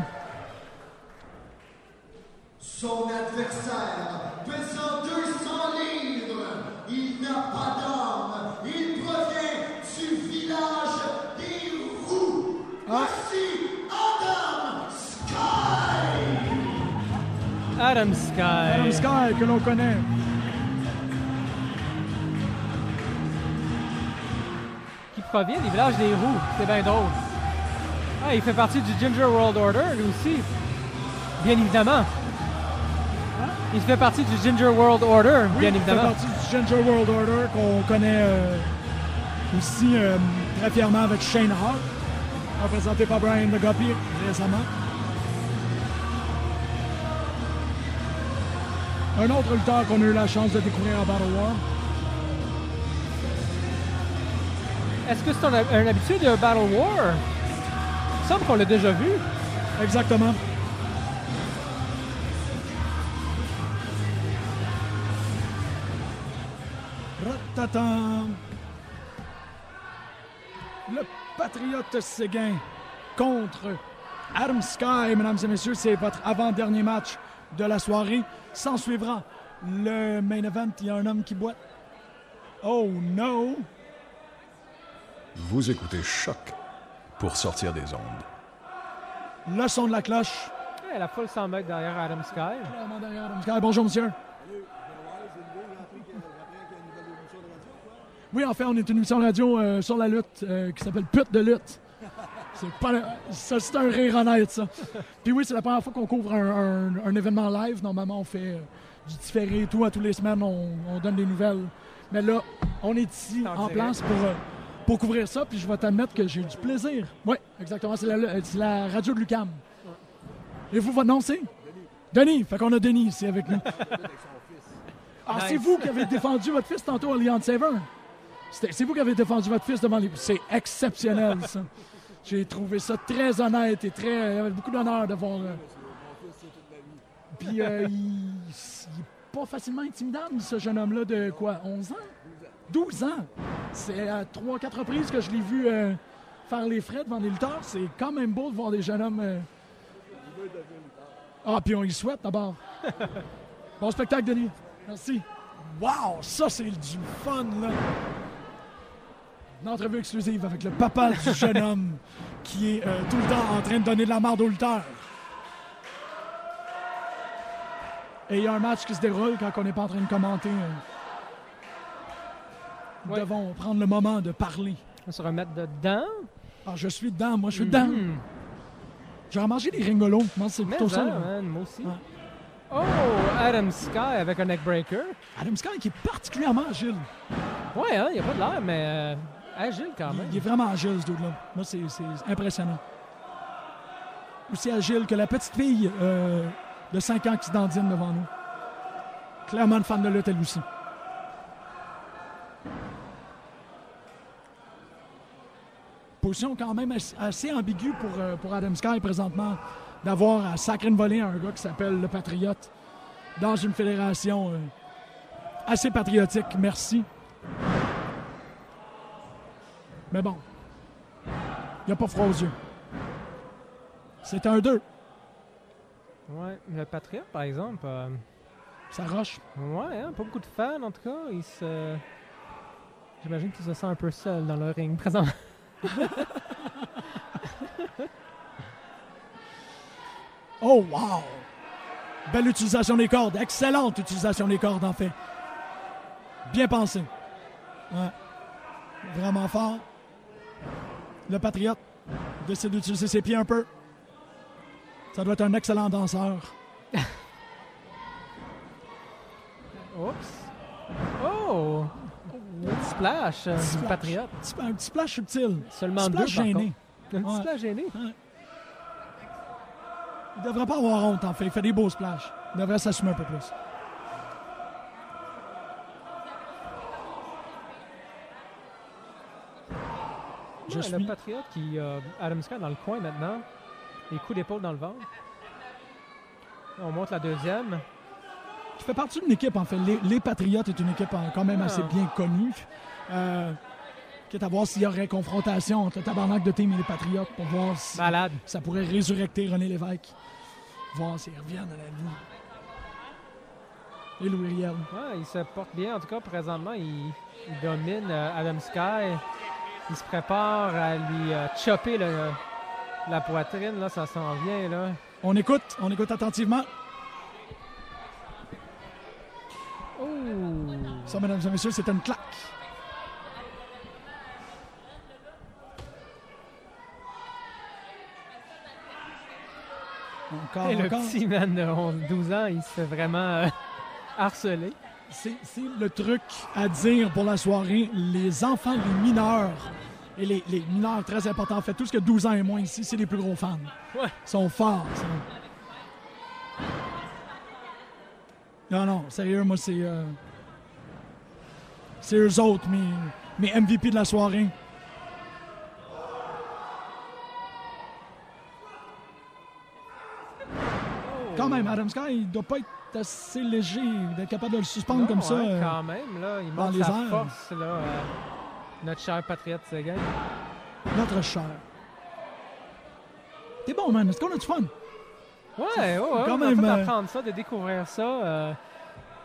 Adam 18.03 18.13
Sky. 18.15 18.41
Adam 18.75 18.91
Sky, 18.91 19.33
que 19.39 19.45
l'on 19.45 19.59
connaît. 19.59 19.95
Qui 25.15 25.21
provient 25.21 25.59
des 25.61 25.69
villages 25.69 25.95
des 25.95 26.13
roues. 26.13 26.39
C'est 26.59 26.65
bien 26.65 26.81
drôle. 26.81 27.05
Ah, 28.27 28.35
il 28.35 28.41
fait 28.41 28.53
partie 28.53 28.81
du 28.81 28.91
Ginger 28.99 29.23
World 29.25 29.55
Order, 29.55 29.95
lui 29.95 30.03
aussi. 30.09 30.41
Bien 31.45 31.53
évidemment. 31.53 32.03
Il 33.73 33.81
fait 33.81 33.97
partie 33.97 34.23
du 34.23 34.35
Ginger 34.43 34.67
World 34.67 35.01
Order, 35.01 35.47
Oui, 35.55 35.59
bien 35.61 35.69
il 35.69 35.73
fait 35.73 35.77
évidemment. 35.79 36.09
partie 36.09 36.25
du 36.25 36.51
Ginger 36.51 36.83
World 36.85 37.09
Order 37.09 37.47
qu'on 37.53 37.81
connaît 37.87 38.21
euh, 38.21 38.57
aussi 39.57 39.95
euh, 39.95 40.17
très 40.59 40.69
fièrement 40.69 41.03
avec 41.03 41.21
Shane 41.21 41.51
Hart, 41.51 41.77
représenté 42.63 43.05
par 43.05 43.19
Brian 43.19 43.47
Guppy 43.47 43.87
récemment. 44.27 44.59
Un 49.19 49.29
autre 49.29 49.53
lutteur 49.53 49.87
qu'on 49.87 50.01
a 50.01 50.05
eu 50.05 50.13
la 50.13 50.27
chance 50.27 50.51
de 50.51 50.59
découvrir 50.59 50.99
à 50.99 51.05
Battle 51.05 51.31
War. 51.35 51.51
Est-ce 55.09 55.23
que 55.23 55.33
c'est 55.33 55.45
un, 55.45 55.53
un 55.53 55.87
habitué 55.87 56.17
de 56.17 56.35
Battle 56.35 56.73
War? 56.73 57.13
Il 58.21 58.27
semble 58.27 58.45
qu'on 58.45 58.55
l'a 58.55 58.65
déjà 58.65 58.91
vu. 58.91 59.11
Exactement. 59.83 60.33
Ratatan. 67.55 68.27
le 70.91 71.01
Patriote 71.37 72.01
Séguin 72.01 72.55
contre 73.17 73.77
Adam 74.35 74.61
Sky, 74.61 75.15
mesdames 75.15 75.37
et 75.43 75.47
messieurs. 75.47 75.73
C'est 75.75 75.95
votre 75.95 76.19
avant-dernier 76.25 76.83
match 76.83 77.17
de 77.57 77.65
la 77.65 77.79
soirée. 77.79 78.21
S'en 78.53 78.77
suivra 78.77 79.23
le 79.65 80.21
main 80.21 80.43
event. 80.43 80.69
Il 80.79 80.87
y 80.87 80.89
a 80.89 80.95
un 80.95 81.05
homme 81.05 81.23
qui 81.23 81.35
boite. 81.35 81.57
Oh 82.63 82.87
no! 82.87 83.57
Vous 85.35 85.69
écoutez 85.69 86.01
Choc 86.03 86.53
pour 87.19 87.35
sortir 87.35 87.73
des 87.73 87.93
ondes. 87.93 89.57
Le 89.57 89.67
son 89.67 89.87
de 89.87 89.91
la 89.91 90.01
cloche. 90.01 90.49
Ouais, 90.85 90.99
la 90.99 91.07
foule 91.07 91.27
s'en 91.27 91.47
mètres 91.47 91.67
derrière 91.67 91.97
Adam 91.97 92.23
Sky. 92.23 92.35
Derrière 93.01 93.25
Adam 93.25 93.41
Sky. 93.41 93.59
Bonjour, 93.61 93.83
monsieur. 93.83 94.11
Oui, 98.33 98.43
en 98.45 98.53
fait, 98.53 98.63
on 98.63 98.75
est 98.75 98.89
une 98.89 98.97
émission 98.97 99.19
radio 99.19 99.59
euh, 99.59 99.81
sur 99.81 99.95
la 99.95 100.07
lutte 100.07 100.43
euh, 100.43 100.71
qui 100.71 100.83
s'appelle 100.83 101.05
Pute 101.05 101.31
de 101.31 101.39
lutte. 101.39 101.79
C'est 102.63 102.79
pas 102.79 103.01
ça, 103.31 103.59
c'est 103.59 103.75
un 103.75 103.89
rire 103.89 104.15
honnête, 104.15 104.51
ça. 104.51 104.67
Puis 105.23 105.33
oui, 105.33 105.43
c'est 105.45 105.53
la 105.53 105.61
première 105.61 105.83
fois 105.83 105.91
qu'on 105.93 106.05
couvre 106.05 106.33
un, 106.33 106.87
un- 106.87 107.05
un 107.05 107.15
événement 107.15 107.49
live. 107.49 107.83
Normalement, 107.83 108.19
on 108.19 108.23
fait 108.23 108.53
euh, 108.55 108.57
du 109.07 109.15
différé 109.17 109.61
et 109.61 109.67
tout. 109.67 109.83
À 109.85 109.91
tous 109.91 109.99
les 109.99 110.13
semaines, 110.13 110.41
on, 110.41 110.69
on 110.89 110.99
donne 110.99 111.15
des 111.15 111.25
nouvelles. 111.25 111.63
Mais 112.11 112.21
là, 112.21 112.41
on 112.81 112.95
est 112.95 113.11
ici 113.11 113.43
En 113.57 113.67
place 113.67 114.01
pour, 114.01 114.11
euh, 114.17 114.33
pour 114.85 114.99
couvrir 114.99 115.27
ça. 115.27 115.45
Puis 115.45 115.57
je 115.59 115.67
vais 115.67 115.77
t'admettre 115.77 116.13
que 116.13 116.27
j'ai 116.27 116.41
eu 116.41 116.45
du 116.45 116.57
plaisir. 116.57 117.07
Oui, 117.25 117.37
exactement. 117.59 117.95
C'est 117.95 118.07
la, 118.55 118.87
radio 118.87 119.13
de 119.13 119.19
Lucam. 119.19 119.47
Et 120.71 120.79
vous, 120.79 120.91
votre 120.91 121.07
nom, 121.07 121.21
c'est? 121.21 121.41
Denis. 122.13 122.43
Fait 122.43 122.57
qu'on 122.57 122.71
a 122.73 122.79
Denis 122.79 123.07
ici 123.07 123.25
avec 123.25 123.47
nous. 123.47 123.59
Ah, 125.25 125.37
c'est 125.47 125.55
vous 125.55 125.77
qui 125.77 125.87
avez 125.87 126.05
défendu 126.05 126.51
votre 126.51 126.67
fils 126.67 126.83
tantôt 126.83 127.13
à 127.13 127.17
Leon 127.17 127.39
Saver. 127.41 127.69
C'est 128.51 128.83
vous 128.83 128.93
qui 128.93 128.99
avez 128.99 129.15
défendu 129.15 129.49
votre 129.49 129.63
fils 129.63 129.79
devant 129.79 129.97
les. 129.97 130.11
C'est 130.15 130.39
exceptionnel, 130.51 131.37
ça. 131.47 131.61
J'ai 132.25 132.45
trouvé 132.45 132.79
ça 132.79 132.95
très 132.97 133.39
honnête 133.41 133.83
et 133.83 133.91
très. 133.91 134.39
Avait 134.39 134.49
beaucoup 134.49 134.71
d'honneur 134.71 135.07
de 135.07 135.13
voir. 135.13 135.39
euh, 135.41 135.53
Puis, 137.39 137.61
euh, 137.61 137.85
il... 137.89 137.93
il 137.95 138.31
est 138.49 139.31
pas 139.31 139.45
facilement 139.45 139.81
intimidable, 139.81 140.39
ce 140.39 140.57
jeune 140.59 140.77
homme-là 140.77 141.03
de 141.05 141.31
quoi 141.31 141.59
11 141.65 141.91
ans? 141.91 141.95
12 142.71 143.03
ans 143.03 143.25
C'est 143.73 144.07
à 144.07 144.23
3-4 144.23 144.77
reprises 144.79 145.11
que 145.11 145.19
je 145.19 145.29
l'ai 145.31 145.41
vu 145.41 145.67
euh, 145.67 145.93
faire 146.47 146.65
les 146.65 146.79
frais 146.81 147.03
devant 147.03 147.19
les 147.19 147.29
lutteurs. 147.29 147.59
C'est 147.61 147.87
quand 147.99 148.11
même 148.11 148.31
beau 148.31 148.49
de 148.51 148.55
voir 148.55 148.71
des 148.71 148.81
jeunes 148.81 149.01
hommes. 149.01 149.19
euh, 149.19 149.39
Ah, 151.45 151.59
puis 151.63 151.75
on 151.75 151.83
y 151.83 151.91
souhaite 151.91 152.19
d'abord. 152.23 152.55
bon 153.81 153.91
spectacle, 153.91 154.23
Denis. 154.23 154.49
Merci. 154.87 155.21
Wow, 155.81 156.17
ça 156.21 156.47
c'est 156.49 156.63
du 156.65 156.97
fun, 157.23 157.43
là. 157.61 157.69
Une 159.63 159.69
entrevue 159.69 159.99
exclusive 159.99 160.43
avec 160.45 160.63
le 160.63 160.71
papa 160.71 161.11
du 161.11 161.33
jeune 161.33 161.57
homme 161.57 161.91
qui 162.43 162.77
est 162.77 162.85
euh, 162.85 163.01
tout 163.09 163.15
le 163.17 163.23
temps 163.23 163.55
en 163.57 163.61
train 163.61 163.79
de 163.79 163.83
donner 163.85 164.03
de 164.03 164.09
la 164.09 164.19
marde 164.19 164.41
aux 164.41 164.47
lutteurs. 164.49 164.83
Et 168.29 168.37
il 168.39 168.43
y 168.43 168.47
a 168.47 168.53
un 168.53 168.59
match 168.59 168.85
qui 168.85 168.93
se 168.93 168.99
déroule 169.01 169.37
quand 169.39 169.51
on 169.57 169.63
n'est 169.63 169.71
pas 169.71 169.83
en 169.83 169.87
train 169.87 170.01
de 170.01 170.07
commenter. 170.07 170.49
euh. 170.49 170.69
Nous 173.05 173.13
Ouais. 173.13 173.19
devons 173.21 173.53
prendre 173.53 173.79
le 173.79 173.85
moment 173.85 174.19
de 174.21 174.31
parler. 174.31 174.75
On 175.03 175.05
va 175.07 175.11
se 175.11 175.21
remettre 175.21 175.51
dedans. 175.53 176.05
Ah, 176.65 176.71
je 176.75 176.87
suis 176.87 177.11
dedans, 177.11 177.37
moi 177.37 177.49
je 177.49 177.55
suis 177.57 177.65
dedans. 177.65 177.87
Mhm. 177.87 178.15
J'ai 179.29 179.39
remangé 179.39 179.71
des 179.71 179.83
ringolos. 179.83 180.23
Moi, 180.37 180.47
c'est 180.49 180.63
plutôt 180.65 180.87
ça. 180.89 181.03
man, 181.05 181.45
moi 181.45 181.63
aussi. 181.63 181.81
Ouais. 181.83 181.91
Oh, 182.71 182.81
Adam 183.39 183.69
Sky 183.71 183.97
avec 183.97 184.39
un 184.39 184.45
neckbreaker. 184.45 185.03
Adam 185.39 185.55
Sky 185.55 185.79
qui 185.79 185.87
est 185.89 185.97
particulièrement 186.09 186.63
agile. 186.69 186.95
Ouais, 187.75 187.97
hein, 187.97 188.07
il 188.09 188.13
n'y 188.13 188.19
a 188.19 188.23
pas 188.23 188.33
de 188.33 188.39
l'air, 188.39 188.61
mais 188.63 188.83
euh, 188.85 189.15
agile 189.57 189.91
quand 189.97 190.13
même. 190.13 190.27
il 190.31 190.37
est 190.37 190.39
vraiment 190.39 190.69
agile, 190.69 190.99
ce 191.01 191.05
dude-là. 191.05 191.31
Moi, 191.55 191.65
c'est 191.65 191.79
impressionnant. 192.27 192.77
Aussi 194.51 194.71
agile 194.71 195.05
que 195.05 195.15
la 195.15 195.27
petite 195.27 195.55
fille 195.55 195.89
euh, 196.01 196.47
de 196.91 196.99
5 196.99 197.25
ans 197.27 197.37
qui 197.37 197.47
se 197.47 197.51
dandine 197.51 197.89
devant 197.89 198.13
nous. 198.13 198.25
Clairement 199.47 199.77
une 199.77 199.83
fan 199.83 200.01
de 200.01 200.09
lutte, 200.09 200.27
elle 200.27 200.39
aussi. 200.39 200.59
Position 206.21 206.55
quand 206.55 206.73
même 206.73 206.91
assez, 206.93 207.15
assez 207.19 207.51
ambiguë 207.51 207.93
pour, 207.99 208.11
euh, 208.17 208.35
pour 208.37 208.53
Adam 208.53 208.73
Sky 208.75 208.99
présentement 208.99 209.57
d'avoir 210.03 210.53
à 210.53 210.57
sacrer 210.57 210.87
une 210.87 210.95
volée 210.95 211.21
à 211.21 211.27
un 211.27 211.37
gars 211.37 211.51
qui 211.51 211.61
s'appelle 211.61 211.99
le 211.99 212.07
Patriote 212.07 212.71
dans 213.41 213.55
une 213.55 213.73
fédération 213.73 214.51
euh, 214.51 214.57
assez 215.67 215.91
patriotique. 215.91 216.45
Merci. 216.59 217.03
Mais 220.13 220.21
bon, 220.21 220.37
il 221.25 221.31
n'y 221.87 221.93
a 221.93 221.95
pas 221.95 222.07
froid 222.07 222.25
aux 222.27 222.31
yeux. 222.33 222.51
C'est 224.21 224.45
un 224.45 224.59
2. 224.59 224.79
Ouais, 226.29 226.59
le 226.71 226.85
Patriote, 226.85 227.25
par 227.33 227.41
exemple. 227.41 227.79
euh, 227.83 228.07
Ça 228.91 229.05
roche. 229.05 229.39
ouais, 229.57 230.01
hein, 230.01 230.13
pas 230.15 230.23
beaucoup 230.23 230.37
de 230.39 230.45
fans 230.45 230.83
en 230.83 230.91
tout 230.91 231.01
cas. 231.01 231.17
Il 231.31 231.43
se. 231.43 231.95
J'imagine 233.23 233.51
qu'il 233.51 233.65
se 233.65 233.73
sent 233.73 233.87
un 233.87 233.95
peu 233.95 234.11
seul 234.11 234.45
dans 234.45 234.55
le 234.55 234.69
ring 234.71 234.95
présent. 234.99 235.25
Oh, 240.65 240.85
wow! 240.89 241.21
Belle 242.31 242.47
utilisation 242.47 242.95
des 242.95 243.09
cordes. 243.09 243.35
Excellente 243.35 243.97
utilisation 243.97 244.47
des 244.47 244.57
cordes, 244.57 244.85
en 244.85 244.93
fait. 244.93 245.11
Bien 246.53 246.69
pensé. 246.69 247.03
Ouais. 247.91 248.09
Vraiment 249.17 249.47
fort. 249.49 249.79
Le 251.33 251.39
Patriote 251.39 251.79
décide 252.45 252.69
d'utiliser 252.69 253.07
ses 253.07 253.19
pieds 253.19 253.35
un 253.35 253.43
peu. 253.43 253.65
Ça 255.15 255.23
doit 255.23 255.33
être 255.33 255.41
un 255.41 255.53
excellent 255.53 255.89
danseur. 255.89 256.53
Oups. 259.97 260.13
Oh! 261.25 261.85
Petit 262.61 262.85
splash 262.89 263.47
euh, 263.47 263.55
du 263.57 263.63
Splash. 263.63 263.87
Patriote. 263.89 264.29
Petit- 264.41 264.55
Un 264.61 264.73
petit 264.73 264.85
splash 264.85 265.13
subtil. 265.13 265.57
Seulement 265.71 266.07
deux, 266.07 266.17
splash 266.27 266.35
par 266.35 266.45
gêné. 266.45 266.71
Un 266.71 267.09
petit 267.09 267.23
Ouais. 267.23 267.35
splash 267.39 267.61
gêné. 267.61 267.85
Il 270.37 270.43
devrait 270.43 270.65
pas 270.67 270.77
avoir 270.77 271.03
honte, 271.05 271.23
en 271.23 271.33
fait. 271.33 271.45
Il 271.45 271.51
fait 271.51 271.63
des 271.63 271.73
beaux 271.73 271.89
splashs. 271.89 272.31
Il 272.53 272.61
devrait 272.61 272.77
s'assumer 272.77 273.09
un 273.09 273.15
peu 273.15 273.23
plus. 273.23 273.51
Je 280.69 280.77
Ouais, 280.77 280.81
suis... 280.83 280.93
Le 280.93 281.05
Patriote 281.05 281.43
qui 281.53 281.79
a 281.79 281.97
Adam 282.21 282.41
Sky 282.41 282.55
dans 282.59 282.69
le 282.69 282.75
coin 282.85 282.99
maintenant. 282.99 283.39
Les 284.11 284.17
coups 284.19 284.35
d'épaule 284.35 284.61
dans 284.61 284.71
le 284.71 284.77
ventre. 284.77 285.07
On 286.81 286.91
monte 286.91 287.11
la 287.11 287.19
deuxième. 287.19 287.79
qui 288.77 288.83
fait 288.85 288.93
partie 288.93 289.19
d'une 289.21 289.31
équipe, 289.31 289.55
en 289.55 289.65
fait. 289.65 289.77
Les, 289.77 289.99
les 290.03 290.19
Patriotes 290.19 290.67
est 290.69 290.79
une 290.79 290.89
équipe 290.89 291.13
euh, 291.13 291.29
quand 291.33 291.45
même 291.45 291.61
Ah. 291.61 291.65
assez 291.65 291.83
bien 291.83 292.05
connue. 292.15 292.51
Euh, 293.11 293.53
quitte 294.29 294.41
à 294.43 294.47
voir 294.47 294.65
s'il 294.65 294.81
y 294.81 294.85
aurait 294.87 295.07
confrontation 295.07 295.85
entre 295.85 295.99
le 295.99 296.03
tabarnak 296.03 296.43
de 296.43 296.51
team 296.51 296.73
et 296.73 296.77
les 296.77 296.83
Patriotes 296.83 297.29
pour 297.35 297.45
voir 297.45 297.77
si 297.77 297.97
Malade. 297.99 298.31
ça 298.45 298.59
pourrait 298.61 298.83
résurrecter 298.85 299.47
René 299.47 299.67
Lévesque. 299.67 300.11
Voir 300.95 301.19
s'ils 301.19 301.37
reviennent 301.39 301.63
à 301.71 301.77
la 301.77 301.83
vie. 301.83 302.09
Et 304.21 304.29
Louis 304.29 304.47
Riel. 304.55 304.71
Ouais, 304.71 305.17
il 305.17 305.25
se 305.25 305.39
porte 305.39 305.75
bien. 305.75 305.95
En 305.95 305.99
tout 305.99 306.07
cas, 306.07 306.19
présentement, 306.19 306.73
il, 306.73 307.07
il 307.47 307.59
domine 307.61 308.09
euh, 308.09 308.35
Adam 308.37 308.59
Sky. 308.59 309.17
Il 309.89 309.95
se 309.95 310.03
prépare 310.03 310.75
à 310.75 310.95
lui 310.95 311.33
euh, 311.33 311.47
chopper 311.57 311.97
le- 311.97 312.31
la 313.09 313.21
poitrine. 313.21 313.79
Là, 313.79 313.89
ça 313.89 314.05
s'en 314.05 314.33
vient. 314.35 314.69
Là. 314.69 314.87
On 315.23 315.35
écoute, 315.35 315.77
on 315.81 315.91
écoute 315.91 316.11
attentivement. 316.11 316.63
Oh! 320.01 320.05
Ça, 321.05 321.19
mesdames 321.19 321.39
et 321.45 321.49
messieurs, 321.49 321.71
c'est 321.71 321.87
une 321.87 321.99
claque. 322.01 322.17
Encore, 330.31 330.69
Et 330.71 330.75
le 330.75 330.89
petit 330.89 331.27
man 331.27 331.53
de 331.53 331.61
11, 331.63 331.95
12 332.09 332.31
ans, 332.33 332.45
il 332.47 332.61
se 332.63 332.69
fait 332.69 332.85
vraiment 332.85 333.17
euh, 333.43 333.47
harceler. 334.17 334.71
C'est 335.13 335.61
le 335.79 335.89
truc 335.89 336.21
à 336.55 336.67
dire 336.67 337.11
pour 337.11 337.23
la 337.23 337.37
soirée. 337.37 337.89
Les 337.93 338.43
enfants, 338.43 338.73
les 338.73 339.01
mineurs, 339.07 339.51
et 340.17 340.25
les, 340.25 340.43
les 340.49 340.61
mineurs 340.71 341.03
très 341.03 341.27
importants, 341.27 341.57
en 341.57 341.61
fait, 341.61 341.73
tout 341.73 341.85
ce 341.85 341.91
que 341.91 341.97
12 341.97 342.25
ans 342.25 342.33
et 342.33 342.43
moins 342.43 342.59
ici, 342.59 342.83
c'est 342.83 342.97
les 342.97 343.05
plus 343.05 343.17
gros 343.17 343.35
fans. 343.35 343.57
Ouais. 343.95 344.07
Ils 344.25 344.29
sont 344.29 344.49
forts. 344.49 344.85
ça. 344.95 345.03
Non, 348.71 348.85
non, 348.85 349.05
sérieux, 349.09 349.43
moi, 349.43 349.57
c'est. 349.57 349.73
euh, 349.81 350.03
c'est 352.01 352.17
eux 352.17 352.39
autres, 352.39 352.67
mes, 352.69 352.79
mes 353.39 353.59
MVP 353.61 353.89
de 353.91 353.95
la 353.95 354.05
soirée. 354.05 354.47
Même, 361.53 361.67
Adam 361.67 361.89
Sky, 361.89 361.99
il 362.09 362.31
doit 362.31 362.43
pas 362.43 362.57
être 362.57 362.65
assez 362.99 363.41
léger 363.41 363.81
d'être 364.17 364.29
capable 364.29 364.51
de 364.53 364.57
le 364.57 364.63
suspendre 364.63 365.01
Non, 365.01 365.07
comme 365.07 365.21
ça. 365.21 365.33
hein, 365.35 365.45
euh, 365.45 365.61
quand 365.61 365.83
même, 365.83 366.21
là, 366.21 366.41
il 366.41 366.53
dans 366.55 366.63
montre 366.65 366.77
les 366.77 366.83
sa 366.83 366.91
airs. 366.91 367.09
force, 367.09 367.51
là, 367.51 367.65
euh, 367.65 367.81
notre 368.83 369.01
cher 369.01 369.23
patriote 369.23 369.61
Séguin. 369.69 369.95
notre 370.97 371.21
cher. 371.23 371.43
T'es 373.65 373.73
bon, 373.73 373.91
man. 373.91 374.09
Est-ce 374.09 374.19
qu'on 374.19 374.31
a 374.33 374.37
du 374.37 374.45
fun? 374.45 374.59
Ouais, 375.57 375.65
ouais, 375.77 375.97
ouais. 375.99 376.23
Quand 376.25 376.33
on 376.33 376.37
même, 376.37 376.59
va 376.59 376.75
euh, 376.77 376.81
apprendre 376.81 377.09
ça, 377.09 377.21
de 377.21 377.31
découvrir 377.31 377.87
ça. 377.87 378.01
euh, 378.01 378.53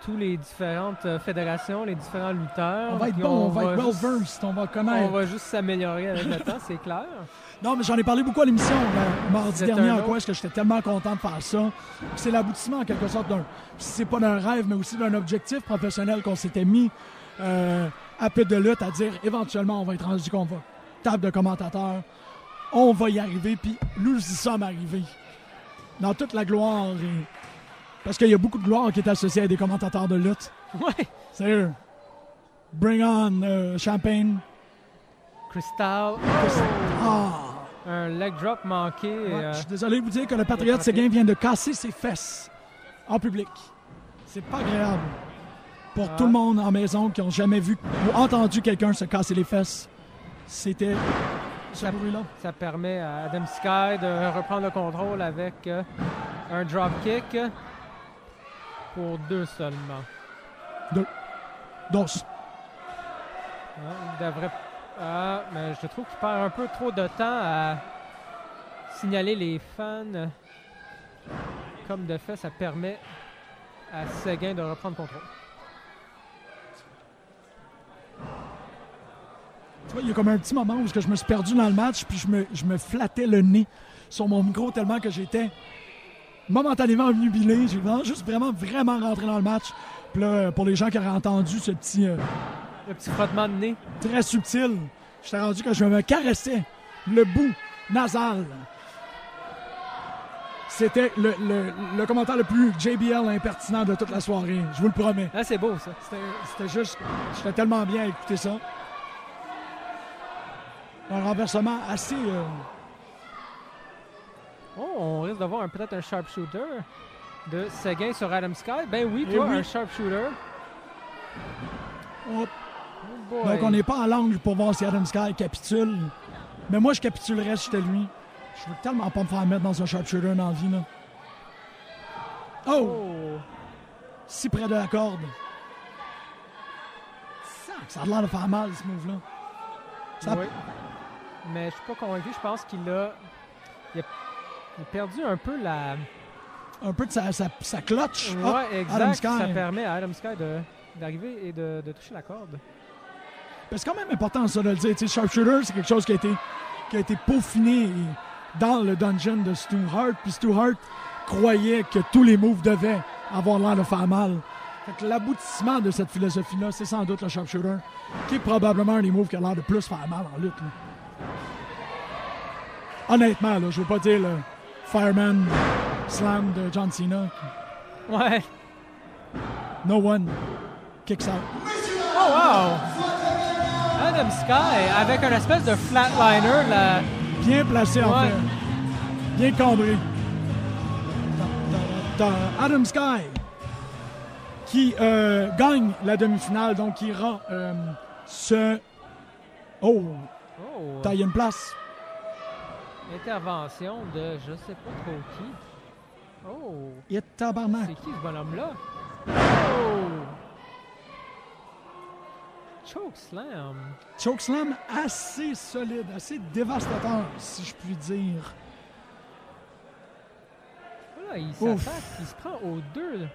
tous 0.05 0.17
les 0.17 0.37
différentes 0.37 1.05
euh, 1.05 1.19
fédérations, 1.19 1.85
les 1.85 1.95
différents 1.95 2.33
lutteurs. 2.33 2.93
On 2.93 2.97
va 2.97 3.09
être 3.09 3.17
bon, 3.17 3.47
on 3.47 3.49
va 3.49 3.63
être 3.75 3.83
juste- 3.85 4.03
well-versed, 4.03 4.45
on 4.45 4.53
va 4.53 4.63
On 4.63 4.67
connaître. 4.67 5.11
va 5.13 5.27
juste 5.27 5.45
s'améliorer 5.47 6.09
avec 6.11 6.25
le 6.25 6.37
temps, 6.41 6.59
c'est 6.67 6.81
clair. 6.83 7.05
Non, 7.61 7.75
mais 7.75 7.83
j'en 7.83 7.97
ai 7.97 8.05
parlé 8.05 8.23
beaucoup 8.23 8.41
à 8.41 8.45
l'émission 8.45 8.73
euh, 8.77 9.33
mardi 9.33 9.65
dernier 9.65 9.91
en 9.91 9.99
quoi 10.03 10.17
est-ce 10.19 10.29
que 10.29 10.33
j'étais 10.33 10.49
tellement 10.49 10.81
content 10.81 11.15
de 11.17 11.19
faire 11.19 11.37
ça? 11.43 11.59
C'est 12.15 12.31
l'aboutissement 12.31 12.79
en 12.79 12.85
quelque 12.85 13.09
sorte 13.09 13.27
d'un, 13.29 13.43
c'est 13.79 14.05
pas 14.05 14.21
d'un 14.21 14.39
rêve, 14.39 14.65
mais 14.69 14.77
aussi 14.77 14.97
d'un 14.97 15.13
objectif 15.15 15.59
professionnel 15.65 16.23
qu'on 16.23 16.37
s'était 16.37 16.65
mis 16.65 16.89
euh, 17.41 17.89
à 18.21 18.31
peu 18.31 18.45
de 18.45 18.55
lutte 18.55 18.81
à 18.81 18.93
dire 18.93 19.13
éventuellement 19.25 19.83
on 19.83 19.85
va 19.85 19.95
être 19.95 20.07
rendu 20.07 20.31
qu'on 20.31 20.45
va 20.45 20.59
table 21.03 21.25
de 21.25 21.31
commentateurs, 21.31 22.03
on 22.73 22.93
va 22.93 23.11
y 23.11 23.19
arriver, 23.19 23.57
puis 23.61 23.77
nous 23.99 24.19
y 24.19 24.23
sommes 24.23 24.63
arrivés 24.63 25.03
dans 25.99 26.15
toute 26.15 26.35
la 26.35 26.45
gloire. 26.45 26.87
et- 26.91 27.27
Parce 28.09 28.17
qu'il 28.17 28.29
y 28.29 28.35
a 28.35 28.39
beaucoup 28.39 28.57
de 28.57 28.65
gloire 28.65 28.91
qui 28.91 29.01
est 29.01 29.09
associée 29.09 29.43
à 29.43 29.47
des 29.47 29.59
commentateurs 29.59 30.09
de 30.09 30.15
lutte. 30.15 30.51
Ouais. 30.81 31.07
Sérieux. 31.31 31.71
Bring 32.73 33.03
on 33.05 33.43
euh, 33.43 33.77
Champagne. 33.77 34.37
Crystal. 35.51 36.15
Ah! 37.03 37.31
Un 37.87 38.09
leg 38.09 38.33
drop 38.41 38.65
manqué. 38.65 39.09
Ouais, 39.11 39.33
euh, 39.35 39.53
Je 39.53 39.59
suis 39.59 39.67
désolé 39.67 39.99
de 40.01 40.05
vous 40.07 40.11
dire 40.11 40.27
que 40.27 40.35
le 40.35 40.47
Patriote 40.47 40.81
Séguin 40.81 41.11
vient 41.11 41.25
de 41.27 41.35
casser 41.35 41.75
ses 41.75 41.91
fesses 41.91 42.51
en 43.09 43.19
public. 43.19 43.49
C'est 44.25 44.43
pas 44.45 44.61
agréable. 44.61 45.03
Pour 45.95 46.09
Ah. 46.11 46.17
tout 46.17 46.25
le 46.25 46.33
monde 46.33 46.61
en 46.61 46.71
maison 46.71 47.11
qui 47.11 47.21
ont 47.21 47.29
jamais 47.31 47.61
vu 47.61 47.77
ou 48.07 48.17
entendu 48.17 48.63
quelqu'un 48.63 48.95
se 48.95 49.05
casser 49.05 49.35
les 49.35 49.45
fesses, 49.45 49.87
c'était 50.47 50.95
ce 51.75 51.85
bruit-là. 51.89 52.21
Ça 52.39 52.53
permet 52.53 53.01
à 53.01 53.25
Adam 53.25 53.45
Sky 53.45 53.99
de 54.01 54.35
reprendre 54.35 54.63
le 54.63 54.71
contrôle 54.71 55.21
avec 55.21 55.55
euh, 55.67 55.83
un 56.51 56.65
drop 56.65 56.91
kick 57.05 57.37
pour 58.99 59.17
deux 59.29 59.47
seulement. 59.47 60.03
Deux. 60.93 61.07
Dos. 61.93 62.07
Il 63.77 64.25
devrait. 64.25 64.51
Ah, 65.01 65.43
mais 65.53 65.73
je 65.81 65.87
trouve 65.87 66.05
qu'il 66.07 66.19
perd 66.19 66.43
un 66.43 66.51
peu 66.51 66.67
trop 66.67 66.91
de 66.91 67.07
temps 67.17 67.41
à 67.43 67.77
signaler 68.97 69.37
les 69.37 69.61
fans. 69.77 70.29
Comme 71.87 72.07
de 72.07 72.19
fait, 72.19 72.35
ça 72.35 72.51
permet 72.51 72.99
à 73.93 74.05
Seguin 74.25 74.55
de 74.55 74.63
reprendre 74.63 74.97
contrôle. 74.97 75.23
Tu 79.87 79.93
vois, 79.93 80.03
il 80.03 80.09
y 80.09 80.11
a 80.11 80.15
comme 80.15 80.29
un 80.29 80.39
petit 80.39 80.55
moment 80.55 80.75
où 80.75 80.87
je 80.89 81.09
me 81.09 81.17
suis 81.17 81.27
perdu 81.27 81.55
dans 81.55 81.69
le 81.69 81.75
match, 81.75 82.05
puis 82.05 82.19
je 82.19 82.27
me, 82.27 82.47
je 82.53 82.65
me 82.65 82.77
flattais 82.77 83.27
le 83.27 83.41
nez 83.43 83.67
sur 84.11 84.27
mon 84.27 84.43
micro 84.43 84.73
tellement 84.73 84.99
que 84.99 85.09
j'étais 85.09 85.51
momentanément 86.49 87.07
obnubilé. 87.07 87.67
J'ai 87.69 87.79
vraiment, 87.79 88.05
juste 88.05 88.25
vraiment, 88.27 88.53
vraiment 88.53 88.99
rentré 88.99 89.27
dans 89.27 89.37
le 89.37 89.43
match. 89.43 89.65
Puis 90.13 90.23
là, 90.23 90.51
pour 90.53 90.65
les 90.65 90.75
gens 90.77 90.89
qui 90.89 90.99
auraient 90.99 91.07
entendu 91.09 91.59
ce 91.59 91.71
petit, 91.73 92.07
euh, 92.07 92.17
Le 92.89 92.95
petit 92.95 93.11
frottement 93.11 93.49
de 93.49 93.55
nez. 93.55 93.75
très 94.01 94.23
subtil, 94.23 94.77
j'étais 95.23 95.41
rendu 95.41 95.63
que 95.63 95.73
je 95.75 95.85
me 95.85 96.01
caressais 96.03 96.63
le 97.07 97.25
bout 97.25 97.53
nasal. 97.91 98.45
C'était 100.71 101.11
le, 101.17 101.35
le- 101.41 101.73
le 101.97 102.07
commentaire 102.07 102.37
le 102.37 102.45
plus 102.45 102.73
JBL 102.79 103.29
impertinent 103.29 103.85
de 103.85 103.95
toute 103.95 104.11
la 104.11 104.21
soirée. 104.21 104.61
Je 104.75 104.81
vous 104.81 104.87
le 104.87 104.93
promets. 104.93 105.29
Ah, 105.35 105.43
c'est 105.43 105.59
beau 105.59 105.73
ça. 105.79 105.91
C'était- 106.03 106.23
C'était 106.47 106.69
juste. 106.69 106.99
J'étais 107.37 107.53
tellement 107.53 107.85
bien 107.85 108.03
à 108.03 108.07
écouter 108.07 108.37
ça. 108.37 108.51
Un 111.11 111.23
renversement 111.23 111.79
assez. 111.89 112.15
euh, 112.15 112.43
Oh, 114.79 114.95
on 114.99 115.21
risque 115.23 115.39
d'avoir 115.39 115.63
un- 115.63 115.69
peut-être 115.69 115.93
un 115.95 116.01
sharpshooter 116.01 116.59
de 117.51 117.67
Seguin 117.71 118.13
sur 118.13 118.33
Adam 118.33 118.55
Sky. 118.55 118.87
Ben 118.89 119.09
oui, 119.13 119.27
Eh 119.29 119.35
toi, 119.35 119.47
oui. 119.49 119.57
un 119.57 119.63
sharpshooter. 119.63 120.29
Oh. 122.31 122.47
Donc, 123.31 123.63
on 123.63 123.71
n'est 123.71 123.83
pas 123.83 123.99
en 123.99 124.07
langue 124.07 124.39
pour 124.39 124.55
voir 124.57 124.75
si 124.75 124.85
Adam 124.85 125.05
Sky 125.05 125.35
capitule. 125.35 125.97
Mais 126.71 126.79
moi, 126.81 126.93
je 126.93 127.01
capitulerais 127.01 127.57
si 127.57 127.67
j'étais 127.67 127.81
lui. 127.83 128.07
Je 128.57 128.71
veux 128.71 128.77
tellement 128.83 129.11
pas 129.11 129.21
me 129.23 129.27
faire 129.29 129.47
mettre 129.47 129.63
dans 129.63 129.83
un 129.83 129.87
sharpshooter 129.87 130.35
dans 130.35 130.49
la 130.49 130.53
vie, 130.55 130.69
là. 130.71 130.79
Oh! 132.67 132.73
Oh. 132.73 133.39
Si 134.27 134.49
près 134.49 134.67
de 134.69 134.75
la 134.75 134.87
corde. 134.87 135.21
Ça 137.89 138.03
a 138.03 138.07
l'air 138.07 138.23
de 138.23 138.27
faire 138.27 138.49
mal, 138.49 138.71
ce 138.75 138.85
move-là. 138.87 139.15
Ça- 140.21 140.35
Oui. 140.39 140.47
Mais 141.53 141.71
je 141.71 141.75
suis 141.77 141.85
pas 141.87 141.95
convaincu. 141.95 142.29
Je 142.35 142.41
pense 142.41 142.65
qu'il 142.65 142.87
a... 142.91 143.13
Il 143.95 144.01
a 144.01 144.05
a 144.81 144.85
perdu 144.91 145.23
un 145.25 145.37
peu 145.37 145.61
la. 145.63 145.97
Un 146.85 146.93
peu 146.93 147.07
de 147.07 147.13
sa, 147.13 147.33
sa, 147.33 147.47
sa 147.61 147.81
clutch. 147.83 148.35
Ouais, 148.37 148.45
Hop, 148.45 148.73
exact. 148.73 148.95
Adam 149.01 149.15
Sky. 149.15 149.39
Ça 149.39 149.49
permet 149.53 149.85
à 149.85 149.95
Adam 149.95 150.13
Sky 150.13 150.29
d'arriver 150.97 151.39
et 151.49 151.53
de, 151.53 151.83
de 151.85 151.93
toucher 151.93 152.15
la 152.15 152.23
corde. 152.23 152.59
C'est 153.73 153.85
quand 153.85 153.97
même 153.97 154.11
important 154.11 154.47
ça 154.47 154.63
de 154.63 154.71
le 154.71 154.77
dire. 154.77 154.95
Tu 154.97 155.07
sais, 155.07 155.15
Sharpshooter, 155.21 155.65
c'est 155.65 155.73
quelque 155.75 155.89
chose 155.89 156.05
qui 156.05 156.13
a 156.13 156.15
été, 156.15 156.31
qui 156.91 156.97
a 156.97 157.01
été 157.01 157.17
peaufiné 157.27 157.89
dans 158.61 158.83
le 158.83 158.97
dungeon 158.97 159.39
de 159.39 159.53
Stu 159.55 159.77
Hart. 159.95 160.15
Puis 160.23 160.33
Stu 160.33 160.53
Hart 160.53 160.77
croyait 161.27 161.83
que 161.83 161.99
tous 162.13 162.23
les 162.23 162.37
moves 162.37 162.63
devaient 162.63 163.01
avoir 163.35 163.59
l'air 163.59 163.77
de 163.77 163.83
faire 163.83 164.07
mal. 164.07 164.39
Fait 164.87 164.93
que 164.93 165.05
l'aboutissement 165.07 165.81
de 165.81 165.91
cette 165.91 166.11
philosophie-là, 166.11 166.73
c'est 166.73 166.87
sans 166.87 167.05
doute 167.05 167.21
le 167.21 167.29
Sharpshooter, 167.29 167.77
qui 168.29 168.37
est 168.37 168.39
probablement 168.39 168.95
un 168.95 169.03
des 169.03 169.11
moves 169.11 169.29
qui 169.29 169.37
a 169.37 169.41
l'air 169.41 169.55
de 169.57 169.61
plus 169.61 169.87
faire 169.87 170.07
mal 170.09 170.25
en 170.35 170.39
lutte. 170.41 170.55
là. 170.61 171.25
Honnêtement, 173.15 173.59
là, 173.59 173.71
je 173.71 173.81
veux 173.81 173.87
pas 173.87 173.99
dire 173.99 174.21
le 174.21 174.37
Fireman 174.91 175.47
Slam 176.09 176.53
de 176.55 176.71
John 176.73 176.91
Cena. 176.91 177.29
Ouais. 178.09 178.43
No 179.85 179.99
one 179.99 180.27
kicks 181.07 181.29
out. 181.29 181.41
Oh 182.17 182.31
wow! 182.31 182.79
Adam 184.09 184.31
Sky 184.31 184.89
avec 184.97 185.23
un 185.23 185.33
espèce 185.33 185.65
de 185.65 185.75
flatliner. 185.75 186.69
La... 186.71 187.01
Bien 187.45 187.65
placé 187.65 188.03
en 188.03 188.13
fait. 188.13 188.35
Bien 189.37 189.53
cambré. 189.53 189.97
Adam 192.61 192.85
Sky 192.85 193.23
qui 194.67 194.95
euh, 195.01 195.49
gagne 195.57 195.93
la 196.05 196.17
demi-finale, 196.17 196.75
donc 196.75 196.95
qui 196.95 197.09
ira 197.09 197.41
euh, 197.51 197.73
se. 198.27 198.79
Oh, 199.81 200.03
Oh. 200.61 201.01
taille 201.03 201.23
une 201.23 201.31
place. 201.31 201.75
Intervention 203.15 203.99
de 204.15 204.39
je 204.47 204.53
sais 204.55 204.75
pas 204.75 204.91
trop 205.03 205.19
qui. 205.37 205.51
Oh. 206.47 206.91
Et 207.11 207.21
tabarnak. 207.37 207.89
C'est 207.89 207.95
qui 208.05 208.11
ce 208.17 208.23
bonhomme-là? 208.23 208.71
Oh! 209.27 209.31
Choke 212.87 213.17
slam. 213.17 213.77
Chokeslam 214.19 214.75
assez 214.89 215.55
solide, 215.55 216.07
assez 216.15 216.39
dévastateur, 216.55 217.25
si 217.37 217.65
je 217.65 217.75
puis 217.75 217.95
dire. 217.97 218.55
Voilà, 221.17 221.39
il 221.39 221.55
s'attaque, 221.55 222.03
il 222.21 222.27
se 222.27 222.35
prend 222.35 222.57
aux 222.65 222.81
deux. 222.95 223.29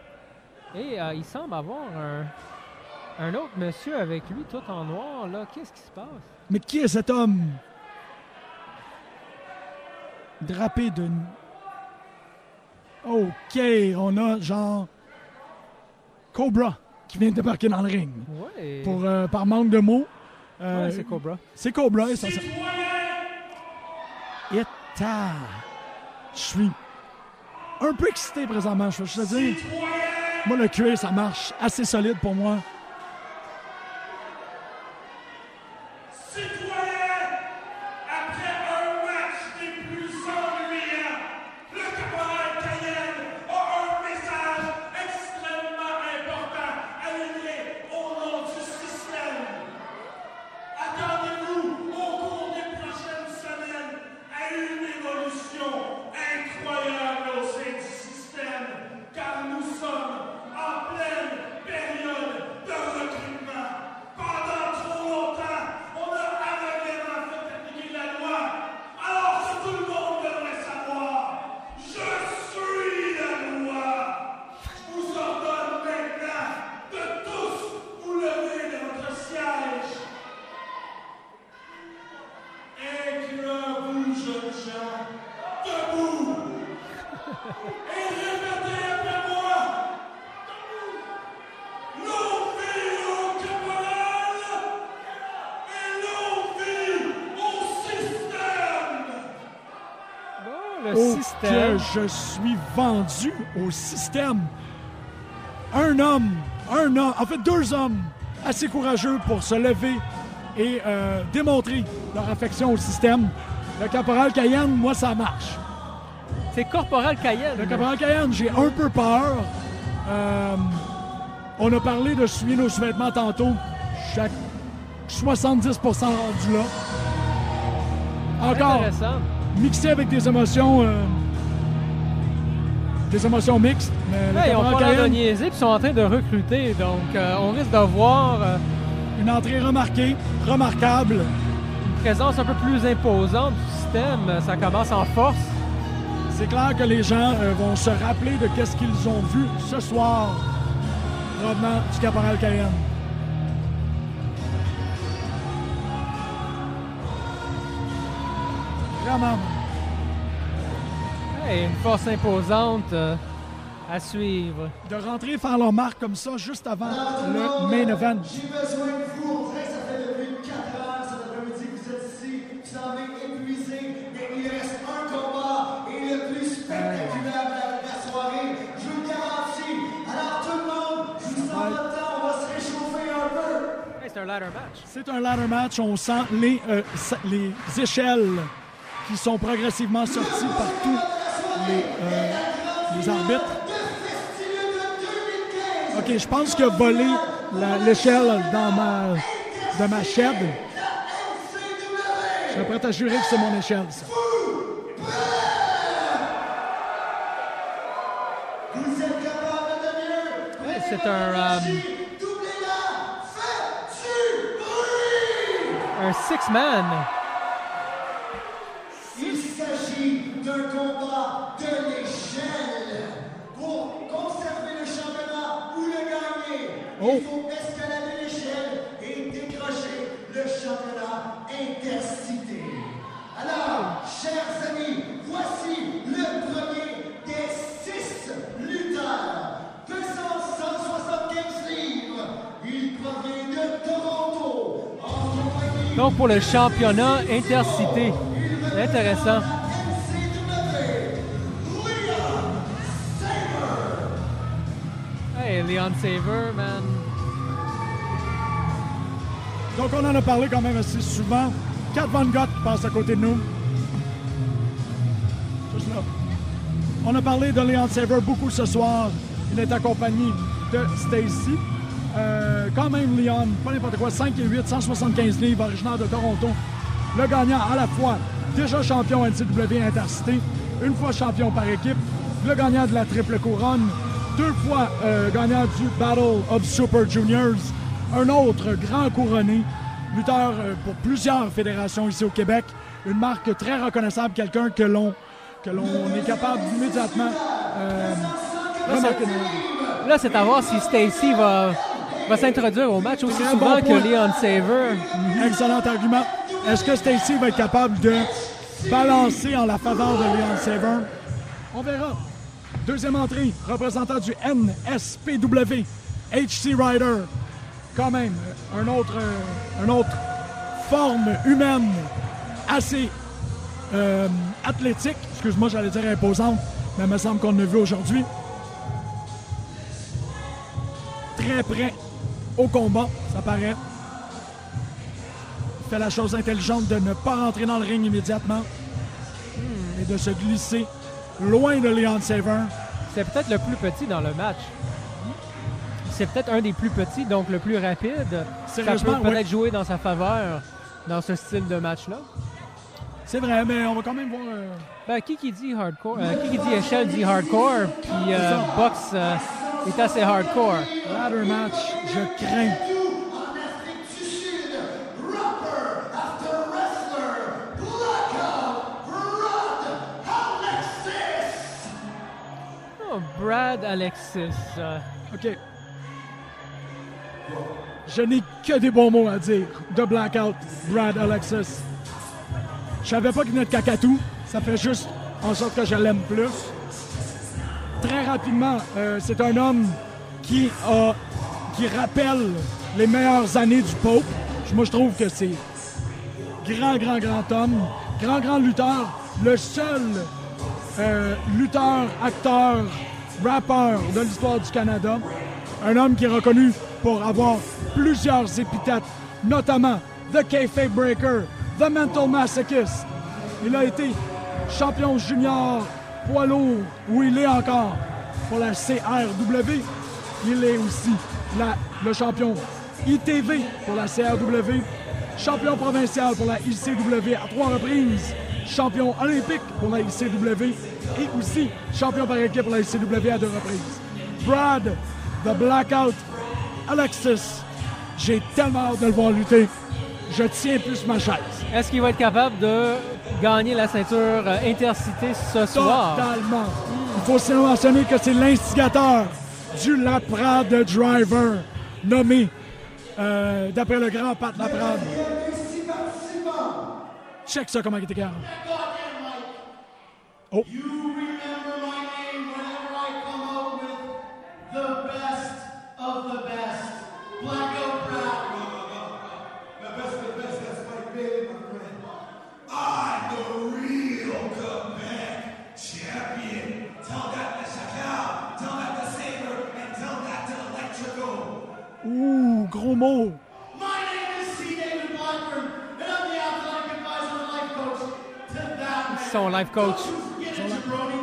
Et 0.76 1.00
euh, 1.00 1.14
il 1.14 1.24
semble 1.24 1.54
avoir 1.54 1.84
un, 1.96 2.26
un 3.20 3.34
autre 3.36 3.56
monsieur 3.58 3.96
avec 4.00 4.28
lui, 4.32 4.44
tout 4.50 4.62
en 4.68 4.86
noir. 4.86 5.28
là. 5.28 5.46
Qu'est-ce 5.54 5.72
qui 5.74 5.82
se 5.82 5.92
passe? 5.92 6.08
Mais 6.50 6.60
qui 6.60 6.80
est 6.80 6.88
cet 6.88 7.12
homme? 7.12 7.44
Drapé 10.48 10.90
de. 10.90 11.08
Ok, 13.06 13.60
on 13.98 14.18
a 14.18 14.40
genre. 14.40 14.88
Cobra 16.32 16.78
qui 17.08 17.18
vient 17.20 17.30
de 17.30 17.36
débarquer 17.36 17.70
dans 17.70 17.82
le 17.82 17.90
ring. 17.90 18.10
Ouais. 18.58 18.82
Pour, 18.84 19.04
euh, 19.06 19.28
par 19.28 19.46
manque 19.46 19.70
de 19.70 19.78
mots. 19.80 20.08
euh, 20.62 20.86
Ouais, 20.88 20.92
c'est 20.92 21.04
Cobra. 21.04 21.38
C'est 21.54 21.72
Cobra. 21.72 22.10
et 22.10 22.16
ça, 22.16 22.28
ça... 22.32 22.40
Et 24.52 24.64
Je 26.34 26.40
suis 26.40 26.72
un 27.82 27.94
peu 27.94 28.08
excité 28.08 28.48
présentement, 28.48 28.90
je 28.90 29.00
veux 29.00 29.06
juste 29.06 29.30
te 29.30 29.36
dire. 29.36 29.56
Moi, 30.48 30.58
le 30.58 30.68
cuir, 30.68 30.98
ça 30.98 31.12
marche 31.12 31.54
assez 31.62 31.86
solide 31.86 32.18
pour 32.20 32.34
moi. 32.34 32.58
Citoyens, 36.32 37.30
après 38.10 38.54
un 38.74 39.06
match 39.06 39.42
des 39.60 39.74
plus 39.86 40.14
ennuyants, 40.26 41.22
le 41.74 41.84
caporal 41.96 42.52
Cayenne 42.64 43.22
a 43.50 43.60
un 43.82 43.96
message 44.08 44.66
extrêmement 45.06 45.98
important 46.18 46.74
à 47.04 47.08
livrer 47.18 47.62
au 47.92 48.04
nom 48.20 48.38
du 48.50 48.60
système. 48.62 49.42
Attendez-vous 50.86 51.92
au 51.92 52.18
cours 52.18 52.50
des 52.58 52.68
prochaines 52.82 53.30
semaines 53.30 53.96
à 54.34 54.54
une 54.58 54.84
évolution 54.98 55.70
incroyable 56.14 57.30
au 57.38 57.44
sein 57.46 57.78
du 57.78 57.94
système, 57.94 58.68
car 59.14 59.46
nous 59.52 59.62
sommes 59.78 60.18
en 60.56 60.96
pleine 60.96 61.34
période 61.66 62.66
de 62.66 62.74
Le 100.84 100.94
oh, 100.98 101.16
système. 101.16 101.78
que 101.78 101.83
je 101.94 102.08
suis 102.08 102.56
vendu 102.76 103.34
au 103.66 103.70
système. 103.72 104.40
Un 105.76 105.98
homme, 106.00 106.32
un 106.72 106.96
homme, 106.96 107.14
en 107.20 107.26
fait 107.26 107.38
deux 107.44 107.74
hommes 107.74 107.98
assez 108.46 108.68
courageux 108.68 109.20
pour 109.28 109.42
se 109.44 109.56
lever 109.56 109.96
et 110.58 110.82
euh, 110.86 111.24
démontrer 111.32 111.84
leur 112.14 112.30
affection 112.30 112.72
au 112.74 112.78
système. 112.78 113.30
Le 113.82 113.88
caporal 113.88 114.32
Cayenne, 114.34 114.76
moi, 114.76 114.94
ça 114.94 115.16
marche. 115.16 115.58
C'est 116.54 116.66
Corporal 116.66 117.16
Cayenne. 117.18 117.58
Le 117.58 117.66
caporal 117.66 117.98
Cayenne, 117.98 118.32
j'ai 118.34 118.50
un 118.50 118.70
peu 118.70 118.90
peur. 118.90 119.38
Euh, 120.10 120.56
on 121.60 121.72
a 121.74 121.80
parlé 121.80 122.14
de 122.16 122.28
souiller 122.28 122.56
nos 122.56 122.70
sous-vêtements 122.70 123.12
tantôt. 123.12 123.54
Chaque 124.14 124.32
70% 125.10 125.80
rendu 126.06 126.54
là. 126.54 126.64
Encore, 128.42 128.74
Intéressant. 128.84 129.20
mixé 129.58 129.90
avec 129.90 130.10
des 130.10 130.28
émotions. 130.28 130.82
euh, 130.84 131.02
des 133.14 133.26
émotions 133.26 133.60
mixtes. 133.60 133.92
Mais 134.12 134.40
Ouais, 134.40 134.50
ils 134.52 134.56
ont 134.56 134.64
pas 134.64 134.80
l'air 134.80 134.90
de 134.90 134.96
Cayenne, 134.96 135.12
niaiser, 135.12 135.46
puis 135.46 135.54
ils 135.56 135.60
sont 135.60 135.68
en 135.68 135.80
train 135.80 135.94
de 135.94 136.02
recruter. 136.02 136.74
Donc, 136.74 137.16
euh, 137.16 137.36
on 137.40 137.52
risque 137.52 137.70
de 137.70 137.78
voir 137.78 138.40
euh, 138.42 138.58
une 139.22 139.30
entrée 139.30 139.60
remarquée, 139.60 140.16
remarquable. 140.48 141.14
une 141.86 142.02
présence 142.02 142.40
un 142.40 142.46
peu 142.46 142.56
plus 142.56 142.86
imposante 142.86 143.54
du 143.54 143.72
système. 143.72 144.42
Ça 144.46 144.58
commence 144.58 144.92
en 144.92 145.06
force. 145.06 145.38
C'est 146.32 146.48
clair 146.48 146.72
que 146.78 146.84
les 146.84 147.04
gens 147.04 147.34
euh, 147.40 147.54
vont 147.58 147.76
se 147.76 147.92
rappeler 147.92 148.36
de 148.42 148.48
qu'est-ce 148.56 148.76
qu'ils 148.76 149.08
ont 149.08 149.22
vu 149.34 149.46
ce 149.70 149.80
soir 149.80 150.36
provenant 151.40 151.82
du 151.94 152.00
caporal 152.00 152.38
Cayenne. 152.40 152.66
Vraiment. 159.06 159.38
Hey, 161.54 161.66
une 161.66 161.76
force 161.84 162.08
imposante 162.08 162.92
euh, 162.94 163.16
à 163.92 164.00
suivre. 164.00 164.72
De 164.90 164.96
rentrer 164.96 165.38
faire 165.38 165.56
leur 165.56 165.72
marque 165.72 166.00
comme 166.00 166.16
ça 166.16 166.36
juste 166.36 166.66
avant 166.66 166.90
le 166.90 167.68
main 167.68 167.94
event. 167.94 168.18
J'ai 168.24 168.48
besoin 168.48 168.88
de 168.88 169.06
vous. 169.16 169.30
On 169.30 169.52
dirait 169.52 169.66
que 169.66 169.70
ça 169.70 169.82
fait 169.88 170.00
depuis 170.00 170.50
4 170.50 170.58
heures 170.58 171.04
cet 171.04 171.14
après-midi 171.14 171.66
que 171.66 171.78
vous 171.78 171.92
êtes 171.94 172.10
ici. 172.12 172.44
Vous 172.54 172.80
semblez 172.80 173.04
épuisé, 173.24 173.80
mais 174.16 174.30
il 174.36 174.48
reste 174.48 174.80
un 174.82 175.14
combat 175.14 175.86
et 175.92 176.16
le 176.16 176.34
plus 176.34 176.56
spectaculaire 176.56 177.46
de 177.46 177.86
la, 177.86 178.12
soirée. 178.12 178.56
Je 178.80 178.90
vous 178.90 179.02
le 179.02 179.08
garantis. 179.10 179.78
Alors 180.10 180.42
tout 180.42 180.58
le 180.58 180.66
monde, 180.66 181.06
je 181.20 181.28
vous 181.40 181.48
sens 181.50 181.70
de 181.70 181.78
temps. 181.78 182.14
On 182.18 182.28
va 182.28 182.34
se 182.34 182.48
réchauffer 182.56 183.10
un 183.14 183.30
peu. 183.30 184.04
Hey, 184.04 184.12
c'est 184.12 184.20
un 184.20 184.26
ladder 184.26 184.46
match. 184.46 184.82
C'est 184.86 185.10
un 185.10 185.20
ladder 185.20 185.48
match. 185.48 185.80
On 185.80 185.96
sent 185.98 186.24
les, 186.32 186.60
euh, 186.68 186.82
les 187.26 187.54
échelles 187.80 188.40
qui 189.08 189.18
sont 189.18 189.38
progressivement 189.38 190.08
sorties 190.08 190.48
par 190.48 190.72
tous 190.82 191.13
les, 191.68 191.84
euh, 192.02 192.98
les 192.98 193.10
arbitres. 193.10 193.58
OK, 195.98 196.18
je 196.18 196.28
pense 196.28 196.56
que 196.56 196.64
voler 196.64 197.14
l'échelle 197.86 198.44
dans 198.52 198.72
ma, 198.72 199.16
de 199.80 199.88
ma 199.90 200.04
shed, 200.04 200.36
je 202.48 202.54
suis 202.54 202.64
prêt 202.64 202.86
à 202.86 202.92
jurer 202.92 203.16
que 203.18 203.26
c'est 203.30 203.38
mon 203.38 203.58
échelle, 203.58 203.86
ça. 203.90 204.06
C'est 210.90 211.10
un, 211.10 211.60
bruit. 211.60 212.04
un 216.04 216.14
six-man. 216.14 216.86
Il 219.18 219.38
s'agit 219.38 220.34
d'un 220.44 220.64
combat 220.64 221.56
de 221.60 221.90
l'échelle. 221.90 223.08
Pour 223.56 224.08
conserver 224.08 224.74
le 224.82 224.86
championnat 224.86 225.74
ou 225.78 225.82
le 225.86 226.02
gagner, 226.12 226.70
Oh. 227.06 227.12
il 227.16 227.22
faut 227.22 227.50
escalader 227.50 228.24
l'échelle 228.24 228.80
et 229.02 229.30
décrocher 229.30 230.08
le 230.34 230.44
championnat 230.44 231.44
intercité. 231.52 232.64
Alors, 233.38 234.04
chers 234.08 234.70
amis, 234.70 235.04
voici 235.26 236.02
le 236.08 236.24
premier 236.46 237.20
des 237.26 237.52
six 237.84 238.32
lutteurs. 238.58 239.60
Pesant 239.86 240.40
175 240.58 241.70
livres, 241.70 242.28
il 242.66 242.94
provient 242.94 243.50
de 243.50 243.86
Toronto. 243.86 244.98
En 245.04 245.96
Donc, 245.98 246.16
pour 246.16 246.30
le 246.30 246.40
championnat 246.40 247.18
intercité. 247.30 248.14
Intéressant. 248.78 249.42
Hey, 255.46 255.62
Leon 255.62 255.94
Saver, 256.02 256.54
man. 256.56 256.93
Donc, 259.78 259.90
on 259.94 260.06
en 260.06 260.16
a 260.16 260.22
parlé 260.22 260.48
quand 260.52 260.62
même 260.62 260.78
assez 260.78 261.02
souvent. 261.02 261.52
Kat 261.96 262.06
Von 262.08 262.26
Gott 262.26 262.50
qui 262.56 262.64
passe 262.64 262.86
à 262.86 262.90
côté 262.90 263.16
de 263.16 263.22
nous. 263.22 263.38
Juste 265.74 265.90
là. 265.90 266.02
On 267.06 267.16
a 267.16 267.22
parlé 267.22 267.52
de 267.52 267.62
Leon 267.62 267.88
Saver 267.90 268.22
beaucoup 268.22 268.50
ce 268.50 268.66
soir. 268.66 269.10
Il 269.52 269.60
est 269.60 269.72
accompagné 269.72 270.26
de 270.72 270.80
Stacy. 270.98 271.58
Euh, 272.16 272.70
quand 272.76 272.90
même, 272.90 273.18
Leon, 273.18 273.48
pas 273.64 273.72
n'importe 273.72 273.98
quoi, 273.98 274.10
5 274.12 274.34
et 274.40 274.44
8, 274.44 274.68
175 274.68 275.40
livres, 275.40 275.64
originaire 275.66 275.98
de 275.98 276.06
Toronto. 276.06 276.48
Le 277.18 277.28
gagnant 277.28 277.60
à 277.72 277.76
la 277.76 277.88
fois 277.88 278.18
déjà 278.56 278.82
champion 278.84 279.26
NCW 279.26 279.82
Intercité, 279.88 280.40
une 280.84 280.96
fois 280.96 281.12
champion 281.12 281.50
par 281.52 281.68
équipe, 281.68 281.98
le 282.46 282.56
gagnant 282.56 282.86
de 282.86 282.94
la 282.94 283.06
triple 283.06 283.40
couronne, 283.40 283.88
deux 284.38 284.54
fois 284.68 284.90
euh, 285.04 285.30
gagnant 285.32 285.66
du 285.78 285.88
Battle 286.00 286.42
of 286.52 286.64
Super 286.64 287.10
Juniors, 287.10 287.56
un 288.16 288.30
autre 288.30 288.76
grand 288.76 289.10
couronné, 289.10 289.62
lutteur 290.16 290.54
euh, 290.60 290.74
pour 290.84 290.94
plusieurs 290.96 291.52
fédérations 291.52 292.08
ici 292.08 292.24
au 292.24 292.30
Québec, 292.30 292.66
une 293.06 293.18
marque 293.18 293.56
très 293.58 293.82
reconnaissable, 293.82 294.34
quelqu'un 294.34 294.70
que 294.70 294.84
l'on 294.84 295.14
que 295.64 295.70
l'on 295.70 296.14
est 296.16 296.26
capable 296.26 296.60
immédiatement 296.76 297.32
euh, 297.78 298.14
remarquer. 298.90 299.24
Là, 300.08 300.18
c'est 300.18 300.36
à 300.36 300.44
voir 300.44 300.62
si 300.62 300.78
Stacy 300.82 301.34
va, 301.34 301.72
va 302.28 302.38
s'introduire 302.38 302.92
au 302.92 303.00
match 303.00 303.24
aussi 303.24 303.42
souvent 303.46 303.76
bon 303.76 303.82
que. 303.82 304.08
Leon 304.08 304.34
Saver. 304.42 304.98
Excellent 305.46 305.80
argument. 305.80 306.26
Est-ce 306.68 306.84
que 306.84 306.96
Stacy 306.96 307.38
va 307.38 307.48
être 307.48 307.56
capable 307.56 307.98
de 308.02 308.14
balancer 308.92 309.56
en 309.56 309.66
la 309.66 309.78
faveur 309.78 310.18
de 310.18 310.24
Leon 310.24 310.58
Saver? 310.60 310.98
On 311.74 311.82
verra. 311.82 312.18
Deuxième 312.86 313.16
entrée, 313.16 313.54
représentant 313.66 314.20
du 314.20 314.34
NSPW, 314.44 315.86
HC 316.34 316.76
Rider. 316.78 317.22
Quand 317.96 318.12
même, 318.12 318.34
un 318.76 318.88
autre, 318.88 319.18
une 319.84 319.90
autre 319.90 320.18
forme 320.90 321.30
humaine 321.46 321.92
assez 322.68 323.10
euh, 323.94 324.28
athlétique. 324.64 325.18
Excuse-moi, 325.34 325.70
j'allais 325.70 325.90
dire 325.90 326.06
imposante, 326.12 326.60
mais 326.98 327.06
il 327.06 327.10
me 327.10 327.18
semble 327.18 327.40
qu'on 327.40 327.52
l'a 327.52 327.66
vu 327.66 327.78
aujourd'hui. 327.78 328.24
Très 331.38 331.62
prêt 331.64 331.94
au 332.58 332.68
combat, 332.68 333.08
ça 333.34 333.42
paraît 333.42 333.76
fait 335.94 336.00
la 336.00 336.10
chose 336.10 336.34
intelligente 336.34 336.88
de 336.88 336.96
ne 336.96 337.14
pas 337.14 337.36
rentrer 337.36 337.68
dans 337.68 337.78
le 337.78 337.86
ring 337.86 338.04
immédiatement 338.04 338.64
et 340.02 340.06
de 340.06 340.18
se 340.18 340.32
glisser 340.32 340.88
loin 341.40 341.80
de 341.80 341.90
Leon 341.90 342.20
Saver. 342.20 342.62
C'est 343.14 343.30
peut-être 343.30 343.50
le 343.52 343.60
plus 343.60 343.76
petit 343.76 344.08
dans 344.08 344.22
le 344.22 344.34
match. 344.34 344.58
C'est 346.16 346.28
peut-être 346.28 346.52
un 346.54 346.62
des 346.62 346.74
plus 346.74 346.90
petits, 346.92 347.26
donc 347.26 347.50
le 347.50 347.60
plus 347.60 347.78
rapide. 347.78 348.28
Ça 348.30 348.38
peut 348.44 348.84
Sérieusement, 348.84 349.20
peut-être 349.20 349.38
oui. 349.46 349.50
jouer 349.52 349.72
dans 349.72 349.84
sa 349.84 349.98
faveur 349.98 350.62
dans 351.08 351.22
ce 351.22 351.36
style 351.36 351.68
de 351.68 351.76
match-là. 351.78 352.18
C'est 353.26 353.40
vrai, 353.40 353.66
mais 353.66 353.86
on 353.86 353.96
va 353.96 354.02
quand 354.04 354.14
même 354.14 354.30
voir. 354.30 354.42
euh, 354.54 354.68
Ben, 355.08 355.20
qui 355.22 355.36
qui 355.38 355.52
dit 355.52 355.74
hardcore, 355.74 356.18
euh, 356.20 356.34
qui 356.36 356.52
qui 356.52 356.58
dit 356.60 356.74
échelle 356.74 357.08
dit 357.08 357.24
hardcore, 357.24 357.88
puis 358.02 358.12
euh. 358.34 358.58
Box 358.78 359.10
euh, 359.14 359.36
est 359.88 360.00
assez 360.00 360.22
hardcore. 360.22 360.76
ladder 361.12 361.46
match, 361.48 361.74
je 362.14 362.46
crains. 362.46 362.70
en 363.34 363.42
Afrique 363.58 364.08
du 364.08 364.24
Sud, 364.24 364.76
rapper 365.34 366.14
after 366.14 366.58
wrestler, 366.72 367.42
Blackout 367.80 368.84
Rod 369.10 369.84
Alexis. 370.70 371.90
Oh, 373.12 373.20
Brad 373.42 373.84
Alexis. 373.84 374.78
euh, 374.78 375.00
OK. 375.34 375.58
Je 378.08 378.22
n'ai 378.22 378.42
que 378.66 378.78
des 378.80 378.92
bons 378.92 379.10
mots 379.10 379.28
à 379.28 379.38
dire 379.38 379.66
de 379.96 380.04
Blackout, 380.04 380.56
Brad 380.90 381.18
Alexis. 381.18 381.82
Je 383.04 383.10
savais 383.10 383.32
pas 383.32 383.44
qu'il 383.44 383.52
venait 383.52 383.66
de 383.66 383.70
Cacatoux. 383.70 384.20
Ça 384.46 384.62
fait 384.62 384.78
juste 384.78 385.08
en 385.42 385.54
sorte 385.54 385.76
que 385.76 385.86
je 385.86 385.96
l'aime 385.96 386.22
plus. 386.30 386.50
Très 388.02 388.24
rapidement, 388.26 388.78
euh, 388.98 389.20
c'est 389.22 389.40
un 389.42 389.56
homme 389.58 389.88
qui 390.42 390.70
qui 391.76 391.88
rappelle 391.88 392.52
les 392.98 393.08
meilleures 393.08 393.58
années 393.58 393.82
du 393.82 393.96
Pope. 393.96 394.24
Moi, 394.74 394.86
je 394.86 394.92
trouve 394.92 395.14
que 395.14 395.30
c'est 395.30 395.52
grand, 396.68 396.98
grand, 396.98 397.20
grand 397.20 397.52
homme, 397.52 397.80
grand, 398.22 398.40
grand 398.40 398.58
lutteur. 398.58 399.20
Le 399.44 399.56
seul 399.58 400.02
euh, 401.00 401.36
lutteur, 401.58 402.08
acteur, 402.24 402.86
rappeur 403.44 404.00
de 404.16 404.22
l'histoire 404.22 404.60
du 404.60 404.70
Canada. 404.72 405.20
Un 405.86 405.96
homme 405.98 406.16
qui 406.16 406.26
est 406.26 406.28
reconnu 406.28 406.72
pour 407.04 407.22
avoir 407.22 407.58
plusieurs 407.94 408.46
épithètes, 408.60 409.04
notamment 409.44 410.00
The 410.34 410.48
Kayfabe 410.48 410.90
Breaker, 410.92 411.42
The 411.78 411.90
Mental 411.92 412.28
Masochist. 412.30 413.06
Il 413.66 413.76
a 413.76 413.84
été 413.84 414.12
champion 414.70 415.18
junior 415.20 415.86
poids 416.32 416.46
lourd, 416.48 416.78
où 417.10 417.22
il 417.22 417.38
est 417.38 417.46
encore 417.48 417.96
pour 418.50 418.60
la 418.60 418.72
CRW. 418.74 419.82
Il 420.48 420.64
est 420.64 420.78
aussi 420.78 421.12
la- 421.60 421.76
le 422.04 422.14
champion 422.14 422.54
ITV 423.06 423.60
pour 423.86 423.96
la 423.96 424.08
CRW, 424.08 424.82
champion 425.38 425.76
provincial 425.76 426.36
pour 426.36 426.46
la 426.46 426.60
ICW 426.60 427.36
à 427.36 427.48
trois 427.50 427.68
reprises, 427.74 428.34
champion 428.66 429.14
olympique 429.22 429.62
pour 429.80 429.90
la 429.90 430.00
ICW 430.00 430.74
et 431.20 431.28
aussi 431.38 431.70
champion 431.94 432.26
par 432.26 432.38
équipe 432.38 432.64
pour 432.64 432.72
la 432.72 432.80
ICW 432.80 433.30
à 433.32 433.38
deux 433.38 433.48
reprises. 433.54 434.00
Brad, 434.46 434.96
The 435.46 435.54
Blackout, 435.58 436.14
Alexis, 436.90 437.62
j'ai 438.18 438.42
tellement 438.56 438.92
hâte 438.92 439.00
de 439.00 439.06
le 439.08 439.12
voir 439.12 439.32
lutter. 439.32 439.68
Je 440.32 440.44
tiens 440.44 440.80
plus 440.80 441.06
ma 441.06 441.20
chaise. 441.20 441.38
Est-ce 441.74 441.92
qu'il 441.92 442.02
va 442.02 442.10
être 442.10 442.18
capable 442.18 442.58
de 442.60 442.94
gagner 443.42 443.76
la 443.76 443.88
ceinture 443.88 444.44
euh, 444.46 444.58
intercité 444.66 445.34
ce 445.34 445.66
soir? 445.66 446.16
Totalement. 446.16 446.66
Il 447.18 447.24
faut 447.24 447.34
aussi 447.34 447.54
mentionner 447.54 448.04
que 448.04 448.18
c'est 448.22 448.34
l'instigateur 448.34 449.26
du 449.82 449.96
Laprade 449.96 450.84
Driver, 450.86 451.58
nommé 452.04 452.50
euh, 453.20 453.72
d'après 453.72 454.00
le 454.00 454.10
grand 454.10 454.36
Pat 454.36 454.58
Laprade. 454.58 455.00
Check 457.48 457.70
ça 457.70 457.82
comment 457.82 457.98
il 457.98 458.04
était 458.04 458.16
calme. 458.16 458.32
Oh. 460.52 460.64
Ouh, 482.94 482.96
gros 482.96 483.30
mot. 483.30 483.40
My 483.80 484.04
name 484.14 484.42
is 484.42 484.48
C. 484.58 484.76
David 484.76 485.18
Blackburn, 485.18 485.66
and 486.00 486.12
I'm 486.12 486.30
the 486.30 486.38
athletic 486.38 486.92
advisor 486.98 487.38
and 487.40 487.48
life 487.50 487.72
coach 487.74 488.02
to 488.50 488.54
that 488.54 489.10
man. 489.10 489.30
Son 489.32 489.52
life 489.52 489.72
coach. 489.72 490.02
Get 490.40 490.60
it, 490.60 490.70
jabroni. 490.70 491.20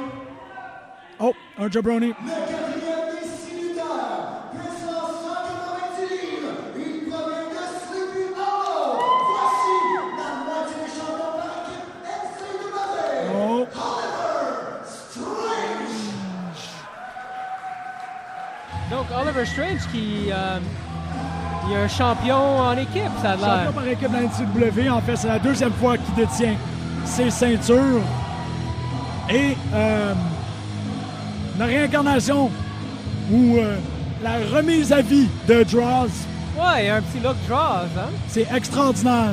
Oh, 1.20 1.34
un 1.58 1.70
jabroni. 1.70 2.08
Le 2.08 2.14
quatrième 2.14 3.18
ici 3.22 3.52
lutteur, 3.60 4.50
puissant 4.52 5.06
190 5.22 6.10
livres, 6.10 6.54
il 6.76 7.08
provient 7.08 7.50
de 7.50 7.62
Sleepy 7.86 8.26
Hollow. 8.34 8.90
Voici 9.30 9.76
la 10.16 10.30
moitié 10.44 10.76
des 10.82 10.90
champions 10.90 11.34
par 11.38 11.50
équipe 11.60 11.88
NCAA, 12.02 12.84
Oh, 13.32 13.66
Oliver 13.76 14.82
Strange. 14.84 15.98
Donc, 18.90 19.06
Oliver 19.16 19.46
Strange 19.46 19.82
qui 19.92 20.32
euh, 20.32 20.58
il 21.66 21.72
est 21.72 21.82
un 21.82 21.88
champion 21.88 22.36
en 22.60 22.72
équipe, 22.76 23.10
ça 23.22 23.32
a 23.32 23.36
champion 23.38 23.46
l'air. 23.62 23.72
par 23.72 23.86
équipe 23.88 24.08
de 24.10 24.14
la 24.16 24.22
NCW. 24.22 24.88
En 24.90 25.00
fait, 25.00 25.16
c'est 25.16 25.28
la 25.28 25.38
deuxième 25.38 25.72
fois 25.72 25.96
qu'il 25.98 26.14
détient 26.14 26.54
ses 27.04 27.30
ceintures. 27.30 28.00
Et 29.30 29.56
euh, 29.74 30.12
la 31.58 31.64
réincarnation 31.66 32.50
ou 33.30 33.56
euh, 33.58 33.76
la 34.22 34.38
remise 34.56 34.92
à 34.92 35.00
vie 35.02 35.28
de 35.46 35.62
Draws, 35.64 36.08
Ouais, 36.58 36.82
il 36.82 36.86
y 36.86 36.88
a 36.90 36.96
un 36.96 37.00
petit 37.00 37.20
look 37.24 37.36
draws, 37.48 37.84
hein? 37.96 38.10
c'est 38.28 38.46
extraordinaire. 38.54 39.30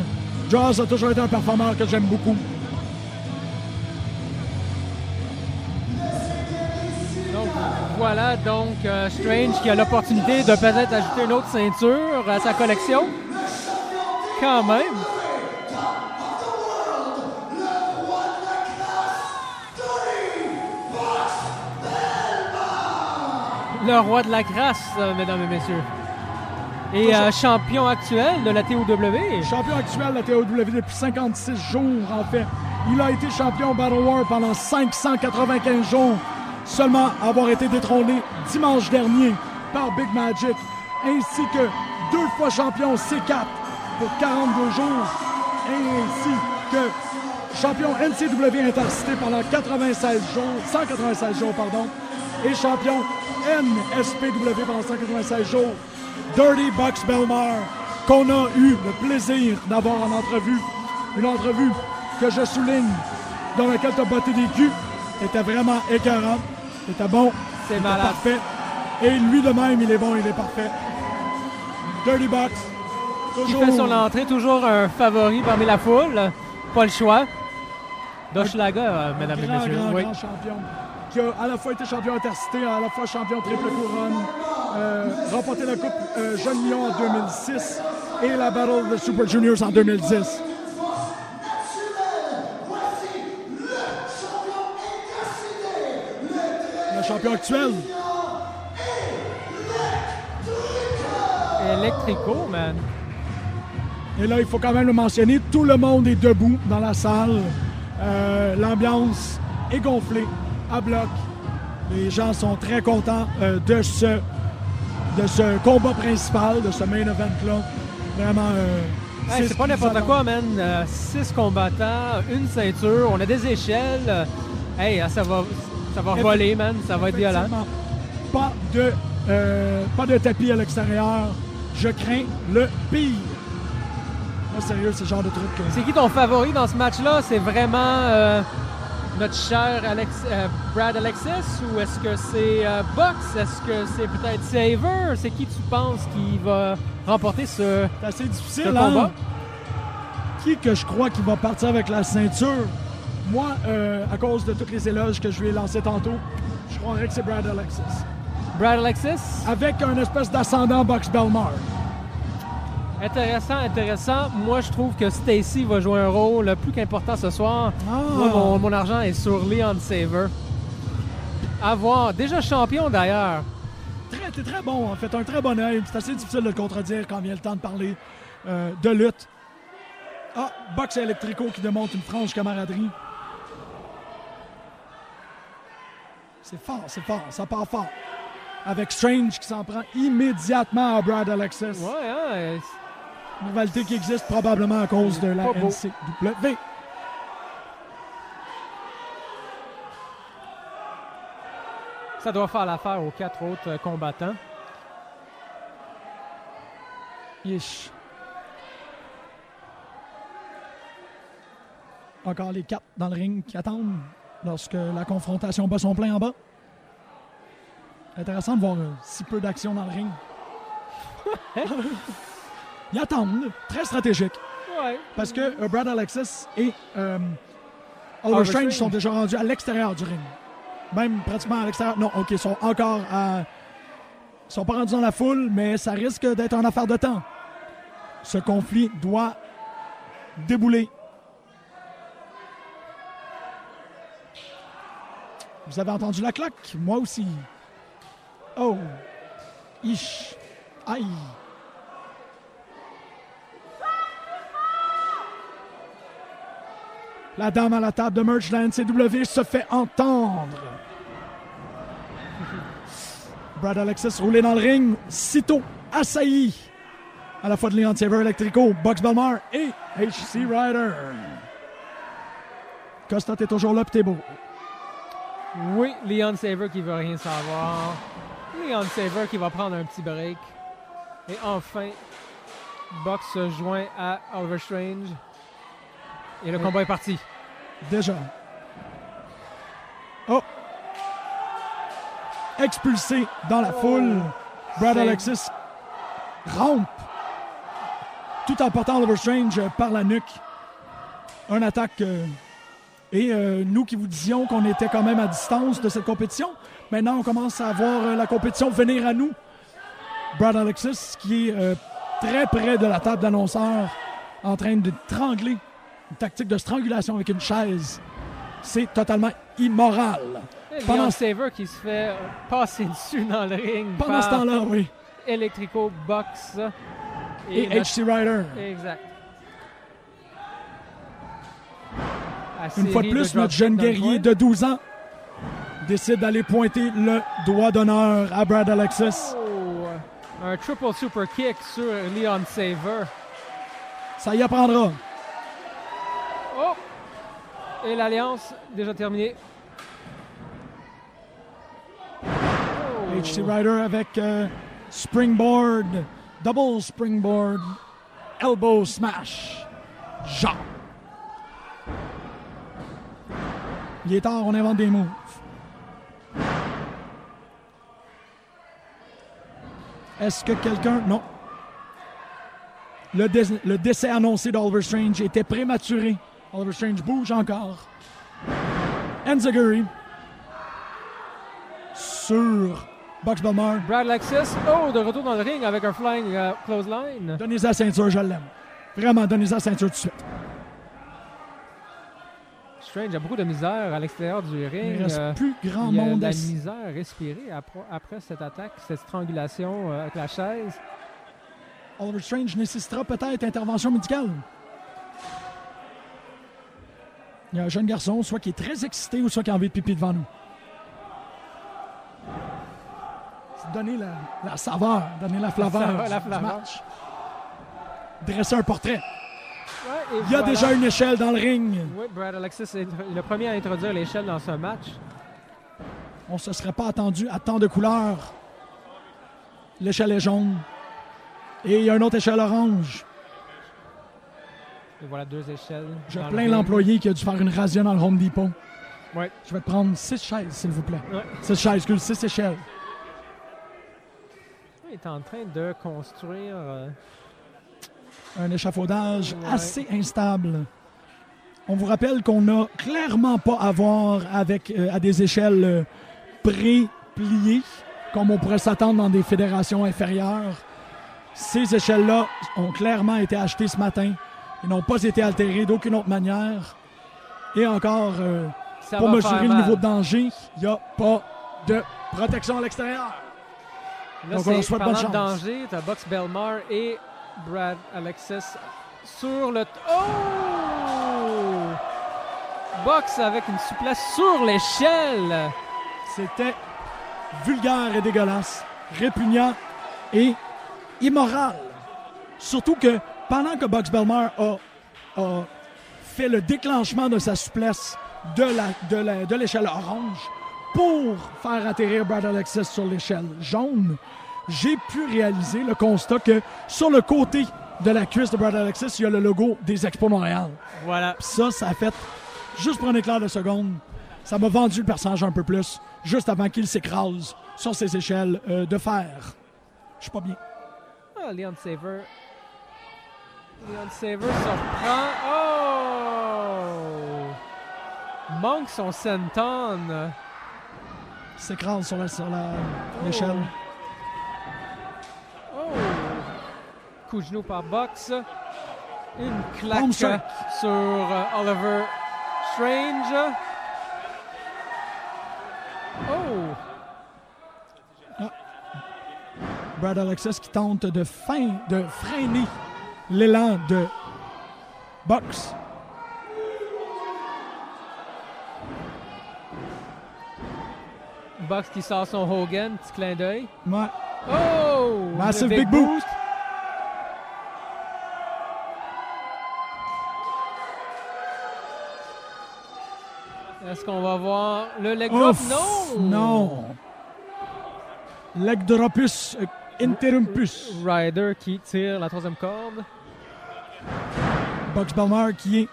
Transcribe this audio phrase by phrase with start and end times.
[0.51, 2.35] Draws a toujours été un performeur que j'aime beaucoup.
[7.97, 12.53] Voilà donc euh, Strange qui a l'opportunité de peut-être ajouter une autre ceinture à sa
[12.53, 13.05] collection.
[14.39, 14.83] Quand même.
[23.85, 25.81] Le roi de la grâce, euh, mesdames et messieurs.
[26.93, 28.85] Et euh, champion actuel de la TOW.
[29.49, 32.45] Champion actuel de la TOW depuis 56 jours, en fait.
[32.91, 36.15] Il a été champion Battle War pendant 595 jours,
[36.67, 38.21] seulement avoir été détrôné
[38.51, 39.33] dimanche dernier
[39.73, 40.55] par Big Magic,
[41.05, 41.67] ainsi que
[42.11, 43.45] deux fois champion C4
[43.99, 45.07] pour 42 jours,
[45.69, 46.29] ainsi
[46.71, 51.87] que champion NCW Intercité pendant 96 jours, 196 jours, pardon,
[52.45, 53.03] et champion
[53.47, 55.73] NSPW pendant 196 jours.
[56.35, 57.55] Dirty Bucks Belmar,
[58.07, 60.59] qu'on a eu le plaisir d'avoir en entrevue.
[61.17, 61.71] Une entrevue
[62.19, 62.89] que je souligne,
[63.57, 64.71] dans laquelle tu as botté des culs.
[65.23, 66.37] Était vraiment écœurant.
[66.87, 67.31] C'était bon.
[67.67, 68.01] C'est malade.
[68.01, 68.37] parfait.
[69.03, 70.69] Et lui de même, il est bon, il est parfait.
[72.05, 72.51] Dirty Bucks.
[73.35, 73.65] Qui Toujours.
[73.65, 76.19] fait son entrée, toujours un favori parmi la foule.
[76.73, 77.25] Pas le choix.
[78.33, 79.75] Doschlager, euh, mesdames et grand, messieurs.
[79.75, 80.03] grand, Oui.
[80.03, 80.55] grand champion.
[81.11, 84.23] Qui a à la fois été champion intercité, à la fois champion triple couronne,
[84.75, 87.81] euh, remporté la Coupe euh, Jeune Lion en 2006
[88.23, 90.41] et la Battle de Super Juniors en 2010.
[97.17, 97.71] Champion actuel.
[101.73, 102.75] Electrico, man.
[104.21, 106.93] Et là, il faut quand même le mentionner, tout le monde est debout dans la
[106.93, 107.41] salle.
[108.01, 109.39] Euh, L'ambiance
[109.71, 110.25] est gonflée,
[110.71, 111.07] à bloc.
[111.91, 117.01] Les gens sont très contents euh, de, ce, de ce combat principal, de ce main
[117.01, 117.61] event-là.
[118.17, 118.49] Vraiment.
[118.55, 118.79] euh,
[119.29, 120.41] Hey, c'est pas n'importe quoi, man.
[120.87, 124.25] Six combattants, une ceinture, on a des échelles.
[124.79, 125.43] Hey, ça va,
[125.97, 126.75] ça va voler, man.
[126.87, 127.45] Ça va être violent.
[128.31, 128.91] Pas de,
[129.29, 131.27] euh, pas de tapis à l'extérieur.
[131.75, 133.09] Je crains le pire.
[134.53, 135.55] Moi, sérieux, c'est le genre de truc.
[135.57, 137.21] que- C'est qui ton favori dans ce match-là?
[137.27, 137.77] C'est vraiment
[138.09, 138.41] euh,
[139.19, 141.63] notre cher Alex, euh, Brad Alexis?
[141.75, 142.63] Ou est-ce que c'est
[142.95, 143.17] Box?
[143.39, 145.15] Est-ce que c'est peut-être Saver?
[145.15, 146.75] C'est qui tu penses qui va
[147.07, 149.01] remporter ce, C'est assez ce difficile, combat?
[149.05, 149.11] hein?
[150.43, 152.65] Qui que je crois qui va partir avec la ceinture?
[153.29, 156.13] Moi, euh, à cause de tous les éloges que je lui ai lancés tantôt,
[156.71, 157.81] je croirais que c'est Brad Alexis.
[158.57, 159.45] Brad Alexis?
[159.47, 161.51] Avec un espèce d'ascendant Box Belmar.
[163.01, 164.29] Intéressant, intéressant.
[164.33, 167.73] Moi, je trouve que Stacy va jouer un rôle le plus qu'important ce soir.
[167.87, 168.01] Ah.
[168.15, 170.27] Moi, mon, mon argent est sur Leon Saver.
[171.61, 172.13] À voir.
[172.13, 173.43] Déjà champion d'ailleurs.
[174.09, 175.13] Très, t'es très bon, en fait.
[175.13, 175.83] Un très bon œil.
[175.85, 177.95] C'est assez difficile de le contredire quand vient le temps de parler
[178.47, 179.27] euh, de lutte.
[180.35, 182.89] Ah, Box Electrico qui démontre une franche camaraderie.
[186.49, 187.23] C'est fort, c'est fort.
[187.29, 187.87] Ça part fort.
[188.65, 191.65] Avec Strange qui s'en prend immédiatement à Brad Alexis.
[191.65, 192.59] Ouais, hein,
[193.41, 195.43] Une rivalité qui existe probablement à cause de la.
[195.43, 196.55] NCW.
[202.19, 204.33] ça doit faire l'affaire aux quatre autres euh, combattants.
[207.43, 207.89] Yeesh.
[212.25, 213.97] Encore les quatre dans le ring qui attendent
[214.45, 216.33] lorsque la confrontation bat son plein en bas.
[218.17, 220.07] Intéressant de voir euh, si peu d'action dans le ring.
[222.93, 224.33] Ils attendent, très stratégique.
[224.81, 224.99] Ouais.
[225.15, 227.19] Parce que euh, Brad Alexis et euh,
[228.23, 228.71] Oliver Strange.
[228.71, 230.19] sont déjà rendus à l'extérieur du ring.
[230.95, 231.97] Même pratiquement à l'extérieur.
[231.99, 233.41] Non, OK, ils sont encore à.
[234.49, 237.21] Ils sont pas rendus dans la foule, mais ça risque d'être une affaire de temps.
[238.23, 239.35] Ce conflit doit
[240.47, 240.89] débouler.
[245.69, 246.75] Vous avez entendu la claque?
[246.75, 247.25] Moi aussi.
[248.57, 248.77] Oh.
[249.83, 250.35] Ish.
[250.85, 251.05] Aïe.
[257.37, 260.57] La dame à la table de merch de la NCW se fait entendre.
[263.61, 265.61] Brad Alexis roulé dans le ring, sitôt
[265.91, 266.55] assailli
[267.43, 270.91] à la fois de Leon Saver Electrico, Box Belmar et HC Rider.
[273.09, 274.17] Costa, t'es toujours là, t'es beau.
[275.75, 277.95] Oui, Leon Saver qui veut rien savoir.
[278.55, 280.37] Leon Saver qui va prendre un petit break.
[281.29, 281.89] Et enfin,
[283.03, 285.09] Box se joint à Oliver Strange.
[286.45, 287.17] Et le combat est parti.
[287.89, 288.13] Déjà.
[290.27, 290.41] Oh!
[292.59, 294.21] Expulsé dans la foule.
[294.79, 295.47] Brad Alexis
[296.55, 296.87] rampe
[298.45, 300.23] tout en portant Oliver Strange par la nuque.
[301.49, 302.01] Un attaque.
[302.01, 302.25] euh,
[303.11, 306.49] et euh, nous qui vous disions qu'on était quand même à distance de cette compétition,
[306.91, 309.31] maintenant on commence à voir euh, la compétition venir à nous.
[310.39, 311.75] Brad Alexis qui est euh,
[312.21, 313.89] très près de la table d'annonceurs
[314.43, 315.57] en train de trangler
[316.11, 318.01] une tactique de strangulation avec une chaise.
[318.61, 320.41] C'est totalement immoral.
[320.75, 322.13] Et Pendant Leon Saver qui se fait
[322.49, 323.87] passer dessus dans le ring.
[323.97, 324.87] Pendant ce temps-là, oui.
[325.25, 326.57] Electrico Box.
[327.49, 328.41] Et, notre- HC Rider.
[328.59, 328.99] Exact.
[332.75, 334.79] Une fois de plus, notre jeune guerrier de 12 ans
[335.87, 339.33] décide d'aller pointer le doigt d'honneur à Brad Alexis.
[339.35, 339.85] Oh,
[340.43, 341.85] un triple super kick sur
[342.15, 343.05] Leon Saver.
[344.17, 344.91] Ça y apprendra.
[346.57, 346.73] Oh!
[347.85, 349.35] Et l'alliance déjà terminée.
[352.23, 352.27] Oh.
[353.21, 354.47] HC Rider avec euh,
[354.89, 356.03] springboard,
[356.43, 357.61] double springboard,
[358.41, 359.65] elbow smash.
[360.25, 360.57] Jean.
[364.09, 365.05] Il est tard, on invente des moves.
[370.21, 371.01] Est-ce que quelqu'un.
[371.05, 371.21] Non.
[373.13, 376.15] Le, dé- le décès annoncé d'Oliver Strange était prématuré.
[376.53, 377.79] Oliver Strange bouge encore.
[379.27, 379.83] Enziguri
[381.93, 382.87] sur
[383.23, 383.77] Box Belmar.
[383.87, 386.33] Brad Lexus, oh, de retour dans le ring avec un flying
[386.65, 387.35] clothesline.
[387.37, 388.41] Donnez la ceinture, je l'aime.
[388.95, 390.25] Vraiment, donnez la ceinture tout de suite.
[392.89, 394.83] Strange a beaucoup de misère à l'extérieur du ring.
[394.85, 397.51] Il ne reste Euh, plus grand il y a monde de la misère à respirer
[397.51, 400.79] après, après cette attaque, cette strangulation euh, avec la chaise.
[401.99, 404.29] Oliver Strange nécessitera peut-être intervention médicale.
[407.53, 409.55] Il y a un jeune garçon, soit qui est très excité ou soit qui a
[409.55, 410.25] envie de pipi devant nous.
[413.57, 414.11] C'est donner la,
[414.43, 416.57] la saveur, donner la flaveur, saveur, du- la du flaveur.
[416.57, 416.83] match.
[418.25, 419.01] Dresser un portrait.
[419.89, 420.43] Ouais, Il y a voilà.
[420.43, 421.77] déjà une échelle dans le ring.
[421.97, 424.87] Oui, Brad Alexis est le premier à introduire l'échelle dans ce match.
[426.29, 428.33] On ne se serait pas attendu à tant de couleurs.
[429.79, 430.55] L'échelle est jaune.
[431.65, 433.05] Et il y a une autre échelle orange.
[435.01, 435.87] Et voilà deux échelles.
[436.09, 438.49] Je plains l'employé qui a dû faire une razzia dans le Home Depot.
[439.15, 439.31] Ouais.
[439.45, 441.01] Je vais te prendre six chaises, s'il vous plaît.
[441.11, 441.23] Ouais.
[441.41, 442.57] Six chaises, excuse, six échelles.
[444.89, 446.55] Il est en train de construire.
[446.55, 446.87] euh,
[448.39, 449.53] Un échafaudage Ouais.
[449.53, 450.65] assez instable.
[451.67, 455.83] On vous rappelle qu'on n'a clairement pas à voir avec euh, à des échelles euh,
[456.43, 457.61] pré-pliées,
[458.13, 460.55] comme on pourrait s'attendre dans des fédérations inférieures.
[461.33, 462.25] Ces échelles-là
[462.57, 464.13] ont clairement été achetées ce matin.
[464.63, 466.75] Ils n'ont pas été altérées d'aucune autre manière.
[467.55, 468.47] Et encore, euh,
[468.97, 471.21] pour mesurer le niveau de danger, il n'y a pas
[471.67, 473.13] de protection à l'extérieur.
[474.29, 475.11] Là, Donc, on leur souhaite bonne chance.
[475.11, 476.97] danger, Box Belmar et
[477.45, 478.57] Brad Alexis
[479.03, 479.65] sur le...
[479.89, 480.27] Oh!
[482.85, 485.51] Box avec une souplesse sur l'échelle.
[486.15, 486.53] C'était
[487.45, 488.63] vulgaire et dégueulasse,
[488.97, 489.53] répugnant
[490.13, 490.33] et
[491.01, 491.55] immoral.
[492.39, 492.99] Surtout que
[493.29, 494.57] pendant que Box Belmar a,
[496.01, 497.97] fait le déclenchement de sa souplesse
[498.35, 500.17] de l'échelle orange
[500.73, 503.97] pour faire atterrir Brad Alexis sur l'échelle jaune,
[504.49, 507.45] j'ai pu réaliser le constat que sur le côté
[507.81, 510.49] de la cuisse de Brad Alexis, il y a le logo des Expos Montréal.
[510.85, 511.15] Voilà.
[511.19, 511.93] Ça, ça a fait,
[512.59, 513.73] juste pour un éclair de seconde,
[514.23, 518.41] ça m'a vendu le personnage un peu plus, juste avant qu'il s'écrase sur ses échelles
[518.49, 519.09] euh, de fer.
[519.99, 520.35] Je suis pas bien.
[521.19, 522.01] Ah, Leon Saver.
[523.69, 525.07] Leon Saver se reprend.
[525.27, 526.73] Oh!
[528.41, 529.79] Manque son senton.
[531.37, 532.51] S'écrase sur la- sur la-
[533.05, 533.35] l'échelle.
[533.35, 533.66] Oh!
[537.09, 538.11] Coup de genou par Box.
[539.19, 541.85] Une claque sur euh, Oliver
[542.53, 543.33] Strange.
[546.09, 546.67] Oh!
[549.79, 552.45] Brad Alexis qui tente de, fin, de freiner
[553.09, 553.85] l'élan de
[555.05, 555.53] Box.
[561.47, 563.47] Box qui sort son Hogan, petit clin d'œil.
[563.67, 563.85] Ouais.
[564.29, 564.66] Oh!
[565.17, 566.05] Massive big boost.
[573.69, 575.31] Est-ce qu'on va voir le leg drop?
[575.31, 575.99] Ouf, Non!
[575.99, 576.65] Non.
[578.35, 579.35] Leg dropus
[579.81, 580.71] interrumpus.
[580.85, 582.83] Ryder qui tire la troisième corde.
[584.75, 585.67] Box Belmar qui est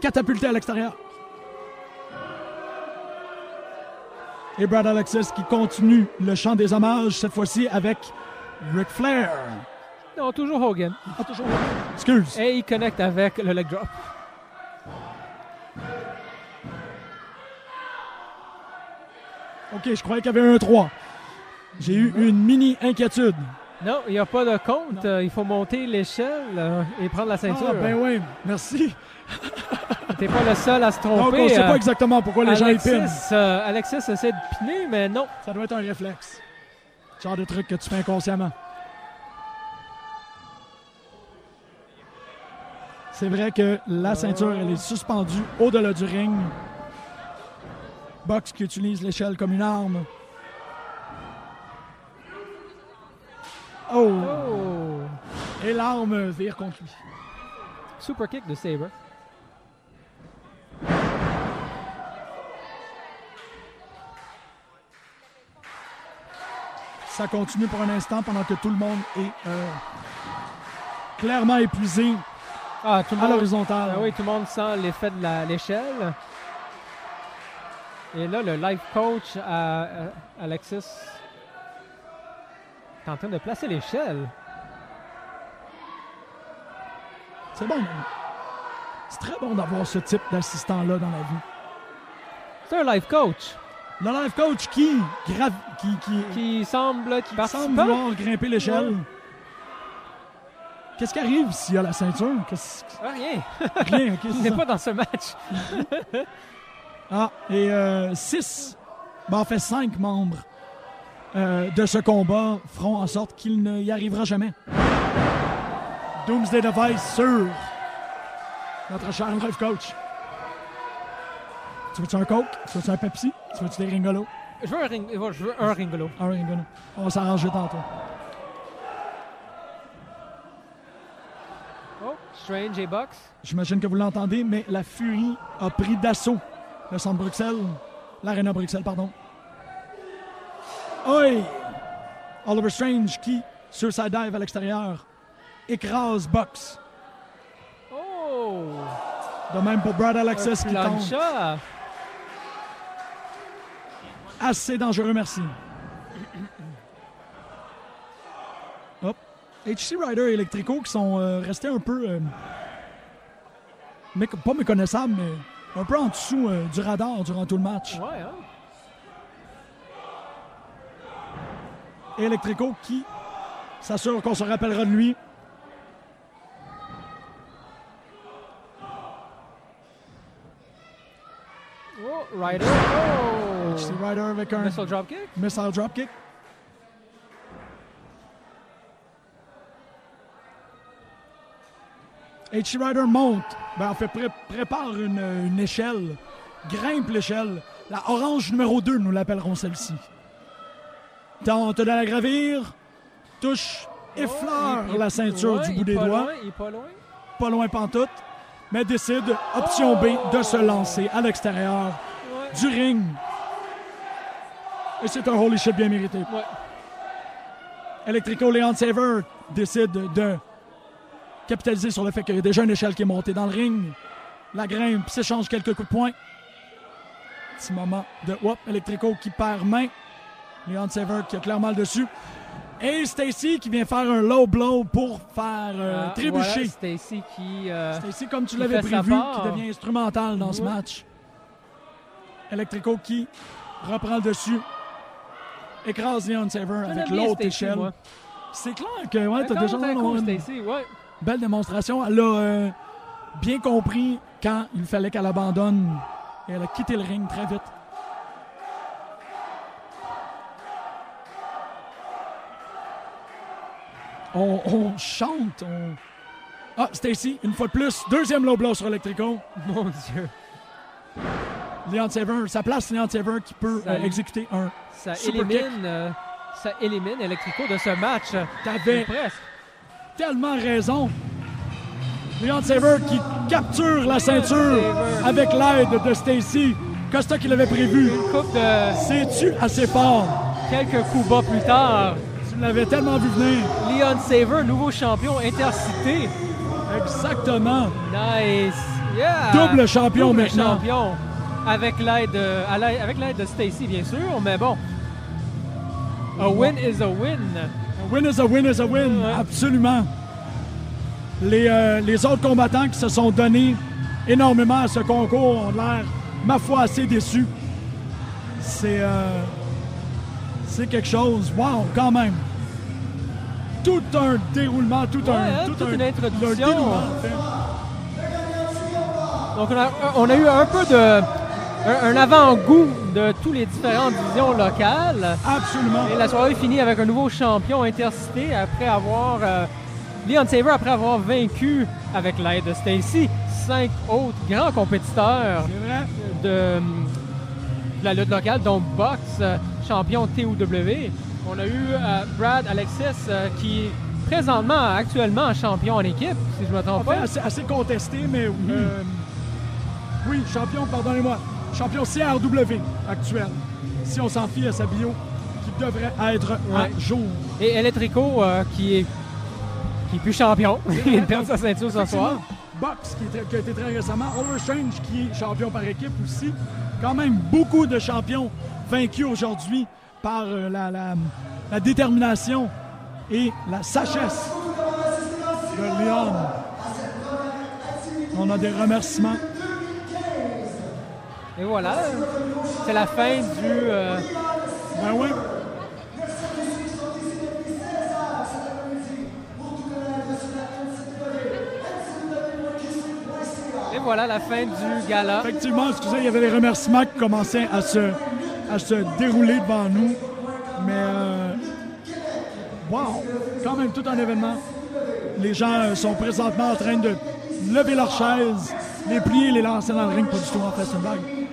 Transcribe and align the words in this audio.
catapulté 0.00 0.46
à 0.46 0.52
l'extérieur. 0.52 0.96
Et 4.58 4.66
Brad 4.66 4.86
Alexis 4.86 5.28
qui 5.34 5.42
continue 5.44 6.06
le 6.20 6.34
chant 6.34 6.54
des 6.54 6.72
hommages, 6.72 7.18
cette 7.18 7.32
fois-ci 7.32 7.66
avec 7.68 7.98
Ric 8.72 8.88
Flair. 8.88 9.30
Non, 10.16 10.32
toujours 10.32 10.62
Hogan. 10.62 10.94
Ah, 11.18 11.24
toujours. 11.24 11.46
Excuse. 11.94 12.38
Et 12.38 12.54
il 12.58 12.64
connecte 12.64 13.00
avec 13.00 13.38
le 13.38 13.52
leg 13.52 13.66
drop. 13.68 13.86
OK, 19.74 19.82
je 19.94 20.02
croyais 20.02 20.22
qu'il 20.22 20.32
y 20.34 20.38
avait 20.38 20.54
un 20.54 20.58
3. 20.58 20.90
J'ai 21.80 21.94
eu 21.94 22.12
une 22.16 22.38
mini 22.44 22.76
inquiétude. 22.80 23.34
Non, 23.84 23.98
il 24.06 24.12
n'y 24.12 24.18
a 24.18 24.26
pas 24.26 24.44
de 24.44 24.56
compte. 24.58 25.04
Euh, 25.04 25.22
Il 25.24 25.30
faut 25.30 25.42
monter 25.44 25.86
l'échelle 25.86 26.56
euh, 26.56 26.82
et 27.02 27.08
prendre 27.08 27.28
la 27.28 27.36
ceinture. 27.36 27.66
Ah, 27.70 27.74
ben 27.74 27.94
oui, 27.94 28.20
merci. 28.44 28.94
T'es 30.18 30.26
pas 30.28 30.44
le 30.48 30.54
seul 30.54 30.82
à 30.84 30.92
se 30.92 31.02
Donc, 31.02 31.18
tromper. 31.18 31.40
on 31.40 31.48
sait 31.48 31.58
euh, 31.60 31.66
pas 31.66 31.76
exactement 31.76 32.22
pourquoi 32.22 32.44
les 32.44 32.54
gens 32.54 32.66
pinent. 32.76 33.06
euh, 33.32 33.68
Alexis 33.68 33.96
essaie 33.96 34.30
de 34.30 34.56
piner, 34.58 34.86
mais 34.88 35.08
non. 35.08 35.26
Ça 35.44 35.52
doit 35.52 35.64
être 35.64 35.72
un 35.72 35.78
réflexe. 35.78 36.40
Genre 37.24 37.38
de 37.38 37.44
truc 37.46 37.66
que 37.66 37.74
tu 37.76 37.88
fais 37.88 37.96
inconsciemment. 37.96 38.50
C'est 43.12 43.30
vrai 43.30 43.50
que 43.50 43.78
la 43.86 44.14
ceinture, 44.14 44.52
elle 44.52 44.70
est 44.70 44.76
suspendue 44.76 45.42
au-delà 45.58 45.94
du 45.94 46.04
ring. 46.04 46.36
Box 48.26 48.52
qui 48.52 48.64
utilise 48.64 49.02
l'échelle 49.02 49.38
comme 49.38 49.54
une 49.54 49.62
arme. 49.62 50.04
Oh! 53.90 54.10
Oh! 54.10 55.00
Et 55.64 55.72
l'arme 55.72 56.28
vire 56.28 56.54
contre 56.54 56.76
lui. 56.82 56.90
Super 58.00 58.28
kick 58.28 58.46
de 58.46 58.54
Sabre. 58.54 58.90
Ça 67.16 67.28
continue 67.28 67.68
pour 67.68 67.80
un 67.80 67.90
instant 67.90 68.22
pendant 68.22 68.42
que 68.42 68.54
tout 68.54 68.68
le 68.70 68.76
monde 68.76 68.98
est 69.16 69.30
euh, 69.46 69.66
clairement 71.18 71.58
épuisé 71.58 72.12
Ah, 72.82 73.02
tout 73.08 73.14
le 73.14 73.22
à 73.22 73.28
l'horizontale. 73.28 73.92
Ah 73.94 73.98
oui, 74.00 74.12
tout 74.12 74.22
le 74.22 74.32
monde 74.32 74.48
sent 74.48 74.76
l'effet 74.78 75.10
de 75.10 75.48
l'échelle. 75.48 76.12
Et 78.16 78.26
là, 78.26 78.42
le 78.42 78.56
life 78.56 78.80
coach 78.92 79.36
à, 79.36 79.82
à- 79.82 79.86
Alexis 80.42 80.84
est 83.06 83.10
en 83.10 83.16
train 83.16 83.28
de 83.28 83.38
placer 83.38 83.68
l'échelle. 83.68 84.28
C'est 87.54 87.66
bon. 87.68 87.80
C'est 89.08 89.20
très 89.20 89.38
bon 89.40 89.54
d'avoir 89.54 89.86
ce 89.86 90.00
type 90.00 90.22
d'assistant-là 90.32 90.98
dans 90.98 91.10
la 91.10 91.18
vie. 91.18 91.42
C'est 92.68 92.80
un 92.80 92.92
life 92.92 93.06
coach 93.06 93.54
Le 94.00 94.10
life 94.10 94.34
coach 94.34 94.68
qui, 94.68 94.96
grave, 95.28 95.52
qui, 95.80 95.96
qui, 96.04 96.22
qui 96.34 96.64
semble 96.64 97.22
qui 97.22 97.36
qui 97.36 97.48
semble 97.48 97.80
vouloir 97.80 98.14
grimper 98.14 98.48
l'échelle. 98.48 98.96
Qu'est-ce 100.98 101.12
qui 101.12 101.18
arrive 101.20 101.52
s'il 101.52 101.74
y 101.74 101.78
a 101.78 101.82
la 101.82 101.92
ceinture? 101.92 102.28
Ah, 103.02 103.08
rien. 103.12 103.42
Rien, 103.76 104.14
ok, 104.14 104.20
Il 104.24 104.42
n'est 104.42 104.50
pas 104.50 104.64
dans 104.64 104.78
ce 104.78 104.90
match. 104.90 105.34
Ah, 107.10 107.30
et 107.50 107.70
6, 108.14 108.78
ben 109.28 109.38
en 109.38 109.44
fait 109.44 109.58
5 109.58 109.98
membres 109.98 110.38
euh, 111.36 111.70
de 111.70 111.84
ce 111.84 111.98
combat 111.98 112.58
feront 112.74 112.96
en 112.96 113.06
sorte 113.06 113.34
qu'il 113.36 113.62
ne 113.62 113.78
y 113.82 113.92
arrivera 113.92 114.24
jamais. 114.24 114.52
Doomsday 116.26 116.62
Device 116.62 117.14
sur 117.14 117.46
notre 118.90 119.12
cher 119.12 119.30
life 119.30 119.56
coach. 119.58 119.92
Tu 121.94 122.00
veux-tu 122.00 122.16
un 122.16 122.24
Coke? 122.24 122.46
Tu 122.70 122.78
veux-tu 122.78 122.90
un 122.90 122.96
Pepsi? 122.96 123.32
Tu 123.56 123.64
veux-tu 123.64 123.84
des 123.84 123.90
Ringolos? 123.90 124.26
Je 124.62 124.68
veux 124.70 124.82
un, 124.82 124.86
ring- 124.86 125.08
je 125.12 125.44
veux 125.44 125.54
un 125.62 125.72
ringolo. 125.74 126.10
Un 126.18 126.28
Ringolo. 126.28 126.62
On 126.96 127.04
va 127.04 127.10
s'arranger 127.10 127.48
tantôt. 127.50 127.76
Oh, 132.04 132.14
Strange 132.34 132.78
et 132.78 132.86
Box. 132.86 133.16
J'imagine 133.42 133.80
que 133.80 133.86
vous 133.86 133.94
l'entendez, 133.94 134.42
mais 134.44 134.64
la 134.68 134.82
furie 134.82 135.36
a 135.60 135.70
pris 135.70 135.96
d'assaut 135.96 136.38
le 136.90 136.98
centre 136.98 137.18
Bruxelles, 137.18 137.56
l'Arena 138.22 138.52
Bruxelles, 138.52 138.82
pardon. 138.82 139.10
Oi! 141.06 141.42
Oliver 142.46 142.70
Strange 142.70 143.20
qui, 143.20 143.42
sur 143.70 143.92
sa 143.92 144.08
dive 144.08 144.34
à 144.34 144.38
l'extérieur, 144.38 145.04
écrase 145.68 146.26
Box. 146.26 146.78
Oh! 147.92 148.62
De 149.54 149.60
même 149.60 149.80
pour 149.82 149.94
Brad 149.94 150.16
Alexis 150.16 150.64
qui 150.66 150.74
tombe. 150.74 150.98
Assez 154.40 154.78
dangereux, 154.78 155.12
merci. 155.12 155.40
Hop. 159.02 159.16
HC 159.66 159.96
Rider 160.06 160.30
et 160.30 160.34
Electrico 160.34 160.80
qui 160.82 160.90
sont 160.90 161.18
euh, 161.18 161.40
restés 161.40 161.68
un 161.68 161.78
peu. 161.78 162.08
euh, 162.08 162.20
pas 164.44 164.54
méconnaissables, 164.54 165.14
mais 165.16 165.80
un 165.80 165.84
peu 165.84 165.98
en 165.98 166.06
dessous 166.06 166.48
euh, 166.48 166.64
du 166.66 166.80
radar 166.80 167.24
durant 167.24 167.46
tout 167.46 167.56
le 167.56 167.62
match. 167.62 167.98
Ouais, 167.98 168.20
hein? 168.22 168.30
Et 172.18 172.24
Electrico 172.24 172.74
qui 172.82 173.04
s'assure 173.80 174.22
qu'on 174.22 174.34
se 174.34 174.44
rappellera 174.44 174.84
de 174.84 174.90
lui. 174.90 175.16
Oh, 182.06 182.26
Ryder. 182.40 182.66
Oh! 182.66 183.43
C'est 183.76 183.92
Ryder 184.02 184.20
avec 184.20 184.52
un 184.52 184.58
Missile 184.64 184.86
dropkick. 184.86 185.18
missile 185.36 185.70
dropkick. 185.72 186.08
H. 192.52 192.76
Rider 192.78 193.06
monte. 193.06 193.56
Ben, 193.78 193.90
en 193.90 193.94
fait, 193.94 194.08
pré- 194.08 194.28
prépare 194.48 194.94
une, 194.96 195.20
une 195.46 195.58
échelle. 195.58 196.16
Grimpe 196.70 197.10
l'échelle. 197.10 197.62
La 197.90 198.02
orange 198.08 198.50
numéro 198.52 198.80
2, 198.80 198.98
nous 198.98 199.10
l'appellerons 199.10 199.54
celle-ci. 199.54 199.94
Tente 201.44 201.78
de 201.78 201.82
la 201.82 202.04
gravir. 202.06 202.72
Touche, 203.40 203.86
effleure 204.16 204.84
Oh, 204.94 204.98
la 204.98 205.10
ceinture 205.10 205.54
ouais, 205.60 205.68
du 205.68 205.74
bout 205.74 205.84
des 205.84 205.94
pas 205.96 206.04
doigts. 206.04 206.18
loin, 206.20 206.32
il 206.42 206.48
est 206.48 206.52
pas 206.52 206.70
loin. 206.70 206.84
Pas 207.38 207.50
loin 207.50 207.68
pantoute. 207.68 208.08
Mais 208.72 208.84
décide, 208.84 209.24
option 209.54 209.96
B, 209.96 210.06
de 210.32 210.42
se 210.42 210.56
lancer 210.56 211.08
à 211.12 211.20
l'extérieur 211.20 211.86
Ouais. 211.86 212.58
du 212.58 212.66
ring. 212.68 213.02
Et 215.04 215.08
c'est 215.08 215.26
un 215.28 215.32
holy 215.34 215.58
shit 215.58 215.76
bien 215.76 215.88
mérité. 215.88 216.18
Ouais. 216.18 216.42
Electrico 218.06 218.50
Leon 218.50 218.74
Saver 218.74 219.20
décide 219.54 219.90
de 219.92 220.36
capitaliser 221.46 221.90
sur 221.90 222.04
le 222.04 222.10
fait 222.10 222.22
qu'il 222.22 222.36
y 222.36 222.38
a 222.38 222.42
déjà 222.42 222.62
une 222.64 222.70
échelle 222.70 222.94
qui 222.94 223.02
est 223.02 223.06
montée 223.06 223.32
dans 223.34 223.46
le 223.46 223.52
ring. 223.52 223.92
La 224.54 224.66
grimpe 224.66 225.08
s'échange 225.10 225.48
quelques 225.48 225.74
coups 225.74 225.88
de 225.88 225.94
poing. 225.94 226.10
Petit 227.58 227.72
moment 227.72 228.04
de 228.26 228.36
whoop, 228.42 228.58
Electrico 228.66 229.14
qui 229.20 229.30
perd 229.30 229.64
main. 229.66 229.86
Leon 230.68 230.88
Saver 230.88 231.20
qui 231.28 231.36
a 231.36 231.40
clairement 231.40 231.68
le 231.68 231.74
dessus. 231.76 232.06
Et 232.80 233.04
Stacy 233.06 233.58
qui 233.60 233.68
vient 233.70 233.84
faire 233.84 233.98
un 234.10 234.20
low 234.22 234.46
blow 234.46 234.84
pour 234.84 235.20
faire 235.34 235.72
euh, 235.74 236.04
Ah, 236.08 236.12
trébucher. 236.14 236.64
voilà, 236.64 236.68
Stacy 236.98 237.22
qui. 237.36 237.70
euh, 237.70 237.92
Stacy, 238.00 238.26
comme 238.26 238.46
tu 238.46 238.56
l'avais 238.56 238.80
prévu, 238.80 239.12
qui 239.12 239.48
devient 239.50 239.68
instrumental 239.70 240.38
dans 240.38 240.52
ce 240.52 240.62
match. 240.62 241.04
Electrico 242.50 242.98
qui 243.02 243.26
reprend 243.90 244.16
le 244.16 244.22
dessus. 244.22 244.58
Écrase 245.86 246.28
Leon 246.28 246.48
Saver 246.48 246.90
avec 246.90 247.08
l'autre 247.10 247.44
échelle. 247.44 247.78
C'est 248.52 248.74
clair 248.74 248.88
que 249.10 249.26
ouais, 249.26 249.46
t'as 249.46 249.54
déjà 249.54 249.76
une 249.76 249.98
ouais. 249.98 250.86
belle 251.20 251.40
démonstration. 251.40 252.04
Elle 252.06 252.20
a 252.20 252.22
euh, 252.22 252.70
bien 253.42 253.58
compris 253.58 254.18
quand 254.42 254.66
il 254.74 254.84
fallait 254.84 255.10
qu'elle 255.10 255.26
abandonne. 255.26 255.98
Et 256.48 256.52
elle 256.52 256.62
a 256.62 256.66
quitté 256.68 256.94
le 256.96 257.02
ring 257.02 257.26
très 257.28 257.46
vite. 257.46 257.62
On, 264.34 264.60
on 264.66 264.98
chante. 264.98 265.62
On... 265.62 265.94
Ah, 266.76 266.88
Stacy, 266.92 267.38
une 267.42 267.52
fois 267.52 267.66
de 267.66 267.72
plus, 267.72 268.02
deuxième 268.10 268.44
low 268.44 268.56
blow 268.56 268.74
sur 268.74 268.86
Electrico. 268.86 269.38
Mon 269.66 269.84
Dieu. 269.84 270.28
Leon 271.92 272.08
Saver, 272.08 272.46
ça 272.48 272.62
place 272.62 272.90
Leon 272.90 273.08
Saver 273.08 273.38
qui 273.44 273.54
peut 273.54 273.82
Ça 273.84 273.90
euh, 273.92 274.02
exécuter 274.04 274.48
un. 274.52 274.70
Ça 274.92 275.14
Super 275.14 275.42
élimine, 275.42 275.84
euh, 275.84 276.08
ça 276.62 276.70
élimine 276.80 277.20
Electrico 277.20 277.64
de 277.70 277.76
ce 277.78 277.90
match. 278.00 278.30
T'avais 278.64 279.04
Presque. 279.04 279.36
tellement 280.16 280.54
raison. 280.56 281.10
Leon 282.42 282.62
Saver 282.62 282.96
qui 283.08 283.20
capture 283.48 284.06
la 284.06 284.18
ceinture 284.18 284.82
avec 285.24 285.50
l'aide 285.52 286.02
de 286.04 286.14
Stacy. 286.14 286.74
Costa 287.12 287.38
qui 287.38 287.46
l'avait 287.48 287.66
prévu. 287.66 288.10
De 288.10 288.94
C'est-tu 289.06 289.52
assez 289.60 289.86
fort? 289.86 290.26
quelques 290.70 291.04
coups 291.12 291.28
bas 291.28 291.42
plus 291.42 291.60
tard. 291.60 292.14
Tu 292.50 292.58
l'avais 292.60 292.86
tellement 292.86 293.18
vu 293.18 293.28
venir. 293.28 293.58
Leon 293.90 294.18
Saver, 294.26 294.64
nouveau 294.64 294.90
champion 294.90 295.38
intercité. 295.38 296.28
Exactement. 296.96 297.88
Nice. 298.12 298.74
Yeah. 299.16 299.52
Double 299.52 299.86
champion 299.86 300.28
Double 300.28 300.42
maintenant. 300.42 300.74
champion. 300.78 301.10
Avec 301.66 301.98
l'aide 301.98 302.36
avec 303.02 303.18
l'aide 303.18 303.36
de 303.38 303.44
Stacy, 303.46 303.86
bien 303.86 304.04
sûr, 304.04 304.18
mais 304.44 304.58
bon. 304.58 304.76
A 306.40 306.48
win 306.48 306.76
is 306.78 307.00
a 307.02 307.08
win. 307.08 307.38
A 307.56 308.12
win 308.12 308.26
is 308.26 308.38
a 308.40 308.44
win 308.46 308.66
is 308.66 308.80
a 308.80 308.86
win. 308.86 309.18
Ouais. 309.22 309.32
Absolument. 309.38 310.04
Les, 311.42 311.66
euh, 311.68 312.00
les 312.00 312.24
autres 312.26 312.42
combattants 312.42 312.88
qui 312.88 312.98
se 312.98 313.08
sont 313.08 313.30
donnés 313.30 313.74
énormément 314.28 314.80
à 314.80 314.88
ce 314.88 315.00
concours 315.00 315.66
ont 315.68 315.70
l'air, 315.72 316.04
ma 316.44 316.58
foi, 316.58 316.82
assez 316.82 317.06
déçus. 317.06 317.46
C'est. 318.60 319.00
euh, 319.00 319.40
c'est 320.66 320.86
quelque 320.88 321.08
chose. 321.08 321.52
Wow, 321.56 321.86
quand 321.94 322.10
même. 322.10 322.34
Tout 323.84 324.02
un 324.14 324.36
déroulement, 324.52 325.06
tout 325.06 325.22
Ouais, 325.24 325.30
un. 325.30 325.34
hein, 325.36 325.66
tout 325.66 325.74
toute 325.74 325.88
un, 325.88 325.92
une 325.94 326.02
introduction. 326.02 326.48
un 326.50 326.54
dénouement, 326.54 326.96
en 326.96 327.22
fait. 327.22 327.32
Donc, 329.56 329.68
on 329.70 329.76
a, 329.78 329.90
on 330.16 330.30
a 330.30 330.34
eu 330.36 330.48
un 330.48 330.66
peu 330.66 330.84
de. 330.86 331.20
Un, 331.86 332.12
un 332.12 332.16
avant-goût 332.16 332.86
de 333.14 333.32
toutes 333.42 333.54
les 333.54 333.66
différentes 333.66 334.14
divisions 334.14 334.52
locales. 334.52 335.36
Absolument. 335.46 336.04
Et 336.12 336.16
la 336.16 336.28
soirée 336.28 336.54
finit 336.54 336.80
avec 336.80 336.98
un 336.98 337.04
nouveau 337.04 337.28
champion 337.28 337.82
intercité 337.82 338.54
après 338.54 338.86
avoir. 338.88 339.38
euh, 339.42 339.66
Leon 340.26 340.46
Saver, 340.48 340.70
après 340.70 340.88
avoir 340.90 341.18
vaincu, 341.18 341.86
avec 342.14 342.38
l'aide 342.38 342.64
de 342.64 342.72
Stacy, 342.72 343.28
cinq 343.66 343.90
autres 344.08 344.38
grands 344.48 344.72
compétiteurs 344.72 345.64
de, 346.42 346.48
de 346.48 346.82
la 348.02 348.14
lutte 348.14 348.30
locale, 348.30 348.62
dont 348.62 348.80
Box, 348.96 349.20
euh, 349.42 349.58
champion 349.86 350.26
TOW. 350.26 350.56
On 351.46 351.58
a 351.58 351.66
eu 351.66 351.70
euh, 351.92 352.24
Brad 352.38 352.66
Alexis, 352.66 353.02
euh, 353.28 353.48
qui 353.60 353.80
est 353.82 353.90
présentement, 354.30 354.94
actuellement, 354.96 355.52
champion 355.52 355.96
en 355.96 356.00
équipe, 356.00 356.38
si 356.58 356.64
je 356.66 356.72
ne 356.72 356.78
me 356.78 356.82
trompe 356.82 357.04
pas. 357.04 357.16
assez, 357.24 357.40
assez 357.40 357.62
contesté, 357.64 358.20
mais 358.26 358.46
euh, 358.46 359.02
oui, 360.26 360.42
champion, 360.50 360.86
pardonnez-moi, 360.86 361.36
champion 361.74 362.02
CRW 362.04 362.80
actuel, 363.08 363.46
si 364.04 364.20
on 364.20 364.28
s'en 364.28 364.46
fie 364.48 364.66
à 364.66 364.72
sa 364.72 364.86
bio, 364.86 365.12
qui 365.64 365.84
devrait 365.84 366.12
être 366.34 366.52
Ouais. 366.70 366.90
à 366.96 367.00
jour. 367.00 367.18
Et 367.60 367.72
Electrico, 367.74 368.42
euh, 368.42 368.62
qui 368.74 368.96
est 368.96 369.06
qui 370.10 370.16
est 370.16 370.20
plus 370.20 370.32
champion. 370.32 370.78
Il 371.06 371.24
perdre 371.24 371.46
sa 371.48 371.56
ceinture 371.56 371.90
ce 371.90 372.04
soir. 372.04 372.34
Box, 372.80 373.16
qui, 373.18 373.24
est 373.24 373.28
très- 373.40 373.48
qui 373.48 373.56
a 373.56 373.58
été 373.60 373.72
très 373.72 373.94
récemment, 373.96 374.26
Oliver 374.38 374.58
Strange, 374.58 375.00
qui 375.04 375.22
est 375.22 375.34
champion 375.34 375.70
par 375.70 375.82
équipe 375.84 376.12
aussi. 376.24 376.52
Quand 377.00 377.14
même 377.14 377.34
beaucoup 377.50 377.86
de 377.86 377.98
champions 377.98 378.50
vaincus 378.90 379.26
aujourd'hui 379.26 379.86
par 380.22 380.42
euh, 380.46 380.68
la, 380.68 380.90
la- 380.90 381.14
la 381.72 381.80
détermination 381.80 382.68
et 383.30 383.50
la 383.70 383.82
sagesse 383.82 384.50
de 385.78 386.04
Léon. 386.04 386.32
On 388.38 388.50
a 388.50 388.58
des 388.58 388.70
remerciements. 388.70 389.36
Et 391.58 391.64
voilà, 391.64 391.94
c'est 392.84 392.92
la 392.92 393.06
fin 393.06 393.36
du... 393.36 393.44
euh, 393.64 394.18
Ben 395.00 395.12
oui. 395.14 395.28
et 403.94 403.98
voilà 403.98 404.26
la 404.26 404.40
fin 404.40 404.62
du 404.64 405.08
gala. 405.08 405.40
Effectivement, 405.40 405.90
excusez, 405.90 406.16
il 406.18 406.24
y 406.24 406.28
avait 406.28 406.40
les 406.40 406.50
remerciements 406.50 407.02
qui 407.04 407.18
commençaient 407.18 407.68
à 407.72 407.80
se, 407.80 408.10
à 408.70 408.78
se 408.78 408.94
dérouler 409.18 409.60
devant 409.60 409.84
nous. 409.88 410.14
Mais, 410.86 410.92
euh, 410.92 411.52
wow, 412.90 413.22
quand 413.62 413.76
même 413.76 413.92
tout 413.92 414.02
un 414.06 414.18
événement. 414.18 414.56
Les 415.38 415.54
gens 415.54 415.72
euh, 415.72 415.94
sont 415.94 416.14
présentement 416.14 416.72
en 416.72 416.76
train 416.76 416.96
de 416.96 417.10
lever 417.72 417.94
leurs 417.94 418.10
chaises, 418.10 418.74
les 419.08 419.20
plier, 419.20 419.50
les 419.52 419.62
lancer 419.62 419.92
dans 419.92 420.06
le 420.08 420.14
ring, 420.14 420.26
pas 420.28 420.36
du 420.36 420.44
tout 420.44 420.60
en 420.60 420.70
fait, 420.72 420.84
c'est 420.84 420.94
une 420.94 421.00
blague. 421.00 421.43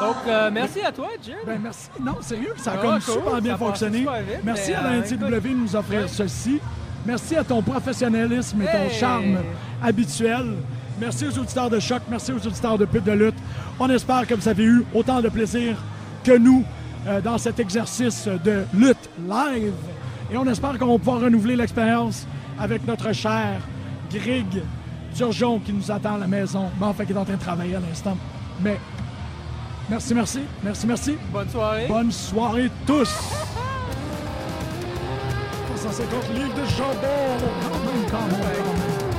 Donc, 0.00 0.16
euh, 0.26 0.50
merci 0.52 0.80
à 0.80 0.92
toi, 0.92 1.08
Jim. 1.22 1.34
Ben 1.46 1.60
merci. 1.62 1.88
Non, 2.00 2.16
sérieux, 2.20 2.54
ça 2.56 2.72
a 2.72 2.74
Ah, 2.74 2.78
comme 2.78 3.00
cool, 3.00 3.02
super 3.02 3.42
bien 3.42 3.56
fonctionné. 3.56 3.98
super 3.98 4.14
vite, 4.22 4.40
merci 4.44 4.72
à 4.72 4.82
la 4.82 4.90
euh, 4.90 5.02
NCW 5.02 5.48
de 5.48 5.54
nous 5.54 5.76
offrir 5.76 6.08
ceci. 6.08 6.58
Merci 7.06 7.36
à 7.36 7.44
ton 7.44 7.62
professionnalisme 7.62 8.60
et 8.62 8.66
ton 8.66 8.90
charme 8.98 9.38
habituel. 9.82 10.54
Merci 11.00 11.26
aux 11.26 11.38
auditeurs 11.38 11.70
de 11.70 11.80
choc, 11.80 12.02
merci 12.10 12.32
aux 12.32 12.46
auditeurs 12.46 12.76
de 12.76 12.84
pub 12.84 13.04
de 13.04 13.12
lutte. 13.12 13.34
On 13.78 13.88
espère 13.88 14.26
que 14.26 14.34
vous 14.34 14.48
avez 14.48 14.64
eu 14.64 14.84
autant 14.94 15.22
de 15.22 15.28
plaisir 15.30 15.76
que 16.24 16.36
nous 16.36 16.62
euh, 17.06 17.20
dans 17.22 17.38
cet 17.38 17.58
exercice 17.58 18.28
de 18.44 18.64
lutte 18.74 19.08
live. 19.26 19.72
Et 20.30 20.36
on 20.36 20.46
espère 20.46 20.78
qu'on 20.78 20.92
va 20.92 20.98
pouvoir 20.98 21.20
renouveler 21.20 21.56
l'expérience 21.56 22.26
avec 22.58 22.86
notre 22.86 23.12
cher 23.14 23.60
Grig 24.12 24.62
Turgeon 25.14 25.58
qui 25.60 25.72
nous 25.72 25.90
attend 25.90 26.16
à 26.16 26.18
la 26.18 26.26
maison. 26.26 26.68
Mais 26.78 26.86
enfin, 26.86 27.04
qui 27.06 27.12
est 27.12 27.16
en 27.16 27.24
train 27.24 27.34
de 27.34 27.40
travailler 27.40 27.76
à 27.76 27.80
l'instant. 27.80 28.16
Mais 28.62 28.78
merci, 29.90 30.14
merci, 30.14 30.40
merci, 30.62 30.86
merci. 30.86 31.18
Bonne 31.32 31.48
soirée. 31.48 31.86
Bonne 31.88 32.12
soirée 32.12 32.70
tous! 32.86 33.10
350 35.76 36.34
livres 36.34 36.54
de 36.54 36.64
jambon! 36.64 36.96
Quand 37.62 37.78
même, 37.78 38.10
quand 38.10 38.26
même, 38.26 38.40
quand 38.40 39.00
même. 39.04 39.09